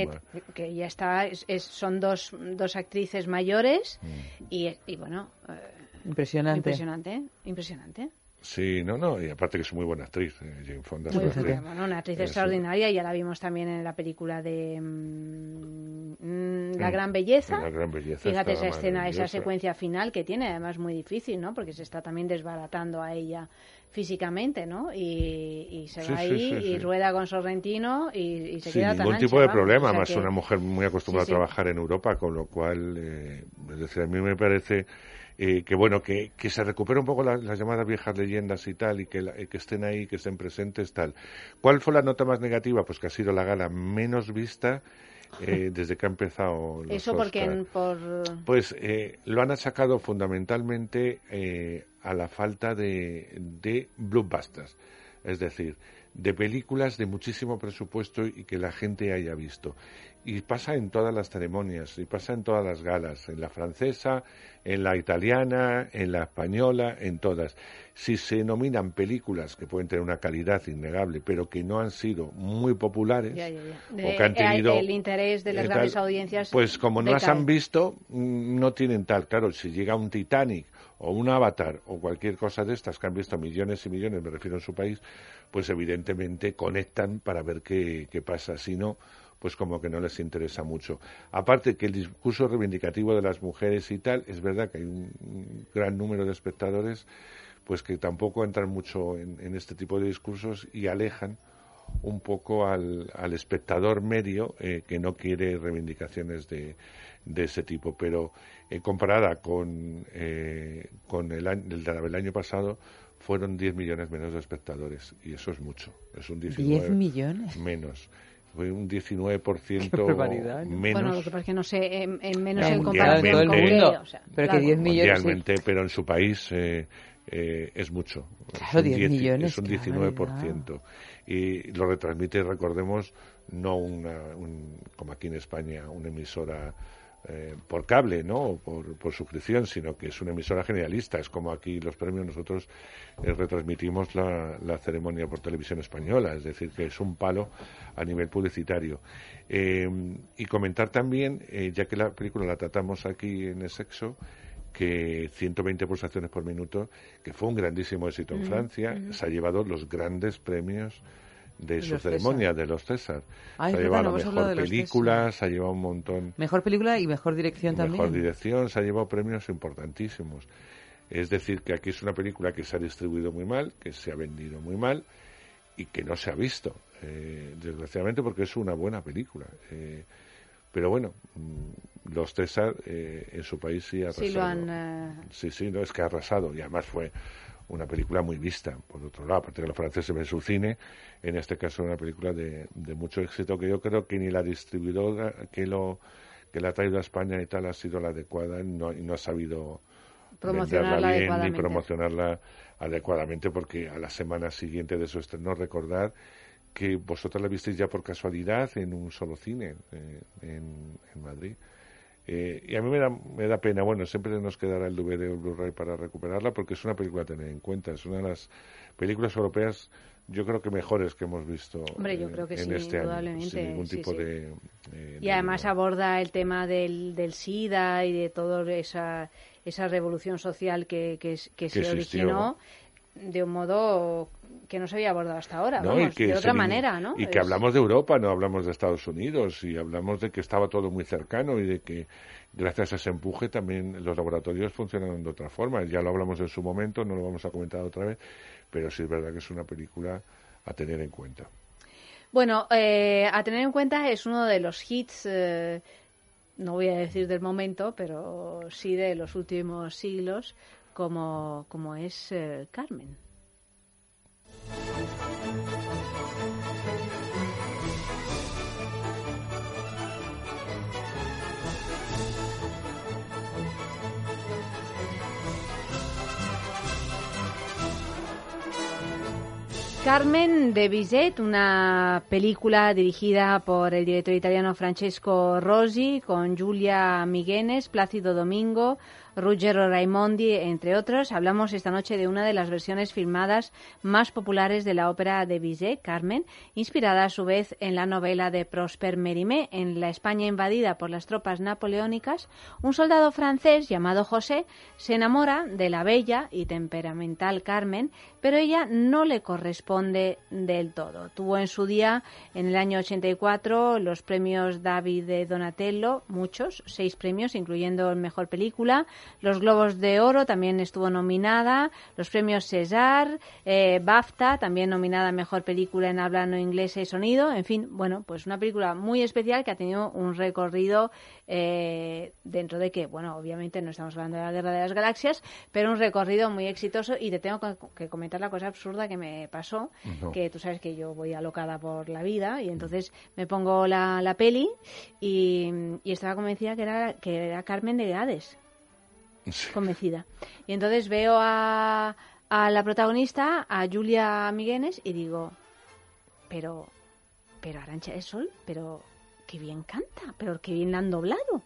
que, 0.54 0.74
ya 0.76 0.86
está, 0.88 1.26
es- 1.26 1.45
es- 1.48 1.64
son 1.64 1.99
dos, 1.99 2.32
dos 2.56 2.76
actrices 2.76 3.28
mayores 3.28 3.99
Mm. 4.02 4.44
y, 4.49 4.78
y 4.86 4.95
bueno, 4.98 5.30
eh, 5.49 5.54
Impresionante. 6.06 6.58
impresionante, 6.60 7.22
impresionante. 7.45 8.10
Sí, 8.42 8.84
no, 8.84 8.98
no, 8.98 9.22
y 9.22 9.30
aparte 9.30 9.58
que 9.58 9.64
es 9.64 9.74
muy 9.74 9.86
buena 9.86 10.06
actriz, 10.06 10.42
eh, 10.42 10.64
Jane 10.66 10.84
Fonda. 10.84 11.10
es 11.10 11.16
Muy 11.16 11.24
una 11.24 11.34
buena, 11.34 11.62
bueno, 11.62 11.86
una 11.86 11.98
actriz 12.00 12.20
Eso. 12.20 12.24
extraordinaria, 12.26 12.92
ya 12.92 13.04
la 13.04 13.14
vimos 13.14 13.40
también 13.40 13.68
en 13.70 13.84
la 13.84 13.96
película 13.96 14.42
de 14.42 14.80
mm, 14.82 16.14
mm, 16.20 16.78
La 16.80 16.92
Gran 16.92 17.12
Belleza. 17.14 17.58
La 17.62 17.70
Gran 17.70 17.92
Belleza 17.92 18.30
Fíjate 18.30 18.54
esa 18.54 18.68
escena, 18.68 19.08
esa 19.08 19.28
secuencia 19.28 19.74
final 19.74 20.12
que 20.12 20.24
tiene, 20.24 20.48
además 20.50 20.78
muy 20.80 20.94
difícil, 20.94 21.40
¿no? 21.40 21.54
Porque 21.54 21.72
se 21.74 21.84
está 21.84 22.02
también 22.02 22.28
desbaratando 22.28 23.02
a 23.02 23.14
ella 23.14 23.48
físicamente, 23.92 24.66
¿no? 24.66 24.92
Y, 24.94 25.68
y 25.72 25.88
se 25.88 26.04
Sí, 26.04 26.14
va 26.14 26.18
sí, 26.18 26.38
ahí 26.38 26.40
sí, 26.40 26.56
y 26.66 26.80
rueda 26.80 27.12
con 27.14 27.28
Sorrentino 27.28 28.10
y, 28.14 28.20
y 28.56 28.60
se 28.62 28.74
queda 28.74 28.96
tan 28.96 29.08
ningún 29.08 29.14
ancha, 29.14 29.28
tipo 29.28 29.40
de 29.42 29.50
vamos, 29.50 29.50
problema, 29.50 29.88
o 29.88 29.88
sea 29.88 30.02
más 30.02 30.16
que- 30.16 30.16
una 30.16 30.30
mujer 30.32 30.60
muy 30.60 30.86
acostumbrada 30.86 31.24
a 31.24 31.28
trabajar 31.28 31.68
en 31.68 31.78
Europa, 31.78 32.18
con 32.18 32.34
lo 32.34 32.46
cual, 32.48 32.96
eh, 32.98 33.46
es 33.72 33.80
decir, 33.80 34.04
a 34.04 34.08
mí 34.08 34.20
me 34.22 34.36
parece 34.36 34.86
eh, 35.38 35.64
que 35.64 35.76
bueno, 35.76 36.02
que, 36.02 36.32
que 36.36 36.50
se 36.50 36.64
recupere 36.64 37.00
un 37.00 37.06
poco 37.06 37.24
la- 37.24 37.38
las 37.38 37.60
llamadas 37.60 37.86
viejas 37.86 38.18
leyendas 38.18 38.68
y 38.68 38.74
tal, 38.74 39.02
y 39.02 39.06
que, 39.06 39.22
la- 39.22 39.34
que 39.34 39.58
estén 39.58 39.84
ahí, 39.84 40.08
que 40.08 40.16
estén 40.18 40.38
presentes, 40.38 40.94
tal. 40.94 41.14
¿Cuál 41.62 41.80
fue 41.82 41.94
la 41.94 42.02
nota 42.02 42.26
más 42.26 42.40
negativa? 42.40 42.84
Pues 42.86 43.00
que 43.00 43.08
ha 43.08 43.12
sido 43.12 43.32
la 43.32 43.44
gala 43.44 43.70
menos 43.70 44.34
vista 44.34 44.82
eh, 45.42 45.70
desde 45.74 45.96
que 45.98 46.06
ha 46.06 46.10
empezado 46.10 46.84
los 46.84 46.96
Eso 47.04 47.16
porque 47.16 47.44
en- 47.44 47.66
por... 47.66 47.98
Pues 48.46 48.74
eh, 48.80 49.20
lo 49.26 49.42
han 49.42 49.52
achacado 49.52 50.00
fundamentalmente 50.00 51.20
eh, 51.30 51.84
a 52.02 52.14
la 52.14 52.28
falta 52.28 52.74
de, 52.74 53.30
de 53.38 53.90
blockbusters, 53.98 54.76
es 55.24 55.40
decir, 55.40 55.76
de 56.18 56.34
películas 56.34 56.98
de 56.98 57.06
muchísimo 57.06 57.60
presupuesto 57.60 58.26
y 58.26 58.44
que 58.44 58.57
la 58.57 58.72
gente 58.72 59.14
haya 59.14 59.35
visto. 59.35 59.76
Y 60.26 60.41
pasa 60.41 60.73
en 60.73 60.89
todas 60.89 61.14
las 61.14 61.30
ceremonias, 61.30 61.98
y 61.99 62.06
pasa 62.06 62.34
en 62.34 62.44
todas 62.44 62.65
las 62.65 62.84
galas, 62.84 63.30
en 63.30 63.39
la 63.39 63.49
francesa, 63.49 64.23
en 64.65 64.84
la 64.84 64.98
italiana, 64.98 65.88
en 65.94 66.11
la 66.11 66.23
española, 66.23 66.98
en 66.99 67.19
todas. 67.19 67.56
Si 67.94 68.18
se 68.18 68.44
nominan 68.44 68.91
películas 68.91 69.56
que 69.56 69.68
pueden 69.68 69.88
tener 69.88 70.03
una 70.03 70.18
calidad 70.18 70.61
innegable, 70.68 71.22
pero 71.22 71.48
que 71.48 71.64
no 71.64 71.80
han 71.80 71.91
sido 71.91 72.26
muy 72.34 72.73
populares, 72.73 73.35
Ya, 73.35 73.48
ya, 73.48 73.61
ya. 73.61 74.06
o 74.06 74.18
que 74.18 74.23
han 74.23 74.34
tenido 74.34 74.77
el 74.77 74.89
interés 74.89 75.45
de 75.45 75.53
las 75.53 75.65
eh, 75.65 75.68
grandes 75.69 75.95
audiencias 75.95 76.49
Pues 76.52 76.77
como 76.77 77.02
no 77.02 77.11
las 77.11 77.27
han 77.27 77.45
visto, 77.45 77.95
mm, 78.10 78.60
no 78.60 78.73
tienen 78.73 79.06
tal. 79.06 79.27
Claro, 79.27 79.52
si 79.53 79.72
llega 79.72 79.95
un 79.95 80.10
Titanic 80.10 80.65
o 80.99 81.11
un 81.11 81.30
Avatar 81.30 81.82
o 81.86 81.99
cualquier 81.99 82.38
cosa 82.38 82.65
de 82.65 82.74
estas 82.74 82.99
que 82.99 83.07
han 83.07 83.14
visto 83.14 83.38
millones 83.38 83.86
y 83.86 83.90
millones, 83.90 84.22
me 84.22 84.30
refiero 84.30 84.57
en 84.57 84.61
su 84.61 84.74
país, 84.74 85.02
pues 85.52 85.69
evidentemente 85.69 86.53
conectan 86.53 87.19
para 87.19 87.44
ver 87.44 87.61
qué, 87.61 88.07
qué 88.11 88.22
pasa. 88.22 88.57
Si 88.57 88.76
no, 88.76 88.98
pues 89.40 89.56
como 89.56 89.80
que 89.80 89.90
no 89.90 89.99
les 89.99 90.19
interesa 90.19 90.64
mucho. 90.64 90.99
Aparte 91.32 91.78
que 91.78 91.86
el 91.86 91.94
discurso 91.94 92.48
reivindicativo 92.48 93.15
de 93.15 93.22
las 93.22 93.41
mujeres 93.41 93.91
y 93.91 93.99
tal, 93.99 94.24
es 94.28 94.41
verdad 94.41 94.72
que 94.72 94.80
hay 94.80 94.86
un 94.86 95.68
gran 95.74 95.98
número 95.98 96.26
de 96.26 96.32
espectadores 96.32 97.06
pues 97.64 97.84
que 97.84 97.98
tampoco 97.98 98.45
entran 98.45 98.69
mucho 98.69 99.18
en, 99.18 99.38
en 99.41 99.56
este 99.56 99.76
tipo 99.76 99.99
de 99.99 100.07
discursos 100.07 100.68
y 100.72 100.88
alejan 100.88 101.38
un 102.02 102.19
poco 102.19 102.68
al, 102.68 103.11
al 103.14 103.34
espectador 103.34 104.02
medio 104.02 104.56
eh, 104.60 104.84
que 104.88 104.99
no 104.99 105.15
quiere 105.15 105.57
reivindicaciones 105.57 106.48
de, 106.48 106.76
de 107.26 107.44
ese 107.44 107.64
tipo. 107.64 107.95
Pero 107.98 108.31
eh, 108.69 108.80
comparada 108.81 109.35
con, 109.35 110.06
eh, 110.14 110.89
con 111.07 111.31
el, 111.31 111.48
año, 111.48 111.64
el 111.69 111.84
del 111.84 112.15
año 112.15 112.31
pasado, 112.31 112.77
fueron 113.19 113.57
10 113.57 113.76
millones 113.76 114.10
menos 114.10 114.34
de 114.34 114.39
espectadores. 114.39 115.15
Y 115.23 115.34
eso 115.34 115.52
es 115.52 115.60
mucho. 115.60 115.91
Es 116.15 116.30
un 116.30 116.39
19 116.39 116.80
10 116.88 116.89
millones. 116.91 117.57
menos. 117.57 118.10
Fue 118.56 118.72
un 118.72 118.88
19% 118.88 119.89
Qué 119.91 120.02
barbaridad, 120.02 120.64
¿no? 120.65 120.77
menos. 120.80 121.02
Bueno, 121.02 121.15
lo 121.18 121.23
que 121.23 121.30
pasa 121.30 121.39
es 121.39 121.45
que 121.45 121.53
no 121.53 121.64
sé, 121.64 122.03
en, 122.03 122.19
en 122.22 122.44
menos 122.44 122.65
en 122.65 122.81
mundialmente. 122.84 122.84
comparación 122.84 123.38
con 123.38 123.48
Todo 123.48 123.53
el 123.57 123.72
mundo. 123.72 124.02
o 124.02 124.06
sea, 124.06 124.22
Pero 124.35 124.48
que 124.48 124.52
claro. 124.52 124.60
10 124.65 124.77
millones, 124.80 125.19
sí. 125.19 125.26
Mundialmente, 125.26 125.56
pero 125.64 125.81
en 125.84 125.89
su 125.89 126.06
país 126.06 126.52
eh, 126.52 126.88
eh, 127.27 127.72
es 127.76 127.91
mucho. 127.91 128.27
Claro, 128.48 128.65
es 128.69 128.76
un 128.76 128.84
10 128.84 128.98
10 128.98 129.11
millones, 129.11 129.52
Es 129.52 129.57
un 129.57 129.65
qué 129.65 129.80
19%. 129.80 130.81
Y 131.27 131.72
lo 131.73 131.85
retransmite, 131.88 132.41
recordemos, 132.44 133.14
no 133.52 133.76
una, 133.76 134.35
un- 134.35 134.80
como 134.95 135.11
aquí 135.11 135.27
en 135.27 135.35
España, 135.35 135.89
una 135.89 136.07
emisora 136.07 136.73
eh, 137.30 137.56
por 137.68 137.86
cable, 137.86 138.24
¿no? 138.24 138.38
O 138.38 138.58
por, 138.58 138.95
por 138.98 139.14
suscripción, 139.14 139.66
sino 139.68 139.98
que 139.98 140.08
es 140.08 140.22
una 140.22 140.32
emisora 140.32 140.64
generalista. 140.64 141.20
Es 141.20 141.30
como 141.30 141.52
aquí 141.52 141.80
los 141.80 141.95
premios 141.95 142.26
nosotros 142.26 142.68
eh, 143.24 143.34
retransmitimos 143.34 144.16
la, 144.16 144.58
la 144.64 144.78
ceremonia 144.78 145.28
por 145.28 145.40
televisión 145.40 145.80
española, 145.80 146.34
es 146.34 146.44
decir, 146.44 146.72
que 146.72 146.86
es 146.86 146.99
un 146.99 147.16
palo 147.16 147.49
a 147.95 148.06
nivel 148.06 148.30
publicitario. 148.30 149.02
Eh, 149.49 149.90
y 150.38 150.45
comentar 150.45 150.90
también, 150.90 151.44
eh, 151.49 151.72
ya 151.74 151.86
que 151.86 151.95
la 151.95 152.12
película 152.12 152.45
la 152.45 152.56
tratamos 152.56 153.06
aquí 153.06 153.48
en 153.48 153.62
el 153.62 153.70
sexo, 153.70 154.16
que 154.72 155.30
120 155.34 155.88
pulsaciones 155.88 156.30
por 156.30 156.45
minuto, 156.45 156.90
que 157.24 157.34
fue 157.34 157.49
un 157.49 157.56
grandísimo 157.56 158.08
éxito 158.08 158.36
en 158.36 158.41
Mm, 158.41 158.45
Francia, 158.45 159.02
se 159.12 159.26
ha 159.26 159.30
llevado 159.30 159.64
los 159.64 159.90
grandes 159.90 160.38
premios 160.38 161.02
de 161.60 161.76
De 161.76 161.82
su 161.82 161.94
los 161.94 162.02
ceremonia, 162.04 162.54
de 162.54 162.66
los 162.66 162.84
César. 162.84 163.22
Ah, 163.58 163.70
se 163.72 163.78
ha 163.78 163.80
llevado 163.80 164.04
no 164.04 164.12
mejor 164.14 164.56
película, 164.56 165.32
se 165.32 165.46
ha 165.46 165.48
llevado 165.50 165.72
un 165.72 165.82
montón 165.82 166.34
Mejor 166.38 166.62
película 166.64 167.00
y 167.00 167.08
mejor 167.08 167.36
dirección 167.36 167.76
también. 167.76 168.02
mejor 168.02 168.12
dirección, 168.16 168.70
se 168.70 168.80
ha 168.80 168.82
llevado 168.84 169.08
premios 169.08 169.50
importantísimos. 169.50 170.48
Es 171.10 171.30
decir, 171.30 171.62
que 171.62 171.74
aquí 171.74 171.90
es 171.90 172.02
una 172.04 172.14
película 172.14 172.52
que 172.52 172.64
se 172.64 172.76
ha 172.76 172.80
distribuido 172.80 173.32
muy 173.32 173.46
mal, 173.46 173.74
que 173.80 173.94
se 173.94 174.12
ha 174.12 174.16
vendido 174.16 174.60
muy 174.60 174.76
mal 174.76 175.04
y 175.78 175.86
que 175.86 176.04
no 176.04 176.16
se 176.16 176.32
ha 176.32 176.36
visto, 176.36 176.76
eh, 177.02 177.56
desgraciadamente, 177.62 178.22
porque 178.22 178.44
es 178.44 178.56
una 178.58 178.74
buena 178.74 179.02
película. 179.02 179.46
Eh, 179.72 180.04
pero 180.72 180.90
bueno, 180.90 181.14
mm, 181.36 182.14
los 182.14 182.34
César 182.34 182.76
eh, 182.86 183.30
en 183.32 183.44
su 183.44 183.58
país 183.58 183.86
sí 183.86 184.04
ha 184.04 184.08
arrasado. 184.10 184.28
Sí 184.28 184.34
lo 184.34 184.44
han... 184.44 184.70
eh, 184.70 185.14
Sí, 185.32 185.50
sí, 185.50 185.72
no, 185.72 185.82
es 185.82 185.92
que 185.94 186.02
ha 186.02 186.06
arrasado 186.06 186.54
y 186.54 186.62
además 186.62 186.86
fue 186.86 187.12
una 187.69 187.85
película 187.85 188.22
muy 188.22 188.38
vista, 188.38 188.77
por 188.88 189.03
otro 189.03 189.26
lado, 189.26 189.39
aparte 189.39 189.61
que 189.61 189.68
los 189.68 189.76
franceses 189.76 190.15
ven 190.15 190.26
su 190.26 190.39
cine, 190.39 190.77
en 191.22 191.35
este 191.35 191.57
caso 191.57 191.84
una 191.84 191.98
película 191.98 192.31
de, 192.34 192.68
de 192.73 192.95
mucho 192.95 193.22
éxito 193.22 193.57
que 193.57 193.68
yo 193.68 193.81
creo 193.81 194.07
que 194.07 194.18
ni 194.18 194.30
la 194.30 194.41
distribuidora 194.41 195.34
que 195.52 195.65
lo 195.65 195.99
que 196.52 196.61
la 196.61 196.69
ha 196.69 196.73
traído 196.73 196.98
a 196.98 197.02
España 197.02 197.41
y 197.41 197.45
tal 197.45 197.65
ha 197.65 197.73
sido 197.73 197.99
la 197.99 198.10
adecuada 198.10 198.61
y 198.61 198.64
no, 198.64 198.94
y 198.94 199.02
no 199.02 199.14
ha 199.14 199.18
sabido 199.18 199.81
Promocionarla 200.39 201.18
bien 201.18 201.41
ni 201.41 201.52
promocionarla 201.52 202.39
adecuadamente 202.80 203.49
porque 203.49 203.89
a 203.89 203.98
la 203.98 204.10
semana 204.10 204.52
siguiente 204.52 204.98
de 204.98 205.07
su 205.07 205.19
estreno 205.19 205.56
recordar 205.56 206.14
que 206.73 206.95
vosotros 206.95 207.41
la 207.41 207.48
visteis 207.48 207.76
ya 207.76 207.88
por 207.88 208.03
casualidad 208.03 208.69
en 208.77 208.94
un 208.94 209.11
solo 209.11 209.35
cine 209.35 209.76
eh, 209.91 210.22
en, 210.41 210.99
en 211.15 211.22
Madrid. 211.22 211.56
Eh, 212.28 212.62
y 212.68 212.76
a 212.76 212.82
mí 212.82 212.90
me 212.90 212.99
da, 212.99 213.10
me 213.10 213.48
da 213.48 213.58
pena, 213.58 213.84
bueno, 213.84 214.06
siempre 214.06 214.40
nos 214.41 214.58
quedará 214.58 214.88
el 214.88 214.95
DVD 214.98 215.30
o 215.30 215.34
el 215.34 215.40
Blu-ray 215.40 215.72
para 215.72 215.95
recuperarla 215.95 216.52
porque 216.52 216.74
es 216.74 216.84
una 216.84 216.94
película 216.94 217.22
a 217.22 217.26
tener 217.26 217.48
en 217.48 217.62
cuenta, 217.62 217.91
es 217.94 218.06
una 218.06 218.18
de 218.18 218.24
las 218.24 218.49
películas 218.98 219.36
europeas 219.38 219.90
yo 220.30 220.45
creo 220.45 220.62
que 220.62 220.70
mejores 220.70 221.16
que 221.16 221.24
hemos 221.24 221.48
visto 221.48 221.84
Hombre, 221.95 222.18
yo 222.18 222.28
eh, 222.28 222.32
creo 222.34 222.48
que 222.48 222.56
en 222.56 222.66
sí, 222.66 222.74
este 222.74 222.99
año, 222.99 223.41
sin 223.41 223.70
ningún 223.70 223.88
tipo 223.88 224.12
sí. 224.12 224.18
de... 224.18 224.54
eh, 224.91 225.20
Y 225.22 225.30
además 225.30 225.64
aborda 225.64 226.20
el 226.20 226.32
tema 226.32 226.68
del, 226.68 227.16
del 227.16 227.32
SIDA 227.32 228.04
y 228.06 228.12
de 228.12 228.30
toda 228.30 228.70
esa, 228.74 229.32
esa 229.64 229.88
revolución 229.88 230.38
social 230.38 230.86
que, 230.86 231.18
que, 231.20 231.38
se 231.38 231.49
existió. 231.56 231.91
originó 231.91 232.58
de 233.16 233.44
un 233.44 233.49
modo 233.52 234.30
que 234.68 234.80
no 234.80 234.88
se 234.88 234.95
había 234.95 235.11
abordado 235.11 235.38
hasta 235.38 235.57
ahora, 235.57 235.81
No, 235.81 235.95
y 235.95 236.02
vamos, 236.02 236.15
que 236.15 236.27
de 236.27 236.35
otra 236.35 236.53
manera, 236.53 236.99
¿no? 236.99 237.15
Y 237.18 237.27
que 237.27 237.39
hablamos 237.39 237.73
de 237.73 237.80
Europa, 237.80 238.19
no 238.19 238.30
hablamos 238.30 238.65
de 238.65 238.72
Estados 238.72 239.07
Unidos, 239.07 239.64
y 239.64 239.77
hablamos 239.77 240.19
de 240.19 240.30
que 240.30 240.41
estaba 240.41 240.68
todo 240.68 240.91
muy 240.91 241.03
cercano 241.03 241.57
y 241.60 241.65
de 241.65 241.80
que 241.80 242.07
gracias 242.53 242.94
a 242.94 242.95
ese 242.98 243.10
empuje 243.10 243.49
también 243.49 244.03
los 244.03 244.18
laboratorios 244.18 244.73
funcionan 244.73 245.23
de 245.23 245.30
otra 245.30 245.49
forma. 245.49 245.84
Ya 245.85 246.02
lo 246.02 246.10
hablamos 246.10 246.39
en 246.39 246.49
su 246.49 246.61
momento, 246.61 247.06
no 247.06 247.15
lo 247.15 247.23
vamos 247.23 247.45
a 247.45 247.49
comentar 247.49 247.81
otra 247.81 248.06
vez, 248.06 248.18
pero 248.69 248.89
sí 248.89 249.03
es 249.03 249.10
verdad 249.10 249.31
que 249.31 249.39
es 249.39 249.49
una 249.52 249.64
película 249.64 250.22
a 250.65 250.73
tener 250.73 250.99
en 251.02 251.10
cuenta. 251.10 251.48
Bueno, 252.31 252.68
eh, 252.69 253.30
a 253.31 253.44
tener 253.44 253.61
en 253.61 253.72
cuenta 253.72 254.10
es 254.10 254.26
uno 254.26 254.45
de 254.45 254.60
los 254.60 254.91
hits, 254.91 255.26
eh, 255.26 255.81
no 256.57 256.73
voy 256.73 256.89
a 256.89 256.98
decir 256.98 257.27
del 257.27 257.39
momento, 257.39 257.94
pero 257.95 258.61
sí 258.69 258.95
de 258.95 259.15
los 259.15 259.35
últimos 259.35 259.95
siglos, 259.95 260.56
como, 260.94 261.65
como 261.69 261.95
es 261.95 262.31
eh, 262.31 262.68
Carmen. 262.72 263.15
Carmen 280.07 280.73
de 280.73 280.88
Bizet, 280.88 281.38
una 281.41 282.23
película 282.30 282.94
dirigida 282.94 283.60
por 283.60 283.94
el 283.94 284.06
director 284.06 284.34
italiano 284.34 284.73
Francesco 284.73 285.60
Rosi, 285.60 286.23
con 286.26 286.56
Giulia 286.56 287.26
Miguenes, 287.26 287.89
Plácido 287.89 288.34
Domingo, 288.34 288.99
Ruggero 289.38 289.88
Raimondi, 289.88 290.54
entre 290.54 290.96
otros. 290.98 291.32
Hablamos 291.32 291.72
esta 291.72 291.92
noche 291.92 292.18
de 292.18 292.28
una 292.28 292.44
de 292.44 292.54
las 292.54 292.72
versiones 292.72 293.14
filmadas 293.14 293.72
más 294.02 294.32
populares 294.32 294.84
de 294.84 294.96
la 294.96 295.12
ópera 295.12 295.46
de 295.46 295.60
Bizet, 295.60 296.02
Carmen, 296.02 296.44
inspirada 296.74 297.24
a 297.24 297.30
su 297.30 297.46
vez 297.46 297.78
en 297.80 297.94
la 297.94 298.08
novela 298.08 298.50
de 298.50 298.66
Prosper 298.66 299.16
Mérimée. 299.16 299.70
En 299.72 300.00
la 300.00 300.10
España 300.10 300.48
invadida 300.48 300.98
por 300.98 301.12
las 301.12 301.28
tropas 301.28 301.60
napoleónicas, 301.60 302.50
un 302.82 302.94
soldado 302.94 303.32
francés 303.32 303.88
llamado 303.88 304.24
José 304.24 304.66
se 304.98 305.14
enamora 305.14 305.66
de 305.68 305.92
la 305.92 306.04
bella 306.04 306.48
y 306.50 306.66
temperamental 306.66 307.62
Carmen, 307.62 308.10
pero 308.42 308.58
ella 308.58 308.88
no 308.90 309.24
le 309.24 309.42
corresponde 309.42 310.40
del 310.50 310.94
todo. 310.96 311.30
Tuvo 311.30 311.60
en 311.60 311.68
su 311.68 311.86
día, 311.86 312.24
en 312.56 312.66
el 312.66 312.76
año 312.76 312.98
84, 313.00 314.00
los 314.00 314.24
premios 314.24 314.82
David 314.82 315.26
de 315.26 315.46
Donatello, 315.46 316.24
muchos, 316.28 316.82
seis 316.88 317.16
premios, 317.16 317.54
incluyendo 317.54 318.10
el 318.10 318.16
Mejor 318.16 318.48
Película. 318.48 319.06
Los 319.41 319.60
Globos 319.60 319.99
de 319.99 320.20
Oro 320.20 320.45
también 320.45 320.80
estuvo 320.80 321.10
nominada. 321.10 321.91
Los 322.16 322.30
premios 322.30 322.66
César, 322.66 323.40
eh, 323.66 323.99
BAFTA, 324.04 324.58
también 324.58 324.90
nominada 324.90 325.30
a 325.30 325.32
Mejor 325.32 325.64
Película 325.64 326.10
en 326.10 326.20
habla 326.20 326.45
no 326.45 326.58
inglesa 326.58 327.02
y 327.02 327.06
sonido. 327.06 327.52
En 327.52 327.64
fin, 327.66 327.88
bueno, 327.91 328.24
pues 328.26 328.45
una 328.45 328.58
película 328.58 328.94
muy 328.95 329.22
especial 329.22 329.64
que 329.64 329.72
ha 329.72 329.76
tenido 329.76 330.10
un 330.12 330.36
recorrido 330.36 331.12
eh, 331.48 332.34
dentro 332.44 332.78
de 332.80 332.91
que, 332.91 333.06
bueno, 333.06 333.38
obviamente 333.38 333.82
no 333.82 333.91
estamos 333.91 334.16
hablando 334.16 334.38
de 334.38 334.44
la 334.44 334.52
Guerra 334.52 334.72
de 334.72 334.80
las 334.82 334.94
Galaxias, 334.94 335.41
pero 335.72 335.91
un 335.91 335.98
recorrido 335.98 336.49
muy 336.49 336.68
exitoso 336.68 337.16
y 337.20 337.32
te 337.32 337.40
tengo 337.40 337.60
que- 337.60 337.76
que 337.95 338.10
comentar 338.10 338.41
la 338.41 338.49
cosa 338.49 338.68
absurda 338.68 339.08
que 339.08 339.18
me 339.18 339.48
pasó, 339.49 339.90
No. 340.22 340.32
que 340.32 340.49
tú 340.49 340.60
sabes 340.60 340.80
que 340.82 340.95
yo 340.95 341.14
voy 341.14 341.34
alocada 341.34 341.80
por 341.80 342.10
la 342.10 342.22
vida 342.24 342.62
y 342.62 342.70
entonces 342.70 343.14
me 343.36 343.48
pongo 343.48 343.88
la, 343.88 344.22
la 344.22 344.34
peli 344.34 344.70
y, 345.20 345.72
y 346.04 346.12
estaba 346.12 346.36
convencida 346.36 346.76
que 346.76 346.82
era, 346.84 347.14
que 347.14 347.48
era 347.49 347.64
Carmen 347.64 347.98
de 347.98 348.10
Gades, 348.10 348.58
convencida. 349.74 350.26
Y 350.68 350.74
entonces 350.74 351.07
veo 351.07 351.36
a, 351.38 352.15
a 352.49 352.72
la 352.72 352.84
protagonista, 352.84 353.65
a 353.69 353.88
Julia 353.88 354.52
Miguenes, 354.53 355.02
y 355.03 355.14
digo, 355.14 355.52
pero, 356.49 356.88
pero 357.61 357.80
Arancha 357.80 358.14
de 358.14 358.22
Sol, 358.22 358.49
pero 358.65 359.02
qué 359.45 359.60
bien 359.60 359.84
canta, 359.84 360.34
pero 360.38 360.60
qué 360.61 360.74
bien 360.74 360.91
la 360.91 360.99
han 360.99 361.11
doblado. 361.11 361.61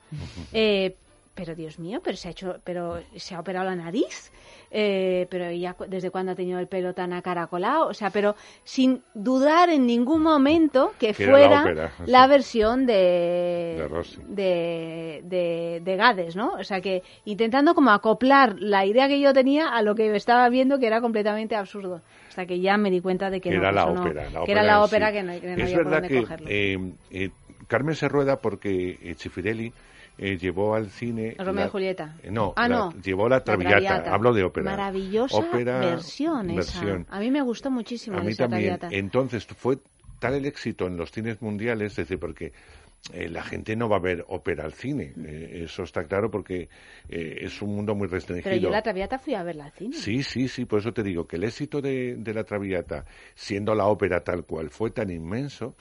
Eh, 0.54 0.96
pero 1.44 1.56
Dios 1.56 1.80
mío, 1.80 2.02
pero 2.04 2.16
se 2.18 2.28
ha 2.28 2.32
hecho, 2.32 2.58
pero 2.64 3.02
se 3.16 3.34
ha 3.34 3.40
operado 3.40 3.66
la 3.66 3.76
nariz, 3.76 4.32
eh, 4.70 5.26
pero 5.32 5.46
ella 5.46 5.76
desde 5.88 6.12
cuándo 6.12 6.34
ha 6.34 6.36
tenido 6.36 6.60
el 6.60 6.68
pelo 6.68 6.94
tan 6.94 7.14
acaracolado, 7.14 7.88
o 7.88 7.96
sea, 7.96 8.12
pero 8.12 8.36
sin 8.64 9.02
dudar 9.16 9.72
en 9.72 9.88
ningún 9.88 10.22
momento 10.22 10.94
que, 11.00 11.16
Que 11.16 11.24
era 11.24 11.32
la 11.32 11.40
fuera 11.40 11.62
ópera, 11.64 11.92
la 12.06 12.28
versión 12.28 12.86
de 12.86 13.76
De 13.80 13.88
Rossi. 13.88 14.22
de, 14.28 15.22
de, 15.24 15.82
de 15.84 15.96
Gades, 15.96 16.36
¿no? 16.36 16.54
O 16.60 16.64
sea 16.64 16.80
que 16.80 17.02
intentando 17.26 17.74
como 17.74 17.90
acoplar 17.90 18.56
la 18.60 18.86
idea 18.86 19.08
que 19.08 19.20
yo 19.20 19.34
tenía 19.34 19.70
a 19.70 19.82
lo 19.82 19.96
que 19.96 20.16
estaba 20.16 20.48
viendo 20.50 20.78
que 20.78 20.86
era 20.86 21.02
completamente 21.02 21.56
absurdo, 21.56 22.02
hasta 22.30 22.46
que 22.46 22.60
ya 22.60 22.78
me 22.78 22.92
di 22.92 23.02
cuenta 23.02 23.32
de 23.32 23.42
que, 23.42 23.50
que 23.50 23.56
no, 23.56 23.62
era 23.64 23.72
la 23.72 23.86
no- 23.88 24.00
ópera. 24.04 24.30
la 24.30 24.44
que 24.46 24.52
era 24.52 24.62
la 24.62 24.84
ópera 24.84 25.08
sí. 25.08 25.14
que 25.14 25.24
no, 25.24 25.42
que 25.42 25.48
no 25.48 25.54
es 25.54 25.64
había 25.64 25.76
por 25.78 25.86
verdad 25.86 26.02
dónde 26.02 26.08
que 26.10 26.22
cogerlo. 26.22 26.48
eh, 26.52 26.92
eh, 27.10 27.30
Carmen 27.68 27.96
se 27.96 28.08
rueda 28.10 28.36
porque 28.36 29.00
eh, 29.02 29.16
Chifirelli 29.16 29.72
eh, 30.22 30.38
llevó 30.38 30.76
al 30.76 30.90
cine... 30.92 31.36
Romeo 31.38 31.66
y 31.66 31.70
Julieta. 31.70 32.16
eh, 32.24 32.30
No, 32.32 32.54
Ah, 32.56 32.68
la- 32.70 32.76
no. 32.76 32.94
llevó 33.02 33.28
la 33.28 33.44
Traviata. 33.44 33.72
Traviata. 33.80 34.14
Hablo 34.14 34.34
de 34.34 34.44
ópera. 34.44 34.70
Maravillosa 34.72 35.38
Ópera, 35.38 35.80
versión, 35.80 36.50
esa. 36.52 37.04
A 37.10 37.20
mí 37.20 37.32
me 37.32 37.42
gustó 37.42 37.72
muchísimo 37.72 38.18
A 38.18 38.22
mí 38.22 38.32
esa 38.32 38.44
también. 38.48 38.78
Traviata. 38.78 38.96
Entonces 38.96 39.46
fue 39.48 39.80
tal 40.20 40.36
el 40.36 40.46
éxito 40.46 40.86
en 40.88 40.96
los 40.96 41.12
cines 41.12 41.42
mundiales, 41.42 41.92
es 41.94 41.96
decir, 41.98 42.20
porque 42.20 42.54
eh, 43.14 43.28
la 43.30 43.42
gente 43.42 43.76
no 43.76 43.90
va 43.90 43.96
a 43.98 44.00
ver 44.00 44.24
ópera 44.28 44.64
al 44.64 44.74
cine. 44.74 45.12
eh, 45.26 45.64
eso 45.66 45.82
está 45.82 46.04
claro 46.04 46.30
porque 46.30 46.70
eh, 47.10 47.38
es 47.42 47.60
un 47.64 47.76
mundo 47.76 47.96
muy 47.96 48.08
restringido. 48.08 48.44
Pero 48.52 48.62
yo 48.62 48.70
la 48.70 48.84
Traviata 48.84 49.18
fui 49.18 49.34
a 49.34 49.42
verla 49.42 49.66
al 49.66 49.72
cine. 49.72 49.96
Sí, 49.96 50.22
sí, 50.22 50.48
sí, 50.48 50.66
por 50.66 50.82
eso 50.82 50.94
te 50.94 51.02
digo 51.02 51.26
que 51.26 51.38
el 51.38 51.46
éxito 51.46 51.82
de, 51.82 52.16
de 52.18 52.34
la 52.36 52.44
Traviata, 52.44 53.06
siendo 53.34 53.74
la 53.74 53.88
ópera 53.88 54.24
tal 54.24 54.46
cual, 54.46 54.70
fue 54.70 54.92
tan 54.92 55.10
inmenso 55.10 55.76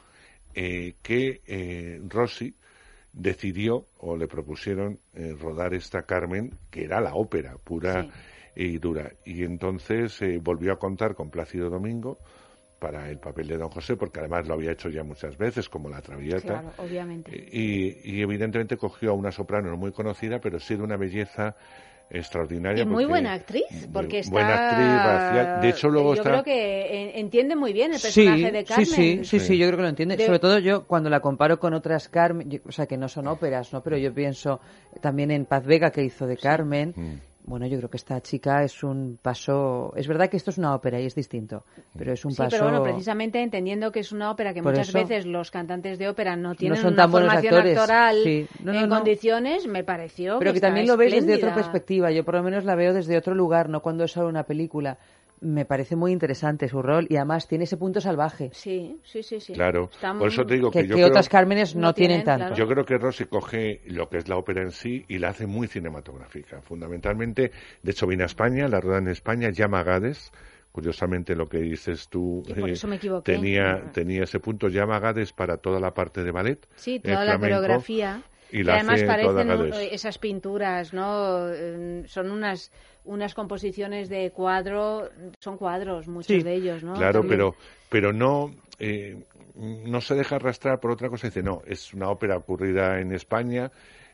eh, 0.55 0.95
que 1.03 1.43
eh, 1.47 2.01
Rossi 2.09 2.55
decidió 3.13 3.87
o 3.99 4.17
le 4.17 4.27
propusieron 4.29 4.99
eh, 5.15 5.35
rodar 5.39 5.75
esta 5.75 6.03
Carmen, 6.03 6.59
que 6.71 6.85
era 6.85 7.01
la 7.01 7.15
ópera 7.15 7.57
pura 7.63 8.09
y 8.55 8.79
dura. 8.79 9.13
Y 9.25 9.45
entonces 9.45 10.21
eh, 10.23 10.39
volvió 10.43 10.73
a 10.73 10.79
contar 10.79 11.15
con 11.15 11.31
Plácido 11.31 11.71
Domingo 11.71 12.19
para 12.79 13.11
el 13.11 13.19
papel 13.19 13.47
de 13.47 13.59
Don 13.59 13.69
José, 13.69 13.97
porque 13.97 14.21
además 14.21 14.49
lo 14.49 14.55
había 14.55 14.73
hecho 14.73 14.89
ya 14.89 15.05
muchas 15.05 15.37
veces, 15.37 15.69
como 15.69 15.89
La 15.91 16.01
Traviata. 16.01 16.61
Claro, 16.61 16.73
obviamente. 16.79 17.31
Y, 17.53 17.99
y 18.03 18.23
evidentemente 18.23 18.79
cogió 18.79 19.11
a 19.11 19.15
una 19.15 19.31
soprano 19.31 19.71
no 19.71 19.77
muy 19.77 19.93
conocida, 19.93 20.41
pero 20.41 20.59
sí 20.59 20.77
de 20.77 20.83
una 20.83 20.97
belleza 20.97 21.57
extraordinaria. 22.11 22.83
Y 22.83 22.87
muy 22.87 23.05
buena 23.05 23.33
actriz, 23.33 23.65
porque 23.93 24.19
está... 24.19 24.33
buena 24.33 24.55
actriz, 24.55 25.03
racial. 25.03 25.61
De 25.61 25.69
hecho, 25.69 25.89
luego 25.89 26.15
Yo 26.15 26.21
está- 26.23 26.31
creo 26.31 26.45
que 26.45 27.03
en- 27.03 27.19
entiende 27.21 27.57
muy 27.57 27.73
bien 27.73 27.93
el 27.93 27.99
Sí, 28.01 28.25
personaje 28.25 28.53
de 28.53 28.65
Carmen. 28.65 28.87
sí, 28.87 29.19
sí, 29.19 29.25
sí, 29.25 29.41
sí, 29.41 29.59
yo 29.59 29.67
creo 29.69 29.77
que 29.79 29.83
lo 29.83 29.89
entiende. 29.89 30.17
De- 30.17 30.27
Sobre 30.27 30.39
todo 30.41 30.59
yo, 30.59 30.87
cuando 30.87 31.09
la 31.09 31.21
comparo 31.21 31.59
con 31.61 31.73
otras 31.75 32.09
Carmen, 32.09 32.51
yo- 32.51 32.59
o 32.67 32.73
sea, 32.73 32.87
que 32.87 32.97
no 32.97 33.09
son 33.09 33.29
óperas, 33.29 33.73
¿no? 33.73 33.83
Pero 33.83 33.97
yo 33.97 34.13
pienso 34.13 34.61
también 35.01 35.31
en 35.31 35.45
Paz 35.47 35.65
Vega, 35.65 35.91
que 35.91 36.03
hizo 36.05 36.27
de 36.27 36.37
Carmen. 36.37 36.95
Bueno, 37.45 37.67
yo 37.67 37.79
creo 37.79 37.91
que 37.91 37.97
esta 37.97 38.21
chica 38.21 38.63
es 38.63 38.83
un 38.85 39.19
paso... 39.21 39.93
Es 39.97 40.07
verdad 40.07 40.29
que 40.29 40.37
esto 40.37 40.51
es 40.51 40.59
una 40.59 40.75
ópera 40.75 41.01
y 41.01 41.07
es 41.07 41.15
distinto, 41.15 41.65
pero 41.97 42.13
es 42.13 42.25
un 42.25 42.33
Sí, 42.33 42.39
paso... 42.39 42.51
pero 42.51 42.71
bueno, 42.71 42.83
precisamente 42.83 43.43
entendiendo 43.43 43.91
que 43.91 44.01
es 44.01 44.13
una 44.13 44.31
ópera 44.31 44.53
que 44.55 44.63
Por 44.63 44.73
muchas 44.73 44.93
veces 44.93 45.27
los 45.27 45.51
cantantes 45.51 45.99
de 45.99 46.09
ópera 46.09 46.37
no 46.37 46.55
tienen 46.55 46.79
son 46.79 46.93
una 46.93 47.05
tan 47.05 47.11
formación 47.11 47.55
actoral 47.55 48.17
Sí. 48.23 48.47
No, 48.63 48.73
no, 48.73 48.81
en 48.81 48.89
condiciones, 48.89 49.67
me 49.67 49.85
pareció 49.85 50.39
Pero 50.39 50.53
que, 50.53 50.61
también 50.61 50.87
lo 50.87 50.97
ves 50.97 51.13
desde 51.13 51.35
otra 51.37 51.55
perspectiva. 51.55 52.11
Yo 52.11 52.25
por 52.25 52.35
lo 52.35 52.43
menos 52.43 52.65
la 52.65 52.75
veo 52.75 52.93
desde 52.93 53.17
otro 53.17 53.35
lugar, 53.35 53.69
no 53.69 53.81
cuando 53.81 54.05
es 54.05 54.13
solo 54.13 54.29
una 54.29 54.45
película. 54.45 54.99
Me 55.43 55.65
parece 55.65 55.97
muy 55.97 56.13
interesante 56.13 56.69
su 56.69 56.83
rol 56.83 57.07
y 57.09 57.17
además 57.17 57.49
tiene 57.49 57.65
ese 57.65 57.79
punto 57.79 58.01
salvaje. 58.01 58.51
Sí, 58.53 59.01
sí, 59.03 59.23
sí, 59.23 59.41
sí. 59.41 59.55
Claro, 59.55 59.89
Está 59.91 60.13
por 60.13 60.29
eso 60.29 60.45
te 60.45 60.55
digo 60.55 60.71
que, 60.71 60.83
Que- 60.83 60.89
yo 60.89 60.97
que 60.97 61.01
creo- 61.01 61.09
otras 61.09 61.29
Cármenes 61.31 61.75
no 61.75 61.81
No 61.89 61.95
tienen 61.95 62.19
tienen, 62.23 62.25
tanto. 62.27 62.55
claro. 62.55 62.57
Yo 62.57 62.69
creo 62.69 62.85
que 62.85 62.99
Rossi 62.99 63.25
coge 63.25 63.81
lo 63.87 64.09
que 64.11 64.19
es 64.19 64.29
la 64.29 64.37
ópera 64.37 64.61
en 64.61 64.71
sí 64.71 65.05
y 65.09 65.19
la 65.19 65.31
hace 65.31 65.47
muy 65.47 65.67
cinematográfica. 65.67 66.61
Fundamentalmente, 66.61 67.53
de 67.83 67.91
hecho, 67.91 68.07
viene 68.07 68.25
a 68.25 68.27
España, 68.27 68.69
la 68.69 68.81
rueda 68.81 68.99
en 68.99 69.09
España, 69.09 69.49
llama 69.51 69.81
a 69.81 69.85
Gades. 69.85 70.31
Curiosamente, 70.73 71.35
lo 71.35 71.49
que 71.49 71.59
dices 71.59 72.09
tú 72.09 72.45
eh, 72.47 72.73
eso 72.73 72.87
me 72.87 72.97
equivoqué. 72.97 73.33
tenía, 73.33 73.91
tenía 73.93 74.23
ese 74.25 74.39
punto, 74.41 74.69
llama 74.69 74.97
a 74.97 75.01
Gades 75.01 75.33
para 75.33 75.57
toda 75.57 75.81
la 75.81 75.95
parte 75.95 76.23
de 76.23 76.31
ballet. 76.31 76.65
Sí, 76.77 77.01
toda 77.01 77.25
la 77.25 77.39
coreografía. 77.39 78.23
Y 78.53 78.69
además 78.69 79.03
parecen 79.03 79.73
esas 79.93 80.19
pinturas, 80.19 80.93
¿no? 80.93 81.49
Eh, 81.53 82.03
Son 82.07 82.31
unas 82.31 82.71
unas 83.05 83.35
composiciones 83.35 84.09
de 84.09 84.31
cuadro, 84.31 85.09
son 85.41 85.57
cuadros, 85.57 86.07
muchos 86.07 86.27
Sí, 86.27 86.43
de 86.43 86.55
ellos, 86.55 86.83
¿no? 86.85 86.95
Claro, 86.95 87.21
También. 87.21 87.39
pero, 87.39 87.55
pero 87.89 88.13
no, 88.13 88.55
eh, 88.79 89.17
no 89.55 90.01
se 90.01 90.15
deja 90.15 90.37
arrastrar 90.37 90.81
por 90.81 90.91
otra 90.91 91.09
cosa. 91.09 91.29
Dice, 91.29 91.43
no, 91.43 91.63
es 91.67 91.95
una 91.95 92.11
ópera 92.11 92.37
ocurrida 92.37 93.01
en 93.01 93.13
España, 93.13 93.71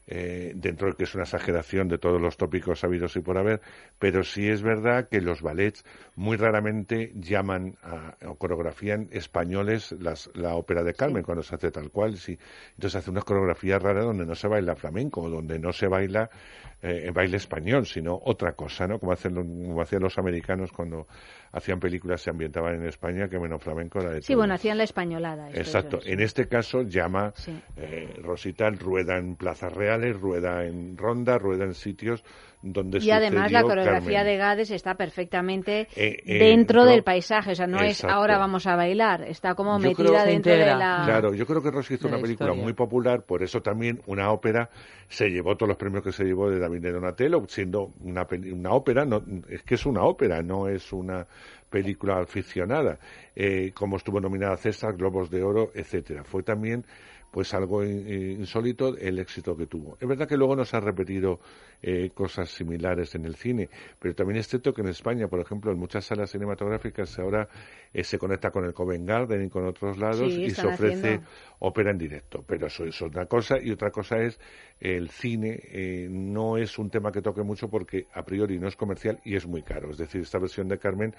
eh, 0.06 0.52
dentro 0.54 0.88
de 0.88 0.94
que 0.94 1.04
es 1.04 1.14
una 1.14 1.24
exageración 1.24 1.88
de 1.88 1.98
todos 1.98 2.20
los 2.20 2.36
tópicos 2.36 2.84
habidos 2.84 3.16
y 3.16 3.20
por 3.20 3.38
haber, 3.38 3.60
pero 3.98 4.22
sí 4.22 4.48
es 4.48 4.62
verdad 4.62 5.08
que 5.08 5.20
los 5.20 5.42
ballets 5.42 5.84
muy 6.14 6.36
raramente 6.36 7.12
llaman 7.14 7.76
a, 7.82 8.16
o 8.26 8.36
coreografían 8.36 9.08
españoles 9.10 9.92
las, 9.98 10.30
la 10.34 10.54
ópera 10.54 10.82
de 10.82 10.94
Carmen 10.94 11.22
cuando 11.22 11.42
se 11.42 11.54
hace 11.54 11.70
tal 11.70 11.90
cual. 11.90 12.16
Sí. 12.16 12.38
Entonces 12.74 12.96
hace 12.96 13.10
una 13.10 13.22
coreografía 13.22 13.78
rara 13.78 14.02
donde 14.02 14.26
no 14.26 14.34
se 14.34 14.48
baila 14.48 14.76
flamenco, 14.76 15.28
donde 15.28 15.58
no 15.58 15.72
se 15.72 15.88
baila 15.88 16.30
eh, 16.82 17.10
baile 17.12 17.38
español, 17.38 17.86
sino 17.86 18.20
otra 18.22 18.52
cosa, 18.52 18.86
¿no? 18.86 18.98
Como 18.98 19.12
hacen, 19.12 19.34
como 19.34 19.80
hacían 19.80 20.02
los 20.02 20.18
americanos 20.18 20.70
cuando 20.72 21.06
hacían 21.56 21.80
películas 21.80 22.20
se 22.20 22.30
ambientaban 22.30 22.74
en 22.74 22.86
España, 22.86 23.28
que 23.28 23.38
menos 23.38 23.62
flamenco 23.62 23.98
era 24.00 24.10
de 24.10 24.20
Sí, 24.20 24.28
todo. 24.34 24.38
bueno, 24.42 24.54
hacían 24.54 24.76
la 24.78 24.84
españolada. 24.84 25.48
Exacto. 25.50 25.98
En 26.04 26.20
este 26.20 26.48
caso 26.48 26.82
llama 26.82 27.32
Sí. 27.34 27.58
eh, 27.76 28.14
Rosita 28.22 28.68
rueda 28.70 29.16
en 29.16 29.36
plazas 29.36 29.72
reales, 29.72 30.20
rueda 30.20 30.64
en 30.66 30.96
ronda, 30.98 31.38
rueda 31.38 31.64
en 31.64 31.74
sitios 31.74 32.22
donde 32.62 32.98
Y 32.98 33.10
además 33.10 33.52
la 33.52 33.62
coreografía 33.62 34.18
Carmen. 34.18 34.32
de 34.32 34.36
Gades 34.38 34.70
está 34.70 34.94
perfectamente 34.94 35.88
Eh, 35.94 36.16
eh, 36.24 36.38
dentro 36.38 36.84
del 36.84 37.02
paisaje, 37.02 37.52
o 37.52 37.54
sea, 37.54 37.66
no 37.66 37.80
es 37.80 38.02
ahora 38.04 38.38
vamos 38.38 38.66
a 38.66 38.76
bailar, 38.76 39.22
está 39.22 39.54
como 39.54 39.78
Yo 39.78 39.88
metida 39.88 40.08
creo- 40.08 40.24
dentro 40.24 40.52
de 40.52 40.66
la... 40.66 41.02
Claro, 41.04 41.34
yo 41.34 41.46
creo 41.46 41.62
que 41.62 41.70
Rossi 41.70 41.94
hizo 41.94 42.08
una 42.08 42.16
película 42.18 42.48
historia. 42.50 42.62
muy 42.64 42.72
popular, 42.72 43.22
por 43.22 43.42
eso 43.42 43.60
también 43.62 44.00
una 44.06 44.30
ópera 44.30 44.70
se 45.08 45.28
llevó 45.30 45.56
todos 45.56 45.68
los 45.68 45.76
premios 45.78 46.02
que 46.02 46.12
se 46.12 46.24
llevó 46.24 46.50
de 46.50 46.58
David 46.58 46.80
de 46.80 46.92
Donatello, 46.92 47.44
siendo 47.48 47.92
una, 48.00 48.24
peli- 48.26 48.50
una 48.50 48.72
ópera, 48.72 49.04
no, 49.04 49.22
es 49.48 49.62
que 49.62 49.76
es 49.76 49.86
una 49.86 50.02
ópera, 50.02 50.42
no 50.42 50.68
es 50.68 50.92
una 50.92 51.26
película 51.70 52.20
aficionada, 52.20 52.98
eh, 53.34 53.72
como 53.74 53.96
estuvo 53.96 54.20
nominada 54.20 54.54
a 54.54 54.56
César, 54.56 54.94
Globos 54.96 55.30
de 55.30 55.42
Oro, 55.42 55.70
etcétera. 55.74 56.24
Fue 56.24 56.42
también 56.42 56.84
pues 57.31 57.53
algo 57.55 57.85
in- 57.85 58.09
insólito 58.40 58.97
el 58.97 59.19
éxito 59.19 59.57
que 59.57 59.66
tuvo. 59.66 59.97
Es 60.01 60.09
verdad 60.09 60.27
que 60.28 60.36
luego 60.36 60.57
nos 60.57 60.73
ha 60.74 60.81
repetido 60.81 61.40
eh, 61.82 62.11
cosas 62.15 62.48
similares 62.51 63.15
en 63.15 63.24
el 63.27 63.36
cine, 63.36 63.69
pero 63.98 64.15
también 64.15 64.39
es 64.40 64.48
cierto 64.48 64.73
que 64.73 64.81
en 64.82 64.89
España, 64.89 65.28
por 65.28 65.40
ejemplo, 65.40 65.70
en 65.70 65.78
muchas 65.78 66.05
salas 66.07 66.31
cinematográficas 66.31 67.19
ahora 67.19 67.48
eh, 67.93 68.05
se 68.05 68.19
conecta 68.19 68.51
con 68.51 68.65
el 68.65 68.73
Covent 68.73 69.07
Garden 69.07 69.44
y 69.44 69.48
con 69.51 69.66
otros 69.66 69.98
lados 69.98 70.32
Sí, 70.35 70.43
y 70.44 70.51
se 70.51 70.66
ofrece 70.66 70.94
haciendo. 71.07 71.27
ópera 71.59 71.90
en 71.90 71.98
directo. 71.98 72.44
Pero 72.47 72.66
eso 72.69 72.85
es 72.85 73.01
una 73.03 73.27
cosa 73.27 73.59
y 73.61 73.70
otra 73.70 73.90
cosa 73.90 74.16
es 74.19 74.40
el 74.81 75.09
cine 75.09 75.61
eh, 75.65 76.09
no 76.11 76.59
es 76.59 76.78
un 76.78 76.90
tema 76.90 77.11
que 77.11 77.23
toque 77.23 77.43
mucho 77.43 77.69
porque 77.69 78.07
a 78.12 78.24
priori 78.24 78.59
no 78.59 78.69
es 78.69 78.77
comercial 78.77 79.20
y 79.24 79.35
es 79.35 79.47
muy 79.47 79.62
caro. 79.62 79.90
Es 79.90 79.98
decir, 79.98 80.23
esta 80.23 80.39
versión 80.39 80.69
de 80.69 80.78
Carmen 80.78 81.15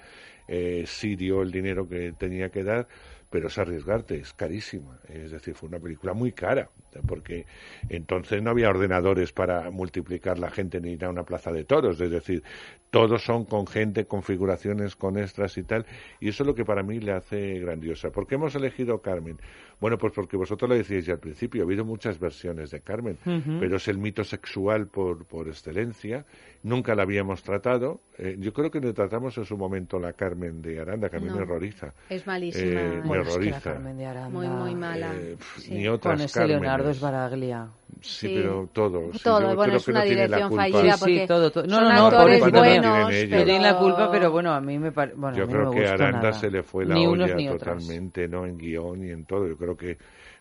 eh, 0.46 0.84
sí 0.86 1.16
dio 1.16 1.42
el 1.42 1.50
dinero 1.50 1.88
que 1.88 2.12
tenía 2.12 2.50
que 2.50 2.62
dar, 2.62 2.86
pero 3.30 3.48
es 3.48 3.58
arriesgarte, 3.58 4.16
es 4.16 4.32
carísima. 4.32 5.00
Es 5.08 5.32
decir, 5.32 5.54
fue 5.54 5.68
una 5.68 5.80
película 5.80 6.12
muy 6.14 6.32
cara 6.32 6.70
porque 7.06 7.46
entonces 7.88 8.42
no 8.42 8.50
había 8.50 8.70
ordenadores 8.70 9.32
para 9.32 9.70
multiplicar 9.70 10.38
la 10.38 10.50
gente 10.50 10.80
ni 10.80 10.92
ir 10.92 11.04
a 11.04 11.10
una 11.10 11.24
plaza 11.24 11.52
de 11.52 11.64
toros. 11.64 12.00
Es 12.00 12.10
decir, 12.10 12.42
todos 12.90 13.22
son 13.22 13.44
con 13.44 13.66
gente, 13.66 14.06
configuraciones, 14.06 14.96
con 14.96 15.18
extras 15.18 15.58
y 15.58 15.62
tal. 15.62 15.86
Y 16.20 16.28
eso 16.28 16.42
es 16.42 16.46
lo 16.46 16.54
que 16.54 16.64
para 16.64 16.82
mí 16.82 17.00
le 17.00 17.12
hace 17.12 17.58
grandiosa. 17.60 18.10
¿Por 18.10 18.26
qué 18.26 18.36
hemos 18.36 18.54
elegido 18.54 19.00
Carmen? 19.00 19.38
Bueno, 19.80 19.98
pues 19.98 20.12
porque 20.12 20.36
vosotros 20.36 20.68
lo 20.68 20.74
decíais 20.74 21.06
ya 21.06 21.14
al 21.14 21.20
principio, 21.20 21.62
ha 21.62 21.64
habido 21.64 21.84
muchas 21.84 22.18
versiones 22.18 22.70
de 22.70 22.80
Carmen, 22.80 23.16
Pero 23.60 23.76
es 23.76 23.88
el 23.88 23.98
mito 23.98 24.24
sexual 24.24 24.86
por, 24.88 25.24
por 25.26 25.48
excelencia. 25.48 26.24
Nunca 26.62 26.94
la 26.94 27.04
habíamos 27.04 27.42
tratado. 27.42 28.00
Eh, 28.18 28.36
yo 28.38 28.52
creo 28.52 28.70
que 28.70 28.80
le 28.80 28.92
tratamos 28.92 29.38
en 29.38 29.44
su 29.44 29.56
momento 29.56 29.98
la 30.00 30.12
Carmen 30.12 30.60
de 30.60 30.80
Aranda, 30.80 31.08
que 31.08 31.16
a 31.16 31.20
mí 31.20 31.28
No. 31.28 31.36
me 31.36 31.42
horroriza. 31.42 31.92
Es 32.08 32.26
malísima. 32.26 32.80
Eh, 32.80 33.00
me 33.02 33.06
Bueno, 33.08 33.22
es 33.22 33.28
que 33.28 33.30
la 33.30 33.34
horroriza. 33.34 33.72
Carmen 33.74 33.96
de 33.96 34.06
Aranda- 34.06 34.28
Muy, 34.30 34.48
muy 34.48 34.74
mala. 34.74 35.14
Eh, 35.14 35.36
pf, 35.38 35.60
Sí. 35.60 35.74
Ni 35.74 35.88
otras 35.88 36.16
Con 36.16 36.24
ese. 36.24 36.46
Leonardo 36.46 36.90
es 36.90 37.00
Baraglia. 37.00 37.68
Sí, 38.00 38.28
Sí. 38.28 38.34
pero 38.36 38.68
todo. 38.72 39.12
sí, 39.12 39.20
Todo, 39.22 39.54
bueno, 39.56 39.76
es 39.76 39.88
una 39.88 40.00
no 40.00 40.04
dirección 40.10 40.52
fallida 40.54 40.92
Sí, 40.94 40.98
porque 41.00 41.26
todo, 41.26 41.50
todo. 41.50 41.66
No, 41.66 41.80
no, 41.80 41.92
no, 41.92 42.06
actores 42.06 42.40
no 42.40 42.50
buenos. 42.58 42.86
No 43.02 43.08
tienen 43.08 43.62
la 43.62 43.68
pero- 43.70 43.78
culpa, 43.78 44.10
pero 44.10 44.30
bueno, 44.32 44.52
a 44.52 44.60
mí 44.60 44.78
me 44.78 44.92
parece... 44.92 45.16
Bueno, 45.16 45.36
a 45.36 45.38
Yo 45.38 45.46
mí 45.46 45.52
creo 45.52 45.64
no 45.64 45.72
me 45.72 45.80
que 45.80 45.86
a 45.86 45.92
Aranda 45.92 46.18
nada. 46.20 46.32
se 46.32 46.50
le 46.50 46.62
fue 46.62 46.84
la 46.84 46.94
Ni 46.94 47.06
olla 47.06 47.12
unos 47.24 47.34
ni 47.36 47.48
otros. 47.48 47.62
totalmente, 47.62 48.28
¿no? 48.28 48.44
En 48.46 48.58
guion 48.58 49.04
y 49.04 49.10
en 49.10 49.24
todo. 49.24 49.46
Yo 49.48 49.56
creo 49.56 49.76
que 49.76 49.96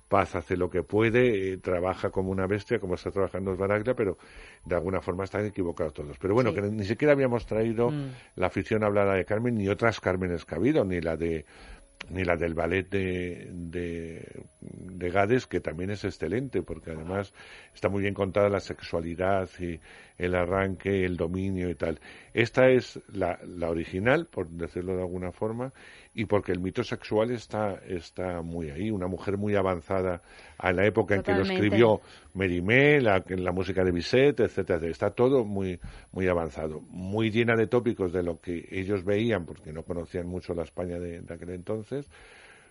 Paz 0.08 0.36
hace 0.36 0.56
lo 0.56 0.70
que 0.70 0.84
puede, 0.84 1.54
eh, 1.54 1.58
trabaja 1.58 2.10
como 2.10 2.32
una 2.32 2.48
bestia, 2.48 2.80
como 2.80 2.96
está 2.96 3.12
trabajando 3.12 3.56
Baraglia, 3.58 3.94
pero 3.94 4.18
de 4.64 4.76
alguna 4.76 5.02
forma 5.02 5.26
están 5.26 5.46
equivocados 5.46 5.94
todos. 5.94 6.18
Pero 6.18 6.34
bueno, 6.34 6.52
Sí. 6.52 6.56
que 6.56 6.62
ni 6.64 6.84
siquiera 6.86 7.14
habíamos 7.14 7.46
traído 7.46 7.92
Mm. 7.92 8.12
la 8.36 8.48
afición 8.48 8.84
hablada 8.84 9.16
de 9.16 9.26
Carmen, 9.26 9.56
ni 9.56 9.68
otras 9.68 10.00
Cármenes 10.00 10.46
que 10.46 10.56
ha 10.56 10.58
habido, 10.58 10.86
ni 10.86 11.02
la 11.02 11.18
de 11.18 11.46
ni 12.12 12.24
la 12.24 12.38
del 12.38 12.54
ballet 12.54 12.88
de, 12.88 13.50
de, 13.52 14.44
de 14.62 15.10
Gades, 15.10 15.48
que 15.48 15.60
también 15.60 15.90
es 15.90 16.06
excelente, 16.06 16.62
porque 16.62 16.92
además 16.92 17.34
está 17.74 17.90
muy 17.90 18.04
bien 18.04 18.14
contada 18.14 18.50
la 18.50 18.60
sexualidad 18.60 19.50
y 19.60 19.80
el 20.18 20.36
arranque, 20.36 21.06
el 21.06 21.16
dominio 21.16 21.70
y 21.70 21.76
tal. 21.76 22.00
Esta 22.34 22.70
es 22.70 23.00
la, 23.14 23.40
la 23.46 23.70
original, 23.70 24.28
por 24.28 24.50
decirlo 24.50 24.96
de 24.96 25.02
alguna 25.02 25.32
forma, 25.32 25.74
y 26.14 26.26
porque 26.26 26.52
el 26.52 26.60
mito 26.60 26.84
sexual 26.84 27.32
está, 27.32 27.76
está 27.88 28.42
muy 28.42 28.70
ahí. 28.70 28.90
Una 28.90 29.08
mujer 29.08 29.38
muy 29.38 29.56
avanzada 29.56 30.22
a 30.58 30.72
la 30.72 30.86
época 30.86 31.16
en 31.16 31.24
que 31.24 31.34
lo 31.34 31.44
escribió 31.44 32.02
Mérimée, 32.34 33.00
la, 33.02 33.24
la 33.28 33.52
música 33.52 33.84
de 33.84 33.92
Bizet, 33.92 34.40
etcétera. 34.40 34.88
Está 34.88 35.12
todo 35.12 35.46
muy, 35.46 35.80
muy 36.12 36.28
avanzado, 36.28 36.82
muy 36.90 37.30
llena 37.30 37.56
de 37.56 37.68
tópicos 37.68 38.12
de 38.12 38.24
lo 38.24 38.40
que 38.40 38.68
ellos 38.72 39.04
veían, 39.04 39.46
porque 39.46 39.72
no 39.72 39.84
conocían 39.84 40.28
mucho 40.28 40.54
la 40.54 40.64
España 40.64 41.00
de, 41.00 41.22
de 41.22 41.34
aquel 41.34 41.52
entonces. 41.52 42.10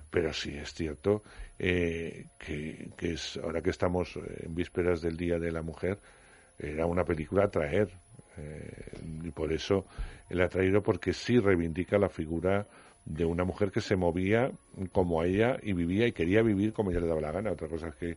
Pero 0.09 0.32
sí 0.32 0.56
es 0.56 0.73
cierto 0.73 1.24
eh, 1.59 2.27
que, 2.39 2.90
que 2.97 3.14
es, 3.14 3.39
ahora 3.43 3.60
que 3.60 3.70
estamos 3.70 4.16
en 4.16 4.55
vísperas 4.55 5.02
del 5.02 5.16
Día 5.16 5.39
de 5.40 5.51
la 5.51 5.62
Mujer, 5.62 5.98
era 6.58 6.86
una 6.86 7.04
película 7.04 7.44
a 7.44 7.48
traer. 7.48 7.88
eh, 8.38 8.90
y 9.24 9.30
por 9.30 9.52
eso 9.52 9.86
la 10.30 10.44
ha 10.44 10.48
traído, 10.48 10.82
porque 10.82 11.12
sí 11.12 11.38
reivindica 11.38 11.98
la 11.98 12.08
figura 12.08 12.66
de 13.04 13.24
una 13.24 13.44
mujer 13.44 13.70
que 13.70 13.80
se 13.80 13.96
movía 13.96 14.50
como 14.92 15.22
ella 15.22 15.56
y 15.62 15.72
vivía 15.72 16.06
y 16.06 16.12
quería 16.12 16.42
vivir 16.42 16.72
como 16.72 16.90
ella 16.90 17.00
le 17.00 17.06
daba 17.06 17.20
la 17.20 17.32
gana. 17.32 17.52
Otra 17.52 17.68
cosa 17.68 17.88
es 17.88 17.94
que 17.94 18.16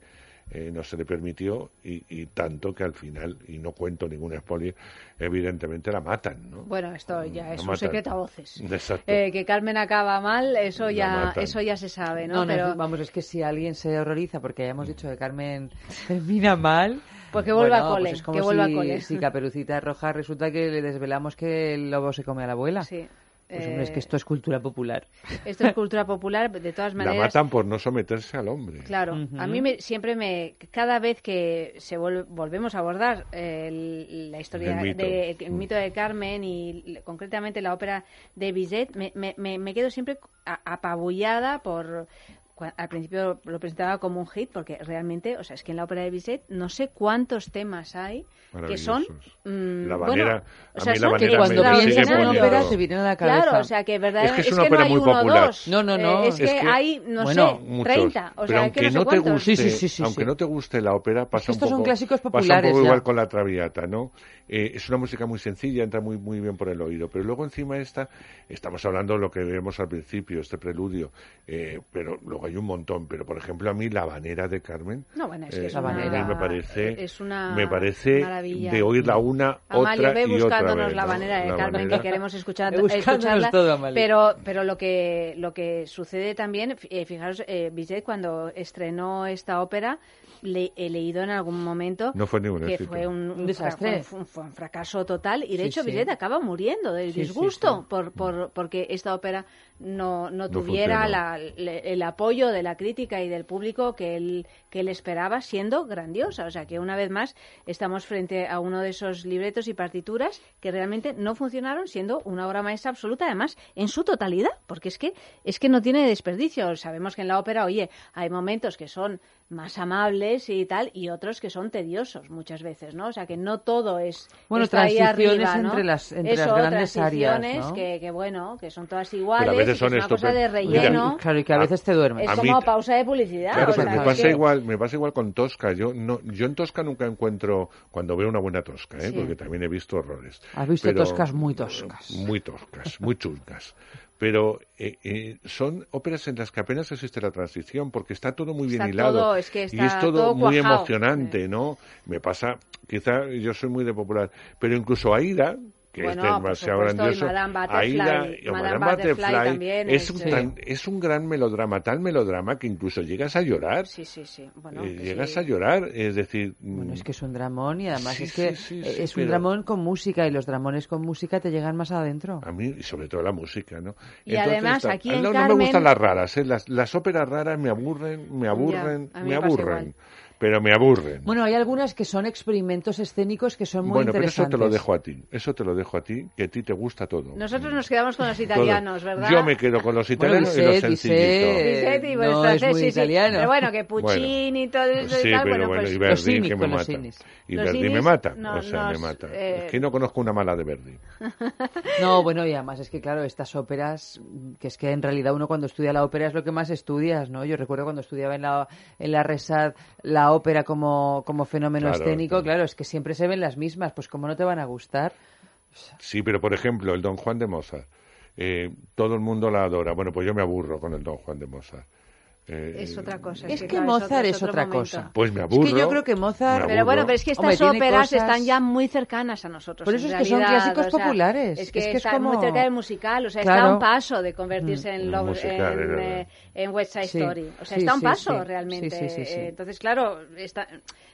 eh, 0.51 0.71
no 0.73 0.83
se 0.83 0.97
le 0.97 1.05
permitió 1.05 1.69
y, 1.83 2.03
y 2.09 2.25
tanto 2.25 2.73
que 2.73 2.83
al 2.83 2.93
final, 2.95 3.37
y 3.47 3.59
no 3.59 3.71
cuento 3.71 4.07
ningún 4.09 4.35
spoiler, 4.35 4.73
evidentemente 5.19 5.91
la 5.91 6.01
matan, 6.01 6.49
¿no? 6.49 6.63
Bueno, 6.63 6.93
esto 6.95 7.23
ya 7.25 7.53
es 7.53 7.63
un 7.65 7.77
secreto 7.77 8.09
a 8.09 8.15
voces. 8.15 8.59
Exacto. 8.61 9.03
Eh, 9.11 9.31
que 9.31 9.45
Carmen 9.45 9.77
acaba 9.77 10.19
mal, 10.21 10.55
eso 10.57 10.85
La 10.85 10.91
ya, 10.91 11.09
matan. 11.25 11.43
eso 11.43 11.61
ya 11.61 11.77
se 11.77 11.87
sabe, 11.89 12.27
¿no? 12.27 12.33
No, 12.33 12.45
no, 12.45 12.47
Pero 12.47 12.75
vamos, 12.75 12.99
es 12.99 13.11
que 13.11 13.21
si 13.21 13.43
alguien 13.43 13.75
se 13.75 13.99
horroriza 13.99 14.39
porque 14.39 14.63
hayamos 14.63 14.87
dicho 14.87 15.07
que 15.07 15.17
Carmen 15.17 15.69
termina 16.07 16.55
mal... 16.55 16.99
Pues 17.31 17.45
que 17.45 17.53
vuelva 17.53 17.77
bueno, 17.81 17.85
a 17.85 17.95
cole, 17.95 18.09
pues 18.09 18.13
es 18.19 18.23
como 18.23 18.37
que 18.37 18.41
vuelva 18.43 18.65
si, 18.67 18.71
a 18.71 18.75
cole. 18.75 19.01
si 19.01 19.17
Caperucita 19.17 19.79
Roja 19.79 20.13
resulta 20.13 20.51
que 20.51 20.69
le 20.69 20.81
desvelamos 20.81 21.35
que 21.35 21.73
el 21.75 21.91
lobo 21.91 22.11
se 22.13 22.23
come 22.23 22.43
a 22.43 22.47
la 22.47 22.53
abuela. 22.53 22.83
Sí. 22.83 23.07
Pues 23.47 23.65
hombre, 23.65 23.81
es 23.81 23.89
que 23.89 23.97
esto 23.97 24.15
es 24.15 24.23
cultura 24.23 24.59
popular. 24.59 25.07
Esto 25.43 25.65
es 25.65 25.73
cultura 25.73 26.05
popular, 26.05 26.51
de 26.51 26.71
todas 26.71 26.93
La 26.93 27.03
maneras. 27.05 27.33
matan 27.33 27.49
por 27.49 27.65
no 27.65 27.79
someterse 27.79 28.37
al 28.37 28.47
hombre. 28.47 28.81
Claro, 28.83 29.17
a 29.39 29.47
mí 29.47 29.59
me, 29.59 29.79
siempre 29.81 30.15
me, 30.15 30.53
cada 30.69 30.99
vez 30.99 31.19
que 31.23 31.73
se 31.79 31.97
vuel- 31.97 32.25
volvemos 32.29 32.75
a 32.75 32.77
abordar 32.77 33.25
el- 33.31 34.29
la 34.31 34.39
historia 34.39 34.79
El 34.79 34.89
mito. 34.89 35.03
de, 35.03 35.31
el 35.39 35.51
mito 35.51 35.73
de 35.73 35.91
Carmen 35.91 36.43
y 36.43 36.99
concretamente 37.03 37.59
la 37.63 37.73
ópera 37.73 38.05
de 38.35 38.51
Bizet, 38.51 38.95
me, 38.95 39.11
me- 39.15 39.33
me- 39.37 39.57
me 39.57 39.73
quedo 39.73 39.89
siempre 39.89 40.19
apabullada 40.45 41.59
por 41.63 42.07
al 42.65 42.89
principio 42.89 43.39
lo 43.43 43.59
presentaba 43.59 43.97
como 43.97 44.19
un 44.19 44.27
hit 44.27 44.49
porque 44.51 44.77
realmente, 44.81 45.37
o 45.37 45.43
sea, 45.43 45.53
es 45.55 45.63
que 45.63 45.71
en 45.71 45.77
la 45.77 45.83
ópera 45.85 46.01
de 46.03 46.09
Bizet 46.11 46.43
no 46.49 46.69
sé 46.69 46.89
cuántos 46.93 47.51
temas 47.51 47.95
hay 47.95 48.25
que 48.67 48.77
son 48.77 49.03
Maravillosos. 49.03 49.37
mm, 49.45 49.87
La 49.87 49.95
bueno, 49.97 50.11
Vanera- 50.11 50.43
o 50.73 50.77
a 50.77 50.81
sea, 50.81 50.93
mí 50.93 50.99
la 50.99 51.03
son 51.03 51.11
Vanera 51.11 51.37
Cuando 51.37 51.61
piensas 51.61 52.09
en 52.09 52.25
ópera 52.25 52.69
te 52.69 52.77
viene 52.77 52.95
a 52.95 53.03
la 53.03 53.15
cabeza. 53.15 53.41
Claro, 53.43 53.59
o 53.59 53.63
sea, 53.63 53.83
que 53.83 53.99
verdaderamente 53.99 54.41
Es 54.41 54.47
que 54.47 54.49
es 54.49 54.53
es 54.53 54.53
una 54.53 54.63
que 54.63 54.69
no 54.69 54.75
ópera 54.75 54.89
muy 54.89 54.99
popular. 55.13 55.45
dos. 55.47 55.67
No, 55.67 55.83
no, 55.83 55.97
no. 55.99 56.23
Eh, 56.23 56.27
es, 56.29 56.39
Es 56.39 56.49
que, 56.51 56.59
que- 56.59 56.67
hay, 56.67 56.99
no 57.07 57.23
bueno, 57.23 57.47
sé, 57.49 57.59
muchos. 57.63 57.93
30. 57.93 58.33
O 58.37 58.47
sea, 58.47 58.59
aunque 58.61 58.79
que 58.79 58.91
no, 58.91 59.01
sé 59.03 59.05
te 59.09 59.19
guste, 59.19 59.55
Sí, 59.55 59.69
sí, 59.69 59.87
sí, 59.89 60.03
aunque 60.03 60.21
sí. 60.21 60.25
no 60.27 60.35
te 60.35 60.45
guste 60.45 60.81
la 60.81 60.93
ópera, 60.95 61.25
pasa 61.29 61.51
estos 61.51 61.57
un 61.57 61.69
son 61.69 61.77
poco, 61.77 61.83
clásicos 61.83 62.21
pasa 62.21 62.27
un 62.27 62.31
populares 62.41 62.71
poco 62.71 62.81
ya. 62.81 62.85
igual 62.87 63.03
con 63.03 63.15
la 63.15 63.27
Traviata, 63.27 63.85
¿no? 63.85 64.11
Eh, 64.47 64.71
es 64.73 64.89
una 64.89 64.97
música 64.97 65.27
muy 65.27 65.37
sencilla, 65.37 65.83
entra 65.83 66.01
muy 66.01 66.17
muy 66.17 66.39
bien 66.39 66.57
por 66.57 66.69
el 66.69 66.81
oído, 66.81 67.07
pero 67.07 67.23
luego 67.23 67.43
encima 67.43 67.77
esta, 67.77 68.09
estamos 68.47 68.83
hablando 68.83 69.13
de 69.13 69.19
lo 69.19 69.29
que 69.29 69.41
vemos 69.43 69.79
al 69.79 69.87
principio, 69.87 70.39
este 70.41 70.57
preludio, 70.57 71.11
eh, 71.45 71.79
pero 71.91 72.17
luego 72.25 72.47
hay 72.49 72.57
un 72.57 72.65
montón, 72.65 73.07
pero 73.07 73.25
por 73.25 73.37
ejemplo 73.37 73.69
a 73.69 73.73
mí 73.73 73.89
la 73.89 74.01
Habanera 74.01 74.47
de 74.47 74.61
Carmen, 74.61 75.05
No, 75.15 75.27
bueno, 75.27 75.47
es 75.47 75.55
que 75.55 75.61
eh, 75.63 75.65
es 75.67 75.75
a 75.75 75.81
mí 75.81 75.87
una- 75.87 76.25
me 76.25 76.35
parece, 76.35 77.03
es 77.03 77.19
una 77.21 77.51
me 77.55 77.67
parece 77.67 78.19
maravilla. 78.19 78.71
de 78.71 78.81
oírla 78.83 79.17
una, 79.17 79.59
Amalia, 79.69 80.09
otra 80.09 80.13
ve 80.13 80.21
y 80.27 80.33
otra 80.41 80.43
buscándonos 80.43 80.87
vez, 80.87 80.95
la 80.95 81.01
¿no? 81.03 81.07
manera 81.07 81.37
de 81.41 81.47
La 81.49 81.55
Carmen 81.55 81.75
Habanera. 81.81 81.97
que 81.97 82.03
queremos 82.03 82.33
escuchar, 82.33 82.73
buscándonos 82.79 83.23
escucharla. 83.43 83.51
todo, 83.51 83.93
pero, 83.93 84.35
pero 84.43 84.63
lo 84.63 84.77
que 84.77 85.33
lo 85.37 85.53
que 85.53 85.87
sucede 85.87 86.35
también, 86.35 86.75
eh, 86.89 87.05
fijaros, 87.05 87.41
eh, 87.47 87.69
Bizet 87.73 88.03
cuando 88.03 88.49
estrenó 88.55 89.25
esta 89.27 89.61
ópera, 89.61 89.99
le, 90.41 90.71
he 90.77 90.89
leído 90.89 91.21
en 91.21 91.31
algún 91.31 91.61
momento 91.63 92.11
No 92.15 92.25
fue 92.25 92.39
ningún 92.39 92.65
que 92.65 92.77
fue 92.77 93.05
un, 93.05 93.29
Un 93.31 93.45
desastre. 93.45 93.95
fra- 93.95 94.03
fue 94.03 94.19
un- 94.19 94.25
fue 94.25 94.43
un 94.45 94.53
fracaso 94.53 95.05
total 95.05 95.43
y 95.43 95.57
de 95.57 95.63
Sí, 95.63 95.69
hecho 95.69 95.81
sí. 95.83 95.87
Bizet 95.91 96.09
acaba 96.09 96.39
muriendo 96.39 96.93
del 96.93 97.11
disgusto 97.13 97.79
sí. 97.81 97.85
Por, 97.89 98.11
por, 98.13 98.49
porque 98.51 98.87
esta 98.89 99.13
ópera 99.13 99.45
no, 99.79 100.29
no 100.29 100.45
No 100.45 100.49
tuviera 100.49 101.07
la- 101.09 101.37
le- 101.37 101.91
el 101.91 102.01
apoyo 102.03 102.38
de 102.47 102.63
la 102.63 102.75
crítica 102.75 103.21
y 103.21 103.29
del 103.29 103.45
público 103.45 103.95
que 103.95 104.15
él, 104.15 104.47
que 104.69 104.79
él 104.79 104.87
esperaba 104.87 105.41
siendo 105.41 105.85
grandiosa. 105.85 106.45
O 106.45 106.51
sea 106.51 106.65
que 106.65 106.79
una 106.79 106.95
vez 106.95 107.09
más 107.09 107.35
estamos 107.65 108.05
frente 108.05 108.47
a 108.47 108.59
uno 108.59 108.81
de 108.81 108.89
esos 108.89 109.25
libretos 109.25 109.67
y 109.67 109.73
partituras 109.73 110.41
que 110.59 110.71
realmente 110.71 111.13
no 111.13 111.35
funcionaron 111.35 111.87
siendo 111.87 112.21
una 112.25 112.47
obra 112.47 112.63
maestra 112.63 112.91
absoluta, 112.91 113.25
además 113.25 113.57
en 113.75 113.87
su 113.87 114.03
totalidad, 114.03 114.51
porque 114.67 114.89
es 114.89 114.97
que, 114.97 115.13
es 115.43 115.59
que 115.59 115.69
no 115.69 115.81
tiene 115.81 116.07
desperdicio. 116.07 116.75
Sabemos 116.75 117.15
que 117.15 117.21
en 117.21 117.27
la 117.27 117.39
ópera, 117.39 117.65
oye, 117.65 117.89
hay 118.13 118.29
momentos 118.29 118.77
que 118.77 118.87
son 118.87 119.19
más 119.49 119.79
amables 119.79 120.47
y 120.49 120.65
tal, 120.65 120.91
y 120.93 121.09
otros 121.09 121.39
que 121.41 121.49
son 121.49 121.71
tediosos 121.71 122.29
muchas 122.29 122.61
veces, 122.61 122.93
¿no? 122.93 123.07
O 123.07 123.11
sea 123.13 123.25
que 123.25 123.35
no 123.35 123.61
todo 123.61 123.97
es 123.97 124.27
Bueno, 124.47 124.65
está 124.65 124.83
ahí 124.83 124.95
transiciones 124.97 125.47
arriba, 125.49 125.57
¿no? 125.63 125.69
entre 125.69 125.83
las- 125.83 126.11
entre 126.11 126.33
Eso, 126.33 126.45
las 126.45 126.55
grandes 126.57 126.97
áreas, 126.97 127.41
¿no? 127.67 127.73
que, 127.73 127.97
que, 127.99 128.11
bueno, 128.11 128.57
que 128.59 128.69
son 128.69 128.85
todas 128.85 129.11
iguales, 129.13 129.57
veces 129.57 129.69
y 129.69 129.71
que 129.73 129.79
son 129.79 129.87
es 129.97 130.05
una 130.05 130.07
cosa 130.07 130.31
de 130.31 130.47
relleno. 130.47 131.17
Claro, 131.19 131.39
y 131.39 131.43
que 131.43 131.53
a 131.53 131.57
veces 131.57 131.81
te 131.81 131.93
duermes. 131.93 132.25
Es 132.25 132.29
A 132.29 132.35
como 132.35 132.57
mí- 132.59 132.65
pausa 132.65 132.93
de 132.95 133.05
publicidad. 133.05 133.53
Claro, 133.53 133.71
o 133.71 133.75
pero 133.75 133.87
sea, 133.89 133.99
me 133.99 134.05
pasa 134.05 134.21
que- 134.23 134.29
igual, 134.29 134.63
me 134.63 134.77
pasa 134.77 134.95
igual 134.95 135.13
con 135.13 135.33
Tosca. 135.33 135.73
Yo 135.73 135.93
no, 135.95 136.19
yo 136.25 136.45
en 136.45 136.53
Tosca 136.53 136.83
nunca 136.83 137.05
encuentro 137.07 137.69
cuando 137.89 138.15
veo 138.15 138.29
una 138.29 138.39
buena 138.39 138.61
Tosca, 138.61 138.97
¿eh? 138.99 139.09
Sí. 139.09 139.13
porque 139.17 139.35
también 139.35 139.63
he 139.63 139.67
visto 139.67 139.97
horrores. 139.97 140.39
Has 140.53 140.67
visto 140.67 140.87
Pero- 140.89 140.99
toscas 141.03 141.33
muy 141.33 141.55
toscas. 141.55 142.11
Muy 142.11 142.39
toscas, 142.41 143.01
muy 143.01 143.15
chungas. 143.15 143.73
Pero 144.19 144.59
eh, 144.77 144.99
eh, 145.03 145.37
son 145.45 145.87
óperas 145.91 146.27
en 146.27 146.35
las 146.35 146.51
que 146.51 146.59
apenas 146.59 146.91
existe 146.91 147.21
la 147.21 147.31
transición, 147.31 147.89
porque 147.89 148.13
está 148.13 148.33
todo 148.33 148.53
muy 148.53 148.67
bien 148.67 148.81
Está 148.81 148.89
hilado. 148.89 149.19
todo- 149.23 149.35
es 149.37 149.49
que 149.49 149.67
y 149.71 149.85
es 149.85 149.97
todo, 149.97 150.11
todo 150.11 150.35
muy 150.35 150.57
emocionante, 150.57 151.47
¿no? 151.47 151.77
Me 152.05 152.19
pasa, 152.19 152.59
quizá 152.87 153.25
yo 153.29 153.53
soy 153.53 153.69
muy 153.69 153.85
de 153.85 153.93
popular, 153.93 154.29
pero 154.59 154.75
incluso 154.75 155.15
Aida, 155.15 155.57
que 155.91 156.03
Bueno, 156.03 156.21
es 156.21 156.33
demasiado 156.43 156.79
supuesto, 156.79 156.97
grandioso, 157.03 157.25
Madame 157.25 157.53
Butterfly, 157.53 157.77
Aida 157.79 158.03
Madame 158.05 158.39
o 158.47 158.51
Madame 158.53 158.77
Butterfly 158.77 159.09
Butterfly 159.13 159.49
también 159.49 159.89
es, 159.89 160.03
es, 160.03 160.09
un 160.11 160.29
tan- 160.29 160.53
es 160.57 160.87
un 160.87 160.99
gran 160.99 161.27
melodrama, 161.27 161.81
tal 161.81 161.99
melodrama 161.99 162.59
que 162.59 162.67
incluso 162.67 163.01
llegas 163.01 163.35
a 163.35 163.41
llorar. 163.41 163.87
Sí, 163.87 164.05
sí, 164.05 164.23
sí. 164.23 164.47
Bueno, 164.55 164.83
Eh, 164.83 164.95
llegas 165.01 165.31
sí. 165.31 165.39
a 165.39 165.41
llorar, 165.41 165.89
es 165.91 166.13
decir, 166.13 166.53
Bueno, 166.59 166.91
mm, 166.91 166.93
es 166.93 167.03
que 167.03 167.11
es 167.11 167.21
un 167.23 167.33
dramón 167.33 167.81
y 167.81 167.89
además 167.89 168.13
Sí, 168.15 168.23
es 168.25 168.33
que 168.33 168.55
sí, 168.55 168.83
sí, 168.83 168.83
sí, 168.83 169.01
es 169.01 169.17
un 169.17 169.21
pero- 169.23 169.29
dramón 169.31 169.63
con 169.63 169.79
música 169.79 170.27
y 170.27 170.31
los 170.31 170.45
dramones 170.45 170.87
con 170.87 171.01
música 171.01 171.39
te 171.39 171.49
llegan 171.49 171.75
más 171.75 171.91
adentro. 171.91 172.39
a 172.43 172.51
mí, 172.51 172.75
y 172.77 172.83
sobre 172.83 173.07
todo 173.07 173.23
la 173.23 173.31
música, 173.31 173.81
¿no? 173.81 173.95
Y 174.25 174.35
además, 174.35 174.77
está- 174.77 174.93
aquí 174.93 175.09
en 175.09 175.23
no, 175.23 175.33
no 175.33 175.39
me 175.39 175.39
Carmen- 175.39 175.57
gustan 175.61 175.83
las 175.85 175.97
raras, 175.97 176.37
¿eh? 176.37 176.45
las, 176.45 176.69
las 176.69 176.93
óperas 176.93 177.27
raras 177.27 177.57
me 177.59 177.69
aburren, 177.71 178.37
me 178.39 178.47
aburren, 178.47 179.09
a 179.13 179.21
mí 179.23 179.29
me 179.29 179.35
aburren, 179.35 179.67
igual. 179.79 179.93
Pero 180.39 180.59
me 180.61 180.73
aburren. 180.73 181.21
Bueno, 181.23 181.43
hay 181.43 181.53
algunas 181.53 181.93
que 181.93 182.05
son 182.05 182.25
experimentos 182.25 182.97
escénicos 182.97 183.55
que 183.57 183.67
son 183.67 183.83
muy 183.85 183.93
Bueno, 183.93 184.11
pero 184.11 184.25
eso 184.25 184.41
interesantes. 184.43 184.59
te 184.59 184.65
lo 184.65 184.71
dejo 184.71 184.93
a 184.93 184.99
ti, 184.99 185.23
eso 185.31 185.53
te 185.53 185.63
lo 185.63 185.75
dejo 185.75 185.97
a 185.97 186.01
ti, 186.01 186.27
que 186.35 186.43
a 186.45 186.47
ti 186.47 186.63
te 186.63 186.73
gusta 186.73 187.05
todo. 187.05 187.35
Nosotros 187.35 187.71
nos 187.73 187.87
quedamos 187.87 188.15
con 188.17 188.27
los 188.27 188.37
Todo. 188.37 188.45
italianos, 188.45 189.03
¿verdad? 189.03 189.29
Yo 189.29 189.43
me 189.43 189.55
quedo 189.57 189.81
con 189.81 189.93
los 189.93 190.07
Bueno, 190.07 190.23
italianos 190.25 190.57
y 190.57 190.61
los 190.61 190.79
sencillitos. 190.79 192.15
No 192.17 192.49
es 192.49 192.63
muy 192.63 192.73
sí, 192.73 192.79
sí. 192.79 192.87
italiano. 192.87 193.35
Pero 193.37 193.47
bueno, 193.47 193.71
que 193.71 193.83
Puccini 193.83 194.63
y 194.63 194.67
todo 194.69 194.83
eso 194.83 195.15
Sí, 195.15 195.27
y 195.27 195.31
tal, 195.31 195.43
pero 195.43 195.55
bueno, 195.55 195.67
bueno, 195.67 195.81
pues... 195.83 195.93
y 195.93 195.97
Verdi 195.97 196.47
que 196.49 196.55
me 196.55 196.67
mata. 196.67 196.83
Sinis. 196.85 197.19
Y 197.47 197.55
Los 197.55 197.65
Verdi 197.65 197.89
me 197.89 198.01
mata, 198.01 198.33
no- 198.35 198.55
o 198.57 198.61
sea, 198.61 198.89
me 198.91 198.97
mata. 198.97 199.27
eh, 199.33 199.63
Es 199.65 199.71
que 199.71 199.79
no 199.79 199.91
conozco 199.91 200.21
una 200.21 200.31
mala 200.33 200.55
de 200.55 200.63
Verdi. 200.63 200.97
No, 202.01 202.23
bueno, 202.23 202.45
y 202.45 202.53
además 202.53 202.79
es 202.79 202.89
que, 202.89 203.01
claro, 203.01 203.23
estas 203.23 203.55
óperas, 203.55 204.21
que 204.59 204.67
es 204.67 204.77
que 204.77 204.91
en 204.91 205.01
realidad 205.01 205.33
uno 205.33 205.47
cuando 205.47 205.65
estudia 205.65 205.91
la 205.91 206.03
ópera 206.03 206.27
es 206.27 206.33
lo 206.33 206.43
que 206.43 206.51
más 206.51 206.69
estudias, 206.69 207.29
¿no? 207.29 207.43
Yo 207.45 207.57
recuerdo 207.57 207.83
cuando 207.83 208.01
estudiaba 208.01 208.35
en 208.35 208.43
la, 208.43 208.67
en 208.97 209.11
la 209.11 209.23
Resad 209.23 209.73
la 210.01 210.28
ópera 210.33 210.63
como, 210.63 211.23
como 211.25 211.45
fenómeno 211.45 211.87
Claro, 211.87 211.95
escénico, 212.03 212.41
claro. 212.41 212.43
claro, 212.43 212.63
es 212.63 212.75
que 212.75 212.83
siempre 212.83 213.13
se 213.15 213.27
ven 213.27 213.39
las 213.39 213.57
mismas, 213.57 213.93
pues 213.93 214.07
como 214.07 214.27
no 214.27 214.35
te 214.35 214.43
van 214.43 214.59
a 214.59 214.65
gustar. 214.65 215.13
Sí, 215.99 216.21
pero 216.23 216.41
por 216.41 216.53
ejemplo, 216.53 216.93
el 216.93 217.01
Don 217.01 217.17
Juan 217.17 217.39
de 217.39 217.47
Mozart. 217.47 217.87
eh, 218.37 218.73
todo 218.95 219.15
el 219.15 219.19
mundo 219.21 219.51
la 219.51 219.63
adora. 219.65 219.93
Bueno, 219.93 220.11
pues 220.13 220.25
yo 220.25 220.33
me 220.33 220.41
aburro 220.41 220.79
con 220.79 220.93
el 220.93 221.03
Don 221.03 221.17
Juan 221.17 221.39
de 221.39 221.45
Mozart. 221.47 221.85
Eh, 222.51 222.75
Es 222.79 222.97
otra 222.97 223.19
cosa. 223.19 223.47
Es 223.47 223.59
sí, 223.59 223.67
que 223.67 223.75
claro, 223.75 223.85
Mozart 223.85 224.11
otro- 224.11 224.27
es 224.29 224.35
otro 224.37 224.49
otra 224.49 224.65
momento. 224.65 224.79
cosa. 224.79 225.11
Pues 225.13 225.31
me 225.31 225.39
Es 225.41 225.43
aburro. 225.43 225.63
que 225.73 225.79
yo 225.79 225.89
creo 225.89 226.03
que 226.03 226.15
Mozart... 226.15 226.65
Pero 226.67 226.83
bueno, 226.85 227.03
pero 227.05 227.15
es 227.15 227.23
que 227.23 227.31
estas 227.31 227.61
Hombre, 227.61 227.77
óperas 227.77 228.09
cosas- 228.09 228.21
están 228.23 228.43
ya 228.43 228.59
muy 228.59 228.87
cercanas 228.87 229.45
a 229.45 229.49
nosotros. 229.49 229.85
Por 229.85 229.93
en 229.93 229.99
eso 229.99 230.07
es 230.07 230.13
que 230.15 230.25
son 230.25 230.39
realidad, 230.39 230.61
clásicos 230.63 230.87
o 230.87 230.89
sea, 230.97 231.05
populares. 231.05 231.59
Es 231.59 231.71
que, 231.71 231.79
Es 231.79 231.85
que 231.85 231.91
es 231.91 231.97
está 231.97 232.17
muy 232.19 232.29
como- 232.31 232.41
cerca 232.41 232.61
del 232.61 232.71
musical, 232.71 233.25
o 233.25 233.29
sea, 233.29 233.41
Claro. 233.43 233.57
está 233.59 233.69
a 233.69 233.73
un 233.73 233.79
paso 233.79 234.21
de 234.23 234.33
convertirse 234.33 234.89
en, 234.89 235.01
Un 235.01 235.11
Love- 235.11 235.25
musical, 235.27 235.73
en, 235.79 235.99
es 235.99 235.99
eh, 235.99 236.27
en 236.55 236.71
West 236.71 236.93
Side 236.93 237.07
Sí. 237.07 237.19
Story. 237.19 237.49
O 237.61 237.65
sea, 237.65 237.77
Sí, 237.77 237.81
está 237.83 237.91
a 237.91 237.93
un 237.95 237.99
sí, 238.01 238.05
paso 238.05 238.39
sí. 238.39 238.47
realmente. 238.47 238.89
Sí, 238.89 239.09
sí, 239.09 239.15
sí, 239.15 239.25
sí. 239.25 239.39
Entonces, 239.41 239.77
claro, 239.79 240.19
está, 240.35 240.67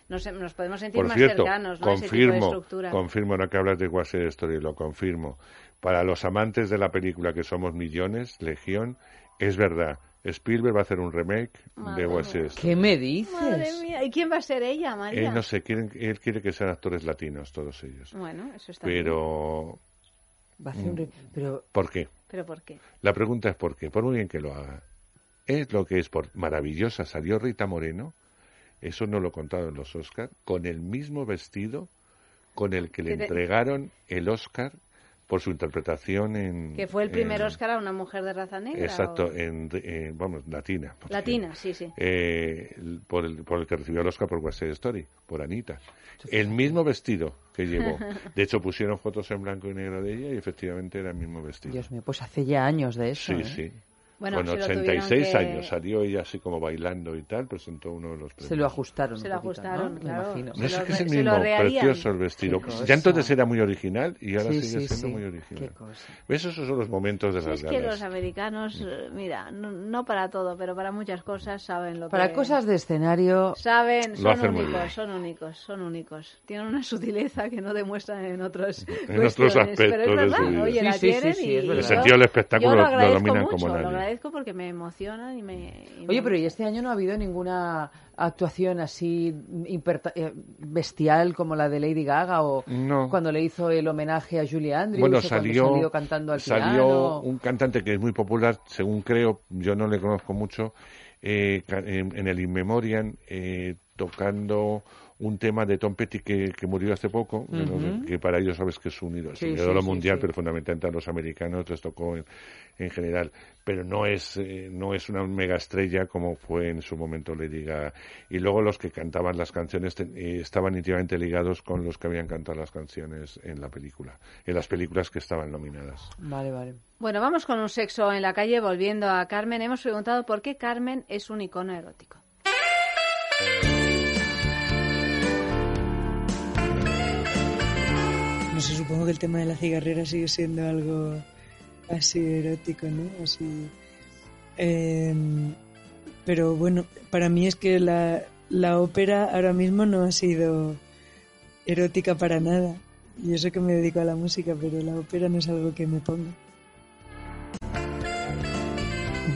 nos, 0.07 0.26
nos 0.32 0.53
podemos 0.53 0.80
sentir 0.80 0.99
Por 0.99 1.07
más 1.07 1.18
cierto, 1.18 1.44
cercanos 1.44 1.82
¿no? 1.82 1.88
a 1.88 1.94
ese 1.95 2.03
tipo 2.06 2.16
de 2.16 2.22
confirmo, 2.28 2.45
estructura. 2.45 2.91
confirmo, 2.91 3.38
no 3.38 3.49
que 3.49 3.57
hablas 3.57 3.78
de 3.78 3.88
West 3.88 4.12
Side 4.12 4.28
Story, 4.28 4.62
lo 4.62 4.74
confirmo. 4.74 5.38
Para 5.82 6.03
los 6.03 6.24
amantes 6.24 6.70
de 6.70 6.78
la 6.78 6.90
película, 6.91 7.34
que 7.34 7.44
somos 7.44 7.74
millones, 7.74 8.41
Legión, 8.41 8.98
es 9.40 9.57
verdad. 9.57 9.99
Spielberg 10.31 10.76
va 10.76 10.80
a 10.80 10.84
hacer 10.84 10.99
un 10.99 11.11
remake 11.11 11.52
de 11.76 11.81
Madre 11.81 12.07
mía. 12.07 12.22
Story. 12.22 12.49
¿Qué 12.61 12.76
me 12.76 12.97
dices? 12.97 13.34
Madre 13.34 13.69
mía, 13.81 14.03
¿y 14.03 14.10
quién 14.11 14.31
va 14.31 14.38
a 14.38 14.41
ser 14.41 14.64
ella, 14.64 14.95
María? 14.95 15.30
Eh, 15.30 15.31
no 15.31 15.41
sé, 15.43 15.61
quieren, 15.61 15.91
él 15.95 16.19
quiere 16.19 16.41
que 16.41 16.52
sean 16.52 16.69
actores 16.72 17.03
latinos, 17.03 17.52
todos 17.52 17.84
ellos. 17.84 18.11
Bueno, 18.14 18.52
eso 18.53 18.72
está 18.72 18.88
bien. 18.88 19.03
Pero, 19.03 19.80
Va 20.65 20.72
a 20.72 20.73
hacer 20.73 20.89
un 20.89 20.97
re- 20.97 21.10
Pero 21.34 21.65
¿por 21.72 21.89
qué? 21.89 22.07
¿Pero 22.27 22.45
por 22.45 22.61
qué? 22.64 22.80
La 23.02 23.14
pregunta 23.14 23.49
es 23.49 23.56
por 23.56 23.76
qué. 23.76 23.89
Por 23.91 24.03
muy 24.03 24.15
bien 24.15 24.27
que 24.27 24.39
lo 24.39 24.53
haga. 24.53 24.81
Es 25.45 25.72
lo 25.73 25.85
que 25.85 25.99
es 25.99 26.10
por 26.10 26.35
maravillosa. 26.35 27.06
Salió 27.06 27.38
Rita 27.38 27.68
Moreno, 27.68 28.14
eso 28.81 29.06
no 29.06 29.19
lo 29.19 29.27
he 29.30 29.31
contado 29.31 29.69
en 29.69 29.76
los 29.76 29.95
Oscar, 29.95 30.30
con 30.43 30.65
el 30.65 30.80
mismo 30.81 31.26
vestido 31.26 31.88
con 32.56 32.73
el 32.73 32.89
que 32.89 33.03
le 33.03 33.14
entregaron 33.14 33.91
el 34.07 34.30
Oscar 34.30 34.72
por 35.27 35.41
su 35.41 35.49
interpretación 35.49 36.35
en... 36.35 36.76
Que 36.76 36.88
fue 36.88 37.03
el 37.03 37.10
primer 37.10 37.41
en- 37.41 37.47
Oscar 37.47 37.72
a 37.72 37.77
una 37.77 37.91
mujer 37.91 38.23
de 38.23 38.34
raza 38.34 38.60
negra. 38.60 38.84
Exacto, 38.85 39.26
o- 39.26 39.31
en, 39.34 39.69
en- 39.73 40.18
vamos, 40.18 40.47
latina. 40.47 40.95
porque, 40.99 41.14
Latina, 41.14 41.56
sí, 41.56 41.73
sí. 41.73 41.91
eh, 41.97 42.76
por, 43.07 43.26
el, 43.26 43.43
por 43.43 43.60
el 43.60 43.65
que 43.68 43.76
recibió 43.76 44.02
el 44.02 44.07
Oscar 44.07 44.27
por 44.27 44.38
West 44.39 44.60
Side 44.60 44.72
Story, 44.72 45.06
por 45.26 45.41
Anita. 45.41 45.80
El 46.31 46.49
mismo 46.49 46.84
vestido 46.84 47.35
que 47.53 47.65
llevó. 47.65 47.97
De 48.35 48.43
hecho, 48.43 48.61
pusieron 48.61 48.99
fotos 48.99 49.30
en 49.31 49.41
blanco 49.41 49.68
y 49.69 49.73
negro 49.73 50.02
de 50.03 50.14
ella 50.14 50.34
y 50.34 50.38
efectivamente 50.38 50.99
era 50.99 51.10
el 51.10 51.15
mismo 51.18 51.41
vestido. 51.41 51.73
Dios 51.73 51.89
mío, 51.91 52.02
pues 52.06 52.22
hace 52.22 52.45
ya 52.45 52.65
años 52.65 52.95
de 52.95 53.11
eso. 53.11 53.34
Sí, 53.34 53.41
¿eh? 53.41 53.45
sí. 53.45 53.72
Bueno, 54.18 54.38
Con 54.38 54.48
se 54.48 54.56
lo 54.58 54.64
86 54.64 55.08
tuvieron 55.10 55.32
que- 55.32 55.38
años 55.38 55.68
salió 55.68 56.02
ella 56.02 56.22
así 56.22 56.40
como 56.40 56.60
bailando 56.60 57.16
y 57.18 57.24
tal, 57.24 57.48
presentó 57.48 57.92
uno 57.92 58.12
de 58.12 58.18
los 58.18 58.34
premios. 58.34 58.48
Se 58.50 58.56
lo 58.56 58.66
ajustaron. 58.66 59.18
Se 59.18 59.28
lo 59.28 59.36
poquito, 59.36 59.50
ajustaron, 59.62 59.86
¿no? 59.88 59.94
Me 59.96 60.00
claro. 60.00 60.24
imagino. 60.40 60.54
No 60.56 60.70
sé 60.70 60.84
qué 60.86 60.92
es 60.94 61.02
el 61.02 61.10
mismo, 61.10 61.40
precioso 61.42 62.10
el 62.12 62.18
vestido. 62.18 62.62
Ya 62.86 62.94
entonces 62.94 63.30
era 63.30 63.46
muy 63.46 63.60
original 63.60 64.16
y 64.22 64.38
ahora 64.38 64.52
Sí, 64.52 64.62
sigue 64.62 64.80
sí, 64.82 64.88
siendo 64.88 65.08
sí. 65.08 65.14
muy 65.14 65.24
original. 65.24 65.64
Qué 65.64 65.70
cosa. 65.76 66.14
¿Ves? 66.30 66.46
Esos 66.46 66.66
son 66.68 66.78
los 66.80 66.88
momentos 66.90 67.34
de 67.36 67.42
las 67.42 67.62
es 67.62 67.70
que 67.70 67.80
los 67.82 68.02
americanos, 68.02 68.82
eh, 68.88 69.10
mira, 69.12 69.52
no, 69.52 69.72
no 69.72 70.06
para 70.06 70.30
todo, 70.30 70.56
pero 70.58 70.76
para 70.76 70.92
muchas 70.94 71.22
cosas 71.24 71.62
saben 71.62 72.00
lo 72.00 72.10
Para 72.10 72.30
que... 72.30 72.34
cosas 72.36 72.66
de 72.66 72.76
escenario, 72.76 73.54
Saben, 73.58 74.12
Lo 74.12 74.36
son 74.36 74.50
únicos, 74.56 74.72
bien. 74.72 74.90
son 74.92 75.10
únicos, 75.12 75.58
son 75.58 75.82
únicos. 75.82 76.42
Tienen 76.46 76.68
una 76.68 76.84
sutileza 76.84 77.50
que 77.50 77.60
no 77.62 77.74
demuestran 77.74 78.24
en 78.24 78.42
otros 78.42 78.86
En 79.10 79.18
otros 79.18 79.36
cuestiones, 79.36 79.76
pero 79.78 79.94
aspectos 79.94 79.94
es 79.94 79.98
de 79.98 80.06
su 80.06 80.16
verdad, 80.16 80.50
vida. 80.52 80.64
oye, 80.64 80.80
Sí, 80.80 80.86
la 80.86 80.94
sí, 80.94 81.00
sí, 81.00 81.08
tienen 81.12 81.34
sí, 81.34 81.46
y. 81.50 81.56
El 81.58 81.84
sentido 81.84 82.14
del 82.16 82.26
espectáculo 82.26 82.76
lo, 82.76 83.10
dominan 83.14 83.46
como 83.48 83.68
nadie. 83.68 84.05
Agradezco 84.06 84.32
porque 84.32 84.53
me 84.53 84.69
emocionan 84.69 85.38
y 85.38 85.44
me... 85.44 85.86
y 86.02 86.07
Oye, 86.07 86.18
me- 86.18 86.23
pero 86.23 86.38
¿y 86.38 86.45
este 86.45 86.64
año 86.64 86.82
no 86.82 86.90
ha 86.90 86.94
habido 86.94 87.18
ninguna 87.18 87.91
actuación 88.18 88.80
así 88.80 89.34
eh, 89.65 90.34
bestial 90.60 91.36
como 91.36 91.56
la 91.56 91.68
de 91.69 91.80
Lady 91.80 92.03
Gaga 92.03 92.44
o 92.44 92.64
No. 92.68 93.10
cuando 93.10 93.32
le 93.32 93.41
hizo 93.41 93.69
el 93.69 93.88
homenaje 93.88 94.40
a 94.40 94.48
Julie 94.48 94.73
Andrews 94.73 95.02
Bueno, 95.02 95.22
salió, 95.22 95.69
salió 95.69 95.91
cantando 95.91 96.34
al 96.34 96.40
salió 96.40 96.88
piano? 96.88 97.19
un 97.22 97.38
cantante 97.40 97.84
que 97.84 97.94
es 97.94 97.99
muy 97.99 98.11
popular, 98.11 98.60
según 98.68 99.02
creo, 99.02 99.41
yo 99.49 99.76
no 99.76 99.88
le 99.88 99.99
conozco 99.99 100.34
mucho, 100.34 100.73
eh, 101.22 101.64
en, 101.68 102.18
en 102.18 102.27
el 102.27 102.40
In 102.40 102.53
Memoriam, 102.53 103.14
eh, 103.27 103.76
tocando 103.95 104.84
un 105.18 105.38
tema 105.38 105.65
de 105.65 105.77
Tom 105.77 105.95
Petty 105.95 106.19
que, 106.19 106.52
que 106.52 106.68
murió 106.68 106.94
hace 106.94 107.10
poco, 107.10 107.48
que 108.06 108.19
para 108.19 108.38
ellos 108.40 108.57
sabes 108.57 108.77
que 108.80 108.90
es 108.90 109.02
un 109.02 109.18
ídolo, 109.18 109.36
Sí, 109.36 109.56
sí, 109.57 109.82
mundial, 109.82 110.18
sí. 110.18 110.22
pero 110.22 110.34
fundamentalmente 110.34 110.88
a 110.88 110.91
los 110.91 111.07
americanos 111.07 111.69
les 111.69 111.80
tocó 111.82 112.18
en, 112.18 112.26
en 112.77 112.90
general, 112.90 113.32
pero 113.66 113.84
no 113.84 114.06
es 114.06 114.38
eh, 114.38 114.70
no 114.72 114.94
es 114.94 115.10
una 115.10 115.26
mega 115.28 115.56
estrella 115.58 116.06
como 116.06 116.36
fue 116.38 116.70
en 116.70 116.82
su 116.82 116.96
momento 116.96 117.36
Lady 117.36 117.64
Gaga. 117.64 117.94
Y 118.30 118.40
luego 118.40 118.62
los 118.62 118.78
que 118.78 118.92
cantaban 118.92 119.36
las 119.38 119.52
canciones 119.52 119.96
te- 119.96 120.04
eh, 120.04 120.40
estaban 120.40 120.76
íntimamente 120.76 121.18
ligados 121.18 121.62
con 121.62 121.84
los 121.84 121.98
que 121.98 122.08
habían 122.08 122.28
cantado 122.28 122.58
las 122.60 122.72
canciones 122.72 123.38
en 123.44 123.60
la 123.60 123.68
película, 123.70 124.18
en 124.46 124.56
las 124.56 124.68
películas 124.68 125.10
que 125.10 125.20
estaban 125.20 125.52
nominadas. 125.52 126.10
Vale, 126.20 126.52
vale. 126.52 126.76
Bueno, 127.00 127.20
vamos 127.20 127.46
con 127.46 127.60
un 127.60 127.68
sexo 127.68 128.14
en 128.14 128.22
la 128.22 128.32
calle, 128.34 128.62
volviendo 128.62 129.10
a 129.10 129.28
Carmen. 129.28 129.62
Hemos 129.62 129.82
preguntado 129.82 130.26
por 130.26 130.42
qué 130.42 130.56
Carmen 130.56 131.04
es 131.10 131.30
un 131.30 131.42
icono 131.42 131.74
erótico. 131.76 132.18
No 138.54 138.62
sé, 138.62 138.74
supongo 138.76 139.06
que 139.06 139.12
el 139.12 139.20
tema 139.20 139.40
de 139.40 139.46
la 139.46 139.56
cigarrera 139.56 140.06
sigue 140.06 140.28
siendo 140.28 140.66
algo 140.66 141.22
así 141.90 142.20
erótico, 142.20 142.88
¿no? 142.88 143.10
Así. 143.24 143.70
Em, 144.57 145.53
pero 146.26 146.56
bueno, 146.56 146.86
para 147.10 147.30
mí 147.30 147.48
es 147.48 147.56
que 147.56 147.80
la, 147.80 148.24
la 148.49 148.80
ópera 148.80 149.26
ahora 149.26 149.53
mismo 149.53 149.86
no 149.86 150.03
ha 150.03 150.12
sido 150.12 150.76
erótica 151.66 152.16
para 152.16 152.40
nada. 152.40 152.76
Y 153.24 153.34
eso 153.34 153.52
que 153.52 153.60
me 153.60 153.74
dedico 153.74 153.99
a 154.02 154.06
la 154.06 154.16
música, 154.16 154.56
pero 154.60 154.82
la 154.82 154.95
ópera 154.95 155.30
no 155.30 155.40
es 155.40 155.48
algo 155.48 155.74
que 155.74 155.88
me 155.88 155.99
ponga. 155.99 156.32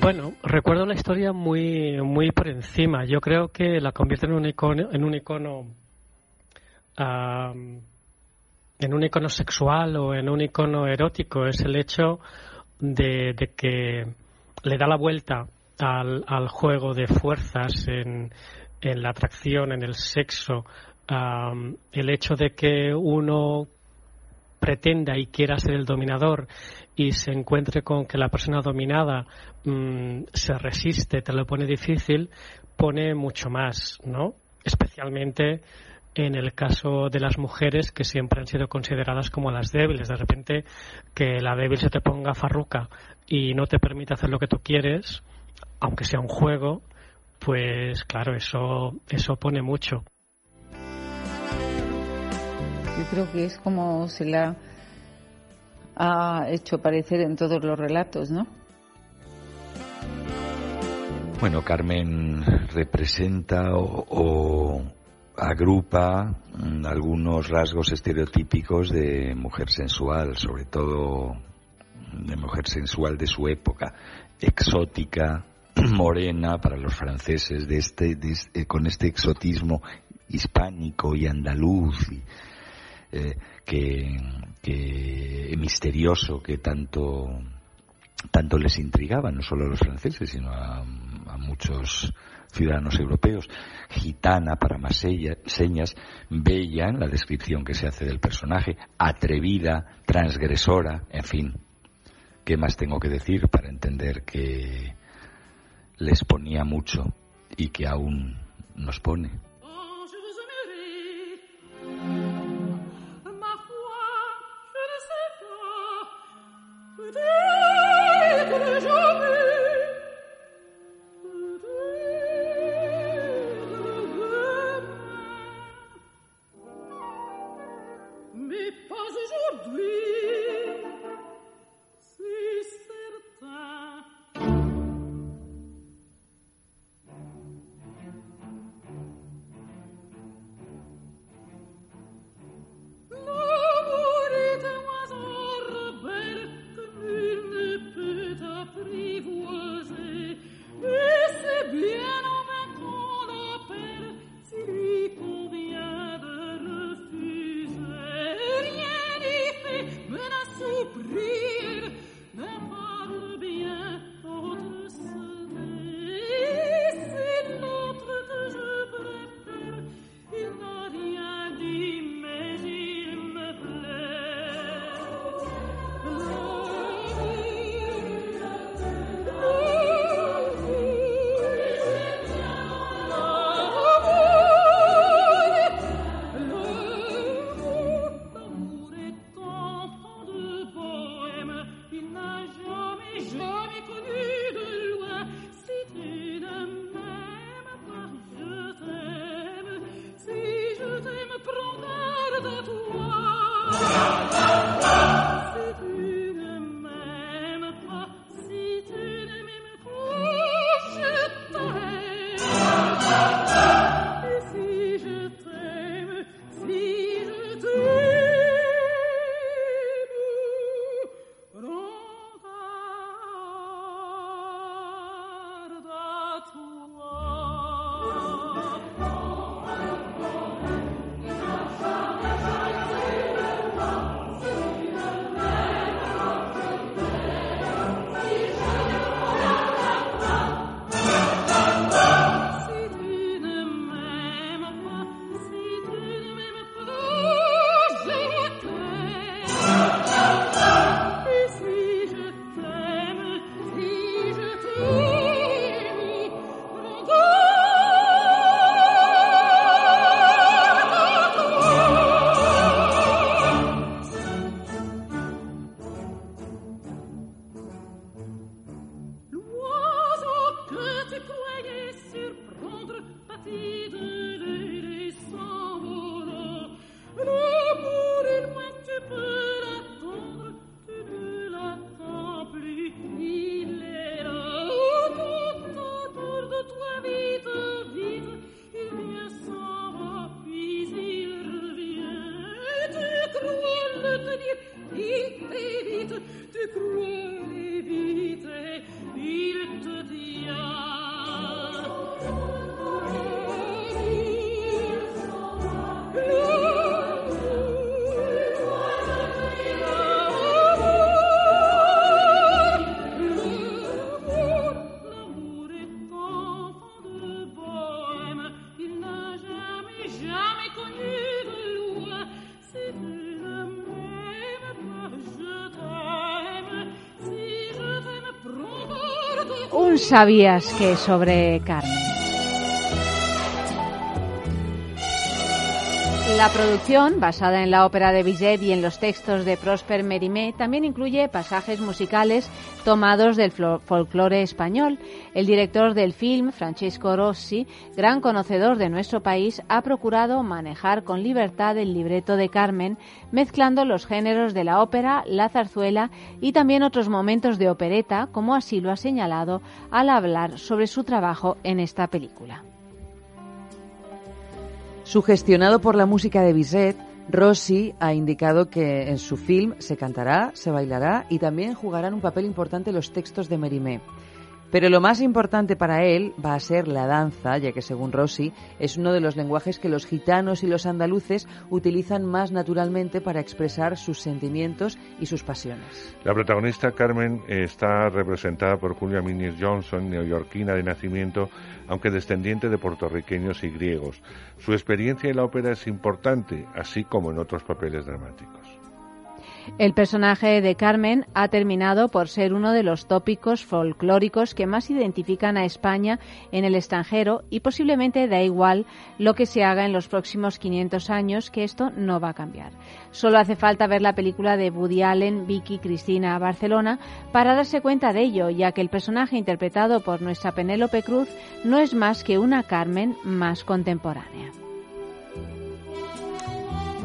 Bueno, 0.02 0.34
recuerdo 0.44 0.86
la 0.86 0.94
historia 0.94 1.34
muy, 1.34 2.02
muy 2.02 2.32
por 2.32 2.48
encima. 2.48 3.06
Yo 3.06 3.20
creo 3.20 3.50
que 3.50 3.82
la 3.82 3.92
convierte 3.92 4.28
en 4.28 4.34
un 4.34 4.46
icono, 4.46 4.90
en 4.92 5.04
un 5.04 5.14
icono, 5.14 5.66
am, 6.96 7.82
en 8.80 8.94
un 8.94 9.04
icono 9.04 9.30
sexual 9.30 9.98
o 9.98 10.16
en 10.16 10.30
un 10.30 10.42
icono 10.42 10.88
erótico. 10.88 11.46
Es 11.46 11.60
el 11.62 11.76
hecho 11.76 12.20
de, 12.80 13.36
que 13.56 14.06
le 14.64 14.78
da 14.78 14.88
la 14.88 14.96
vuelta 14.96 15.46
al, 15.80 16.48
juego 16.48 16.94
de 16.94 17.08
fuerzas 17.08 17.88
en, 17.88 18.32
en 18.82 19.02
la 19.02 19.10
atracción, 19.10 19.74
en 19.74 19.84
el 19.84 19.96
sexo. 19.96 20.66
am, 21.08 21.76
el 21.92 22.10
hecho 22.10 22.36
de 22.36 22.52
que 22.52 22.94
uno 22.96 23.68
pretenda 24.60 25.18
y 25.18 25.28
quiera 25.28 25.58
ser 25.58 25.76
el 25.76 25.86
dominador 25.86 26.48
y 26.96 27.12
se 27.12 27.32
encuentre 27.32 27.82
con 27.82 28.06
que 28.06 28.18
la 28.18 28.30
persona 28.30 28.62
dominada 28.62 29.26
mm, 29.64 30.24
se 30.34 30.54
resiste, 30.58 31.22
te 31.22 31.34
lo 31.34 31.46
pone 31.46 31.66
difícil, 31.66 32.30
pone 32.76 33.16
mucho 33.16 33.50
más, 33.50 33.98
¿no? 34.06 34.36
Especialmente 34.64 35.62
en 36.26 36.36
el 36.36 36.54
caso 36.54 37.10
de 37.10 37.20
las 37.20 37.38
mujeres 37.38 37.92
que 37.92 38.04
siempre 38.04 38.42
han 38.42 38.48
sido 38.48 38.68
consideradas 38.68 39.30
como 39.30 39.52
las 39.52 39.72
débiles. 39.72 40.08
De 40.08 40.16
repente 40.16 40.66
que 41.14 41.40
la 41.40 41.56
débil 41.56 41.78
se 41.78 41.90
te 41.90 42.02
ponga 42.02 42.34
farruca 42.34 42.90
y 43.26 43.54
no 43.54 43.66
te 43.66 43.80
permite 43.80 44.14
hacer 44.14 44.30
lo 44.30 44.40
que 44.40 44.48
tú 44.48 44.58
quieres, 44.64 45.24
aunque 45.80 46.04
sea 46.04 46.20
un 46.20 46.28
juego, 46.28 46.82
pues 47.40 48.04
claro, 48.04 48.36
eso, 48.36 48.96
eso 49.10 49.36
pone 49.36 49.62
mucho. 49.62 50.04
Yo 52.98 53.06
creo 53.10 53.32
que 53.32 53.46
es 53.46 53.58
como 53.60 54.08
se 54.08 54.26
la 54.26 54.58
ha 55.96 56.50
hecho 56.50 56.78
aparecer 56.78 57.22
en 57.22 57.36
todos 57.36 57.64
los 57.64 57.80
relatos, 57.80 58.30
¿no? 58.30 58.46
Bueno, 61.40 61.64
Carmen 61.64 62.44
representa 62.74 63.74
o, 63.74 64.06
o 64.10 64.99
agrupa 65.40 66.36
mm, 66.58 66.86
algunos 66.86 67.50
rasgos 67.50 67.92
estereotípicos 67.92 68.90
de 68.90 69.34
mujer 69.36 69.70
sensual, 69.70 70.38
sobre 70.38 70.66
todo 70.66 71.38
de 72.14 72.36
mujer 72.36 72.68
sensual 72.68 73.18
de 73.18 73.28
su 73.28 73.48
época, 73.48 73.94
exótica, 74.40 75.46
morena 75.94 76.58
para 76.58 76.78
los 76.78 76.94
franceses, 76.94 77.68
de 77.68 77.78
este, 77.78 78.16
de 78.16 78.32
este- 78.32 78.66
con 78.66 78.86
este 78.88 79.08
exotismo 79.08 79.82
hispánico 80.28 81.16
y 81.16 81.26
andaluz 81.28 81.98
eh, 83.12 83.36
que, 83.66 84.18
que 84.62 85.56
misterioso 85.58 86.42
que 86.42 86.58
tanto 86.60 87.28
tanto 88.32 88.58
les 88.58 88.78
intrigaba, 88.78 89.32
no 89.32 89.42
solo 89.42 89.66
a 89.66 89.70
los 89.70 89.80
franceses, 89.80 90.30
sino 90.30 90.52
a 90.52 90.84
muchos 91.38 92.14
ciudadanos 92.52 93.00
europeos. 93.00 93.48
Gitana, 93.90 94.56
para 94.56 94.78
más 94.78 94.98
señas, 94.98 95.96
bella 96.30 96.90
en 96.90 97.00
la 97.00 97.08
descripción 97.08 97.64
que 97.64 97.74
se 97.74 97.88
hace 97.88 98.06
del 98.06 98.20
personaje, 98.20 98.78
atrevida, 98.98 99.86
transgresora, 100.06 101.04
en 101.10 101.24
fin. 101.24 101.54
¿Qué 102.44 102.58
más 102.58 102.78
tengo 102.78 103.00
que 103.00 103.10
decir 103.10 103.48
para 103.48 103.70
entender 103.70 104.24
que 104.24 104.96
les 105.98 106.24
ponía 106.24 106.64
mucho 106.64 107.14
y 107.58 107.70
que 107.70 107.88
aún 107.88 108.40
nos 108.76 109.00
pone? 109.00 109.49
Mais 128.60 128.72
pas 128.90 128.96
aujourd'hui, 128.96 130.19
sabías 330.02 330.66
que 330.74 330.96
sobre 330.96 331.62
Carmen. 331.66 332.10
La 336.38 336.50
producción, 336.50 337.20
basada 337.20 337.64
en 337.64 337.72
la 337.72 337.86
ópera 337.86 338.12
de 338.12 338.22
Bizet 338.22 338.62
y 338.62 338.72
en 338.72 338.82
los 338.84 339.00
textos 339.00 339.46
de 339.46 339.58
Prosper 339.58 340.04
Mérimée, 340.04 340.54
también 340.54 340.86
incluye 340.86 341.28
pasajes 341.28 341.80
musicales 341.80 342.50
tomados 342.86 343.36
del 343.36 343.52
folclore 343.52 344.44
español. 344.44 345.00
El 345.34 345.46
director 345.46 345.94
del 345.94 346.14
film, 346.14 346.52
Francesco 346.52 347.16
Rossi, 347.16 347.68
gran 347.96 348.20
conocedor 348.20 348.78
de 348.78 348.90
nuestro 348.90 349.22
país, 349.22 349.62
ha 349.70 349.82
procurado 349.82 350.42
manejar 350.44 351.04
con 351.04 351.22
libertad 351.22 351.78
el 351.78 351.94
libreto 351.94 352.36
de 352.36 352.50
Carmen, 352.50 352.98
mezclando 353.32 353.86
los 353.86 354.06
géneros 354.06 354.54
de 354.54 354.64
la 354.64 354.82
ópera, 354.82 355.24
la 355.28 355.50
zarzuela 355.50 356.10
y 356.42 356.52
también 356.52 356.84
otros 356.84 357.10
momentos 357.10 357.60
de 357.60 357.70
opereta, 357.70 358.28
como 358.32 358.56
así 358.56 358.82
lo 358.82 358.92
ha 358.92 358.98
señalado 358.98 359.62
al 359.92 360.10
hablar 360.10 360.58
sobre 360.58 360.88
su 360.88 361.04
trabajo 361.04 361.58
en 361.64 361.80
esta 361.80 362.08
película. 362.08 362.64
Sugestionado 365.04 365.80
por 365.80 365.96
la 365.96 366.06
música 366.06 366.42
de 366.42 366.54
Bizet, 366.54 366.96
Rossi 367.30 367.94
ha 368.00 368.14
indicado 368.14 368.70
que 368.70 369.10
en 369.10 369.20
su 369.20 369.38
film 369.38 369.76
se 369.78 369.98
cantará, 369.98 370.52
se 370.54 370.72
bailará 370.72 371.26
y 371.30 371.38
también 371.38 371.76
jugarán 371.76 372.14
un 372.14 372.22
papel 372.22 372.46
importante 372.46 372.92
los 372.92 373.12
textos 373.12 373.50
de 373.50 373.58
Mérimée. 373.58 374.02
Pero 374.72 374.90
lo 374.90 375.02
más 375.02 375.20
importante 375.22 375.76
para 375.76 376.06
él 376.06 376.34
va 376.44 376.54
a 376.54 376.60
ser 376.60 376.88
la 376.88 377.08
danza, 377.08 377.58
ya 377.58 377.72
que 377.72 377.82
según 377.82 378.12
Rossi 378.12 378.54
es 378.80 378.98
uno 378.98 379.14
de 379.14 379.20
los 379.20 379.36
lenguajes 379.36 379.80
que 379.80 379.90
los 379.90 380.06
gitanos 380.06 380.64
y 380.64 380.68
los 380.68 380.86
andaluces 380.86 381.48
utilizan 381.70 382.24
más 382.24 382.52
naturalmente 382.52 383.20
para 383.20 383.40
expresar 383.40 383.98
sus 383.98 384.20
sentimientos 384.20 385.00
y 385.20 385.26
sus 385.26 385.44
pasiones. 385.44 386.16
La 386.24 386.34
protagonista 386.34 386.92
Carmen 386.92 387.42
está 387.48 388.10
representada 388.10 388.78
por 388.78 388.94
Julia 388.94 389.22
Minis 389.22 389.56
Johnson, 389.60 390.10
neoyorquina 390.10 390.74
de 390.74 390.84
nacimiento, 390.84 391.50
aunque 391.88 392.12
descendiente 392.12 392.70
de 392.70 392.78
puertorriqueños 392.78 393.64
y 393.64 393.70
griegos. 393.70 394.22
Su 394.60 394.74
experiencia 394.74 395.30
en 395.30 395.38
la 395.38 395.46
ópera 395.46 395.72
es 395.72 395.88
importante, 395.88 396.68
así 396.76 397.04
como 397.04 397.32
en 397.32 397.40
otros 397.40 397.64
papeles 397.64 398.06
dramáticos. 398.06 398.79
El 399.78 399.94
personaje 399.94 400.62
de 400.62 400.76
Carmen 400.76 401.26
ha 401.34 401.48
terminado 401.48 402.10
por 402.10 402.28
ser 402.28 402.54
uno 402.54 402.72
de 402.74 402.84
los 402.84 403.08
tópicos 403.08 403.64
folclóricos 403.64 404.54
que 404.54 404.66
más 404.66 404.90
identifican 404.90 405.58
a 405.58 405.66
España 405.66 406.20
en 406.52 406.66
el 406.66 406.76
extranjero 406.76 407.44
y 407.50 407.62
posiblemente 407.62 408.28
da 408.28 408.42
igual 408.42 408.86
lo 409.18 409.36
que 409.36 409.46
se 409.46 409.64
haga 409.64 409.86
en 409.86 409.94
los 409.94 410.08
próximos 410.08 410.60
500 410.60 411.10
años, 411.10 411.50
que 411.52 411.64
esto 411.64 411.92
no 411.92 412.20
va 412.20 412.30
a 412.30 412.34
cambiar. 412.34 412.72
Solo 413.12 413.38
hace 413.38 413.56
falta 413.56 413.88
ver 413.88 414.02
la 414.02 414.16
película 414.16 414.58
de 414.58 414.70
Woody 414.70 415.02
Allen, 415.02 415.48
Vicky 415.48 415.80
Cristina 415.80 416.38
Barcelona 416.40 417.00
para 417.32 417.56
darse 417.56 417.82
cuenta 417.82 418.12
de 418.12 418.22
ello, 418.22 418.50
ya 418.50 418.72
que 418.72 418.82
el 418.82 418.90
personaje 418.90 419.38
interpretado 419.38 420.02
por 420.02 420.22
nuestra 420.22 420.52
Penélope 420.52 421.04
Cruz 421.04 421.30
no 421.64 421.80
es 421.80 421.94
más 421.94 422.24
que 422.24 422.38
una 422.38 422.64
Carmen 422.64 423.16
más 423.24 423.64
contemporánea. 423.64 424.52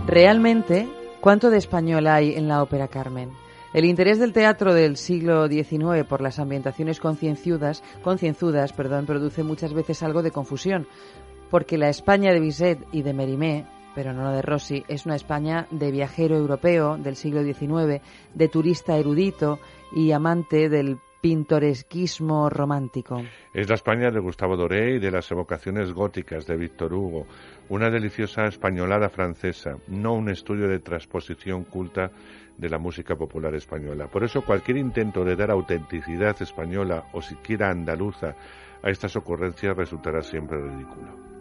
Realmente, 0.07 0.87
¿cuánto 1.25 1.49
de 1.49 1.57
español 1.57 2.07
hay 2.07 2.35
en 2.35 2.49
la 2.49 2.63
ópera 2.63 2.87
Carmen? 2.87 3.31
El 3.73 3.87
interés 3.87 4.19
del 4.19 4.35
teatro 4.35 4.75
del 4.75 4.99
siglo 4.99 5.49
XIX 5.49 6.05
por 6.07 6.21
las 6.21 6.39
ambientaciones 6.39 7.01
concienzudas, 7.01 7.83
concienzudas 8.03 8.75
perdón, 8.75 9.07
produce 9.07 9.43
muchas 9.43 9.73
veces 9.73 10.03
algo 10.03 10.23
de 10.23 10.33
confusión, 10.33 10.87
porque 11.51 11.79
la 11.79 11.89
España 11.89 12.31
de 12.35 12.41
Bizet 12.41 12.87
y 12.93 13.01
de 13.01 13.15
Mérimée, 13.15 13.65
pero 13.95 14.13
no 14.13 14.33
de 14.33 14.43
Rossi, 14.43 14.85
es 14.87 15.07
una 15.07 15.17
España 15.17 15.67
de 15.71 15.91
viajero 15.93 16.37
europeo 16.37 16.99
del 16.99 17.17
siglo 17.17 17.43
XIX, 17.43 18.03
de 18.35 18.49
turista 18.49 18.99
erudito 18.99 19.61
y 19.97 20.13
amante 20.13 20.69
del 20.69 20.99
pintoresquismo 21.25 22.51
romántico. 22.51 23.23
Es 23.55 23.67
la 23.67 23.77
España 23.77 24.11
de 24.11 24.21
Gustavo 24.21 24.59
Doré 24.59 24.97
y 24.97 24.99
de 24.99 25.11
las 25.11 25.31
evocaciones 25.31 25.91
góticas 25.91 26.47
de 26.47 26.55
Víctor 26.55 26.93
Hugo, 26.93 27.27
una 27.71 27.89
deliciosa 27.89 28.45
españolada 28.45 29.09
francesa, 29.09 29.79
no 29.89 30.13
un 30.13 30.29
estudio 30.29 30.69
de 30.69 30.81
transposición 30.81 31.65
culta 31.65 32.11
de 32.59 32.69
la 32.69 32.77
música 32.77 33.17
popular 33.17 33.55
española. 33.55 34.07
Por 34.07 34.23
eso 34.23 34.43
cualquier 34.43 34.77
intento 34.77 35.25
de 35.25 35.35
dar 35.35 35.51
autenticidad 35.51 36.37
española 36.43 37.05
o 37.15 37.23
siquiera 37.23 37.71
andaluza 37.71 38.37
a 38.83 38.91
estas 38.91 39.17
ocurrencias 39.17 39.75
resultará 39.75 40.21
siempre 40.21 40.61
ridículo. 40.61 41.34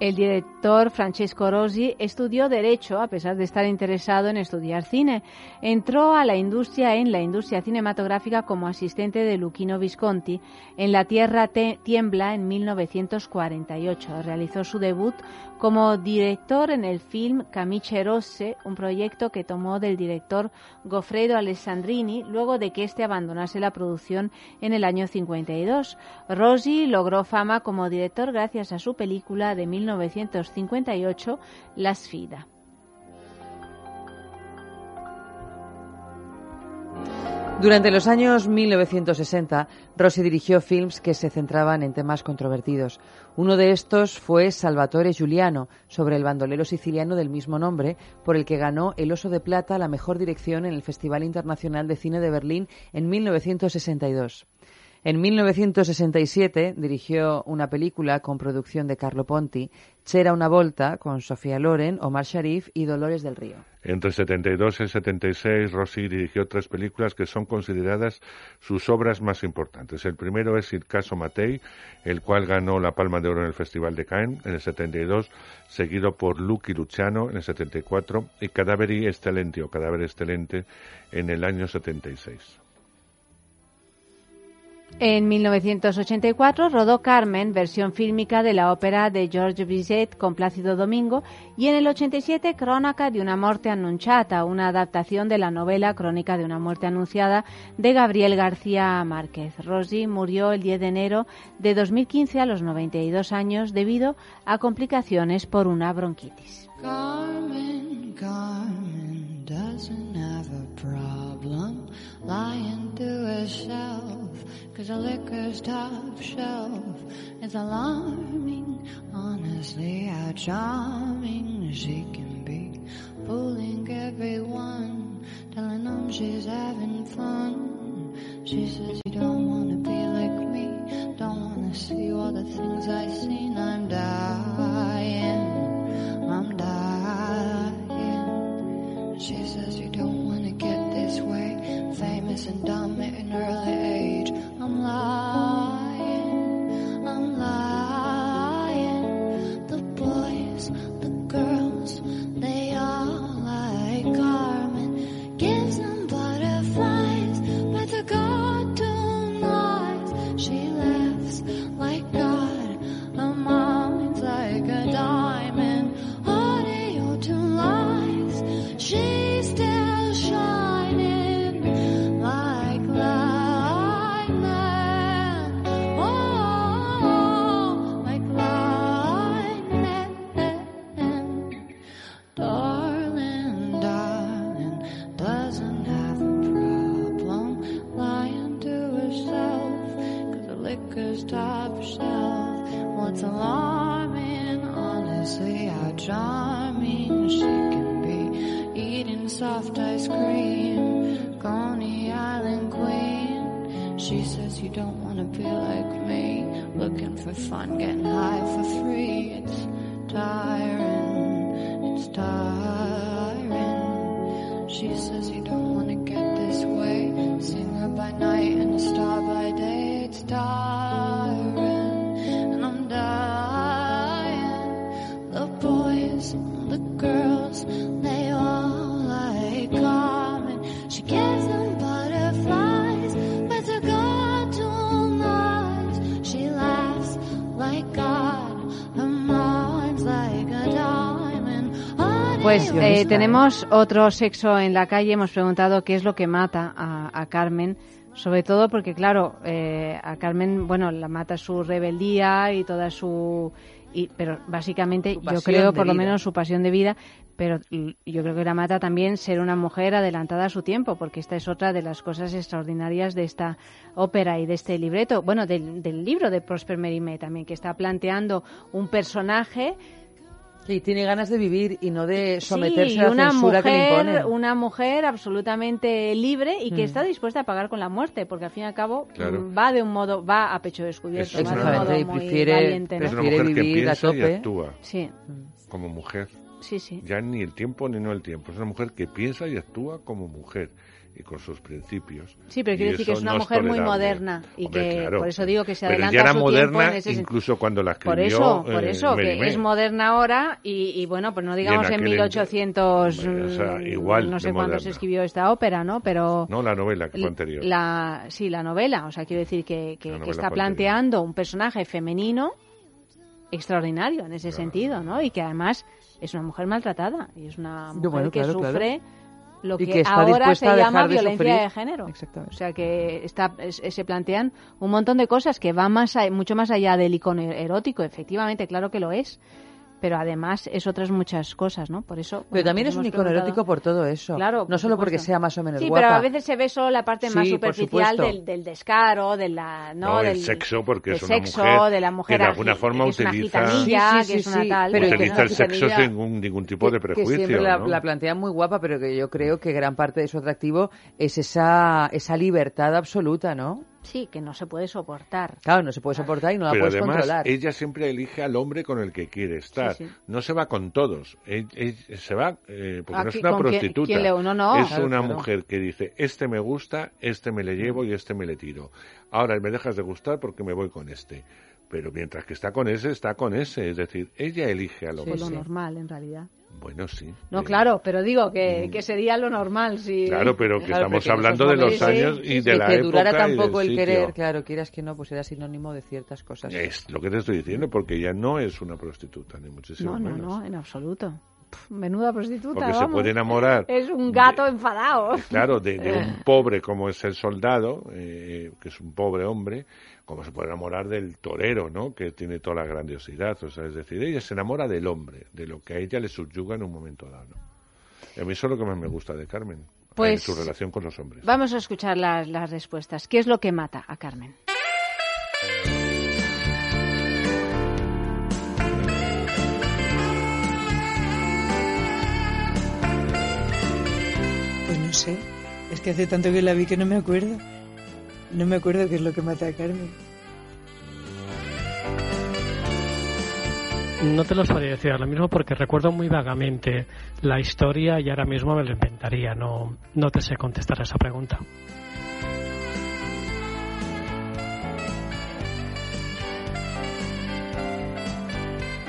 El 0.00 0.14
director 0.14 0.90
Francesco 0.90 1.50
Rosi 1.50 1.94
estudió 1.98 2.48
Derecho 2.48 3.02
a 3.02 3.08
pesar 3.08 3.36
de 3.36 3.44
estar 3.44 3.66
interesado 3.66 4.28
en 4.28 4.38
estudiar 4.38 4.82
cine. 4.84 5.22
Entró 5.60 6.14
a 6.14 6.24
la 6.24 6.36
industria 6.36 6.96
en 6.96 7.12
la 7.12 7.20
industria 7.20 7.60
cinematográfica 7.60 8.44
como 8.44 8.66
asistente 8.66 9.18
de 9.18 9.36
Luchino 9.36 9.78
Visconti. 9.78 10.40
En 10.78 10.92
La 10.92 11.04
Tierra 11.04 11.48
tiembla 11.48 12.34
en 12.34 12.48
1948. 12.48 14.22
Realizó 14.22 14.64
su 14.64 14.78
debut 14.78 15.14
como 15.60 15.98
director 15.98 16.70
en 16.70 16.86
el 16.86 17.00
film 17.00 17.44
Camicie 17.50 18.02
Rosse, 18.02 18.56
un 18.64 18.74
proyecto 18.74 19.28
que 19.30 19.44
tomó 19.44 19.78
del 19.78 19.98
director 19.98 20.50
Goffredo 20.84 21.36
Alessandrini 21.36 22.24
luego 22.24 22.58
de 22.58 22.72
que 22.72 22.82
éste 22.82 23.04
abandonase 23.04 23.60
la 23.60 23.70
producción 23.70 24.32
en 24.62 24.72
el 24.72 24.84
año 24.84 25.06
52. 25.06 25.98
Rosi 26.30 26.86
logró 26.86 27.24
fama 27.24 27.60
como 27.60 27.90
director 27.90 28.32
gracias 28.32 28.72
a 28.72 28.78
su 28.78 28.94
película 28.94 29.54
de 29.54 29.66
1958, 29.66 31.38
La 31.76 31.94
Sfida. 31.94 32.46
Durante 37.60 37.90
los 37.90 38.06
años 38.06 38.48
1960, 38.48 39.68
Rossi 39.94 40.22
dirigió 40.22 40.62
films 40.62 41.02
que 41.02 41.12
se 41.12 41.28
centraban 41.28 41.82
en 41.82 41.92
temas 41.92 42.22
controvertidos. 42.22 43.00
Uno 43.36 43.58
de 43.58 43.72
estos 43.72 44.18
fue 44.18 44.50
Salvatore 44.50 45.12
Giuliano, 45.12 45.68
sobre 45.86 46.16
el 46.16 46.24
bandolero 46.24 46.64
siciliano 46.64 47.16
del 47.16 47.28
mismo 47.28 47.58
nombre, 47.58 47.98
por 48.24 48.36
el 48.36 48.46
que 48.46 48.56
ganó 48.56 48.94
el 48.96 49.12
Oso 49.12 49.28
de 49.28 49.40
Plata 49.40 49.76
la 49.76 49.88
mejor 49.88 50.18
dirección 50.18 50.64
en 50.64 50.72
el 50.72 50.80
Festival 50.80 51.22
Internacional 51.22 51.86
de 51.86 51.96
Cine 51.96 52.20
de 52.20 52.30
Berlín 52.30 52.66
en 52.94 53.10
1962. 53.10 54.46
En 55.02 55.18
1967 55.18 56.74
dirigió 56.76 57.42
una 57.44 57.70
película 57.70 58.20
con 58.20 58.36
producción 58.36 58.86
de 58.86 58.98
Carlo 58.98 59.24
Ponti, 59.24 59.70
C'era 60.04 60.34
una 60.34 60.46
volta, 60.46 60.98
con 60.98 61.22
Sofía 61.22 61.58
Loren, 61.58 61.98
Omar 62.02 62.26
Sharif 62.26 62.68
y 62.74 62.84
Dolores 62.84 63.22
del 63.22 63.34
Río. 63.34 63.56
Entre 63.82 64.08
el 64.08 64.14
72 64.14 64.78
y 64.78 64.82
el 64.82 64.88
76, 64.90 65.72
Rossi 65.72 66.06
dirigió 66.06 66.46
tres 66.48 66.68
películas 66.68 67.14
que 67.14 67.24
son 67.24 67.46
consideradas 67.46 68.20
sus 68.58 68.90
obras 68.90 69.22
más 69.22 69.42
importantes. 69.42 70.04
El 70.04 70.16
primero 70.16 70.58
es 70.58 70.70
Il 70.74 70.84
caso 70.84 71.16
Matei, 71.16 71.62
el 72.04 72.20
cual 72.20 72.44
ganó 72.44 72.78
la 72.78 72.92
Palma 72.92 73.22
de 73.22 73.28
Oro 73.30 73.40
en 73.40 73.46
el 73.46 73.54
Festival 73.54 73.94
de 73.94 74.04
Cannes 74.04 74.44
en 74.44 74.52
el 74.52 74.60
72, 74.60 75.30
seguido 75.66 76.14
por 76.14 76.38
Lucky 76.38 76.74
Luciano 76.74 77.30
en 77.30 77.36
el 77.36 77.42
74 77.42 78.26
y 78.42 78.48
Cadaveri 78.50 79.06
Estelente 79.06 79.62
o 79.62 79.68
Cadáver 79.68 80.02
Excelente 80.02 80.66
en 81.10 81.30
el 81.30 81.42
año 81.42 81.66
76. 81.66 82.60
En 84.98 85.28
1984 85.28 86.68
rodó 86.68 87.00
Carmen, 87.00 87.54
versión 87.54 87.92
fílmica 87.92 88.42
de 88.42 88.52
la 88.52 88.70
ópera 88.70 89.08
de 89.08 89.28
George 89.28 89.64
Bizet 89.64 90.16
con 90.16 90.34
Plácido 90.34 90.76
Domingo, 90.76 91.22
y 91.56 91.68
en 91.68 91.76
el 91.76 91.86
87 91.86 92.54
Crónica 92.54 93.10
de 93.10 93.20
una 93.20 93.36
muerte 93.36 93.70
anunciada, 93.70 94.44
una 94.44 94.68
adaptación 94.68 95.28
de 95.28 95.38
la 95.38 95.50
novela 95.50 95.94
Crónica 95.94 96.36
de 96.36 96.44
una 96.44 96.58
muerte 96.58 96.86
anunciada 96.86 97.44
de 97.78 97.92
Gabriel 97.92 98.36
García 98.36 99.02
Márquez. 99.04 99.54
Rosy 99.64 100.06
murió 100.06 100.52
el 100.52 100.62
10 100.62 100.80
de 100.80 100.88
enero 100.88 101.26
de 101.58 101.74
2015 101.74 102.40
a 102.40 102.46
los 102.46 102.60
92 102.60 103.32
años 103.32 103.72
debido 103.72 104.16
a 104.44 104.58
complicaciones 104.58 105.46
por 105.46 105.66
una 105.66 105.92
bronquitis. 105.92 106.68
Carmen, 106.82 108.14
Carmen 108.18 109.44
a 111.50 111.56
problem 111.56 111.88
lying 112.22 112.92
to 112.96 113.26
herself. 113.26 114.30
Cause 114.74 114.88
the 114.88 114.96
liquor's 114.96 115.60
top 115.60 116.20
shelf 116.20 116.84
is 117.42 117.54
alarming. 117.54 118.88
Honestly, 119.12 120.06
how 120.06 120.32
charming 120.32 121.72
she 121.72 122.06
can 122.12 122.44
be. 122.44 122.80
Fooling 123.26 123.88
everyone, 123.90 125.26
telling 125.52 125.84
them 125.84 126.10
she's 126.10 126.46
having 126.46 127.04
fun. 127.04 128.14
She 128.44 128.68
says, 128.68 129.00
You 129.04 129.12
don't 129.12 129.48
wanna 129.48 129.76
be 129.76 129.90
like 129.90 130.48
me, 130.48 131.14
don't 131.18 131.56
wanna 131.56 131.74
see 131.74 132.12
all 132.12 132.32
the 132.32 132.44
things 132.44 132.88
I've 132.88 133.12
seen. 133.14 133.56
I'm 133.58 133.88
dying. 133.88 135.40
I'm 136.30 136.56
dying. 136.56 136.90
She 139.18 139.46
says 139.46 139.78
you 139.78 139.90
don't 139.90 140.29
this 141.10 141.20
way, 141.20 141.92
famous 141.98 142.46
and 142.46 142.64
dumb 142.64 143.00
at 143.00 143.12
an 143.14 143.32
early 143.32 143.72
age. 143.72 144.30
I'm 144.60 144.80
lying, 144.80 145.79
be 205.32 205.44
like 205.44 206.06
me. 206.06 206.44
Looking 206.74 207.16
for 207.16 207.32
fun, 207.34 207.78
getting 207.78 208.04
high 208.04 208.40
for 208.40 208.64
free. 208.80 209.42
It's 209.42 209.66
tiring, 210.12 210.59
Pues 242.50 242.74
eh, 242.74 243.06
tenemos 243.06 243.64
otro 243.70 244.10
sexo 244.10 244.58
en 244.58 244.74
la 244.74 244.86
calle. 244.86 245.12
Hemos 245.12 245.30
preguntado 245.30 245.84
qué 245.84 245.94
es 245.94 246.02
lo 246.02 246.16
que 246.16 246.26
mata 246.26 246.74
a, 246.76 247.08
a 247.14 247.26
Carmen. 247.26 247.76
Sobre 248.12 248.42
todo 248.42 248.68
porque, 248.68 248.92
claro, 248.92 249.36
eh, 249.44 249.96
a 250.02 250.16
Carmen, 250.16 250.66
bueno, 250.66 250.90
la 250.90 251.06
mata 251.06 251.36
su 251.36 251.62
rebeldía 251.62 252.52
y 252.52 252.64
toda 252.64 252.90
su... 252.90 253.52
Y, 253.92 254.08
pero 254.16 254.40
básicamente 254.48 255.14
yo 255.14 255.40
creo, 255.42 255.72
por 255.72 255.86
lo 255.86 255.94
menos, 255.94 256.22
su 256.22 256.32
pasión 256.32 256.64
de 256.64 256.72
vida. 256.72 256.96
Pero 257.36 257.60
yo 257.70 258.22
creo 258.22 258.34
que 258.34 258.44
la 258.44 258.54
mata 258.54 258.80
también 258.80 259.16
ser 259.16 259.38
una 259.38 259.54
mujer 259.54 259.94
adelantada 259.94 260.46
a 260.46 260.48
su 260.48 260.62
tiempo, 260.62 260.96
porque 260.96 261.20
esta 261.20 261.36
es 261.36 261.46
otra 261.46 261.72
de 261.72 261.82
las 261.82 262.02
cosas 262.02 262.34
extraordinarias 262.34 263.14
de 263.14 263.22
esta 263.22 263.58
ópera 263.94 264.40
y 264.40 264.46
de 264.46 264.54
este 264.54 264.76
libreto. 264.76 265.22
Bueno, 265.22 265.46
del, 265.46 265.82
del 265.82 266.04
libro 266.04 266.30
de 266.30 266.40
Prosper 266.40 266.78
Mérimée 266.78 267.16
también, 267.16 267.46
que 267.46 267.54
está 267.54 267.74
planteando 267.74 268.42
un 268.72 268.88
personaje 268.88 269.76
Sí, 270.70 270.80
tiene 270.80 271.02
ganas 271.04 271.28
de 271.28 271.36
vivir 271.36 271.78
y 271.80 271.90
no 271.90 272.06
de 272.06 272.40
someterse 272.40 272.94
Sí, 272.94 272.98
a 273.00 273.02
la 273.04 273.10
una 273.10 273.30
censura 273.32 273.60
que 273.60 273.70
le 273.70 273.76
mujer, 273.78 274.06
imponen. 274.06 274.24
una 274.32 274.54
mujer 274.54 275.04
absolutamente 275.04 276.14
libre 276.14 276.58
y 276.62 276.70
que 276.70 276.82
Mm. 276.82 276.84
está 276.84 277.02
dispuesta 277.02 277.40
a 277.40 277.44
pagar 277.44 277.68
con 277.68 277.80
la 277.80 277.88
muerte, 277.88 278.24
porque 278.24 278.44
al 278.44 278.52
fin 278.52 278.62
y 278.62 278.66
al 278.66 278.74
cabo 278.74 279.08
Claro. 279.12 279.40
mm, 279.40 279.58
va 279.58 279.72
de 279.72 279.82
un 279.82 279.92
modo, 279.92 280.24
va 280.24 280.54
a 280.54 280.62
pecho 280.62 280.84
descubierto, 280.84 281.38
Es 281.40 281.44
va 281.44 281.50
de 281.50 281.56
una- 281.56 281.60
un 281.60 281.66
modo 281.66 281.72
Exactamente, 281.92 282.00
y 282.00 282.04
muy 282.04 282.18
prefiere- 282.20 282.52
valiente, 282.52 282.98
¿no? 283.00 283.04
Es 283.06 283.12
una 283.12 283.20
Prefiere 283.22 283.42
mujer 283.42 283.54
que 283.56 283.72
piensa 283.72 284.14
y 284.14 284.22
actúa 284.22 284.74
Sí, 284.80 285.10
como 285.68 285.88
mujer. 285.88 286.28
sí, 286.60 286.78
sí. 286.78 287.02
Ya 287.04 287.20
ni 287.20 287.42
el 287.42 287.52
tiempo 287.52 287.88
ni 287.88 287.98
no 287.98 288.12
el 288.12 288.22
tiempo. 288.22 288.52
Es 288.52 288.56
una 288.56 288.66
mujer 288.66 288.92
que 288.92 289.08
piensa 289.08 289.48
y 289.48 289.56
actúa 289.56 289.98
como 290.04 290.28
mujer 290.28 290.70
y 291.20 291.22
con 291.22 291.38
sus 291.38 291.60
principios. 291.60 292.36
Sí, 292.48 292.64
pero 292.64 292.76
quiere 292.76 292.92
decir 292.92 293.06
que 293.06 293.12
es 293.12 293.20
una 293.22 293.32
no 293.32 293.38
mujer 293.38 293.62
muy 293.62 293.80
moderna 293.80 294.42
y 294.56 294.66
Hombre, 294.66 294.88
que 294.88 294.96
claro. 295.00 295.18
por 295.18 295.28
eso 295.28 295.46
digo 295.46 295.64
que 295.64 295.74
se 295.74 295.86
Pero 295.86 295.94
adelanta 295.94 296.12
ya 296.14 296.20
era 296.20 296.30
a 296.30 296.32
su 296.32 296.38
tiempo 296.38 296.50
moderna 296.50 296.84
en 296.84 296.90
ese 296.96 297.02
sentido. 297.02 297.20
incluso 297.22 297.56
cuando 297.58 297.82
la 297.82 297.92
escribió 297.92 298.12
Por 298.14 298.20
eso, 298.20 298.62
por 298.64 298.84
eh, 298.84 298.90
eso, 298.90 299.16
que 299.16 299.46
es 299.48 299.56
moderna 299.58 300.08
ahora 300.08 300.58
y, 300.62 301.00
y 301.00 301.06
bueno, 301.06 301.32
pues 301.32 301.46
no 301.46 301.54
digamos 301.54 301.86
en, 301.88 301.94
aquel 301.94 302.08
1800, 302.08 303.18
Hombre, 303.26 303.42
o 303.44 303.48
sea, 303.50 303.78
mm, 303.78 303.86
igual 303.86 304.30
no 304.30 304.40
sé 304.40 304.52
cuándo 304.52 304.78
se 304.78 304.90
escribió 304.90 305.22
esta 305.22 305.52
ópera, 305.52 305.84
¿no? 305.84 306.00
Pero 306.00 306.46
No, 306.50 306.62
la 306.62 306.74
novela 306.74 307.08
que 307.08 307.18
fue 307.18 307.28
anterior. 307.28 307.64
La, 307.64 308.24
sí, 308.28 308.48
la 308.50 308.62
novela. 308.62 309.06
O 309.06 309.12
sea, 309.12 309.24
quiero 309.24 309.40
decir 309.40 309.64
que, 309.64 309.96
que- 310.00 310.18
está 310.30 310.50
planteando 310.50 311.22
un 311.22 311.34
personaje 311.34 311.84
femenino 311.84 312.52
extraordinario 313.50 314.26
en 314.26 314.32
ese 314.32 314.52
sentido, 314.52 315.02
¿no? 315.02 315.20
Y 315.20 315.30
que 315.30 315.42
además 315.42 315.84
es 316.20 316.34
una 316.34 316.42
mujer 316.42 316.66
maltratada 316.66 317.28
y 317.34 317.46
es 317.46 317.58
una 317.58 317.92
mujer 317.92 318.10
bueno, 318.10 318.30
que 318.30 318.40
claro, 318.40 318.58
claro. 318.58 318.78
Lo 319.62 319.76
que, 319.78 320.02
ahora 320.06 320.54
se 320.54 320.66
llama 320.76 321.02
de 321.02 321.08
violencia 321.08 321.32
sufrir. 321.32 321.52
de 321.62 321.70
género. 321.70 322.06
O 322.48 322.52
sea, 322.52 322.72
que 322.72 323.24
está, 323.24 323.52
es- 323.58 323.82
se 323.88 324.04
plantean 324.04 324.52
un 324.78 324.90
montón 324.90 325.16
de 325.18 325.26
cosas 325.26 325.58
que 325.60 325.72
van 325.72 325.92
más 325.92 326.16
a- 326.16 326.30
mucho 326.30 326.54
más 326.56 326.70
allá 326.70 326.96
del 326.96 327.14
icono 327.14 327.42
erótico. 327.42 328.02
Efectivamente, 328.02 328.66
claro 328.66 328.90
que 328.90 329.00
lo 329.00 329.12
es. 329.12 329.40
Pero 330.00 330.16
además 330.16 330.68
es 330.72 330.86
otras 330.86 331.10
muchas 331.10 331.54
cosas, 331.54 331.90
¿no? 331.90 332.02
Por 332.02 332.18
eso. 332.18 332.38
Pero 332.38 332.50
bueno, 332.50 332.64
también 332.64 332.86
pues 332.86 332.94
es 332.94 332.98
un 332.98 333.06
icono 333.06 333.24
preguntado- 333.24 333.46
erótico 333.46 333.64
por 333.66 333.80
todo 333.80 334.06
eso. 334.06 334.34
Claro, 334.36 334.66
no 334.68 334.78
solo 334.78 334.96
porque 334.96 335.18
sea 335.18 335.38
más 335.38 335.56
o 335.58 335.62
menos 335.62 335.80
Sí, 335.80 335.88
guapa. 335.88 336.06
pero 336.06 336.14
a 336.14 336.20
veces 336.20 336.44
se 336.44 336.56
ve 336.56 336.68
solo 336.68 336.90
la 336.90 337.04
parte 337.04 337.28
más 337.30 337.44
Sí, 337.46 337.50
superficial 337.52 338.16
del, 338.16 338.44
del 338.44 338.64
descaro, 338.64 339.36
de 339.36 339.48
la, 339.50 339.92
¿no? 339.94 340.08
No, 340.14 340.20
el 340.20 340.26
del 340.28 340.38
sexo, 340.40 340.82
porque 340.84 341.12
es 341.12 341.22
una 341.22 341.34
sexo, 341.36 341.62
mujer 341.62 341.90
de 341.92 342.00
la 342.00 342.10
mujer 342.10 342.36
que 342.38 342.42
de 342.44 342.48
alguna 342.50 342.74
forma 342.76 343.04
que 343.04 343.10
es 343.10 343.20
una 343.20 343.30
utiliza- 343.30 343.60
gitanilla, 343.68 344.10
Sí, 344.10 344.24
sí, 344.24 344.32
que 344.32 344.38
es 344.38 344.44
sí, 344.44 344.50
una 344.52 344.62
sí, 344.62 344.68
tal. 344.70 344.92
pero 344.92 345.06
que 345.08 345.14
utiliza 345.14 345.34
no- 345.36 345.42
el 345.42 345.48
sexo 345.50 345.88
sin 345.90 345.98
ningún, 346.00 346.40
ningún 346.40 346.64
tipo 346.64 346.90
de 346.90 346.96
que 346.98 347.02
prejuicio. 347.02 347.36
siempre 347.36 347.60
la, 347.60 347.78
¿no? 347.78 347.86
la 347.86 348.00
plantean 348.00 348.38
muy 348.38 348.50
guapa, 348.50 348.80
pero 348.80 348.98
que 348.98 349.14
yo 349.16 349.28
creo 349.28 349.58
que 349.58 349.72
gran 349.72 349.96
parte 349.96 350.20
de 350.20 350.28
su 350.28 350.38
atractivo 350.38 350.90
es 351.18 351.36
esa, 351.36 352.08
esa 352.12 352.36
libertad 352.36 352.96
absoluta, 352.96 353.54
¿no? 353.54 353.82
Sí, 354.02 354.28
que 354.32 354.40
no 354.40 354.54
se 354.54 354.66
puede 354.66 354.88
soportar. 354.88 355.58
Claro, 355.62 355.82
no 355.82 355.92
se 355.92 356.00
puede 356.00 356.14
soportar 356.16 356.54
y 356.54 356.58
no 356.58 356.64
la 356.64 356.70
Pero 356.72 356.84
puedes 356.84 356.94
además, 356.96 357.16
controlar. 357.18 357.46
ella 357.46 357.70
siempre 357.72 358.08
elige 358.08 358.42
al 358.42 358.56
hombre 358.56 358.82
con 358.82 358.98
el 358.98 359.12
que 359.12 359.28
quiere 359.28 359.58
estar. 359.58 359.94
Sí, 359.94 360.06
sí. 360.06 360.12
No 360.26 360.40
se 360.40 360.54
va 360.54 360.66
con 360.66 360.90
todos. 360.90 361.36
Se 361.44 362.34
va 362.34 362.56
eh, 362.66 363.02
porque 363.04 363.22
no 363.24 363.28
es 363.28 363.36
una 363.36 363.50
¿con 363.50 363.60
quién- 363.62 363.70
prostituta. 363.72 364.06
quién 364.06 364.22
le- 364.22 364.30
no, 364.30 364.54
no. 364.54 364.76
Es 364.78 364.88
Claro, 364.88 365.04
una 365.04 365.18
claro. 365.18 365.34
mujer 365.34 365.64
que 365.66 365.78
dice, 365.78 366.14
este 366.16 366.48
me 366.48 366.58
gusta, 366.60 367.12
este 367.20 367.52
me 367.52 367.62
le 367.62 367.76
llevo 367.76 368.04
y 368.04 368.12
este 368.14 368.32
me 368.32 368.46
le 368.46 368.56
tiro. 368.56 368.90
Ahora 369.30 369.60
me 369.60 369.70
dejas 369.70 369.96
de 369.96 370.02
gustar 370.02 370.40
porque 370.40 370.64
me 370.64 370.72
voy 370.72 370.88
con 370.88 371.08
este. 371.10 371.44
Pero 371.90 372.10
mientras 372.10 372.44
que 372.46 372.54
está 372.54 372.72
con 372.72 372.88
ese, 372.88 373.10
está 373.10 373.34
con 373.34 373.54
ese. 373.54 373.90
Es 373.90 373.96
decir, 373.98 374.30
ella 374.36 374.68
elige 374.70 375.08
al 375.08 375.16
Es 375.18 375.20
hombre. 375.24 375.38
lo 375.40 375.50
normal, 375.50 375.96
en 375.98 376.08
realidad. 376.08 376.46
Bueno, 376.78 377.06
sí. 377.08 377.34
No, 377.50 377.62
claro, 377.62 378.00
pero 378.02 378.22
digo 378.22 378.50
que, 378.52 378.88
que 378.90 379.02
sería 379.02 379.36
lo 379.36 379.50
normal. 379.50 379.98
Si... 379.98 380.24
Mm. 380.24 380.28
Claro, 380.28 380.56
pero 380.56 380.78
que 380.80 380.86
Claro, 380.86 381.06
estamos 381.06 381.28
hablando 381.28 381.66
de 381.66 381.76
los 381.76 382.00
años 382.02 382.40
y 382.42 382.60
de 382.60 382.72
que 382.72 382.76
la 382.78 382.86
que 382.86 382.94
época 382.94 383.06
durara 383.06 383.30
y 383.30 383.32
del 383.32 383.56
tampoco 383.56 383.80
el 383.82 383.94
querer, 383.96 384.32
claro, 384.32 384.64
quieras 384.64 384.90
que 384.90 385.02
no, 385.02 385.14
pues 385.14 385.30
era 385.32 385.42
sinónimo 385.44 385.92
de 385.92 386.00
ciertas 386.02 386.42
cosas. 386.42 386.72
Es 386.72 387.10
lo 387.10 387.20
que 387.20 387.28
te 387.30 387.38
estoy 387.38 387.58
diciendo, 387.58 387.88
porque 387.90 388.14
ella 388.16 388.32
no 388.32 388.58
es 388.58 388.80
una 388.80 388.96
prostituta, 388.96 389.58
ni 389.60 389.68
muchísimo 389.68 390.12
No, 390.12 390.18
no, 390.18 390.30
menos. 390.30 390.46
no, 390.60 390.64
en 390.64 390.74
absoluto. 390.74 391.34
Pff, 391.70 391.90
menuda 391.90 392.32
prostituta. 392.32 392.80
Porque 392.80 392.92
se 392.94 392.98
vamos. 393.00 393.12
puede 393.12 393.30
enamorar 393.30 393.84
Es 393.86 394.08
un 394.10 394.32
gato 394.32 394.66
enfadado. 394.66 395.36
Claro, 395.50 395.78
de, 395.80 395.98
de 395.98 396.12
un 396.12 396.42
pobre 396.44 396.80
como 396.80 397.08
es 397.08 397.22
el 397.24 397.34
soldado, 397.34 398.04
eh, 398.12 398.72
que 398.80 398.88
es 398.88 399.00
un 399.00 399.12
pobre 399.14 399.44
hombre, 399.44 399.86
como 400.30 400.44
se 400.44 400.52
puede 400.52 400.68
enamorar 400.68 401.08
del 401.08 401.38
torero, 401.38 401.90
¿no? 401.90 402.14
Que 402.14 402.30
tiene 402.30 402.60
toda 402.60 402.76
la 402.76 402.84
grandiosidad. 402.84 403.62
O 403.64 403.68
sea, 403.70 403.86
es 403.86 403.94
decir, 403.96 404.22
ella 404.22 404.40
se 404.40 404.54
enamora 404.54 404.86
del 404.86 405.08
hombre, 405.08 405.48
de 405.52 405.66
lo 405.66 405.80
que 405.82 405.94
a 405.94 405.98
ella 405.98 406.20
le 406.20 406.28
subyuga 406.28 406.76
en 406.76 406.84
un 406.84 406.92
momento 406.92 407.28
dado. 407.28 407.48
¿no? 407.48 407.56
Y 408.36 408.40
a 408.40 408.44
mí 408.44 408.52
eso 408.52 408.68
es 408.68 408.70
lo 408.70 408.78
que 408.78 408.84
más 408.84 408.96
me 408.96 409.08
gusta 409.08 409.34
de 409.34 409.48
Carmen, 409.48 409.84
Pues- 410.14 410.32
en 410.48 410.54
su 410.54 410.54
relación 410.60 410.92
con 410.92 411.02
los 411.02 411.18
hombres. 411.18 411.44
Vamos 411.44 411.72
a 411.74 411.78
escuchar 411.78 412.16
las, 412.16 412.46
las 412.46 412.70
respuestas. 412.70 413.26
¿Qué 413.26 413.38
es 413.40 413.48
lo 413.48 413.58
que 413.58 413.72
mata 413.72 414.04
a 414.06 414.16
Carmen? 414.16 414.54
Pues 424.86 424.98
no 424.98 425.12
sé. 425.12 425.36
Es 425.92 426.00
que 426.00 426.10
hace 426.10 426.26
tanto 426.26 426.52
que 426.52 426.62
la 426.62 426.74
vi 426.74 426.86
que 426.86 426.96
no 426.96 427.06
me 427.06 427.16
acuerdo. 427.16 427.58
No 428.52 428.66
me 428.66 428.76
acuerdo 428.76 429.08
qué 429.08 429.14
es 429.14 429.20
lo 429.20 429.32
que 429.32 429.42
mata 429.42 429.66
a 429.66 429.72
Carmen. 429.72 430.10
No 434.22 434.44
te 434.44 434.54
lo 434.54 434.66
sabría 434.66 434.90
decir 434.90 435.12
ahora 435.12 435.24
mismo 435.24 435.48
porque 435.48 435.74
recuerdo 435.74 436.12
muy 436.12 436.28
vagamente 436.28 437.06
la 437.40 437.58
historia 437.58 438.20
y 438.20 438.28
ahora 438.28 438.44
mismo 438.44 438.74
me 438.74 438.84
lo 438.84 438.92
inventaría. 438.92 439.54
No, 439.54 439.96
no 440.14 440.30
te 440.30 440.42
sé 440.42 440.56
contestar 440.56 441.00
a 441.00 441.04
esa 441.04 441.16
pregunta. 441.16 441.58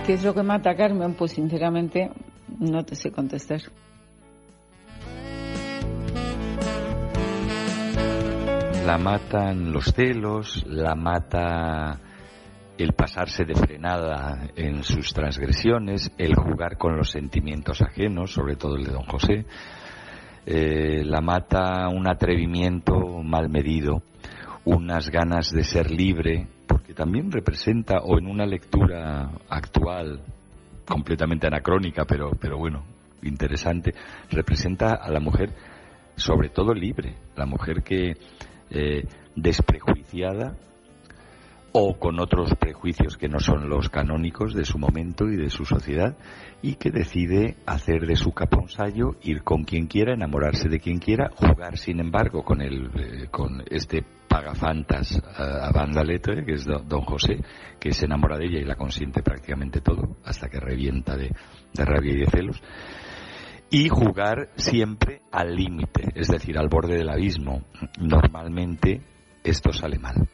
¿Qué 0.05 0.13
es 0.13 0.23
lo 0.23 0.33
que 0.33 0.43
mata 0.43 0.71
a 0.71 0.75
Carmen? 0.75 1.13
Pues 1.13 1.33
sinceramente 1.33 2.09
no 2.59 2.83
te 2.85 2.95
sé 2.95 3.11
contestar. 3.11 3.61
La 8.85 8.97
matan 8.97 9.71
los 9.71 9.93
celos, 9.93 10.65
la 10.67 10.95
mata 10.95 11.99
el 12.77 12.93
pasarse 12.93 13.45
de 13.45 13.53
frenada 13.53 14.49
en 14.55 14.83
sus 14.83 15.13
transgresiones, 15.13 16.11
el 16.17 16.33
jugar 16.35 16.77
con 16.77 16.97
los 16.97 17.11
sentimientos 17.11 17.81
ajenos, 17.81 18.31
sobre 18.33 18.55
todo 18.55 18.75
el 18.75 18.85
de 18.85 18.91
don 18.91 19.03
José, 19.03 19.45
eh, 20.47 21.03
la 21.05 21.21
mata 21.21 21.89
un 21.89 22.09
atrevimiento 22.09 23.21
mal 23.23 23.49
medido, 23.49 24.01
unas 24.65 25.09
ganas 25.09 25.51
de 25.51 25.63
ser 25.63 25.91
libre, 25.91 26.47
porque 26.67 26.95
también 26.95 27.31
representa, 27.31 27.99
o 27.99 28.17
en 28.17 28.25
una 28.25 28.47
lectura 28.47 29.29
actual, 29.47 30.21
completamente 30.87 31.45
anacrónica, 31.45 32.05
pero, 32.05 32.31
pero 32.31 32.57
bueno, 32.57 32.83
interesante, 33.21 33.93
representa 34.31 34.95
a 34.95 35.11
la 35.11 35.19
mujer 35.19 35.53
sobre 36.15 36.49
todo 36.49 36.73
libre, 36.73 37.15
la 37.35 37.45
mujer 37.45 37.83
que 37.83 38.13
eh, 38.71 39.05
desprejuiciada 39.35 40.55
o 41.73 41.97
con 41.97 42.19
otros 42.19 42.53
prejuicios 42.59 43.15
que 43.17 43.29
no 43.29 43.39
son 43.39 43.69
los 43.69 43.89
canónicos 43.89 44.53
de 44.53 44.65
su 44.65 44.77
momento 44.77 45.29
y 45.29 45.37
de 45.37 45.49
su 45.49 45.63
sociedad 45.63 46.17
y 46.61 46.75
que 46.75 46.91
decide 46.91 47.55
hacer 47.65 48.05
de 48.05 48.17
su 48.17 48.33
capa 48.33 48.57
un 48.57 48.67
ir 49.23 49.43
con 49.43 49.63
quien 49.63 49.87
quiera, 49.87 50.13
enamorarse 50.13 50.67
de 50.67 50.79
quien 50.79 50.99
quiera, 50.99 51.29
jugar 51.33 51.77
sin 51.77 51.99
embargo 52.01 52.43
con 52.43 52.61
el 52.61 52.89
eh, 52.95 53.27
con 53.31 53.63
este 53.69 54.03
pagafantas 54.27 55.15
eh, 55.17 55.21
a 55.37 55.71
banda 55.71 56.03
letra 56.03 56.43
que 56.43 56.53
es 56.53 56.65
do- 56.65 56.83
don 56.85 57.01
José 57.01 57.37
que 57.79 57.91
se 57.93 58.05
enamora 58.05 58.37
de 58.37 58.45
ella 58.47 58.59
y 58.59 58.65
la 58.65 58.75
consiente 58.75 59.21
prácticamente 59.23 59.79
todo 59.81 60.17
hasta 60.25 60.49
que 60.49 60.59
revienta 60.59 61.15
de, 61.15 61.31
de 61.73 61.85
rabia 61.85 62.13
y 62.13 62.19
de 62.19 62.27
celos 62.27 62.61
y 63.71 63.87
jugar 63.87 64.49
siempre 64.57 65.21
al 65.31 65.55
límite, 65.55 66.09
es 66.13 66.27
decir, 66.27 66.57
al 66.57 66.67
borde 66.67 66.97
del 66.97 67.09
abismo. 67.09 67.63
Normalmente 67.99 69.01
esto 69.43 69.71
sale 69.71 69.97
mal. 69.97 70.27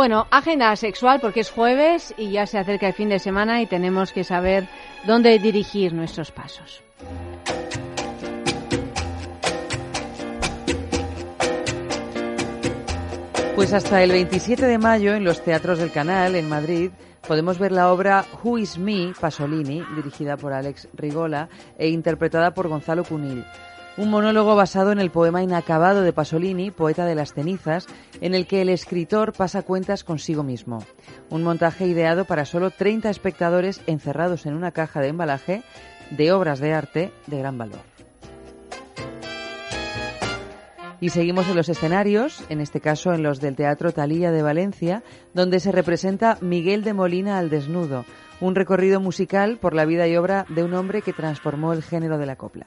Bueno, 0.00 0.26
agenda 0.30 0.74
sexual 0.76 1.20
porque 1.20 1.40
es 1.40 1.50
jueves 1.50 2.14
y 2.16 2.30
ya 2.30 2.46
se 2.46 2.56
acerca 2.56 2.86
el 2.86 2.94
fin 2.94 3.10
de 3.10 3.18
semana 3.18 3.60
y 3.60 3.66
tenemos 3.66 4.14
que 4.14 4.24
saber 4.24 4.66
dónde 5.06 5.38
dirigir 5.38 5.92
nuestros 5.92 6.30
pasos. 6.32 6.82
Pues 13.54 13.74
hasta 13.74 14.02
el 14.02 14.12
27 14.12 14.64
de 14.64 14.78
mayo 14.78 15.12
en 15.12 15.22
los 15.22 15.44
teatros 15.44 15.78
del 15.78 15.92
Canal, 15.92 16.34
en 16.34 16.48
Madrid, 16.48 16.92
podemos 17.28 17.58
ver 17.58 17.72
la 17.72 17.92
obra 17.92 18.24
Who 18.42 18.56
is 18.56 18.78
Me, 18.78 19.12
Pasolini, 19.20 19.84
dirigida 19.96 20.38
por 20.38 20.54
Alex 20.54 20.88
Rigola 20.94 21.50
e 21.76 21.90
interpretada 21.90 22.54
por 22.54 22.68
Gonzalo 22.68 23.04
Cunil. 23.04 23.44
Un 24.00 24.08
monólogo 24.08 24.56
basado 24.56 24.92
en 24.92 24.98
el 24.98 25.10
poema 25.10 25.42
inacabado 25.42 26.00
de 26.00 26.14
Pasolini, 26.14 26.70
Poeta 26.70 27.04
de 27.04 27.14
las 27.14 27.34
cenizas, 27.34 27.86
en 28.22 28.34
el 28.34 28.46
que 28.46 28.62
el 28.62 28.70
escritor 28.70 29.34
pasa 29.34 29.60
cuentas 29.60 30.04
consigo 30.04 30.42
mismo. 30.42 30.82
Un 31.28 31.42
montaje 31.42 31.86
ideado 31.86 32.24
para 32.24 32.46
solo 32.46 32.70
30 32.70 33.10
espectadores 33.10 33.82
encerrados 33.86 34.46
en 34.46 34.54
una 34.54 34.72
caja 34.72 35.02
de 35.02 35.08
embalaje 35.08 35.62
de 36.12 36.32
obras 36.32 36.60
de 36.60 36.72
arte 36.72 37.12
de 37.26 37.38
gran 37.40 37.58
valor. 37.58 37.80
Y 41.02 41.10
seguimos 41.10 41.46
en 41.48 41.56
los 41.56 41.68
escenarios, 41.68 42.42
en 42.48 42.62
este 42.62 42.80
caso 42.80 43.12
en 43.12 43.22
los 43.22 43.38
del 43.38 43.54
Teatro 43.54 43.92
Talía 43.92 44.30
de 44.32 44.40
Valencia, 44.40 45.02
donde 45.34 45.60
se 45.60 45.72
representa 45.72 46.38
Miguel 46.40 46.84
de 46.84 46.94
Molina 46.94 47.38
al 47.38 47.50
desnudo, 47.50 48.06
un 48.40 48.54
recorrido 48.54 48.98
musical 48.98 49.58
por 49.58 49.74
la 49.74 49.84
vida 49.84 50.08
y 50.08 50.16
obra 50.16 50.46
de 50.48 50.64
un 50.64 50.72
hombre 50.72 51.02
que 51.02 51.12
transformó 51.12 51.74
el 51.74 51.82
género 51.82 52.16
de 52.16 52.24
la 52.24 52.36
copla. 52.36 52.66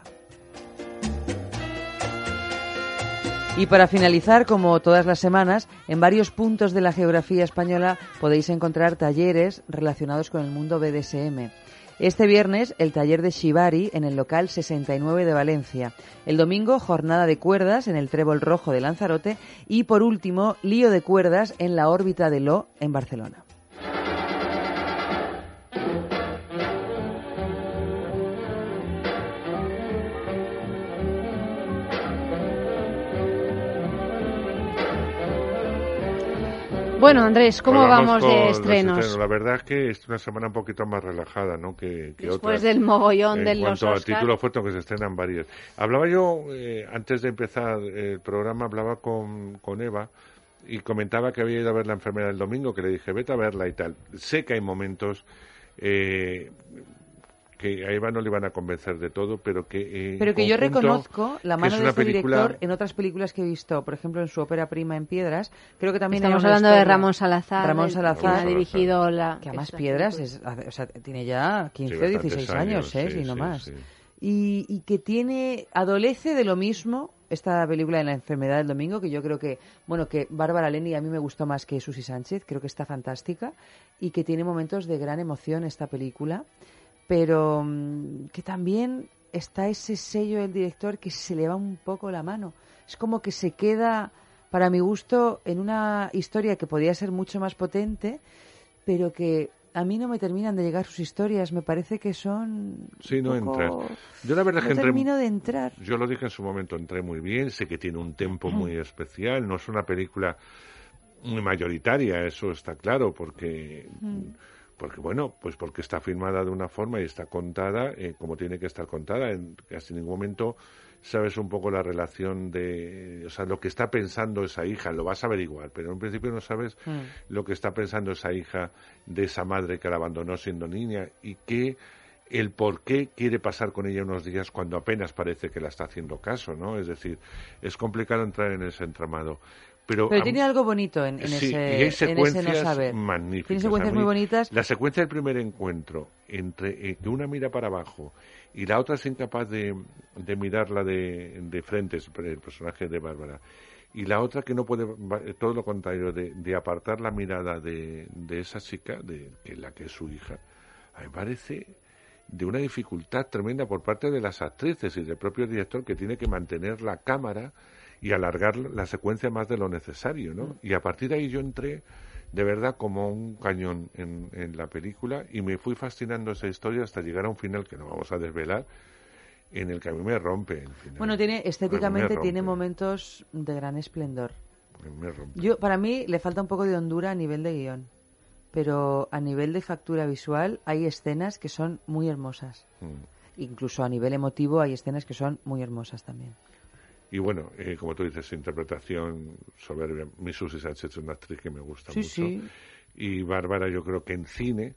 Y 3.55 3.67
para 3.67 3.87
finalizar, 3.87 4.47
como 4.47 4.79
todas 4.79 5.05
las 5.05 5.19
semanas, 5.19 5.67
en 5.87 5.99
varios 5.99 6.31
puntos 6.31 6.73
de 6.73 6.81
la 6.81 6.91
geografía 6.91 7.43
española 7.43 7.99
podéis 8.19 8.49
encontrar 8.49 8.95
talleres 8.95 9.61
relacionados 9.67 10.31
con 10.31 10.41
el 10.41 10.49
mundo 10.49 10.79
BDSM. 10.79 11.51
Este 11.99 12.25
viernes, 12.25 12.73
el 12.79 12.91
taller 12.91 13.21
de 13.21 13.29
Shibari 13.29 13.91
en 13.93 14.05
el 14.05 14.15
local 14.15 14.49
69 14.49 15.23
de 15.23 15.33
Valencia. 15.33 15.93
El 16.25 16.37
domingo, 16.37 16.79
jornada 16.79 17.27
de 17.27 17.37
cuerdas 17.37 17.87
en 17.87 17.95
el 17.95 18.09
Trébol 18.09 18.41
Rojo 18.41 18.71
de 18.71 18.81
Lanzarote. 18.81 19.37
Y 19.67 19.83
por 19.83 20.01
último, 20.01 20.57
lío 20.63 20.89
de 20.89 21.01
cuerdas 21.01 21.53
en 21.59 21.75
la 21.75 21.89
órbita 21.89 22.31
de 22.31 22.39
Lo 22.39 22.69
en 22.79 22.91
Barcelona. 22.91 23.42
Bueno, 37.03 37.21
Andrés, 37.23 37.61
¿cómo 37.61 37.79
Pues 37.79 37.89
vamos 37.89 38.21
de 38.23 38.27
los 38.45 38.57
estrenos? 38.57 39.17
La 39.17 39.27
verdad 39.27 39.55
es 39.55 39.63
que 39.63 39.89
es 39.89 40.07
una 40.07 40.17
semana 40.17 40.47
un 40.47 40.53
poquito 40.53 40.85
más 40.85 41.03
relajada, 41.03 41.57
¿no? 41.57 41.75
Que, 41.75 42.13
que 42.17 42.27
Después 42.27 42.37
otras. 42.37 42.61
del 42.61 42.79
mogollón 42.79 43.39
en 43.39 43.45
de 43.45 43.55
los 43.55 43.63
cuanto 43.63 43.87
a 43.87 43.91
Oscar. 43.97 44.15
títulos 44.15 44.39
fuertes 44.39 44.63
que 44.63 44.71
se 44.71 44.77
estrenan 44.79 45.15
varios. 45.15 45.45
Hablaba 45.75 46.07
yo, 46.07 46.45
eh, 46.53 46.87
antes 46.91 47.21
de 47.21 47.29
empezar 47.29 47.79
el 47.81 48.19
programa, 48.21 48.65
hablaba 48.65 48.95
con, 48.97 49.55
con 49.59 49.81
Eva 49.81 50.07
y 50.65 50.79
comentaba 50.79 51.33
que 51.33 51.41
había 51.41 51.59
ido 51.59 51.69
a 51.69 51.73
ver 51.73 51.87
la 51.87 51.93
enfermera 51.93 52.29
el 52.29 52.37
domingo, 52.37 52.73
que 52.73 52.81
le 52.81 52.89
dije, 52.89 53.11
vete 53.11 53.33
a 53.33 53.35
verla 53.35 53.67
y 53.67 53.73
tal. 53.73 53.95
Sé 54.15 54.45
que 54.45 54.53
hay 54.53 54.61
momentos 54.61 55.25
eh, 55.77 56.51
que 57.63 57.85
a 57.85 57.91
Eva 57.91 58.11
no 58.11 58.19
le 58.21 58.29
van 58.29 58.43
a 58.45 58.49
convencer 58.51 58.99
de 58.99 59.09
todo, 59.09 59.37
pero 59.37 59.67
que... 59.67 60.13
eh, 60.13 60.15
Pero 60.19 60.35
que 60.35 60.45
yo 60.45 60.57
reconozco 60.57 61.39
la 61.43 61.55
mano 61.57 61.75
es 61.75 61.81
de 61.81 61.89
este 61.89 62.03
película- 62.05 62.37
director 62.37 62.57
en 62.61 62.71
otras 62.71 62.93
películas 62.93 63.31
que 63.33 63.41
he 63.41 63.45
visto, 63.45 63.81
por 63.83 63.93
ejemplo 63.93 64.21
en 64.21 64.27
su 64.27 64.41
ópera 64.41 64.67
prima 64.67 64.97
en 64.97 65.05
Piedras, 65.05 65.51
creo 65.79 65.93
que 65.93 65.99
también 65.99 66.21
Estamos 66.23 66.43
hablando 66.43 66.69
de 66.69 66.83
Ramón 66.83 67.13
Salazar, 67.13 67.65
Ramón 67.65 67.89
Salazar, 67.89 68.39
ha 68.41 68.45
dirigido 68.45 69.09
la- 69.09 69.39
que 69.41 69.49
además 69.49 69.67
esta 69.69 69.77
Piedras 69.77 70.19
es, 70.19 70.41
o 70.67 70.71
sea, 70.71 70.85
tiene 70.87 71.25
ya 71.25 71.71
15 71.73 71.95
o 71.95 71.99
bastantes 71.99 72.21
16 72.21 72.49
años, 72.51 72.61
años, 72.61 72.95
¿eh? 72.95 73.09
sí, 73.09 73.19
si 73.21 73.25
no 73.25 73.33
sí, 73.33 73.39
más. 73.39 73.63
sí. 73.63 73.71
Y, 74.19 74.65
y 74.69 74.79
que 74.81 74.99
tiene 74.99 75.67
adolece 75.73 76.33
de 76.35 76.43
lo 76.45 76.55
mismo 76.55 77.09
esta 77.29 77.65
película 77.67 77.97
de 77.97 78.03
la 78.03 78.13
enfermedad 78.13 78.57
del 78.57 78.67
domingo 78.67 79.01
que 79.01 79.09
yo 79.09 79.21
creo 79.23 79.39
que 79.39 79.57
bueno 79.87 80.07
que 80.07 80.27
Bárbara 80.29 80.69
Leni 80.69 80.93
a 80.93 81.01
mí 81.01 81.09
me 81.09 81.17
gustó 81.17 81.45
más 81.45 81.65
que 81.65 81.79
Susi 81.81 82.03
Sánchez 82.03 82.43
creo 82.45 82.61
que 82.61 82.67
está 82.67 82.85
fantástica 82.85 83.53
y 83.99 84.11
que 84.11 84.23
tiene 84.23 84.43
momentos 84.43 84.85
de 84.85 84.97
gran 84.99 85.19
emoción 85.19 85.63
esta 85.63 85.87
película 85.87 86.43
pero 87.07 87.63
mm, 87.63 88.27
que 88.31 88.41
también 88.41 89.09
está 89.31 89.67
ese 89.67 89.95
sello 89.95 90.39
del 90.41 90.53
director 90.53 90.97
que 90.99 91.09
se 91.09 91.35
le 91.35 91.47
va 91.47 91.55
un 91.55 91.77
poco 91.77 92.11
la 92.11 92.23
mano. 92.23 92.53
Es 92.87 92.97
como 92.97 93.21
que 93.21 93.31
se 93.31 93.51
queda, 93.51 94.11
para 94.49 94.69
mi 94.69 94.79
gusto, 94.79 95.41
en 95.45 95.59
una 95.59 96.09
historia 96.13 96.55
que 96.55 96.67
podría 96.67 96.93
ser 96.93 97.11
mucho 97.11 97.39
más 97.39 97.55
potente, 97.55 98.19
pero 98.85 99.11
que 99.11 99.49
a 99.73 99.83
mí 99.83 99.97
no 99.97 100.07
me 100.07 100.19
terminan 100.19 100.55
de 100.55 100.63
llegar 100.63 100.85
sus 100.85 100.99
historias. 100.99 101.51
Me 101.51 101.61
parece 101.61 101.97
que 101.97 102.13
son. 102.13 102.89
Sí, 102.99 103.21
no 103.21 103.39
poco-. 103.43 103.87
Yo 104.23 104.35
la 104.35 104.43
verdad 104.43 104.61
no 104.61 104.67
que 104.67 104.73
entré... 104.73 104.85
termino 104.85 105.17
de 105.17 105.25
entrar. 105.25 105.73
Yo 105.81 105.97
lo 105.97 106.07
dije 106.07 106.25
en 106.25 106.31
su 106.31 106.43
momento, 106.43 106.75
entré 106.75 107.01
muy 107.01 107.19
bien, 107.19 107.49
sé 107.49 107.65
que 107.65 107.77
tiene 107.77 107.97
un 107.97 108.13
tempo 108.13 108.51
muy 108.51 108.75
especial, 108.77 109.47
no 109.47 109.55
es 109.55 109.67
una 109.67 109.83
película 109.83 110.37
muy 111.23 111.41
mayoritaria, 111.41 112.25
eso 112.25 112.51
está 112.51 112.75
claro, 112.75 113.13
porque 113.13 113.89
porque 114.77 114.99
bueno, 114.99 115.35
pues 115.41 115.55
porque 115.55 115.81
está 115.81 115.99
filmada 115.99 116.43
de 116.43 116.49
una 116.49 116.67
forma 116.67 116.99
y 116.99 117.03
está 117.03 117.25
contada 117.25 117.91
eh, 117.91 118.15
como 118.17 118.35
tiene 118.35 118.59
que 118.59 118.67
estar 118.67 118.87
contada. 118.87 119.31
En 119.31 119.55
casi 119.69 119.93
ningún 119.93 120.11
momento 120.11 120.55
sabes 121.01 121.37
un 121.37 121.49
poco 121.49 121.69
la 121.69 121.83
relación 121.83 122.49
de, 122.49 123.23
o 123.25 123.29
sea, 123.29 123.45
lo 123.45 123.59
que 123.59 123.67
está 123.67 123.91
pensando 123.91 124.43
esa 124.43 124.65
hija, 124.65 124.91
lo 124.91 125.03
vas 125.03 125.23
a 125.23 125.27
averiguar, 125.27 125.69
pero 125.69 125.91
en 125.91 125.99
principio 125.99 126.31
no 126.31 126.39
sabes 126.39 126.77
lo 127.27 127.43
que 127.43 127.51
está 127.53 127.73
pensando 127.73 128.11
esa 128.11 128.31
hija 128.31 128.71
de 129.05 129.25
esa 129.25 129.43
madre 129.43 129.79
que 129.79 129.89
la 129.89 129.97
abandonó 129.97 130.37
siendo 130.37 130.67
niña 130.67 131.09
y 131.21 131.35
que 131.35 131.75
el 132.29 132.51
por 132.51 132.81
qué 132.81 133.09
quiere 133.15 133.39
pasar 133.39 133.73
con 133.73 133.85
ella 133.85 134.03
unos 134.03 134.23
días 134.23 134.49
cuando 134.49 134.77
apenas 134.77 135.13
parece 135.13 135.49
que 135.49 135.59
la 135.59 135.67
está 135.67 135.83
haciendo 135.83 136.19
caso, 136.19 136.55
¿no? 136.55 136.79
Es 136.79 136.87
decir, 136.87 137.19
es 137.61 137.77
complicado 137.77 138.23
entrar 138.23 138.51
en 138.53 138.63
ese 138.63 138.85
entramado. 138.85 139.39
Pero, 139.85 140.07
Pero 140.07 140.23
tiene 140.23 140.41
algo 140.41 140.63
bonito 140.63 141.05
en, 141.05 141.19
en 141.19 141.27
Sí, 141.27 141.47
ese, 141.47 141.51
y 141.51 141.55
hay 141.55 141.81
en 142.11 142.19
ese 142.19 142.43
no 142.43 142.55
saber. 142.55 142.93
magníficas. 142.93 143.47
Tiene 143.47 143.61
secuencias 143.61 143.93
muy 143.93 144.03
bonitas. 144.03 144.51
La 144.53 144.63
secuencia 144.63 145.01
del 145.01 145.09
primer 145.09 145.37
encuentro, 145.37 146.07
entre 146.27 146.89
eh, 146.91 146.97
que 147.01 147.09
una 147.09 147.27
mira 147.27 147.49
para 147.49 147.67
abajo 147.67 148.13
y 148.53 148.65
la 148.65 148.79
otra 148.79 148.95
es 148.95 149.05
incapaz 149.05 149.49
de, 149.49 149.75
de 150.15 150.35
mirarla 150.35 150.83
de, 150.83 151.39
de 151.41 151.61
frente, 151.61 151.97
el 151.97 152.37
personaje 152.39 152.87
de 152.87 152.99
Bárbara, 152.99 153.39
y 153.95 154.05
la 154.05 154.21
otra 154.21 154.41
que 154.41 154.53
no 154.53 154.63
puede, 154.63 154.83
eh, 155.25 155.33
todo 155.37 155.53
lo 155.53 155.63
contrario, 155.63 156.11
de, 156.11 156.31
de 156.33 156.55
apartar 156.55 157.01
la 157.01 157.11
mirada 157.11 157.59
de, 157.59 158.07
de 158.13 158.39
esa 158.39 158.59
chica, 158.59 158.99
de 159.03 159.31
que 159.43 159.55
la 159.55 159.71
que 159.71 159.85
es 159.85 159.91
su 159.91 160.07
hija, 160.09 160.39
a 160.95 161.01
mí 161.01 161.07
me 161.07 161.11
parece 161.11 161.65
de 162.27 162.45
una 162.45 162.59
dificultad 162.59 163.27
tremenda 163.27 163.65
por 163.65 163.83
parte 163.83 164.09
de 164.09 164.21
las 164.21 164.41
actrices 164.41 164.95
y 164.97 165.03
del 165.03 165.17
propio 165.17 165.45
director 165.45 165.83
que 165.83 165.95
tiene 165.95 166.15
que 166.15 166.27
mantener 166.27 166.81
la 166.81 166.97
cámara 166.97 167.51
y 168.03 168.11
alargar 168.11 168.57
la 168.57 168.85
secuencia 168.85 169.29
más 169.29 169.47
de 169.47 169.57
lo 169.57 169.69
necesario, 169.69 170.33
¿no? 170.33 170.57
Y 170.61 170.73
a 170.73 170.81
partir 170.81 171.07
de 171.07 171.15
ahí 171.15 171.29
yo 171.29 171.39
entré 171.39 171.83
de 172.33 172.43
verdad 172.43 172.75
como 172.75 173.07
un 173.07 173.35
cañón 173.35 173.89
en, 173.93 174.29
en 174.33 174.57
la 174.57 174.67
película 174.67 175.25
y 175.31 175.41
me 175.41 175.57
fui 175.57 175.73
fascinando 175.73 176.31
esa 176.31 176.47
historia 176.47 176.83
hasta 176.83 176.99
llegar 176.99 177.25
a 177.25 177.29
un 177.29 177.37
final 177.37 177.65
que 177.65 177.77
no 177.77 177.87
vamos 177.87 178.11
a 178.11 178.17
desvelar 178.17 178.65
en 179.53 179.69
el 179.69 179.79
que 179.79 179.87
a 179.87 179.93
mí 179.93 180.03
me 180.03 180.19
rompe 180.19 180.63
el 180.63 180.73
final. 180.73 180.97
Bueno, 180.97 181.15
tiene 181.15 181.43
estéticamente 181.45 182.17
tiene 182.17 182.41
momentos 182.41 183.25
de 183.31 183.53
gran 183.53 183.77
esplendor. 183.77 184.31
me 184.99 185.09
rompe. 185.11 185.39
Yo, 185.39 185.57
para 185.57 185.77
mí, 185.77 186.05
le 186.05 186.19
falta 186.19 186.41
un 186.41 186.47
poco 186.47 186.65
de 186.65 186.75
hondura 186.75 187.11
a 187.11 187.15
nivel 187.15 187.41
de 187.43 187.53
guion. 187.53 187.87
Pero 188.51 189.07
a 189.11 189.21
nivel 189.21 189.53
de 189.53 189.61
factura 189.61 190.05
visual 190.05 190.59
hay 190.65 190.85
escenas 190.85 191.39
que 191.39 191.49
son 191.49 191.79
muy 191.87 192.09
hermosas. 192.09 192.65
Mm. 192.81 193.41
Incluso 193.41 193.83
a 193.83 193.89
nivel 193.89 194.13
emotivo 194.13 194.59
hay 194.59 194.73
escenas 194.73 195.05
que 195.05 195.13
son 195.13 195.39
muy 195.45 195.63
hermosas 195.63 196.03
también. 196.03 196.35
Y 197.13 197.19
bueno, 197.19 197.51
eh, 197.59 197.75
como 197.79 197.93
tú 197.93 198.03
dices, 198.03 198.33
interpretación 198.33 199.37
soberbia. 199.55 200.07
Mi 200.17 200.33
Susi 200.33 200.59
Sánchez 200.59 200.89
es 200.89 200.97
una 200.97 201.13
actriz 201.13 201.39
que 201.39 201.51
me 201.51 201.59
gusta 201.59 201.91
Sí, 201.91 201.99
mucho. 201.99 202.09
sí. 202.09 202.41
Y 202.95 203.21
Bárbara, 203.21 203.69
yo 203.69 203.83
creo 203.83 204.03
que 204.03 204.13
en 204.13 204.25
cine 204.25 204.73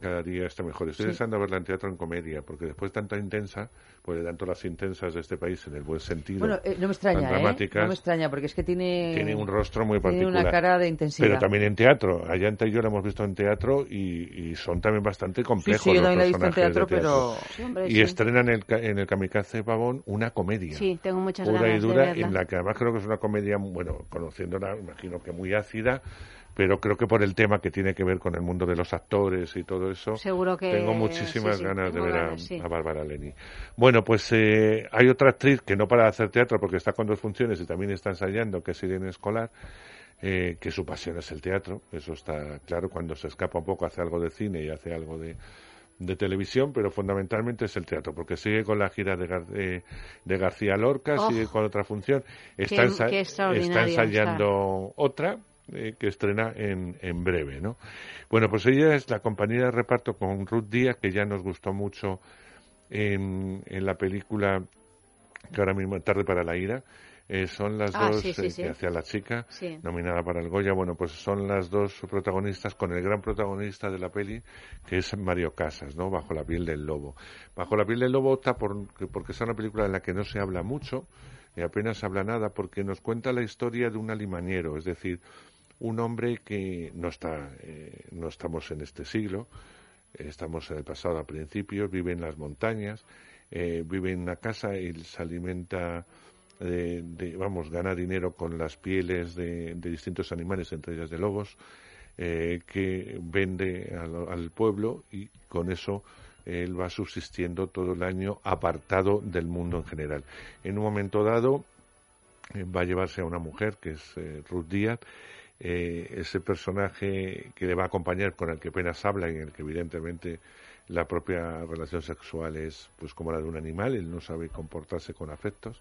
cada 0.00 0.22
día 0.22 0.46
está 0.46 0.62
mejor. 0.62 0.88
Estoy 0.88 1.04
Sí. 1.04 1.10
deseando 1.12 1.38
verla 1.38 1.58
en 1.58 1.64
teatro 1.64 1.88
en 1.88 1.96
comedia, 1.96 2.42
porque 2.42 2.66
después 2.66 2.90
tanta 2.92 3.16
intensa, 3.16 3.70
pues 4.02 4.18
de 4.18 4.24
tanto 4.24 4.46
las 4.46 4.64
intensas 4.64 5.14
de 5.14 5.20
este 5.20 5.36
país, 5.36 5.64
en 5.66 5.76
el 5.76 5.82
buen 5.82 6.00
sentido, 6.00 6.40
Bueno, 6.40 6.56
eh, 6.64 6.70
no 6.70 6.74
me 6.74 6.78
tan 6.78 6.90
extraña, 6.90 7.28
¿eh? 7.28 7.32
dramáticas, 7.32 7.82
No 7.82 7.88
me 7.88 7.94
extraña, 7.94 8.30
porque 8.30 8.46
es 8.46 8.54
que 8.54 8.62
tiene... 8.64 9.12
tiene 9.14 9.34
un 9.34 9.46
rostro 9.46 9.84
muy 9.84 10.00
tiene 10.00 10.16
particular. 10.18 10.42
una 10.42 10.50
cara 10.50 10.78
de 10.78 10.88
intensidad. 10.88 11.28
Pero 11.28 11.38
también 11.38 11.62
en 11.64 11.74
teatro. 11.76 12.24
Allanta 12.28 12.66
y 12.66 12.70
yo 12.72 12.80
la 12.82 12.88
hemos 12.88 13.04
visto 13.04 13.22
en 13.24 13.34
teatro 13.34 13.86
y, 13.88 14.50
y 14.50 14.54
son 14.56 14.80
también 14.80 15.02
bastante 15.02 15.42
complejos 15.42 15.82
sí, 15.82 15.90
yo 15.90 15.94
los 15.96 16.02
también 16.04 16.18
la 16.18 16.24
he 16.24 16.28
visto 16.28 16.44
en 16.44 16.50
de 16.50 16.54
teatro, 16.54 16.86
pero- 16.86 17.34
Sí, 17.56 17.62
hombre, 17.62 17.86
y 17.88 17.92
sí. 17.92 18.00
estrenan 18.00 18.48
en 18.48 18.54
el, 18.54 18.64
ca- 18.64 18.78
en 18.80 18.98
el 18.98 19.06
Kamikaze 19.06 19.62
Pavón 19.62 20.02
una 20.06 20.30
comedia. 20.30 20.74
Sí, 20.76 20.98
tengo 21.02 21.20
muchas 21.20 21.46
pura 21.48 21.60
ganas 21.62 21.76
y 21.76 21.80
de 21.80 21.86
dura, 21.86 22.04
verla. 22.06 22.26
en 22.26 22.34
la 22.34 22.44
que 22.46 22.54
además 22.56 22.76
creo 22.78 22.92
que 22.92 22.98
es 22.98 23.06
una 23.06 23.18
comedia, 23.18 23.56
bueno, 23.58 24.06
conociéndola, 24.08 24.76
imagino 24.78 25.22
que 25.22 25.32
muy 25.32 25.52
ácida, 25.54 26.00
pero 26.60 26.78
creo 26.78 26.94
que 26.94 27.06
por 27.06 27.22
el 27.22 27.34
tema 27.34 27.58
que 27.58 27.70
tiene 27.70 27.94
que 27.94 28.04
ver 28.04 28.18
con 28.18 28.34
el 28.34 28.42
mundo 28.42 28.66
de 28.66 28.76
los 28.76 28.92
actores 28.92 29.56
y 29.56 29.64
todo 29.64 29.90
eso, 29.90 30.14
Seguro 30.16 30.58
que- 30.58 30.70
tengo 30.72 30.92
muchísimas 30.92 31.56
sí, 31.56 31.62
sí, 31.62 31.64
ganas 31.64 31.90
de 31.94 32.00
ver 32.02 32.14
a, 32.14 32.20
ganas, 32.26 32.42
sí. 32.42 32.60
a 32.62 32.68
Bárbara 32.68 33.02
Leni. 33.02 33.32
Bueno, 33.76 34.04
pues 34.04 34.30
eh, 34.32 34.86
hay 34.92 35.08
otra 35.08 35.30
actriz 35.30 35.62
que 35.62 35.74
no 35.74 35.88
para 35.88 36.02
de 36.02 36.08
hacer 36.10 36.28
teatro 36.28 36.60
porque 36.60 36.76
está 36.76 36.92
con 36.92 37.06
dos 37.06 37.18
funciones 37.18 37.62
y 37.62 37.64
también 37.64 37.92
está 37.92 38.10
ensayando, 38.10 38.62
que 38.62 38.72
es 38.72 38.82
Irene 38.82 39.08
Escolar, 39.08 39.50
eh, 40.20 40.58
que 40.60 40.70
su 40.70 40.84
pasión 40.84 41.16
es 41.16 41.32
el 41.32 41.40
teatro, 41.40 41.80
eso 41.92 42.12
está 42.12 42.58
claro, 42.66 42.90
cuando 42.90 43.14
se 43.16 43.28
escapa 43.28 43.58
un 43.58 43.64
poco 43.64 43.86
hace 43.86 44.02
algo 44.02 44.20
de 44.20 44.28
cine 44.28 44.62
y 44.62 44.68
hace 44.68 44.92
algo 44.92 45.16
de, 45.16 45.36
de 45.98 46.16
televisión, 46.16 46.74
pero 46.74 46.90
fundamentalmente 46.90 47.64
es 47.64 47.74
el 47.78 47.86
teatro, 47.86 48.12
porque 48.14 48.36
sigue 48.36 48.64
con 48.64 48.78
la 48.78 48.90
gira 48.90 49.16
de, 49.16 49.26
Gar- 49.26 49.46
eh, 49.54 49.82
de 50.26 50.36
García 50.36 50.76
Lorca, 50.76 51.14
Oh, 51.20 51.28
sigue 51.30 51.46
con 51.46 51.64
otra 51.64 51.84
función, 51.84 52.22
está, 52.58 52.76
qué- 52.76 52.82
ensa- 52.82 53.08
qué 53.08 53.20
está 53.20 53.54
ensayando 53.54 54.92
otra 54.96 55.38
eh, 55.72 55.94
que 55.98 56.08
estrena 56.08 56.52
en, 56.54 56.96
en 57.00 57.24
breve, 57.24 57.60
¿no? 57.60 57.76
Bueno, 58.30 58.48
pues 58.48 58.66
ella 58.66 58.94
es 58.94 59.08
la 59.10 59.20
compañía 59.20 59.66
de 59.66 59.70
reparto 59.70 60.14
con 60.14 60.46
Ruth 60.46 60.68
Díaz, 60.68 60.96
que 60.96 61.10
ya 61.10 61.24
nos 61.24 61.42
gustó 61.42 61.72
mucho 61.72 62.20
en, 62.90 63.62
en 63.66 63.84
la 63.84 63.94
película 63.94 64.62
que 65.52 65.60
ahora 65.60 65.74
mismo 65.74 65.98
Tarde 66.00 66.24
para 66.24 66.44
la 66.44 66.56
Ira. 66.56 66.82
Eh, 67.32 67.46
son 67.46 67.78
las 67.78 67.94
Ah, 67.94 68.08
dos 68.10 68.22
sí, 68.22 68.32
sí, 68.32 68.46
eh, 68.46 68.50
sí. 68.50 68.62
hacía 68.64 68.90
la 68.90 69.02
chica, 69.04 69.46
nominada 69.84 70.20
para 70.24 70.40
el 70.40 70.48
Goya. 70.48 70.72
Bueno, 70.72 70.96
pues 70.96 71.12
son 71.12 71.46
las 71.46 71.70
dos 71.70 72.00
protagonistas 72.10 72.74
con 72.74 72.92
el 72.92 73.00
gran 73.02 73.20
protagonista 73.20 73.88
de 73.88 74.00
la 74.00 74.08
peli, 74.08 74.42
que 74.84 74.96
es 74.98 75.16
Mario 75.16 75.54
Casas, 75.54 75.94
¿no? 75.94 76.10
Bajo 76.10 76.34
la 76.34 76.42
piel 76.42 76.66
del 76.66 76.84
lobo. 76.84 77.14
Bajo 77.54 77.76
la 77.76 77.84
piel 77.84 78.00
del 78.00 78.10
lobo 78.10 78.32
opta 78.32 78.54
por, 78.54 78.84
porque 79.12 79.30
es 79.30 79.40
una 79.42 79.54
película 79.54 79.86
en 79.86 79.92
la 79.92 80.00
que 80.00 80.12
no 80.12 80.24
se 80.24 80.40
habla 80.40 80.64
mucho, 80.64 81.06
y 81.54 81.62
apenas 81.62 81.98
se 81.98 82.06
habla 82.06 82.24
nada, 82.24 82.48
porque 82.48 82.82
nos 82.82 83.00
cuenta 83.00 83.32
la 83.32 83.42
historia 83.42 83.90
de 83.90 83.98
un 83.98 84.10
alimañero, 84.10 84.76
es 84.76 84.84
decir, 84.84 85.20
un 85.80 85.98
hombre 86.00 86.38
que 86.44 86.92
no 86.94 87.08
está, 87.08 87.50
eh, 87.60 88.04
no 88.12 88.28
estamos 88.28 88.70
en 88.70 88.82
este 88.82 89.04
siglo, 89.04 89.48
eh, 90.14 90.26
estamos 90.28 90.70
en 90.70 90.78
el 90.78 90.84
pasado 90.84 91.18
a 91.18 91.24
principios, 91.24 91.90
vive 91.90 92.12
en 92.12 92.20
las 92.20 92.36
montañas, 92.36 93.04
eh, 93.50 93.82
vive 93.84 94.12
en 94.12 94.20
una 94.20 94.36
casa 94.36 94.76
y 94.76 94.92
se 95.04 95.22
alimenta 95.22 96.04
de, 96.58 97.02
de- 97.02 97.36
vamos, 97.36 97.70
gana 97.70 97.94
dinero 97.94 98.32
con 98.32 98.58
las 98.58 98.76
pieles 98.76 99.34
de, 99.34 99.74
de 99.74 99.90
distintos 99.90 100.30
animales, 100.32 100.72
entre 100.72 100.94
ellas 100.94 101.10
de 101.10 101.18
lobos, 101.18 101.56
que 102.16 103.18
vende 103.22 103.96
al, 103.96 104.50
pueblo 104.50 105.04
y 105.10 105.28
con 105.48 105.72
eso 105.72 106.02
él 106.44 106.78
va 106.78 106.90
subsistiendo 106.90 107.68
todo 107.68 107.94
el 107.94 108.02
año 108.02 108.40
apartado 108.44 109.22
del 109.22 109.46
mundo 109.46 109.78
en 109.78 109.84
general. 109.86 110.24
En 110.62 110.76
un 110.76 110.84
momento 110.84 111.24
dado 111.24 111.64
va 112.54 112.82
a 112.82 112.84
llevarse 112.84 113.22
a 113.22 113.24
una 113.24 113.38
mujer 113.38 113.78
que 113.80 113.92
es 113.92 114.14
Ruth 114.50 114.66
Díaz, 114.68 114.98
eh, 115.60 116.14
ese 116.16 116.40
personaje 116.40 117.52
que 117.54 117.66
le 117.66 117.74
va 117.74 117.84
a 117.84 117.86
acompañar 117.86 118.34
con 118.34 118.48
el 118.48 118.58
que 118.58 118.68
apenas 118.68 119.04
habla 119.04 119.28
y 119.28 119.36
en 119.36 119.42
el 119.42 119.52
que 119.52 119.60
evidentemente 119.62 120.40
la 120.88 121.06
propia 121.06 121.64
relación 121.66 122.00
sexual 122.00 122.56
es 122.56 122.90
pues 122.98 123.12
como 123.12 123.30
la 123.30 123.38
de 123.38 123.44
un 123.44 123.56
animal, 123.56 123.94
él 123.94 124.10
no 124.10 124.20
sabe 124.20 124.48
comportarse 124.48 125.12
con 125.12 125.30
afectos. 125.30 125.80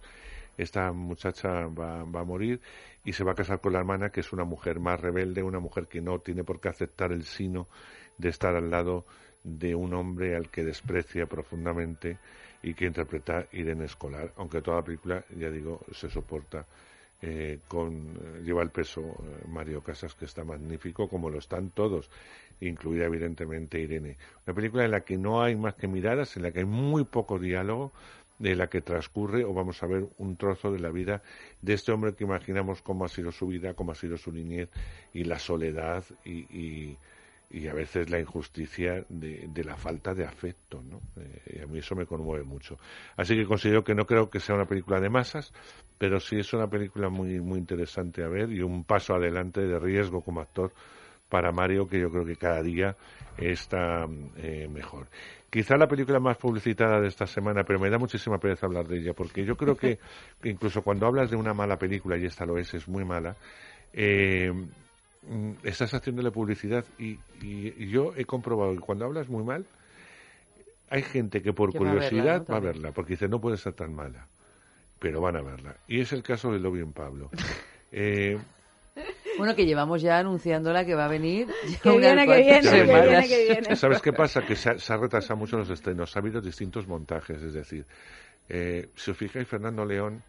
Esta 0.58 0.92
muchacha 0.92 1.68
va, 1.68 2.04
va 2.04 2.20
a 2.20 2.26
morir 2.26 2.60
y 3.06 3.14
se 3.14 3.24
va 3.24 3.32
a 3.32 3.36
casar 3.36 3.62
con 3.62 3.72
la 3.72 3.80
hermana, 3.80 4.10
que 4.10 4.20
es 4.20 4.34
una 4.34 4.44
mujer 4.44 4.82
más 4.82 5.00
rebelde, 5.00 5.42
una 5.42 5.60
mujer 5.60 5.88
que 5.88 6.02
no 6.02 6.20
tiene 6.20 6.44
por 6.44 6.60
qué 6.60 6.68
aceptar 6.68 7.14
el 7.14 7.24
sino 7.24 7.68
de 8.18 8.30
estar 8.30 8.56
al 8.56 8.70
lado 8.70 9.06
de 9.44 9.74
un 9.74 9.94
hombre 9.94 10.36
al 10.36 10.50
que 10.50 10.66
desprecia 10.66 11.26
profundamente 11.26 12.18
y 12.62 12.74
que 12.74 12.86
interpreta 12.86 13.48
Irene 13.54 13.86
Escolar, 13.86 14.34
aunque 14.36 14.62
toda 14.62 14.78
la 14.78 14.84
película, 14.84 15.24
ya 15.38 15.50
digo, 15.50 15.80
se 15.94 16.10
soporta 16.10 16.66
eh, 17.22 17.60
con 17.68 18.18
eh, 18.18 18.42
lleva 18.44 18.64
el 18.64 18.70
peso 18.70 19.02
eh, 19.02 19.46
Mario 19.48 19.82
Casas 19.82 20.16
que 20.16 20.26
está 20.26 20.46
magnífico 20.46 21.10
como 21.10 21.30
lo 21.30 21.40
están 21.40 21.70
todos 21.72 22.10
incluida 22.62 23.06
evidentemente 23.06 23.80
Irene. 23.80 24.18
Una 24.48 24.56
película 24.56 24.86
en 24.86 24.92
la 24.92 25.02
que 25.02 25.18
no 25.18 25.42
hay 25.42 25.56
más 25.56 25.76
que 25.76 25.88
miradas 25.88 26.38
en 26.38 26.44
la 26.44 26.52
que 26.52 26.60
hay 26.60 26.66
muy 26.66 27.04
poco 27.04 27.38
diálogo 27.38 27.92
de 28.38 28.56
la 28.56 28.68
que 28.68 28.82
transcurre 28.82 29.44
o 29.44 29.54
vamos 29.54 29.84
a 29.84 29.88
ver 29.88 30.08
un 30.18 30.38
trozo 30.38 30.72
de 30.72 30.80
la 30.80 30.92
vida 30.92 31.22
de 31.62 31.74
este 31.74 31.92
hombre 31.92 32.16
que 32.16 32.24
imaginamos 32.24 32.82
cómo 32.82 33.04
ha 33.04 33.10
sido 33.10 33.32
su 33.32 33.48
vida 33.48 33.74
cómo 33.74 33.92
ha 33.92 33.96
sido 33.96 34.18
su 34.18 34.32
niñez 34.32 34.70
y 35.14 35.26
la 35.26 35.40
soledad 35.40 36.06
y, 36.24 36.40
y, 36.58 36.98
y 37.52 37.68
a 37.68 37.74
veces 37.74 38.10
la 38.10 38.20
injusticia 38.20 39.04
de, 39.10 39.48
de 39.48 39.64
la 39.64 39.76
falta 39.76 40.14
de 40.14 40.26
afecto, 40.26 40.84
¿no? 40.84 41.02
Eh, 41.22 41.58
y 41.58 41.62
a 41.62 41.68
mí 41.68 41.80
eso 41.80 41.96
me 41.96 42.06
conmueve 42.06 42.44
mucho. 42.44 42.78
Así 43.18 43.36
que 43.36 43.46
considero 43.46 43.84
que 43.84 43.96
no 43.96 44.06
creo 44.06 44.30
que 44.30 44.40
sea 44.40 44.56
una 44.56 44.66
película 44.66 45.00
de 45.00 45.10
masas, 45.10 45.52
pero 45.98 46.20
sí 46.20 46.38
es 46.38 46.54
una 46.54 46.68
película 46.68 47.10
muy, 47.10 47.40
muy 47.40 47.58
interesante 47.58 48.24
a 48.24 48.28
ver 48.28 48.52
y 48.52 48.62
un 48.62 48.84
paso 48.84 49.16
adelante 49.16 49.62
de 49.62 49.80
riesgo 49.80 50.22
como 50.22 50.42
actor 50.42 50.72
para 51.28 51.52
Mario 51.52 51.88
que 51.88 52.00
yo 52.00 52.10
creo 52.12 52.26
que 52.26 52.36
cada 52.36 52.62
día 52.62 52.96
está 53.38 54.06
eh, 54.38 54.68
mejor. 54.68 55.08
Quizá 55.50 55.76
la 55.78 55.88
película 55.88 56.20
más 56.20 56.38
publicitada 56.38 57.00
de 57.00 57.08
esta 57.08 57.26
semana, 57.26 57.64
pero 57.64 57.80
me 57.80 57.90
da 57.90 57.98
muchísima 57.98 58.38
pereza 58.38 58.68
hablar 58.68 58.88
de 58.88 59.00
ella, 59.00 59.14
porque 59.14 59.44
yo 59.44 59.56
creo 59.56 59.76
que, 59.76 59.98
que 60.42 60.50
incluso 60.50 60.84
cuando 60.84 61.08
hablas 61.08 61.32
de 61.32 61.38
una 61.38 61.54
mala 61.54 61.78
película, 61.78 62.18
y 62.18 62.26
esta 62.26 62.46
lo 62.46 62.58
es, 62.58 62.74
es 62.74 62.88
muy 62.88 63.06
mala, 63.06 63.36
eh, 63.94 64.52
estás 65.64 65.94
haciéndole 65.94 66.32
publicidad 66.32 66.86
y, 66.98 67.12
y- 67.42 67.74
y 67.78 67.88
yo 67.90 68.14
he 68.16 68.26
comprobado 68.26 68.74
que 68.74 68.80
cuando 68.80 69.06
hablas 69.06 69.28
muy 69.30 69.44
mal, 69.44 69.66
hay 70.90 71.04
gente 71.04 71.42
que 71.42 71.54
por 71.54 71.72
Que 71.72 71.80
va 71.80 71.92
a 71.92 71.94
verla, 71.94 72.10
curiosidad 72.10 72.40
¿no? 72.48 72.52
va 72.54 72.58
a 72.58 72.62
verla, 72.62 72.92
porque 72.92 73.14
dice 73.14 73.28
no 73.28 73.40
puede 73.40 73.58
ser 73.58 73.74
tan 73.74 73.94
mala, 73.94 74.28
pero 75.00 75.22
van 75.22 75.36
a 75.36 75.42
verla. 75.42 75.76
Y 75.88 76.00
es 76.02 76.12
el 76.14 76.24
caso 76.24 76.52
de 76.52 76.60
Lobby 76.60 76.80
en 76.82 76.94
Pablo. 76.94 77.30
Eh, 77.92 78.38
Bueno, 79.40 79.56
que 79.56 79.66
llevamos 79.66 80.00
ya 80.04 80.20
anunciándola 80.20 80.86
que 80.86 80.94
va 80.94 81.06
a 81.06 81.08
venir. 81.08 81.48
Que 81.82 81.90
viene, 81.98 82.28
que 82.28 82.38
viene, 82.38 82.62
que 82.62 82.84
viene, 82.84 83.28
que 83.28 83.46
viene. 83.46 83.76
¿Sabes 83.76 84.00
qué 84.00 84.14
pasa? 84.14 84.46
Que 84.46 84.56
se 84.56 84.70
ha, 84.70 84.78
se 84.78 84.94
ha 84.94 84.98
retrasado 84.98 85.38
mucho 85.38 85.58
los 85.58 85.72
estrenos. 85.72 86.16
Ha 86.16 86.20
habido 86.20 86.40
distintos 86.40 86.88
montajes. 86.88 87.42
Es 87.42 87.54
decir, 87.56 87.84
eh, 88.48 88.90
si 88.96 89.10
os 89.10 89.18
fijáis, 89.18 89.48
Fernando 89.48 89.84
León, 89.86 90.22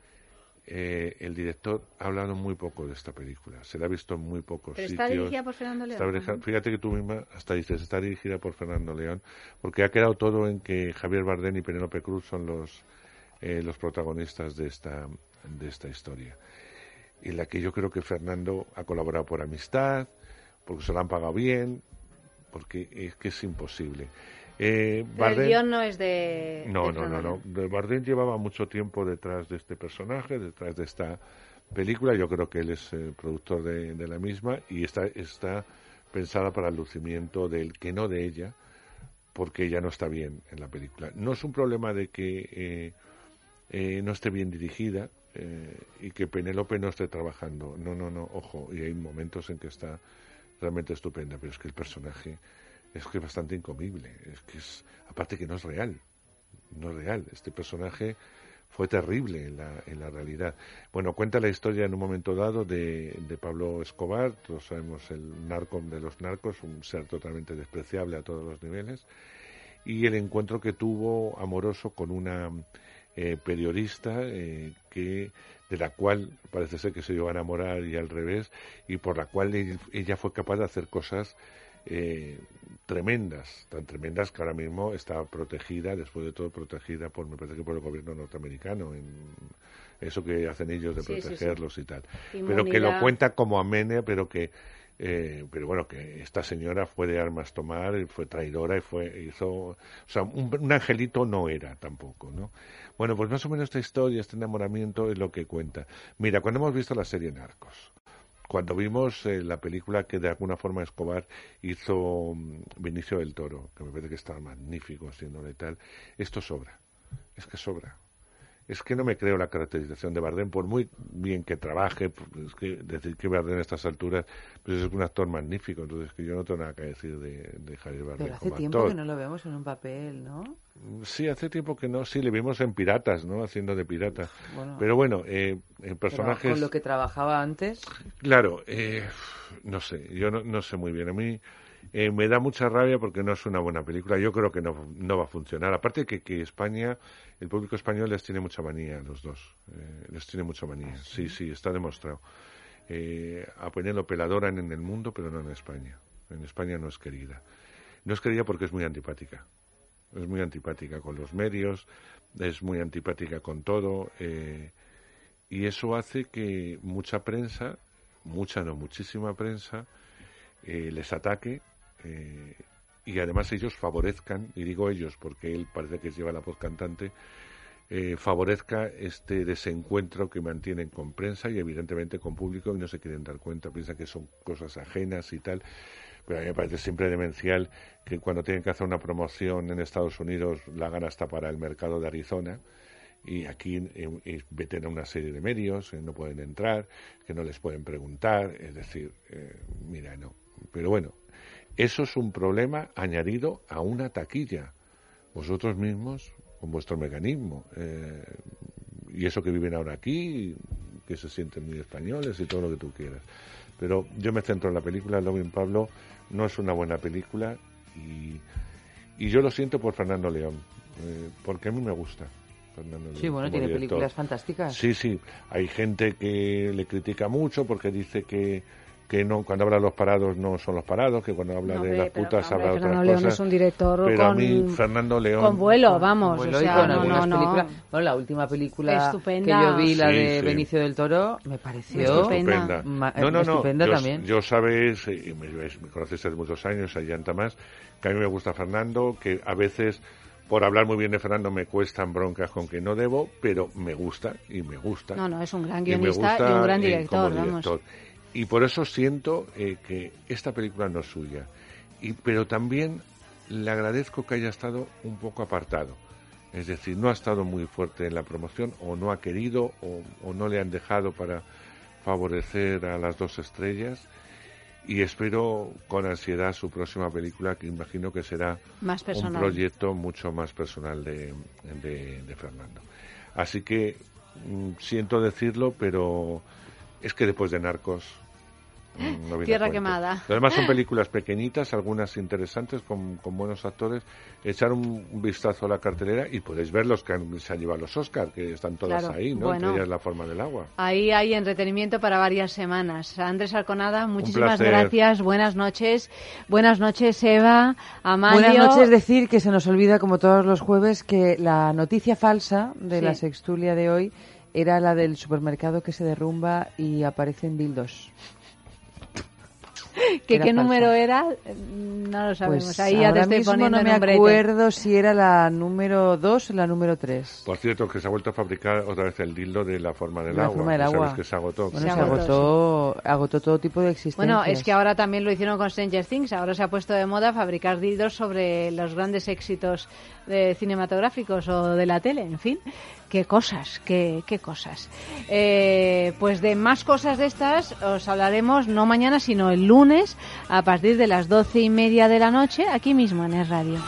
eh, 0.66 1.16
el 1.20 1.34
director, 1.34 1.82
ha 1.98 2.06
hablado 2.06 2.34
muy 2.34 2.54
poco 2.54 2.86
de 2.86 2.92
esta 2.92 3.12
película. 3.12 3.62
Se 3.64 3.78
la 3.78 3.86
ha 3.86 3.88
visto 3.88 4.14
en 4.14 4.20
muy 4.20 4.42
pocos 4.42 4.74
Pero 4.76 4.88
sitios. 4.88 5.08
está 5.08 5.14
dirigida 5.14 5.42
por 5.42 5.54
Fernando 5.54 5.86
León. 5.86 6.42
fíjate 6.42 6.70
que 6.70 6.78
tú 6.78 6.92
misma 6.92 7.24
hasta 7.34 7.54
dices, 7.54 7.82
está 7.82 8.00
dirigida 8.00 8.38
por 8.38 8.52
Fernando 8.52 8.94
León, 8.94 9.20
porque 9.60 9.82
ha 9.82 9.90
quedado 9.90 10.14
todo 10.14 10.46
en 10.48 10.60
que 10.60 10.92
Javier 10.92 11.24
Bardem 11.24 11.56
y 11.56 11.62
Penélope 11.62 12.02
Cruz 12.02 12.26
son 12.26 12.46
los, 12.46 12.82
eh, 13.40 13.62
los 13.62 13.78
protagonistas 13.78 14.56
de 14.56 14.66
esta, 14.66 15.08
de 15.44 15.68
esta 15.68 15.88
historia. 15.88 16.36
En 17.22 17.36
la 17.36 17.46
que 17.46 17.60
yo 17.60 17.72
creo 17.72 17.90
que 17.90 18.00
Fernando 18.02 18.66
ha 18.76 18.84
colaborado 18.84 19.26
por 19.26 19.42
amistad, 19.42 20.08
porque 20.64 20.84
se 20.84 20.92
lo 20.92 21.00
han 21.00 21.08
pagado 21.08 21.32
bien, 21.32 21.82
porque 22.52 22.88
es 22.92 23.16
que 23.16 23.28
es 23.28 23.44
imposible. 23.44 24.08
Eh, 24.62 25.06
el 25.16 25.36
guion 25.36 25.70
no 25.70 25.80
es 25.80 25.96
de. 25.96 26.64
no, 26.68 26.88
de 26.88 26.92
no, 26.92 27.08
no, 27.08 27.22
no. 27.22 27.68
Bardem 27.70 28.04
llevaba 28.04 28.36
mucho 28.36 28.68
tiempo 28.68 29.06
detrás 29.06 29.48
de 29.48 29.56
este 29.56 29.74
personaje, 29.74 30.38
detrás 30.38 30.76
de 30.76 30.84
esta 30.84 31.18
película. 31.74 32.14
Yo 32.14 32.28
creo 32.28 32.50
que 32.50 32.58
él 32.58 32.68
es 32.68 32.92
el 32.92 33.14
productor 33.14 33.62
de, 33.62 33.94
de 33.94 34.06
la 34.06 34.18
misma 34.18 34.60
y 34.68 34.84
está, 34.84 35.06
está 35.06 35.64
pensada 36.12 36.52
para 36.52 36.68
el 36.68 36.76
lucimiento 36.76 37.48
del 37.48 37.72
que 37.78 37.94
no 37.94 38.06
de 38.06 38.26
ella, 38.26 38.52
porque 39.32 39.64
ella 39.64 39.80
no 39.80 39.88
está 39.88 40.08
bien 40.08 40.42
en 40.50 40.60
la 40.60 40.68
película. 40.68 41.10
No 41.14 41.32
es 41.32 41.42
un 41.42 41.52
problema 41.52 41.94
de 41.94 42.08
que 42.08 42.48
eh, 42.52 42.92
eh, 43.70 44.02
no 44.02 44.12
esté 44.12 44.28
bien 44.28 44.50
dirigida 44.50 45.08
eh, 45.34 45.74
y 46.00 46.10
que 46.10 46.26
Penélope 46.26 46.78
no 46.78 46.88
esté 46.88 47.08
trabajando. 47.08 47.76
No, 47.78 47.94
no, 47.94 48.10
no, 48.10 48.28
ojo. 48.34 48.68
Y 48.72 48.82
hay 48.82 48.92
momentos 48.92 49.48
en 49.48 49.58
que 49.58 49.68
está 49.68 49.98
realmente 50.60 50.92
estupenda, 50.92 51.38
pero 51.38 51.50
es 51.50 51.58
que 51.58 51.68
el 51.68 51.74
personaje 51.74 52.36
es 52.94 53.06
que 53.06 53.18
es 53.18 53.22
bastante 53.22 53.54
incomible. 53.54 54.10
Es 54.32 54.40
que 54.42 54.58
es, 54.58 54.84
aparte 55.08 55.36
que 55.36 55.46
no 55.46 55.56
es 55.56 55.64
real, 55.64 56.00
no 56.76 56.90
es 56.90 56.96
real. 56.96 57.24
Este 57.32 57.50
personaje 57.50 58.16
fue 58.70 58.88
terrible 58.88 59.46
en 59.46 59.56
la, 59.56 59.82
en 59.86 60.00
la 60.00 60.10
realidad. 60.10 60.54
Bueno, 60.92 61.12
cuenta 61.12 61.40
la 61.40 61.48
historia 61.48 61.84
en 61.84 61.94
un 61.94 62.00
momento 62.00 62.34
dado 62.34 62.64
de, 62.64 63.18
de 63.28 63.36
Pablo 63.36 63.82
Escobar, 63.82 64.32
todos 64.46 64.66
sabemos 64.66 65.10
el 65.10 65.48
narco 65.48 65.80
de 65.80 66.00
los 66.00 66.20
narcos, 66.20 66.62
un 66.62 66.82
ser 66.84 67.06
totalmente 67.06 67.56
despreciable 67.56 68.16
a 68.16 68.22
todos 68.22 68.44
los 68.44 68.62
niveles, 68.62 69.06
y 69.84 70.06
el 70.06 70.14
encuentro 70.14 70.60
que 70.60 70.72
tuvo 70.72 71.38
amoroso 71.40 71.90
con 71.90 72.10
una 72.10 72.50
eh, 73.16 73.36
periodista 73.42 74.20
eh, 74.22 74.72
que 74.88 75.32
de 75.68 75.76
la 75.76 75.90
cual 75.90 76.30
parece 76.50 76.78
ser 76.78 76.92
que 76.92 77.02
se 77.02 77.14
iba 77.14 77.28
a 77.28 77.32
enamorar 77.32 77.84
y 77.84 77.96
al 77.96 78.08
revés, 78.08 78.50
y 78.88 78.98
por 78.98 79.16
la 79.16 79.26
cual 79.26 79.54
ella 79.92 80.16
fue 80.16 80.32
capaz 80.32 80.56
de 80.56 80.64
hacer 80.64 80.88
cosas 80.88 81.36
eh, 81.86 82.38
tremendas, 82.86 83.66
tan 83.68 83.84
tremendas 83.86 84.30
que 84.32 84.42
ahora 84.42 84.54
mismo 84.54 84.94
está 84.94 85.24
protegida, 85.24 85.96
después 85.96 86.26
de 86.26 86.32
todo 86.32 86.50
protegida 86.50 87.08
por, 87.08 87.26
me 87.28 87.36
parece 87.36 87.56
que 87.56 87.64
por 87.64 87.74
el 87.74 87.80
gobierno 87.80 88.14
norteamericano, 88.14 88.94
en 88.94 89.04
eso 90.00 90.24
que 90.24 90.48
hacen 90.48 90.70
ellos 90.70 90.96
de 90.96 91.02
Sí, 91.02 91.14
sí, 91.14 91.20
sí. 91.20 91.28
protegerlos 91.28 91.78
y 91.78 91.84
tal. 91.84 92.02
Pero 92.46 92.64
que 92.64 92.80
lo 92.80 92.98
cuenta 92.98 93.34
como 93.34 93.58
amene, 93.60 94.02
pero 94.02 94.28
que 94.28 94.50
eh, 95.02 95.46
pero 95.50 95.66
bueno, 95.66 95.88
que 95.88 96.20
esta 96.20 96.42
señora 96.42 96.84
fue 96.86 97.06
de 97.06 97.18
armas 97.18 97.54
tomar, 97.54 98.06
fue 98.08 98.26
traidora 98.26 98.76
y 98.76 98.80
fue 98.82 99.22
hizo, 99.22 99.48
o 99.48 99.76
sea, 100.06 100.22
un, 100.22 100.54
un 100.60 100.72
angelito 100.72 101.24
no 101.24 101.48
era 101.48 101.74
tampoco, 101.76 102.30
¿no? 102.30 102.50
Bueno, 102.98 103.16
pues 103.16 103.30
más 103.30 103.44
o 103.46 103.48
menos 103.48 103.64
esta 103.64 103.78
historia, 103.78 104.20
este 104.20 104.36
enamoramiento 104.36 105.10
es 105.10 105.16
lo 105.16 105.30
que 105.32 105.46
cuenta. 105.46 105.86
Mira, 106.18 106.42
cuando 106.42 106.60
hemos 106.60 106.74
visto 106.74 106.94
la 106.94 107.04
serie 107.06 107.32
Narcos, 107.32 107.92
cuando 108.50 108.74
vimos 108.74 109.24
eh, 109.26 109.44
la 109.44 109.60
película 109.60 110.08
que 110.08 110.18
de 110.18 110.28
alguna 110.28 110.56
forma 110.56 110.82
Escobar 110.82 111.28
hizo 111.62 112.32
mm, 112.34 112.62
Vinicio 112.78 113.18
del 113.18 113.32
Toro, 113.32 113.70
que 113.76 113.84
me 113.84 113.90
parece 113.90 114.08
que 114.08 114.16
estaba 114.16 114.40
magnífico 114.40 115.08
haciéndole 115.08 115.54
tal, 115.54 115.78
esto 116.18 116.40
sobra, 116.40 116.80
es 117.36 117.46
que 117.46 117.56
sobra. 117.56 117.96
Es 118.70 118.84
que 118.84 118.94
no 118.94 119.02
me 119.02 119.16
creo 119.16 119.36
la 119.36 119.48
caracterización 119.48 120.14
de 120.14 120.20
Bardem, 120.20 120.48
por 120.48 120.64
muy 120.64 120.88
bien 120.96 121.42
que 121.42 121.56
trabaje, 121.56 122.12
es 122.46 122.54
que 122.54 122.76
decir 122.76 123.16
que 123.16 123.26
Bardem 123.26 123.58
a 123.58 123.60
estas 123.60 123.84
alturas 123.84 124.24
pues 124.62 124.82
es 124.82 124.92
un 124.92 125.02
actor 125.02 125.26
magnífico, 125.26 125.82
entonces 125.82 126.12
que 126.12 126.24
yo 126.24 126.36
no 126.36 126.44
tengo 126.44 126.60
nada 126.60 126.74
que 126.74 126.82
decir 126.82 127.18
de, 127.18 127.50
de 127.58 127.76
Javier 127.76 128.04
Bardem 128.04 128.26
Pero 128.26 128.34
hace 128.36 128.44
como 128.44 128.56
tiempo 128.56 128.78
actor. 128.78 128.90
que 128.92 128.94
no 128.94 129.04
lo 129.04 129.16
vemos 129.16 129.44
en 129.44 129.54
un 129.54 129.64
papel, 129.64 130.22
¿no? 130.22 130.44
Sí, 131.02 131.26
hace 131.26 131.50
tiempo 131.50 131.74
que 131.74 131.88
no, 131.88 132.04
sí, 132.04 132.22
le 132.22 132.30
vimos 132.30 132.60
en 132.60 132.72
Piratas, 132.72 133.24
¿no? 133.24 133.42
Haciendo 133.42 133.74
de 133.74 133.84
pirata. 133.84 134.30
Bueno. 134.54 134.76
Pero 134.78 134.94
bueno, 134.94 135.24
eh, 135.26 135.58
en 135.82 135.96
personajes... 135.96 136.52
con 136.52 136.60
lo 136.60 136.70
que 136.70 136.80
trabajaba 136.80 137.42
antes. 137.42 137.82
Claro, 138.18 138.62
eh, 138.68 139.02
no 139.64 139.80
sé, 139.80 140.08
yo 140.14 140.30
no, 140.30 140.44
no 140.44 140.62
sé 140.62 140.76
muy 140.76 140.92
bien. 140.92 141.08
A 141.08 141.12
mí 141.12 141.40
eh, 141.92 142.10
me 142.10 142.28
da 142.28 142.38
mucha 142.38 142.68
rabia 142.68 142.98
porque 142.98 143.22
no 143.22 143.32
es 143.32 143.44
una 143.46 143.58
buena 143.58 143.82
película. 143.82 144.18
Yo 144.18 144.32
creo 144.32 144.50
que 144.52 144.60
no, 144.60 144.86
no 144.94 145.16
va 145.16 145.24
a 145.24 145.26
funcionar. 145.26 145.72
Aparte 145.72 146.06
que, 146.06 146.22
que 146.22 146.40
España, 146.40 146.98
el 147.40 147.48
público 147.48 147.76
español 147.76 148.10
les 148.10 148.22
tiene 148.22 148.40
mucha 148.40 148.62
manía 148.62 148.98
a 148.98 149.02
los 149.02 149.22
dos. 149.22 149.54
Eh, 149.72 150.06
les 150.10 150.26
tiene 150.26 150.44
mucha 150.44 150.66
manía. 150.66 150.96
Sí, 151.02 151.28
sí, 151.28 151.50
está 151.50 151.72
demostrado. 151.72 152.20
Eh, 152.88 153.46
a 153.58 153.70
Penélope 153.70 154.16
la 154.16 154.24
adoran 154.24 154.58
en 154.58 154.72
el 154.72 154.80
mundo, 154.80 155.12
pero 155.12 155.30
no 155.30 155.40
en 155.40 155.50
España. 155.50 155.98
En 156.30 156.44
España 156.44 156.78
no 156.78 156.88
es 156.88 156.98
querida. 156.98 157.42
No 158.04 158.14
es 158.14 158.20
querida 158.20 158.44
porque 158.44 158.64
es 158.64 158.72
muy 158.72 158.84
antipática. 158.84 159.46
Es 160.14 160.26
muy 160.26 160.40
antipática 160.40 161.00
con 161.00 161.14
los 161.14 161.32
medios, 161.32 161.86
es 162.38 162.62
muy 162.62 162.80
antipática 162.80 163.40
con 163.40 163.62
todo. 163.62 164.10
eh, 164.18 164.70
y 165.50 165.66
eso 165.66 165.96
hace 165.96 166.24
que 166.26 166.78
mucha 166.80 167.24
prensa, 167.24 167.76
mucha 168.24 168.62
no, 168.62 168.76
muchísima 168.76 169.34
prensa, 169.34 169.84
eh, 170.62 170.90
les 170.92 171.12
ataque 171.12 171.60
eh, 172.04 172.56
y 173.04 173.18
además 173.18 173.50
ellos 173.52 173.74
favorezcan, 173.74 174.52
y 174.54 174.64
digo 174.64 174.90
ellos 174.90 175.16
porque 175.18 175.54
él 175.54 175.66
parece 175.72 175.98
que 175.98 176.10
lleva 176.10 176.32
la 176.32 176.40
voz 176.40 176.56
cantante, 176.56 177.12
eh, 177.88 178.16
favorezca 178.16 178.86
este 178.86 179.44
desencuentro 179.44 180.30
que 180.30 180.40
mantienen 180.40 180.90
con 180.90 181.12
prensa 181.12 181.50
y 181.50 181.58
evidentemente 181.58 182.20
con 182.20 182.36
público 182.36 182.74
y 182.74 182.78
no 182.78 182.86
se 182.86 183.00
quieren 183.00 183.24
dar 183.24 183.38
cuenta, 183.38 183.70
piensan 183.70 183.96
que 183.96 184.06
son 184.06 184.28
cosas 184.44 184.76
ajenas 184.76 185.32
y 185.32 185.40
tal. 185.40 185.62
Pero 186.24 186.38
a 186.38 186.42
mí 186.42 186.48
me 186.48 186.54
parece 186.54 186.78
siempre 186.78 187.10
demencial 187.10 187.68
que 188.04 188.20
cuando 188.20 188.44
tienen 188.44 188.62
que 188.62 188.70
hacer 188.70 188.86
una 188.86 189.00
promoción 189.00 189.70
en 189.70 189.80
Estados 189.80 190.20
Unidos 190.20 190.60
la 190.68 190.86
hagan 190.86 191.02
hasta 191.02 191.26
para 191.26 191.50
el 191.50 191.58
mercado 191.58 192.00
de 192.00 192.06
Arizona 192.06 192.60
y 193.24 193.46
aquí 193.46 193.76
eh, 193.94 194.42
veten 194.50 194.84
a 194.84 194.88
una 194.88 195.04
serie 195.04 195.32
de 195.32 195.40
medios, 195.40 195.92
eh, 195.92 196.00
no 196.00 196.12
pueden 196.12 196.40
entrar, 196.40 196.88
que 197.26 197.34
no 197.34 197.42
les 197.42 197.58
pueden 197.58 197.84
preguntar, 197.84 198.54
es 198.60 198.74
decir, 198.74 199.12
eh, 199.30 199.56
mira, 199.88 200.16
no. 200.16 200.34
Pero 200.72 200.90
bueno, 200.90 201.12
eso 201.84 202.02
es 202.02 202.16
un 202.16 202.32
problema 202.32 202.88
añadido 202.94 203.60
a 203.68 203.80
una 203.80 204.08
taquilla. 204.10 204.72
Vosotros 205.34 205.76
mismos, 205.76 206.32
con 206.60 206.70
vuestro 206.70 206.96
mecanismo, 206.96 207.64
eh, 207.76 208.24
y 209.14 209.26
eso 209.26 209.42
que 209.42 209.50
viven 209.50 209.74
ahora 209.74 209.94
aquí, 209.94 210.54
que 211.06 211.16
se 211.16 211.28
sienten 211.28 211.66
muy 211.66 211.78
españoles 211.78 212.38
y 212.40 212.44
todo 212.46 212.62
lo 212.62 212.70
que 212.70 212.76
tú 212.76 212.90
quieras. 212.92 213.22
Pero 213.78 214.06
yo 214.18 214.32
me 214.32 214.42
centro 214.42 214.68
en 214.68 214.74
la 214.74 214.80
película, 214.80 215.20
Loving 215.20 215.50
Pablo 215.50 215.88
no 216.30 216.44
es 216.44 216.58
una 216.58 216.72
buena 216.72 216.98
película 216.98 217.56
y, 217.96 218.40
y 219.18 219.28
yo 219.30 219.40
lo 219.40 219.50
siento 219.50 219.78
por 219.78 219.94
Fernando 219.94 220.28
León, 220.30 220.54
eh, 221.02 221.30
porque 221.44 221.68
a 221.68 221.72
mí 221.72 221.80
me 221.80 221.92
gusta. 221.92 222.26
Fernando 222.74 223.14
Sí, 223.14 223.22
León 223.22 223.34
bueno, 223.34 223.50
tiene 223.50 223.66
director. 223.66 223.88
películas 223.88 224.12
fantásticas. 224.12 224.74
Sí, 224.74 224.94
sí. 224.94 225.18
Hay 225.50 225.66
gente 225.68 226.14
que 226.14 226.72
le 226.74 226.86
critica 226.86 227.28
mucho 227.28 227.64
porque 227.64 227.90
dice 227.90 228.22
que, 228.24 228.62
que 229.10 229.24
no 229.24 229.42
cuando 229.42 229.64
habla 229.64 229.78
de 229.78 229.82
los 229.82 229.92
parados 229.94 230.36
no 230.36 230.56
son 230.56 230.76
los 230.76 230.84
parados, 230.84 231.24
que 231.24 231.34
cuando 231.34 231.56
habla 231.56 231.74
No, 231.74 231.82
de 231.82 231.96
las 231.98 232.10
putas 232.10 232.44
hombre, 232.52 232.54
habla 232.68 232.74
de 232.74 232.80
Fernando 232.80 233.00
otras 233.00 233.06
León 233.06 233.16
cosas. 233.16 233.34
es 233.34 233.40
un 233.40 233.50
director 233.50 234.04
pero 234.06 234.22
a 234.24 234.28
con- 234.28 234.36
mí 234.36 234.64
Fernando 234.68 235.18
León 235.18 235.44
Con 235.44 235.58
vuelo, 235.58 235.98
vamos. 235.98 236.36
Vuelo 236.36 236.58
o 236.58 236.60
y 236.60 236.64
sea, 236.64 236.76
con 236.76 236.86
no, 236.88 236.94
algunas 236.94 237.26
no, 237.26 237.26
no. 237.26 237.38
películas. 237.52 237.66
Bueno, 237.90 238.04
la 238.04 238.14
última 238.14 238.46
película 238.46 239.06
Estupenda. 239.06 239.44
que 239.60 239.66
yo 239.66 239.76
vi, 239.78 239.94
la 239.96 240.10
Sí, 240.10 240.14
de 240.16 240.38
sí. 240.38 240.46
Benicio 240.46 240.78
del 240.78 240.94
Toro, 240.94 241.38
me 241.44 241.58
pareció 241.58 242.02
Estupenda. 242.02 242.82
ma- 242.84 243.12
No, 243.16 243.22
no, 243.24 243.30
no. 243.32 243.40
estupenda 243.40 243.86
yo, 243.86 243.92
también. 243.94 244.22
yo 244.24 244.40
sabes, 244.40 245.08
y 245.08 245.34
me, 245.34 245.48
me 245.48 245.88
conoces 245.92 246.24
hace 246.24 246.36
muchos 246.36 246.64
años, 246.64 246.96
a 246.96 247.00
Llanta 247.00 247.34
más, 247.34 247.56
que 248.00 248.10
a 248.10 248.12
mí 248.12 248.18
me 248.20 248.26
gusta 248.26 248.52
Fernando, 248.54 249.16
que 249.20 249.40
a 249.44 249.56
veces 249.56 250.00
por 250.48 250.64
hablar 250.64 250.86
muy 250.86 250.96
bien 250.96 251.10
de 251.12 251.18
Fernando 251.18 251.50
me 251.50 251.66
cuestan 251.66 252.12
broncas 252.12 252.50
con 252.50 252.66
que 252.68 252.80
no 252.80 252.94
debo, 252.96 253.28
pero 253.42 253.70
me 253.74 253.94
gusta 253.94 254.34
y 254.48 254.62
me 254.62 254.76
gusta. 254.76 255.14
No, 255.16 255.28
no, 255.28 255.40
es 255.42 255.52
un 255.52 255.62
gran 255.62 255.84
Y 255.86 255.90
me 255.90 255.96
guionista 255.98 256.26
y, 256.26 256.38
gusta, 256.38 256.54
un 256.56 256.62
gran 256.62 256.80
director, 256.80 257.34
vamos. 257.34 257.66
Y 258.32 258.44
por 258.44 258.62
eso 258.62 258.84
siento 258.84 259.46
eh, 259.56 259.76
que 259.86 260.12
esta 260.28 260.52
película 260.52 260.88
no 260.88 261.00
es 261.00 261.06
suya. 261.06 261.46
Y, 262.00 262.12
pero 262.12 262.46
también 262.46 263.02
le 263.48 263.70
agradezco 263.70 264.24
que 264.24 264.36
haya 264.36 264.48
estado 264.48 264.86
un 265.02 265.16
poco 265.16 265.42
apartado. 265.42 265.96
Es 266.52 266.66
decir, 266.66 266.96
no 266.96 267.08
ha 267.08 267.12
estado 267.12 267.44
muy 267.44 267.66
fuerte 267.66 268.06
en 268.06 268.14
la 268.14 268.22
promoción 268.22 268.72
o 268.80 268.96
no 268.96 269.12
ha 269.12 269.20
querido 269.20 269.72
o, 269.82 270.02
o 270.24 270.32
no 270.32 270.48
le 270.48 270.60
han 270.60 270.70
dejado 270.70 271.12
para 271.12 271.42
favorecer 272.04 272.84
a 272.86 272.98
las 272.98 273.16
dos 273.18 273.38
estrellas. 273.38 274.08
Y 274.86 275.02
espero 275.02 275.72
con 275.88 276.06
ansiedad 276.06 276.52
su 276.52 276.70
próxima 276.70 277.10
película, 277.10 277.54
que 277.54 277.66
imagino 277.66 278.12
que 278.12 278.22
será 278.22 278.58
Más 278.80 279.04
un 279.06 279.32
proyecto 279.34 279.94
mucho 279.94 280.32
más 280.32 280.52
personal 280.52 281.04
de, 281.04 281.34
de, 281.82 282.22
de 282.22 282.36
Fernando. 282.36 282.80
Así 283.34 283.62
que 283.62 283.96
mm, 284.46 284.70
siento 284.80 285.20
decirlo, 285.20 285.74
pero 285.78 286.42
es 287.02 287.14
que 287.14 287.26
después 287.26 287.50
de 287.50 287.58
Narcos. 287.60 288.04
mm, 288.98 289.28
no 289.30 289.38
viene 289.38 289.42
a 289.42 289.44
Tierra 289.46 289.70
quemada. 289.70 290.22
Además 290.28 290.52
son 290.52 290.66
películas 290.66 291.08
pequeñitas, 291.08 291.72
algunas 291.72 292.16
interesantes, 292.16 292.82
con, 292.82 293.16
con 293.16 293.36
buenos 293.36 293.64
actores. 293.64 294.02
Echar 294.44 294.72
un, 294.72 295.06
un 295.12 295.22
vistazo 295.22 295.66
a 295.66 295.68
la 295.68 295.78
cartelera 295.78 296.26
y 296.30 296.40
podéis 296.40 296.72
ver 296.72 296.86
los 296.86 297.04
que 297.04 297.12
han- 297.12 297.38
se 297.38 297.52
han 297.52 297.60
llevado 297.60 297.80
los 297.80 297.96
Oscars, 297.96 298.32
que 298.32 298.52
están 298.52 298.76
todas 298.76 299.04
Claro, 299.04 299.18
ahí, 299.18 299.34
¿no? 299.34 299.46
bueno. 299.46 299.68
Entre 299.68 299.76
ellas 299.82 299.88
La 299.88 299.98
Forma 299.98 300.26
del 300.26 300.40
Agua. 300.40 300.66
Ahí 300.76 301.10
hay 301.12 301.34
entretenimiento 301.34 302.00
para 302.00 302.18
varias 302.18 302.52
semanas. 302.52 303.18
Andrés 303.18 303.54
Alconada, 303.54 304.06
muchísimas 304.06 304.60
gracias. 304.60 305.22
Buenas 305.22 305.54
noches. 305.56 306.10
Buenas 306.48 306.80
noches, 306.80 307.22
Eva, 307.22 307.76
Amalio. 308.02 308.40
Buenas 308.40 308.56
noches, 308.76 308.90
decir 308.90 309.28
que 309.28 309.40
se 309.40 309.50
nos 309.50 309.66
olvida, 309.66 309.98
como 309.98 310.18
todos 310.18 310.44
los 310.44 310.60
jueves, 310.60 311.04
que 311.04 311.36
la 311.38 311.72
noticia 311.72 312.16
falsa 312.16 312.72
de 312.76 312.98
Sí. 312.98 313.04
la 313.04 313.14
sextulia 313.14 313.74
de 313.74 313.88
hoy 313.90 314.12
era 314.54 314.80
la 314.80 314.94
del 314.94 315.16
supermercado 315.16 315.82
que 315.82 315.92
se 315.92 316.04
derrumba 316.04 316.68
y 316.78 317.02
aparecen 317.02 317.56
dildos. 317.58 318.10
¿Que 320.26 320.36
Era 320.36 320.44
¿Qué 320.44 320.50
falsa. 320.54 320.62
número 320.62 320.92
era? 320.92 321.24
No 321.56 322.28
lo 322.28 322.34
sabemos. 322.34 322.64
Pues 322.64 322.80
Ahí 322.80 322.94
ya 322.94 323.00
te 323.00 323.06
ahora 323.06 323.20
estoy 323.22 323.38
mismo 323.38 323.52
poniendo 323.52 323.78
no 323.78 323.84
me 323.84 324.14
acuerdo 324.14 324.70
si 324.70 324.96
era 324.96 325.12
la 325.12 325.50
número 325.50 326.16
2 326.16 326.50
o 326.50 326.52
la 326.54 326.66
número 326.66 326.96
3. 326.96 327.42
Por 327.44 327.56
cierto, 327.58 327.86
que 327.86 328.00
se 328.00 328.06
ha 328.06 328.10
vuelto 328.10 328.30
a 328.30 328.32
fabricar 328.32 328.78
otra 328.88 329.04
vez 329.04 329.20
el 329.20 329.34
dildo 329.34 329.62
de 329.64 329.78
La 329.78 329.92
Forma 329.92 330.22
del 330.22 330.36
La 330.36 330.44
Agua. 330.44 330.56
forma 330.56 330.72
del 330.72 330.82
agua. 330.82 330.98
sabes 331.08 331.14
que 331.14 331.24
se 331.24 331.36
agotó. 331.36 331.70
Bueno, 331.70 331.94
se, 331.94 332.00
agotó, 332.00 332.96
agotó 333.04 333.40
todo 333.40 333.58
tipo 333.58 333.80
de 333.82 333.90
existencias. 333.90 334.16
Bueno, 334.16 334.44
es 334.44 334.62
que 334.62 334.72
ahora 334.72 334.94
también 334.94 335.22
lo 335.24 335.32
hicieron 335.32 335.58
con 335.58 335.68
Stranger 335.70 336.04
Things. 336.04 336.32
Ahora 336.32 336.54
se 336.54 336.62
ha 336.62 336.68
puesto 336.68 336.94
de 336.94 337.06
moda 337.06 337.32
fabricar 337.32 337.78
dildos 337.78 338.14
sobre 338.14 338.70
los 338.70 338.94
grandes 338.94 339.28
éxitos 339.28 339.88
de 340.26 340.54
cinematográficos 340.54 341.46
o 341.48 341.74
de 341.74 341.86
la 341.86 342.00
tele. 342.00 342.22
En 342.22 342.38
fin, 342.38 342.58
qué 343.10 343.26
cosas, 343.26 343.82
qué, 343.84 344.22
cosas. 344.40 344.88
Eh, 345.28 346.14
pues 346.18 346.40
de 346.40 346.54
más 346.54 346.84
cosas 346.84 347.18
de 347.18 347.26
estas 347.26 347.72
os 347.82 348.08
hablaremos 348.08 348.68
no 348.68 348.86
mañana, 348.86 349.20
sino 349.20 349.50
el 349.50 349.66
lunes 349.66 350.16
a 350.48 350.62
partir 350.62 350.96
de 350.96 351.08
las 351.08 351.28
doce 351.28 351.60
y 351.60 351.68
media 351.68 352.08
de 352.08 352.20
la 352.20 352.30
noche 352.30 352.66
aquí 352.68 352.94
mismo 352.94 353.24
en 353.24 353.34
Es 353.34 353.48
Radio. 353.48 353.80